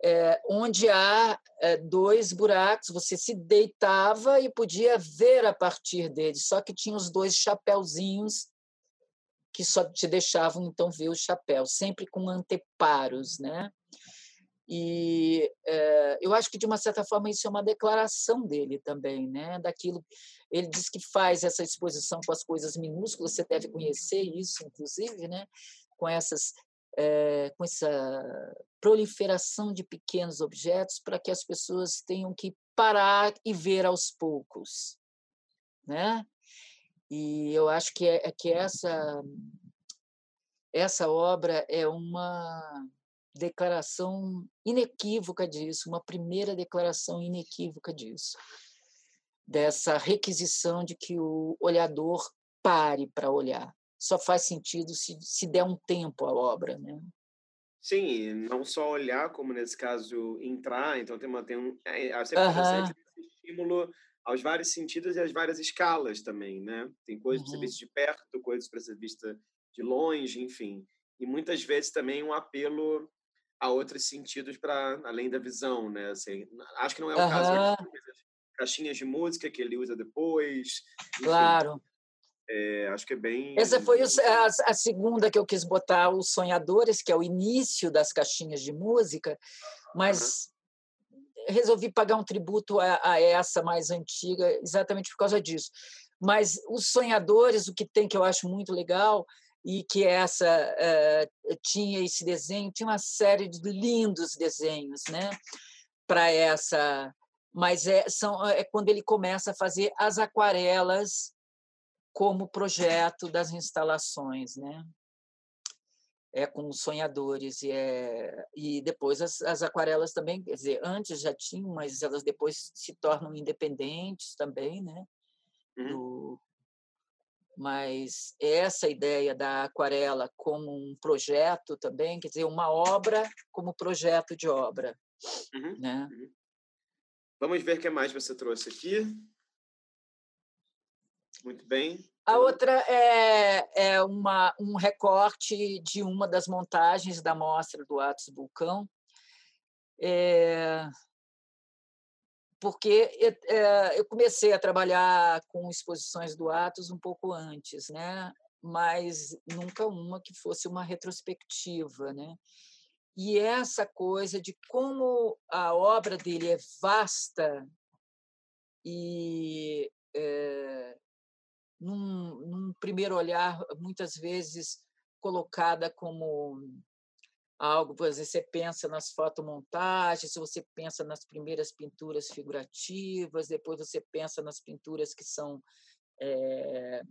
é, 0.05 0.39
onde 0.51 0.87
há 0.91 1.41
é, 1.63 1.79
dois 1.79 2.31
buracos, 2.31 2.91
você 2.91 3.17
se 3.17 3.35
deitava 3.35 4.39
e 4.39 4.53
podia 4.53 4.99
ver 4.99 5.47
a 5.47 5.55
partir 5.55 6.11
deles, 6.11 6.47
só 6.47 6.61
que 6.61 6.75
tinha 6.75 6.95
os 6.95 7.11
dois 7.11 7.35
chapéuzinhos 7.35 8.49
que 9.51 9.65
só 9.65 9.91
te 9.91 10.07
deixavam 10.07 10.67
então 10.67 10.91
ver 10.91 11.09
o 11.09 11.15
chapéu, 11.15 11.65
sempre 11.65 12.07
com 12.07 12.29
anteparos, 12.29 13.39
né? 13.39 13.71
E 14.67 15.51
é, 15.67 16.19
eu 16.21 16.33
acho 16.35 16.51
que 16.51 16.57
de 16.57 16.65
uma 16.65 16.79
certa 16.79 17.05
forma 17.05 17.29
isso 17.29 17.47
é 17.47 17.51
uma 17.51 17.63
declaração 17.63 18.47
dele 18.47 18.79
também, 18.79 19.29
né? 19.29 19.59
Daquilo 19.59 20.05
ele 20.51 20.69
diz 20.69 20.89
que 20.89 21.01
faz 21.01 21.43
essa 21.43 21.63
exposição 21.63 22.21
com 22.25 22.33
as 22.33 22.45
coisas 22.45 22.77
minúsculas, 22.77 23.35
você 23.35 23.45
deve 23.45 23.69
conhecer 23.69 24.23
isso, 24.23 24.65
inclusive, 24.65 25.29
né? 25.29 25.47
Com 25.99 26.09
essas 26.09 26.53
é, 26.97 27.53
com 27.59 27.65
essa 27.65 28.55
proliferação 28.81 29.73
de 29.73 29.83
pequenos 29.83 30.41
objetos 30.41 31.01
para 31.01 31.19
que 31.19 31.31
as 31.31 31.45
pessoas 31.45 32.01
tenham 32.01 32.33
que 32.33 32.57
parar 32.77 33.35
e 33.45 33.53
ver 33.53 33.85
aos 33.85 34.11
poucos, 34.11 34.99
né? 35.87 36.25
E 37.11 37.53
eu 37.53 37.69
acho 37.69 37.93
que 37.95 38.07
é, 38.07 38.29
é 38.29 38.33
que 38.33 38.53
essa 38.53 39.23
essa 40.73 41.09
obra 41.09 41.65
é 41.69 41.87
uma 41.87 42.89
declaração 43.35 44.47
inequívoca 44.65 45.47
disso, 45.47 45.89
uma 45.89 46.03
primeira 46.03 46.55
declaração 46.55 47.23
inequívoca 47.23 47.93
disso, 47.93 48.37
dessa 49.47 49.99
requisição 49.99 50.85
de 50.85 50.97
que 50.97 51.19
o 51.19 51.57
olhador 51.61 52.23
pare 52.63 53.07
para 53.09 53.31
olhar. 53.31 53.75
Só 53.99 54.19
faz 54.19 54.43
sentido 54.43 54.95
se, 54.95 55.17
se 55.21 55.47
der 55.47 55.65
um 55.65 55.77
tempo 55.87 56.27
à 56.27 56.33
obra, 56.33 56.79
né? 56.79 57.01
Sim, 57.81 58.33
não 58.49 58.65
só 58.65 58.91
olhar, 58.91 59.31
como 59.31 59.53
nesse 59.53 59.77
caso 59.77 60.39
entrar, 60.41 60.99
então 60.99 61.19
tem, 61.19 61.29
uma, 61.29 61.45
tem 61.45 61.57
um. 61.57 61.79
É, 61.85 62.25
sempre 62.25 62.45
uhum. 62.45 62.85
esse 62.85 62.95
estímulo 63.21 63.91
aos 64.25 64.41
vários 64.41 64.73
sentidos 64.73 65.17
e 65.17 65.21
às 65.21 65.33
várias 65.33 65.59
escalas 65.59 66.23
também, 66.23 66.63
né? 66.63 66.91
Tem 67.05 67.21
coisas 67.21 67.47
uhum. 67.47 67.53
para 67.53 67.61
ser 67.61 67.67
vista 67.67 67.85
de 67.85 67.93
perto, 67.93 68.41
coisas 68.41 68.71
para 68.71 68.81
ser 68.81 68.97
vista 68.97 69.39
de 69.75 69.83
longe, 69.83 70.43
enfim. 70.43 70.87
E 71.21 71.27
muitas 71.27 71.63
vezes 71.63 71.91
também 71.91 72.23
um 72.23 72.33
apelo 72.33 73.11
a 73.65 73.71
outros 73.71 74.07
sentidos 74.07 74.59
para 74.59 75.01
além 75.05 75.31
da 75.31 75.39
visão, 75.39 75.89
né? 75.89 76.11
Assim, 76.11 76.47
acho 76.77 76.95
que 76.95 77.01
não 77.01 77.11
é 77.11 77.17
o 77.17 77.19
uhum. 77.19 77.31
caso 77.31 77.89
caixinhas 78.59 78.97
de 78.99 79.07
música 79.07 79.51
que 79.51 79.63
ele 79.63 79.79
usa 79.79 79.97
depois. 79.97 80.83
Enfim, 81.15 81.25
claro. 81.25 81.83
É, 82.49 82.89
acho 82.89 83.07
que 83.07 83.15
é 83.15 83.17
bem. 83.17 83.59
Essa 83.59 83.81
foi 83.81 84.03
a, 84.03 84.47
a, 84.67 84.75
segunda 84.75 85.31
que 85.31 85.39
eu 85.39 85.47
quis 85.47 85.65
botar, 85.65 86.11
os 86.11 86.31
Sonhadores, 86.31 87.01
que 87.01 87.11
é 87.11 87.17
o 87.17 87.23
início 87.23 87.91
das 87.91 88.13
caixinhas 88.13 88.61
de 88.61 88.71
música, 88.71 89.39
mas 89.95 90.51
uhum. 91.11 91.55
resolvi 91.55 91.91
pagar 91.91 92.17
um 92.17 92.25
tributo 92.25 92.79
a, 92.81 93.01
a, 93.03 93.19
essa 93.19 93.63
mais 93.63 93.91
antiga, 93.91 94.47
exatamente 94.63 95.11
por 95.11 95.17
causa 95.17 95.41
disso. 95.41 95.71
Mas 96.21 96.61
os 96.69 96.89
Sonhadores, 96.89 97.67
o 97.67 97.75
que 97.75 97.87
tem 97.87 98.07
que 98.07 98.17
eu 98.17 98.23
acho 98.23 98.47
muito 98.47 98.75
legal, 98.75 99.27
e 99.65 99.83
que 99.83 100.05
essa 100.05 100.47
uh, 100.47 101.57
tinha 101.63 102.05
esse 102.05 102.25
desenho, 102.25 102.71
tinha 102.71 102.87
uma 102.87 102.99
série 102.99 103.49
de 103.49 103.61
lindos 103.71 104.37
desenhos, 104.37 105.03
né? 105.11 105.31
Para 106.07 106.31
essa. 106.31 107.15
Mas 107.53 107.87
é, 107.87 108.07
são, 108.09 108.45
é 108.47 108.63
quando 108.65 108.91
ele 108.91 109.03
começa 109.03 109.53
a 109.53 109.55
fazer 109.55 109.91
as 109.97 110.19
aquarelas 110.19 111.33
como 112.13 112.49
projeto 112.49 113.31
das 113.31 113.53
instalações, 113.53 114.57
né? 114.57 114.85
É 116.33 116.47
com 116.47 116.69
os 116.69 116.81
sonhadores 116.81 117.63
e, 117.63 117.71
é, 117.71 118.45
e 118.55 118.83
depois 118.83 119.23
as, 119.23 119.41
as 119.41 119.63
aquarelas 119.63 120.13
também, 120.13 120.43
quer 120.43 120.57
dizer, 120.57 120.81
antes 120.83 121.21
já 121.21 121.33
tinham, 121.33 121.73
mas 121.73 122.03
elas 122.03 122.25
depois 122.25 122.73
se 122.75 122.93
tornam 122.97 123.35
independentes 123.35 124.35
também, 124.35 124.83
né? 124.83 125.05
Uhum. 125.79 125.89
Do, 125.89 126.41
mas 127.57 128.35
essa 128.41 128.89
ideia 128.89 129.35
da 129.35 129.65
aquarela 129.65 130.31
como 130.37 130.71
um 130.71 130.97
projeto 131.01 131.77
também, 131.77 132.21
quer 132.21 132.29
dizer, 132.29 132.45
uma 132.45 132.71
obra 132.71 133.29
como 133.51 133.75
projeto 133.75 134.37
de 134.37 134.49
obra, 134.49 134.99
uhum. 135.55 135.79
né? 135.79 136.09
Uhum. 136.11 136.33
Vamos 137.41 137.63
ver 137.63 137.79
o 137.79 137.81
que 137.81 137.91
mais 137.91 138.13
você 138.13 138.35
trouxe 138.35 138.69
aqui. 138.69 139.05
Muito 141.45 141.67
bem. 141.67 142.03
A 142.25 142.39
outra 142.39 142.73
é, 142.89 143.93
é 143.93 144.03
uma, 144.03 144.55
um 144.59 144.77
recorte 144.77 145.79
de 145.81 146.03
uma 146.03 146.27
das 146.27 146.47
montagens 146.47 147.21
da 147.21 147.35
mostra 147.35 147.85
do 147.85 148.01
Atos 148.01 148.33
Vulcão, 148.35 148.89
é, 150.01 150.89
porque 152.65 153.11
é, 153.47 154.01
eu 154.01 154.07
comecei 154.07 154.55
a 154.55 154.59
trabalhar 154.59 155.39
com 155.49 155.69
exposições 155.69 156.35
do 156.35 156.51
Atos 156.51 156.91
um 156.91 156.99
pouco 156.99 157.31
antes, 157.31 157.91
né? 157.91 158.33
mas 158.63 159.37
nunca 159.47 159.87
uma 159.87 160.19
que 160.19 160.33
fosse 160.33 160.67
uma 160.67 160.83
retrospectiva. 160.83 162.15
Né? 162.15 162.35
E 163.19 163.39
essa 163.39 163.85
coisa 163.85 164.41
de 164.41 164.57
como 164.71 165.39
a 165.51 165.75
obra 165.75 166.17
dele 166.17 166.53
é 166.53 166.57
vasta 166.81 167.69
e 168.83 169.93
é, 170.17 170.97
num, 171.79 172.47
num 172.47 172.73
primeiro 172.81 173.15
olhar, 173.15 173.63
muitas 173.79 174.15
vezes 174.15 174.83
colocada 175.21 175.91
como 175.91 176.67
algo, 177.65 177.95
você 177.95 178.43
pensa 178.43 178.87
nas 178.89 179.11
fotomontagens, 179.11 180.35
você 180.35 180.65
pensa 180.75 181.03
nas 181.03 181.25
primeiras 181.25 181.73
pinturas 181.73 182.29
figurativas, 182.29 183.49
depois 183.49 183.79
você 183.79 184.01
pensa 184.01 184.43
nas 184.43 184.61
pinturas 184.61 185.15
que 185.15 185.25
são 185.25 185.63
é, 186.21 187.03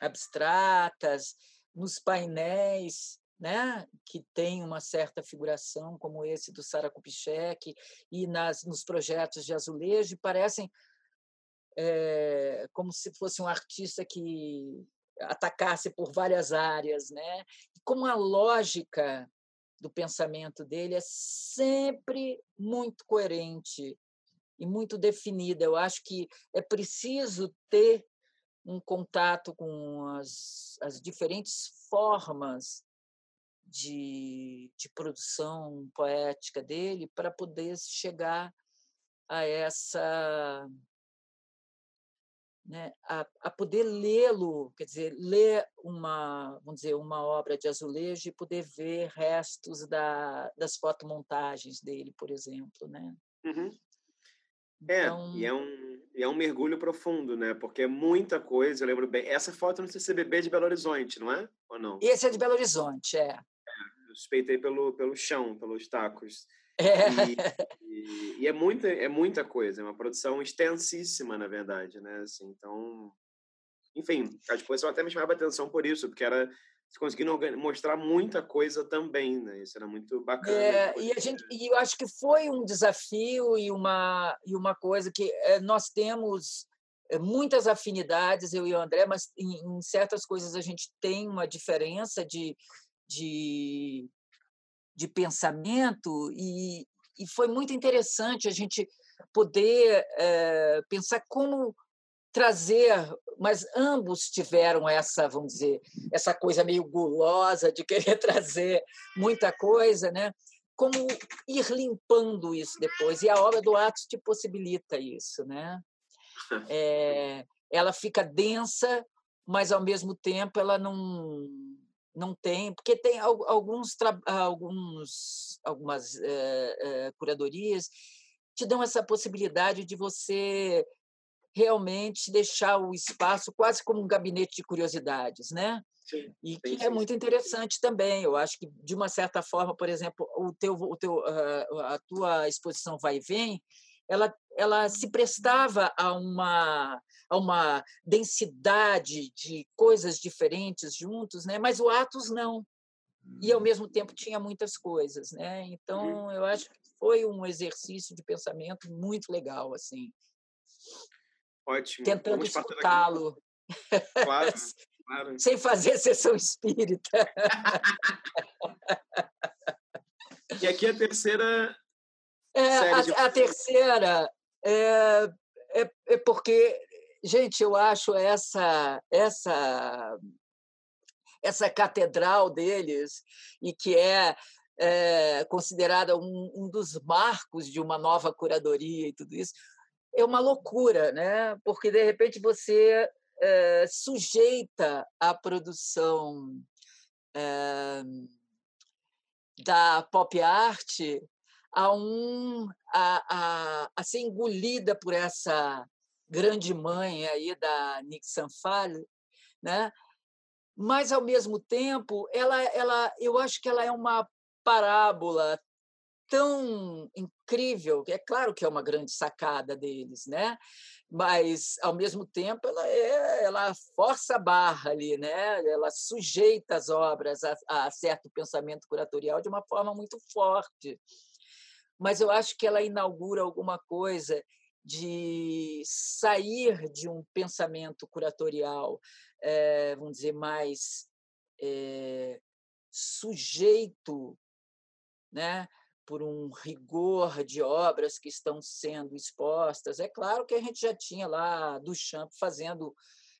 abstratas, 0.00 1.36
nos 1.74 1.98
painéis, 1.98 3.20
né, 3.38 3.86
que 4.04 4.24
tem 4.34 4.64
uma 4.64 4.80
certa 4.80 5.22
figuração, 5.22 5.96
como 5.98 6.24
esse 6.24 6.50
do 6.50 6.62
Sara 6.62 6.90
Kubitschek, 6.90 7.74
e 8.10 8.26
nas, 8.26 8.64
nos 8.64 8.82
projetos 8.82 9.44
de 9.44 9.54
azulejo, 9.54 10.14
e 10.14 10.18
parecem 10.18 10.70
é, 11.76 12.66
como 12.72 12.92
se 12.92 13.12
fosse 13.14 13.40
um 13.40 13.46
artista 13.46 14.04
que 14.04 14.84
atacasse 15.20 15.90
por 15.90 16.10
várias 16.12 16.52
áreas, 16.52 17.10
né? 17.10 17.44
E 17.76 17.80
como 17.84 18.06
a 18.06 18.14
lógica 18.14 19.30
do 19.80 19.90
pensamento 19.90 20.64
dele 20.64 20.94
é 20.94 21.00
sempre 21.00 22.40
muito 22.58 23.04
coerente 23.06 23.96
e 24.58 24.66
muito 24.66 24.98
definida. 24.98 25.64
Eu 25.64 25.76
acho 25.76 26.02
que 26.02 26.28
é 26.52 26.60
preciso 26.60 27.54
ter 27.70 28.04
um 28.64 28.80
contato 28.80 29.54
com 29.54 30.06
as, 30.18 30.78
as 30.82 31.00
diferentes 31.00 31.72
formas 31.88 32.84
de, 33.66 34.70
de 34.76 34.88
produção 34.90 35.90
poética 35.94 36.62
dele 36.62 37.10
para 37.14 37.30
poder 37.30 37.76
chegar 37.78 38.52
a 39.28 39.44
essa 39.44 40.68
né, 42.68 42.92
a, 43.04 43.26
a 43.40 43.50
poder 43.50 43.82
lê-lo, 43.82 44.70
quer 44.76 44.84
dizer, 44.84 45.14
ler 45.18 45.66
uma, 45.82 46.60
vamos 46.62 46.82
dizer, 46.82 46.94
uma 46.94 47.24
obra 47.24 47.56
de 47.56 47.66
azulejo 47.66 48.28
e 48.28 48.32
poder 48.32 48.62
ver 48.76 49.08
restos 49.08 49.86
da, 49.88 50.52
das 50.56 50.76
fotomontagens 50.76 51.80
dele, 51.80 52.14
por 52.16 52.30
exemplo, 52.30 52.86
né? 52.86 53.14
Uhum. 53.44 53.74
É, 54.86 55.06
então... 55.06 55.34
e 55.34 55.46
é 55.46 55.52
um, 55.52 56.02
é 56.14 56.28
um 56.28 56.34
mergulho 56.34 56.78
profundo, 56.78 57.36
né? 57.36 57.54
Porque 57.54 57.82
é 57.82 57.86
muita 57.86 58.38
coisa, 58.38 58.84
eu 58.84 58.86
lembro 58.86 59.08
bem. 59.08 59.26
Essa 59.26 59.50
foto 59.50 59.80
não 59.80 59.88
sei 59.88 60.00
se 60.00 60.12
é 60.12 60.40
de 60.40 60.50
Belo 60.50 60.66
Horizonte, 60.66 61.18
não 61.18 61.32
é? 61.32 61.48
Ou 61.70 61.78
não? 61.78 61.98
Esse 62.02 62.26
é 62.26 62.30
de 62.30 62.38
Belo 62.38 62.52
Horizonte, 62.52 63.16
é. 63.16 63.30
é 63.30 64.10
eu 64.10 64.14
suspeitei 64.14 64.58
pelo, 64.58 64.92
pelo 64.92 65.16
chão, 65.16 65.58
pelos 65.58 65.88
tacos. 65.88 66.46
É. 66.78 67.10
E, 67.26 67.36
e, 67.82 68.42
e, 68.42 68.46
é, 68.46 68.52
muita, 68.52 68.88
é 68.88 69.08
muita 69.08 69.44
coisa, 69.44 69.80
é 69.80 69.84
uma 69.84 69.96
produção 69.96 70.40
extensíssima, 70.40 71.36
na 71.36 71.48
verdade, 71.48 72.00
né? 72.00 72.20
Assim, 72.20 72.46
então, 72.56 73.12
enfim, 73.96 74.38
a 74.48 74.54
exposição 74.54 74.88
até 74.88 75.02
me 75.02 75.10
chamava 75.10 75.32
a 75.32 75.36
atenção 75.36 75.68
por 75.68 75.84
isso, 75.84 76.08
porque 76.08 76.24
era 76.24 76.48
conseguindo 76.96 77.38
mostrar 77.58 77.96
muita 77.96 78.40
coisa 78.40 78.84
também, 78.84 79.42
né? 79.42 79.62
Isso 79.62 79.76
era 79.76 79.86
muito 79.86 80.24
bacana. 80.24 80.56
É, 80.56 80.94
e 80.98 81.12
a 81.12 81.20
gente, 81.20 81.44
e 81.50 81.70
eu 81.70 81.76
acho 81.76 81.98
que 81.98 82.06
foi 82.08 82.48
um 82.48 82.64
desafio 82.64 83.58
e 83.58 83.70
uma 83.70 84.36
e 84.46 84.56
uma 84.56 84.74
coisa 84.74 85.10
que 85.12 85.30
é, 85.42 85.60
nós 85.60 85.90
temos 85.90 86.66
é, 87.10 87.18
muitas 87.18 87.66
afinidades 87.66 88.54
eu 88.54 88.66
e 88.66 88.72
o 88.72 88.80
André, 88.80 89.04
mas 89.04 89.30
em, 89.36 89.78
em 89.78 89.82
certas 89.82 90.24
coisas 90.24 90.54
a 90.54 90.60
gente 90.60 90.90
tem 91.00 91.28
uma 91.28 91.46
diferença 91.46 92.24
de, 92.24 92.56
de 93.06 94.08
de 94.98 95.06
pensamento 95.06 96.32
e, 96.32 96.84
e 97.16 97.26
foi 97.28 97.46
muito 97.46 97.72
interessante 97.72 98.48
a 98.48 98.50
gente 98.50 98.88
poder 99.32 100.04
é, 100.18 100.82
pensar 100.88 101.22
como 101.28 101.72
trazer, 102.32 102.92
mas 103.38 103.64
ambos 103.76 104.28
tiveram 104.28 104.88
essa, 104.88 105.28
vamos 105.28 105.52
dizer, 105.52 105.80
essa 106.12 106.34
coisa 106.34 106.64
meio 106.64 106.82
gulosa 106.82 107.70
de 107.70 107.84
querer 107.86 108.18
trazer 108.18 108.82
muita 109.16 109.52
coisa, 109.52 110.10
né? 110.10 110.32
Como 110.74 111.06
ir 111.46 111.70
limpando 111.70 112.52
isso 112.52 112.78
depois 112.80 113.22
e 113.22 113.30
a 113.30 113.40
obra 113.40 113.62
do 113.62 113.76
Atos 113.76 114.02
te 114.02 114.18
possibilita 114.18 114.98
isso, 114.98 115.44
né? 115.44 115.80
É, 116.68 117.44
ela 117.70 117.92
fica 117.92 118.24
densa, 118.24 119.04
mas 119.46 119.70
ao 119.70 119.80
mesmo 119.80 120.14
tempo 120.14 120.58
ela 120.58 120.76
não 120.76 121.46
não 122.18 122.34
tem, 122.34 122.74
porque 122.74 122.96
tem 122.96 123.18
alguns, 123.18 123.96
alguns 124.26 125.58
algumas 125.64 126.16
é, 126.20 126.76
é, 126.80 127.12
curadorias 127.18 127.88
te 128.54 128.66
dão 128.66 128.82
essa 128.82 129.02
possibilidade 129.02 129.84
de 129.84 129.96
você 129.96 130.84
realmente 131.54 132.30
deixar 132.30 132.78
o 132.78 132.92
espaço 132.92 133.52
quase 133.56 133.82
como 133.82 134.02
um 134.02 134.06
gabinete 134.06 134.56
de 134.56 134.62
curiosidades, 134.62 135.50
né? 135.50 135.82
Sim, 136.04 136.34
e 136.42 136.58
que 136.58 136.78
sim, 136.78 136.84
é 136.84 136.90
muito 136.90 137.12
interessante 137.12 137.78
também. 137.80 138.22
Eu 138.22 138.36
acho 138.36 138.58
que 138.58 138.68
de 138.82 138.94
uma 138.94 139.08
certa 139.08 139.42
forma, 139.42 139.76
por 139.76 139.88
exemplo, 139.88 140.26
o 140.36 140.52
teu, 140.52 140.74
o 140.74 140.96
teu, 140.96 141.24
a 141.24 141.98
tua 142.06 142.48
exposição 142.48 142.96
vai 142.98 143.16
e 143.16 143.20
vem, 143.20 143.62
ela, 144.08 144.34
ela 144.56 144.88
se 144.88 145.10
prestava 145.10 145.92
a 145.96 146.12
uma, 146.14 147.00
a 147.28 147.36
uma 147.36 147.84
densidade 148.04 149.30
de 149.34 149.68
coisas 149.76 150.18
diferentes 150.18 150.96
juntos, 150.96 151.44
né? 151.44 151.58
mas 151.58 151.78
o 151.78 151.88
Atos 151.88 152.30
não. 152.30 152.66
E, 153.42 153.52
ao 153.52 153.60
mesmo 153.60 153.86
tempo, 153.86 154.14
tinha 154.14 154.40
muitas 154.40 154.78
coisas. 154.78 155.32
Né? 155.32 155.66
Então, 155.66 156.06
uhum. 156.06 156.32
eu 156.32 156.44
acho 156.46 156.64
que 156.64 156.78
foi 156.98 157.26
um 157.26 157.44
exercício 157.44 158.16
de 158.16 158.22
pensamento 158.22 158.90
muito 158.90 159.30
legal. 159.30 159.74
assim. 159.74 160.10
Ótimo. 161.66 162.06
Tentando 162.06 162.42
escutá-lo. 162.44 163.36
Claro, 164.14 164.52
claro. 165.06 165.38
Sem 165.38 165.58
fazer 165.58 165.98
sessão 165.98 166.34
espírita. 166.34 167.10
e 170.62 170.66
aqui 170.66 170.86
a 170.86 170.96
terceira 170.96 171.76
é, 172.60 172.92
a, 172.92 173.26
a, 173.26 173.30
terceira 173.30 174.30
é, 174.64 175.30
é, 175.74 175.90
é, 176.08 176.16
porque, 176.18 176.78
gente, 177.22 177.62
eu 177.62 177.76
acho 177.76 178.14
essa 178.14 179.02
essa 179.10 180.18
essa 181.42 181.70
catedral 181.70 182.50
deles 182.50 183.22
e 183.62 183.72
que 183.72 183.96
é, 183.96 184.36
é 184.76 185.44
considerada 185.44 186.16
um, 186.16 186.52
um, 186.54 186.68
dos 186.68 187.00
marcos 187.04 187.70
de 187.70 187.80
uma 187.80 187.96
nova 187.96 188.32
curadoria 188.34 189.08
e 189.08 189.12
tudo 189.12 189.34
isso 189.34 189.52
é 190.16 190.24
uma 190.24 190.40
loucura, 190.40 191.12
né? 191.12 191.56
Porque 191.64 191.92
de 191.92 192.02
repente 192.04 192.40
você 192.40 193.08
é, 193.40 193.86
sujeita 193.86 195.06
a 195.20 195.32
produção 195.32 196.60
é, 197.36 198.02
da 199.64 200.02
pop 200.02 200.40
art 200.40 201.00
a, 201.78 201.94
um, 201.94 202.68
a, 202.92 203.36
a, 203.84 203.90
a 203.94 204.02
ser 204.02 204.18
engolida 204.18 204.96
por 204.96 205.14
essa 205.14 205.88
grande 206.28 206.74
mãe 206.74 207.24
aí 207.28 207.54
da 207.54 208.02
Nick 208.02 208.26
Sanfal, 208.26 208.90
né? 209.62 209.92
mas 210.76 211.12
ao 211.12 211.22
mesmo 211.22 211.60
tempo 211.60 212.28
ela, 212.32 212.60
ela, 212.64 213.12
eu 213.20 213.38
acho 213.38 213.60
que 213.62 213.68
ela 213.68 213.84
é 213.84 213.92
uma 213.92 214.28
parábola 214.64 215.60
tão 216.28 217.08
incrível, 217.16 218.02
é 218.08 218.18
claro 218.18 218.52
que 218.52 218.64
é 218.64 218.68
uma 218.68 218.82
grande 218.82 219.12
sacada 219.12 219.76
deles, 219.76 220.26
né? 220.26 220.58
Mas 221.08 221.76
ao 221.80 221.94
mesmo 221.94 222.26
tempo 222.26 222.66
ela 222.68 222.86
é, 222.86 223.44
ela 223.44 223.72
força 223.94 224.34
a 224.34 224.38
barra 224.38 224.90
ali, 224.90 225.16
né? 225.16 225.64
Ela 225.64 225.90
sujeita 225.92 226.74
as 226.74 226.88
obras 226.88 227.44
a, 227.44 227.56
a 227.68 227.90
certo 227.90 228.28
pensamento 228.30 228.86
curatorial 228.88 229.40
de 229.40 229.48
uma 229.48 229.62
forma 229.62 229.94
muito 229.94 230.18
forte 230.32 231.00
mas 231.98 232.20
eu 232.20 232.30
acho 232.30 232.56
que 232.56 232.66
ela 232.66 232.82
inaugura 232.82 233.42
alguma 233.42 233.78
coisa 233.78 234.42
de 234.84 235.82
sair 235.84 236.90
de 236.90 237.08
um 237.08 237.24
pensamento 237.34 238.06
curatorial, 238.06 239.00
é, 239.40 239.96
vamos 239.96 240.16
dizer, 240.16 240.32
mais 240.32 241.08
é, 241.60 242.40
sujeito 242.90 244.38
né, 245.30 245.68
por 246.06 246.22
um 246.22 246.50
rigor 246.50 247.44
de 247.44 247.60
obras 247.60 248.18
que 248.18 248.28
estão 248.28 248.62
sendo 248.62 249.14
expostas. 249.14 250.00
É 250.00 250.08
claro 250.08 250.46
que 250.46 250.54
a 250.54 250.60
gente 250.60 250.80
já 250.80 250.94
tinha 250.94 251.26
lá 251.26 251.78
Duchamp 251.80 252.30
fazendo 252.38 252.94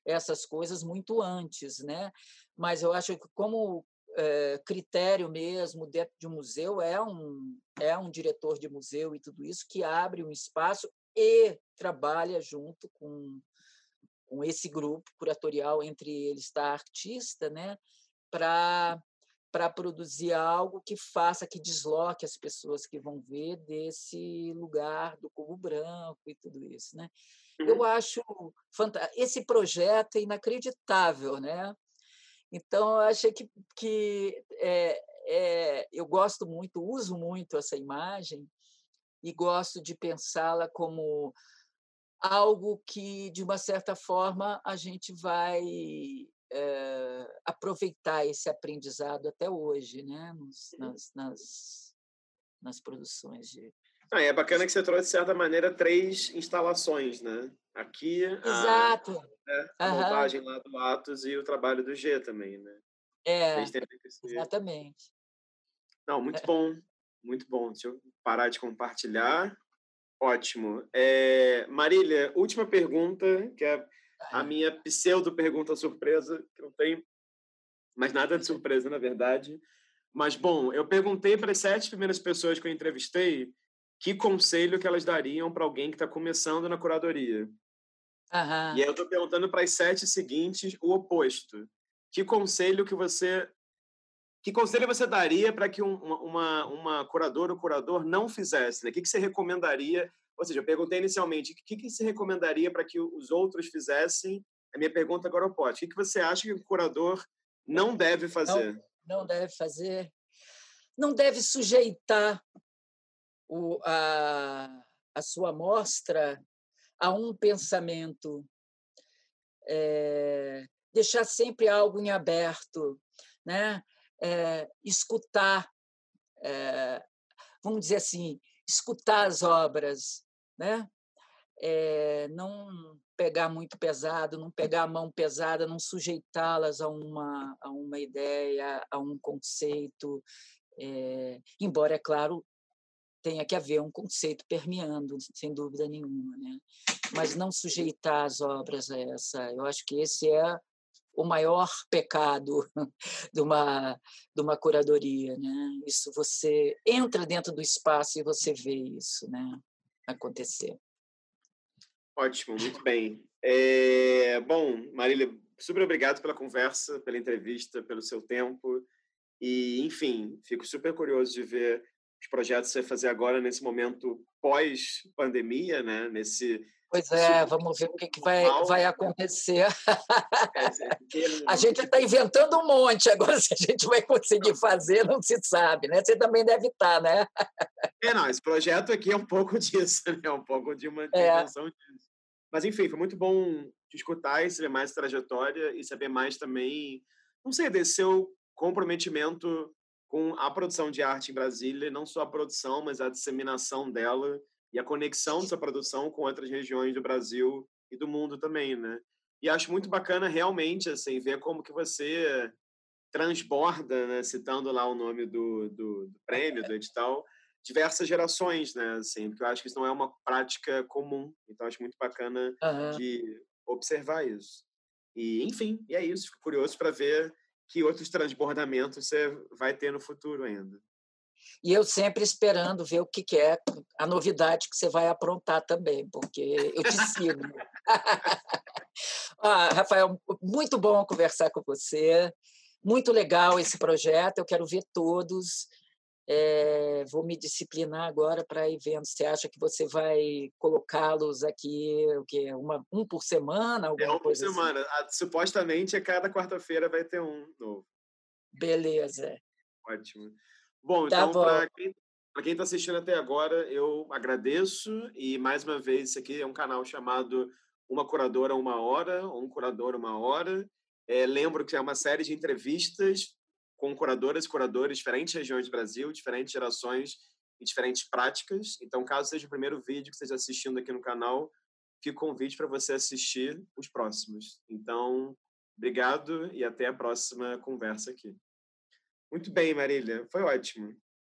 essas 0.04 0.44
coisas 0.44 0.82
muito 0.82 1.22
antes, 1.22 1.78
né? 1.78 2.12
mas 2.58 2.82
eu 2.82 2.92
acho 2.92 3.16
que 3.16 3.28
como 3.34 3.86
é, 4.18 4.58
critério 4.66 5.28
mesmo 5.28 5.86
dentro 5.86 6.12
de 6.18 6.26
um 6.26 6.30
museu 6.30 6.80
é 6.80 7.00
um, 7.00 7.56
é 7.80 7.96
um 7.96 8.10
diretor 8.10 8.58
de 8.58 8.68
museu 8.68 9.14
e 9.14 9.20
tudo 9.20 9.44
isso 9.44 9.64
que 9.68 9.84
abre 9.84 10.24
um 10.24 10.30
espaço 10.30 10.90
e 11.16 11.56
trabalha 11.76 12.40
junto 12.40 12.88
com, 12.94 13.40
com 14.26 14.42
esse 14.42 14.68
grupo 14.68 15.08
curatorial, 15.16 15.84
entre 15.84 16.10
eles 16.10 16.46
está 16.46 16.72
artista, 16.72 17.48
né, 17.48 17.78
para 18.30 19.00
para 19.50 19.70
produzir 19.70 20.34
algo 20.34 20.82
que 20.82 20.94
faça, 20.94 21.46
que 21.46 21.58
desloque 21.58 22.22
as 22.22 22.36
pessoas 22.36 22.86
que 22.86 22.98
vão 23.00 23.18
ver 23.18 23.56
desse 23.56 24.52
lugar 24.52 25.16
do 25.16 25.30
cubo 25.30 25.56
branco 25.56 26.20
e 26.26 26.34
tudo 26.34 26.66
isso, 26.66 26.94
né? 26.94 27.08
Eu 27.58 27.78
uhum. 27.78 27.82
acho 27.84 28.22
fantástico. 28.70 29.14
Esse 29.18 29.46
projeto 29.46 30.16
é 30.16 30.20
inacreditável, 30.20 31.40
né? 31.40 31.74
Então, 32.50 32.94
eu 32.96 33.08
achei 33.08 33.32
que, 33.32 33.50
que 33.76 34.44
é, 34.60 35.02
é, 35.26 35.88
eu 35.92 36.06
gosto 36.06 36.46
muito, 36.46 36.82
uso 36.82 37.16
muito 37.16 37.56
essa 37.56 37.76
imagem 37.76 38.48
e 39.22 39.32
gosto 39.32 39.82
de 39.82 39.94
pensá-la 39.94 40.68
como 40.68 41.34
algo 42.20 42.82
que, 42.86 43.30
de 43.30 43.42
uma 43.42 43.58
certa 43.58 43.94
forma, 43.94 44.60
a 44.64 44.76
gente 44.76 45.12
vai 45.12 45.62
é, 46.50 47.40
aproveitar 47.44 48.26
esse 48.26 48.48
aprendizado 48.48 49.28
até 49.28 49.48
hoje, 49.50 50.02
né? 50.02 50.32
Nos, 50.34 50.74
nas, 50.78 51.12
nas, 51.14 51.94
nas 52.62 52.80
produções 52.80 53.48
de. 53.50 53.72
Ah, 54.10 54.22
é 54.22 54.32
bacana 54.32 54.64
que 54.64 54.72
você 54.72 54.82
trouxe, 54.82 55.04
de 55.04 55.10
certa 55.10 55.34
maneira, 55.34 55.74
três 55.74 56.30
instalações, 56.30 57.20
né? 57.20 57.52
Aqui. 57.74 58.24
Exato. 58.24 59.22
A 59.48 59.56
né? 59.56 59.68
A 59.78 59.86
uhum. 59.86 59.94
montagem 59.94 60.40
lá 60.40 60.58
do 60.58 60.78
Atos 60.78 61.24
e 61.24 61.36
o 61.36 61.44
trabalho 61.44 61.84
do 61.84 61.94
G 61.94 62.20
também, 62.20 62.58
né? 62.58 62.78
É, 63.24 63.62
exatamente. 63.62 65.12
Não, 66.06 66.20
muito 66.22 66.42
é. 66.42 66.46
bom, 66.46 66.74
muito 67.22 67.46
bom. 67.48 67.72
Deixa 67.72 67.88
eu 67.88 68.00
parar 68.22 68.48
de 68.48 68.60
compartilhar. 68.60 69.56
Ótimo. 70.20 70.88
É, 70.92 71.66
Marília, 71.66 72.32
última 72.34 72.66
pergunta, 72.66 73.26
que 73.56 73.64
é 73.64 73.86
a 74.30 74.42
minha 74.42 74.72
pseudo-pergunta 74.82 75.76
surpresa, 75.76 76.44
que 76.54 76.62
não 76.62 76.72
tem 76.72 77.04
mais 77.94 78.12
nada 78.12 78.38
de 78.38 78.46
surpresa, 78.46 78.88
na 78.88 78.98
verdade. 78.98 79.60
Mas, 80.12 80.34
bom, 80.34 80.72
eu 80.72 80.86
perguntei 80.86 81.36
para 81.36 81.52
as 81.52 81.58
sete 81.58 81.90
primeiras 81.90 82.18
pessoas 82.18 82.58
que 82.58 82.66
eu 82.66 82.72
entrevistei 82.72 83.52
que 84.00 84.14
conselho 84.14 84.78
que 84.78 84.86
elas 84.86 85.04
dariam 85.04 85.52
para 85.52 85.64
alguém 85.64 85.90
que 85.90 85.96
está 85.96 86.06
começando 86.06 86.68
na 86.68 86.78
curadoria. 86.78 87.48
Uhum. 88.32 88.76
E 88.76 88.82
aí 88.82 88.84
eu 88.84 88.90
estou 88.90 89.06
perguntando 89.06 89.50
para 89.50 89.62
as 89.62 89.70
sete 89.70 90.06
seguintes 90.06 90.76
o 90.80 90.92
oposto. 90.92 91.68
Que 92.12 92.24
conselho 92.24 92.84
que 92.84 92.94
você 92.94 93.48
que 94.42 94.52
conselho 94.52 94.86
você 94.86 95.06
daria 95.06 95.52
para 95.52 95.68
que 95.68 95.82
um, 95.82 95.94
uma, 95.94 96.64
uma 96.66 97.04
curadora 97.04 97.52
ou 97.52 97.58
curador 97.58 98.04
não 98.04 98.28
fizesse? 98.28 98.84
Né? 98.84 98.90
O 98.90 98.92
que, 98.92 99.02
que 99.02 99.08
você 99.08 99.18
recomendaria? 99.18 100.10
Ou 100.38 100.44
seja, 100.44 100.60
eu 100.60 100.64
perguntei 100.64 101.00
inicialmente, 101.00 101.52
o 101.52 101.56
que, 101.66 101.76
que 101.76 101.90
você 101.90 102.04
recomendaria 102.04 102.70
para 102.70 102.84
que 102.84 103.00
os 103.00 103.30
outros 103.30 103.66
fizessem? 103.66 104.44
A 104.74 104.78
minha 104.78 104.92
pergunta 104.92 105.26
agora 105.26 105.44
é 105.44 105.48
o 105.48 105.54
pote. 105.54 105.76
O 105.76 105.80
que, 105.80 105.94
que 105.94 105.96
você 105.96 106.20
acha 106.20 106.42
que 106.42 106.52
o 106.52 106.62
curador 106.62 107.24
não 107.66 107.96
deve 107.96 108.28
fazer? 108.28 108.80
Não, 109.06 109.18
não 109.18 109.26
deve 109.26 109.52
fazer. 109.54 110.12
Não 110.96 111.12
deve 111.12 111.42
sujeitar 111.42 112.42
o, 113.48 113.80
a, 113.84 114.82
a 115.14 115.22
sua 115.22 115.50
amostra 115.50 116.40
a 117.00 117.10
um 117.10 117.34
pensamento. 117.34 118.44
É, 119.68 120.66
deixar 120.94 121.24
sempre 121.24 121.68
algo 121.68 122.00
em 122.00 122.10
aberto, 122.10 123.00
né? 123.44 123.82
É, 124.20 124.68
escutar, 124.84 125.68
é, 126.42 127.04
vamos 127.62 127.80
dizer 127.80 127.96
assim, 127.96 128.40
escutar 128.66 129.26
as 129.26 129.42
obras, 129.42 130.24
né? 130.58 130.88
Não 132.30 132.98
pegar 133.16 133.48
muito 133.48 133.76
pesado, 133.76 134.38
não 134.38 134.50
pegar 134.50 134.84
a 134.84 134.86
mão 134.86 135.10
pesada, 135.10 135.66
não 135.66 135.78
sujeitá-las 135.78 136.80
a 136.80 136.88
uma, 136.88 137.56
a 137.60 137.68
uma 137.68 137.98
ideia, 137.98 138.80
a 138.88 138.98
um 138.98 139.18
conceito, 139.20 140.22
é, 140.78 141.40
embora, 141.60 141.96
é 141.96 141.98
claro, 141.98 142.44
tenha 143.28 143.44
que 143.44 143.54
haver 143.54 143.82
um 143.82 143.90
conceito 143.90 144.42
permeando, 144.48 145.18
sem 145.34 145.52
dúvida 145.52 145.86
nenhuma, 145.86 146.34
né? 146.38 146.58
mas 147.12 147.36
não 147.36 147.52
sujeitar 147.52 148.24
as 148.24 148.40
obras 148.40 148.90
a 148.90 148.98
essa. 148.98 149.52
Eu 149.52 149.66
acho 149.66 149.84
que 149.84 150.00
esse 150.00 150.30
é 150.30 150.58
o 151.14 151.24
maior 151.24 151.68
pecado 151.90 152.66
de 153.30 153.40
uma, 153.42 154.00
de 154.34 154.40
uma 154.40 154.56
curadoria. 154.56 155.36
Né? 155.36 155.80
Isso 155.86 156.10
você 156.14 156.74
entra 156.86 157.26
dentro 157.26 157.52
do 157.52 157.60
espaço 157.60 158.18
e 158.18 158.22
você 158.22 158.54
vê 158.54 158.74
isso 158.74 159.30
né? 159.30 159.60
acontecer. 160.06 160.78
Ótimo, 162.16 162.56
muito 162.58 162.82
bem. 162.82 163.22
É, 163.42 164.40
bom, 164.40 164.90
Marília, 164.94 165.30
super 165.58 165.82
obrigado 165.82 166.22
pela 166.22 166.34
conversa, 166.34 166.98
pela 167.00 167.18
entrevista, 167.18 167.82
pelo 167.82 168.00
seu 168.00 168.22
tempo. 168.22 168.82
E, 169.38 169.82
enfim, 169.82 170.40
fico 170.44 170.66
super 170.66 170.94
curioso 170.94 171.34
de 171.34 171.42
ver 171.42 171.84
os 172.20 172.28
projetos 172.28 172.70
você 172.70 172.82
fazer 172.82 173.08
agora 173.08 173.40
nesse 173.40 173.62
momento 173.62 174.20
pós-pandemia, 174.40 175.82
né? 175.82 176.08
Nesse 176.08 176.60
Pois 176.90 177.10
é, 177.12 177.44
vamos 177.44 177.78
ver 177.78 177.90
o 177.90 177.94
que, 177.94 178.06
que 178.06 178.20
vai, 178.20 178.44
vai 178.66 178.84
acontecer. 178.86 179.66
a 181.46 181.54
gente 181.54 181.82
está 181.82 182.00
inventando 182.00 182.56
um 182.56 182.66
monte, 182.66 183.10
agora 183.10 183.38
se 183.38 183.52
a 183.52 183.56
gente 183.56 183.86
vai 183.86 184.00
conseguir 184.00 184.56
fazer, 184.56 185.04
não 185.04 185.20
se 185.20 185.38
sabe, 185.44 185.86
né? 185.86 186.02
Você 186.02 186.16
também 186.16 186.46
deve 186.46 186.68
estar, 186.68 186.94
tá, 186.96 187.00
né? 187.02 187.26
É, 188.02 188.14
não, 188.14 188.28
esse 188.28 188.40
projeto 188.40 188.90
aqui 188.90 189.12
é 189.12 189.16
um 189.16 189.26
pouco 189.26 189.58
disso, 189.60 190.00
né? 190.06 190.18
É 190.22 190.30
um 190.30 190.42
pouco 190.42 190.74
de 190.74 190.88
uma 190.88 191.06
é. 191.14 191.44
disso. 191.44 191.60
Mas, 192.50 192.64
enfim, 192.64 192.88
foi 192.88 192.98
muito 192.98 193.16
bom 193.16 193.64
te 193.90 193.96
escutar 193.96 194.42
e 194.42 194.50
saber 194.50 194.68
mais 194.68 194.92
trajetória 194.92 195.72
e 195.78 195.84
saber 195.84 196.08
mais 196.08 196.38
também, 196.38 197.02
não 197.44 197.52
sei, 197.52 197.68
desse 197.68 197.96
seu 197.96 198.30
comprometimento 198.54 199.70
com 200.08 200.34
a 200.34 200.50
produção 200.50 200.90
de 200.90 201.02
arte 201.02 201.30
em 201.30 201.34
Brasília, 201.34 201.90
não 201.90 202.06
só 202.06 202.22
a 202.22 202.30
produção, 202.30 202.82
mas 202.82 203.00
a 203.00 203.08
disseminação 203.08 203.90
dela 203.90 204.40
e 204.72 204.78
a 204.78 204.84
conexão 204.84 205.40
dessa 205.40 205.56
produção 205.56 206.10
com 206.10 206.22
outras 206.22 206.50
regiões 206.50 206.94
do 206.94 207.02
Brasil 207.02 207.68
e 207.90 207.96
do 207.96 208.08
mundo 208.08 208.38
também, 208.38 208.74
né? 208.74 208.98
E 209.42 209.48
acho 209.48 209.70
muito 209.70 209.88
bacana 209.88 210.28
realmente 210.28 210.90
assim 210.90 211.20
ver 211.20 211.38
como 211.38 211.62
que 211.62 211.72
você 211.72 212.52
transborda, 213.12 214.06
né, 214.06 214.22
citando 214.22 214.70
lá 214.70 214.86
o 214.86 214.94
nome 214.94 215.24
do, 215.24 215.68
do, 215.70 216.08
do 216.08 216.20
prêmio, 216.26 216.62
do 216.62 216.74
edital, 216.74 217.24
diversas 217.64 218.06
gerações, 218.06 218.74
né, 218.74 218.94
assim, 218.94 219.28
porque 219.28 219.42
eu 219.42 219.46
acho 219.46 219.62
que 219.62 219.68
isso 219.68 219.78
não 219.78 219.86
é 219.86 219.90
uma 219.90 220.12
prática 220.24 220.84
comum, 220.84 221.32
então 221.48 221.66
acho 221.66 221.80
muito 221.80 221.96
bacana 221.98 222.54
uhum. 222.62 222.98
de 222.98 223.24
observar 223.66 224.26
isso. 224.26 224.62
E, 225.16 225.42
enfim, 225.44 225.84
e 225.88 225.96
é 225.96 226.04
isso, 226.04 226.26
fico 226.26 226.38
curioso 226.42 226.76
para 226.76 226.90
ver 226.90 227.34
que 227.68 227.84
outros 227.84 228.08
transbordamentos 228.08 229.06
você 229.06 229.28
vai 229.58 229.74
ter 229.74 229.92
no 229.92 230.00
futuro 230.00 230.44
ainda. 230.44 230.80
E 231.62 231.72
eu 231.72 231.84
sempre 231.84 232.22
esperando 232.22 232.84
ver 232.84 233.00
o 233.00 233.06
que, 233.06 233.22
que 233.22 233.36
é 233.36 233.58
a 233.98 234.06
novidade 234.06 234.68
que 234.68 234.76
você 234.76 234.88
vai 234.88 235.08
aprontar 235.08 235.64
também, 235.64 236.08
porque 236.08 236.72
eu 236.74 236.82
te 236.82 236.96
sigo. 237.12 237.40
ah, 239.42 239.68
Rafael, 239.70 240.20
muito 240.40 240.78
bom 240.78 241.04
conversar 241.04 241.50
com 241.50 241.62
você. 241.66 242.32
Muito 242.84 243.12
legal 243.12 243.58
esse 243.58 243.76
projeto, 243.76 244.38
eu 244.38 244.44
quero 244.44 244.64
ver 244.64 244.84
todos. 244.92 245.66
É, 246.30 247.06
vou 247.10 247.24
me 247.24 247.38
disciplinar 247.38 248.06
agora 248.06 248.44
para 248.44 248.68
ir 248.68 248.78
vendo. 248.84 249.06
Você 249.06 249.24
acha 249.24 249.48
que 249.48 249.58
você 249.58 249.86
vai 249.86 250.52
colocá-los 250.58 251.42
aqui, 251.42 252.04
o 252.18 252.24
quê? 252.26 252.52
Uma, 252.52 252.84
um 252.92 253.06
por 253.06 253.22
semana? 253.22 253.88
é 253.98 254.10
um 254.10 254.18
por 254.18 254.32
assim? 254.32 254.46
semana. 254.46 254.80
Assim? 254.80 255.08
Supostamente, 255.12 255.96
a 255.96 256.02
cada 256.02 256.28
quarta-feira 256.28 256.86
vai 256.86 257.02
ter 257.02 257.22
um 257.22 257.50
novo. 257.58 257.86
Beleza. 258.52 259.40
Ótimo. 259.88 260.30
Bom, 260.82 261.08
tá 261.08 261.26
então, 261.26 261.32
para 262.34 262.42
quem 262.42 262.52
está 262.52 262.62
assistindo 262.62 262.98
até 262.98 263.14
agora, 263.14 263.66
eu 263.72 264.06
agradeço. 264.12 265.10
E, 265.14 265.38
mais 265.38 265.64
uma 265.64 265.80
vez, 265.80 266.10
esse 266.10 266.18
aqui 266.18 266.42
é 266.42 266.46
um 266.46 266.52
canal 266.52 266.84
chamado 266.84 267.50
Uma 267.88 268.06
Curadora 268.06 268.54
Uma 268.54 268.78
Hora, 268.78 269.26
ou 269.26 269.44
Um 269.44 269.48
Curador 269.48 269.96
Uma 269.96 270.18
Hora. 270.18 270.68
É, 271.06 271.24
lembro 271.24 271.64
que 271.64 271.74
é 271.74 271.80
uma 271.80 271.94
série 271.94 272.22
de 272.22 272.34
entrevistas 272.34 273.34
com 273.78 273.94
curadoras 273.96 274.44
e 274.44 274.48
curadores 274.48 274.98
de 274.98 275.04
diferentes 275.04 275.32
regiões 275.32 275.66
do 275.66 275.70
Brasil, 275.70 276.12
diferentes 276.12 276.52
gerações 276.52 277.16
e 277.60 277.64
diferentes 277.64 278.06
práticas. 278.06 278.76
Então, 278.82 279.04
caso 279.04 279.30
seja 279.30 279.46
o 279.46 279.50
primeiro 279.50 279.80
vídeo 279.80 280.10
que 280.10 280.16
você 280.16 280.24
esteja 280.24 280.34
assistindo 280.34 280.78
aqui 280.78 280.92
no 280.92 281.00
canal, 281.00 281.50
fica 282.02 282.16
o 282.16 282.28
convite 282.28 282.56
para 282.56 282.66
você 282.66 282.94
assistir 282.94 283.64
os 283.76 283.88
próximos. 283.88 284.60
Então, 284.68 285.36
obrigado 285.76 286.52
e 286.52 286.64
até 286.64 286.86
a 286.86 286.92
próxima 286.92 287.56
conversa 287.58 288.10
aqui. 288.10 288.36
Muito 289.30 289.50
bem, 289.50 289.72
Marília. 289.74 290.26
Foi 290.30 290.42
ótimo. 290.42 290.94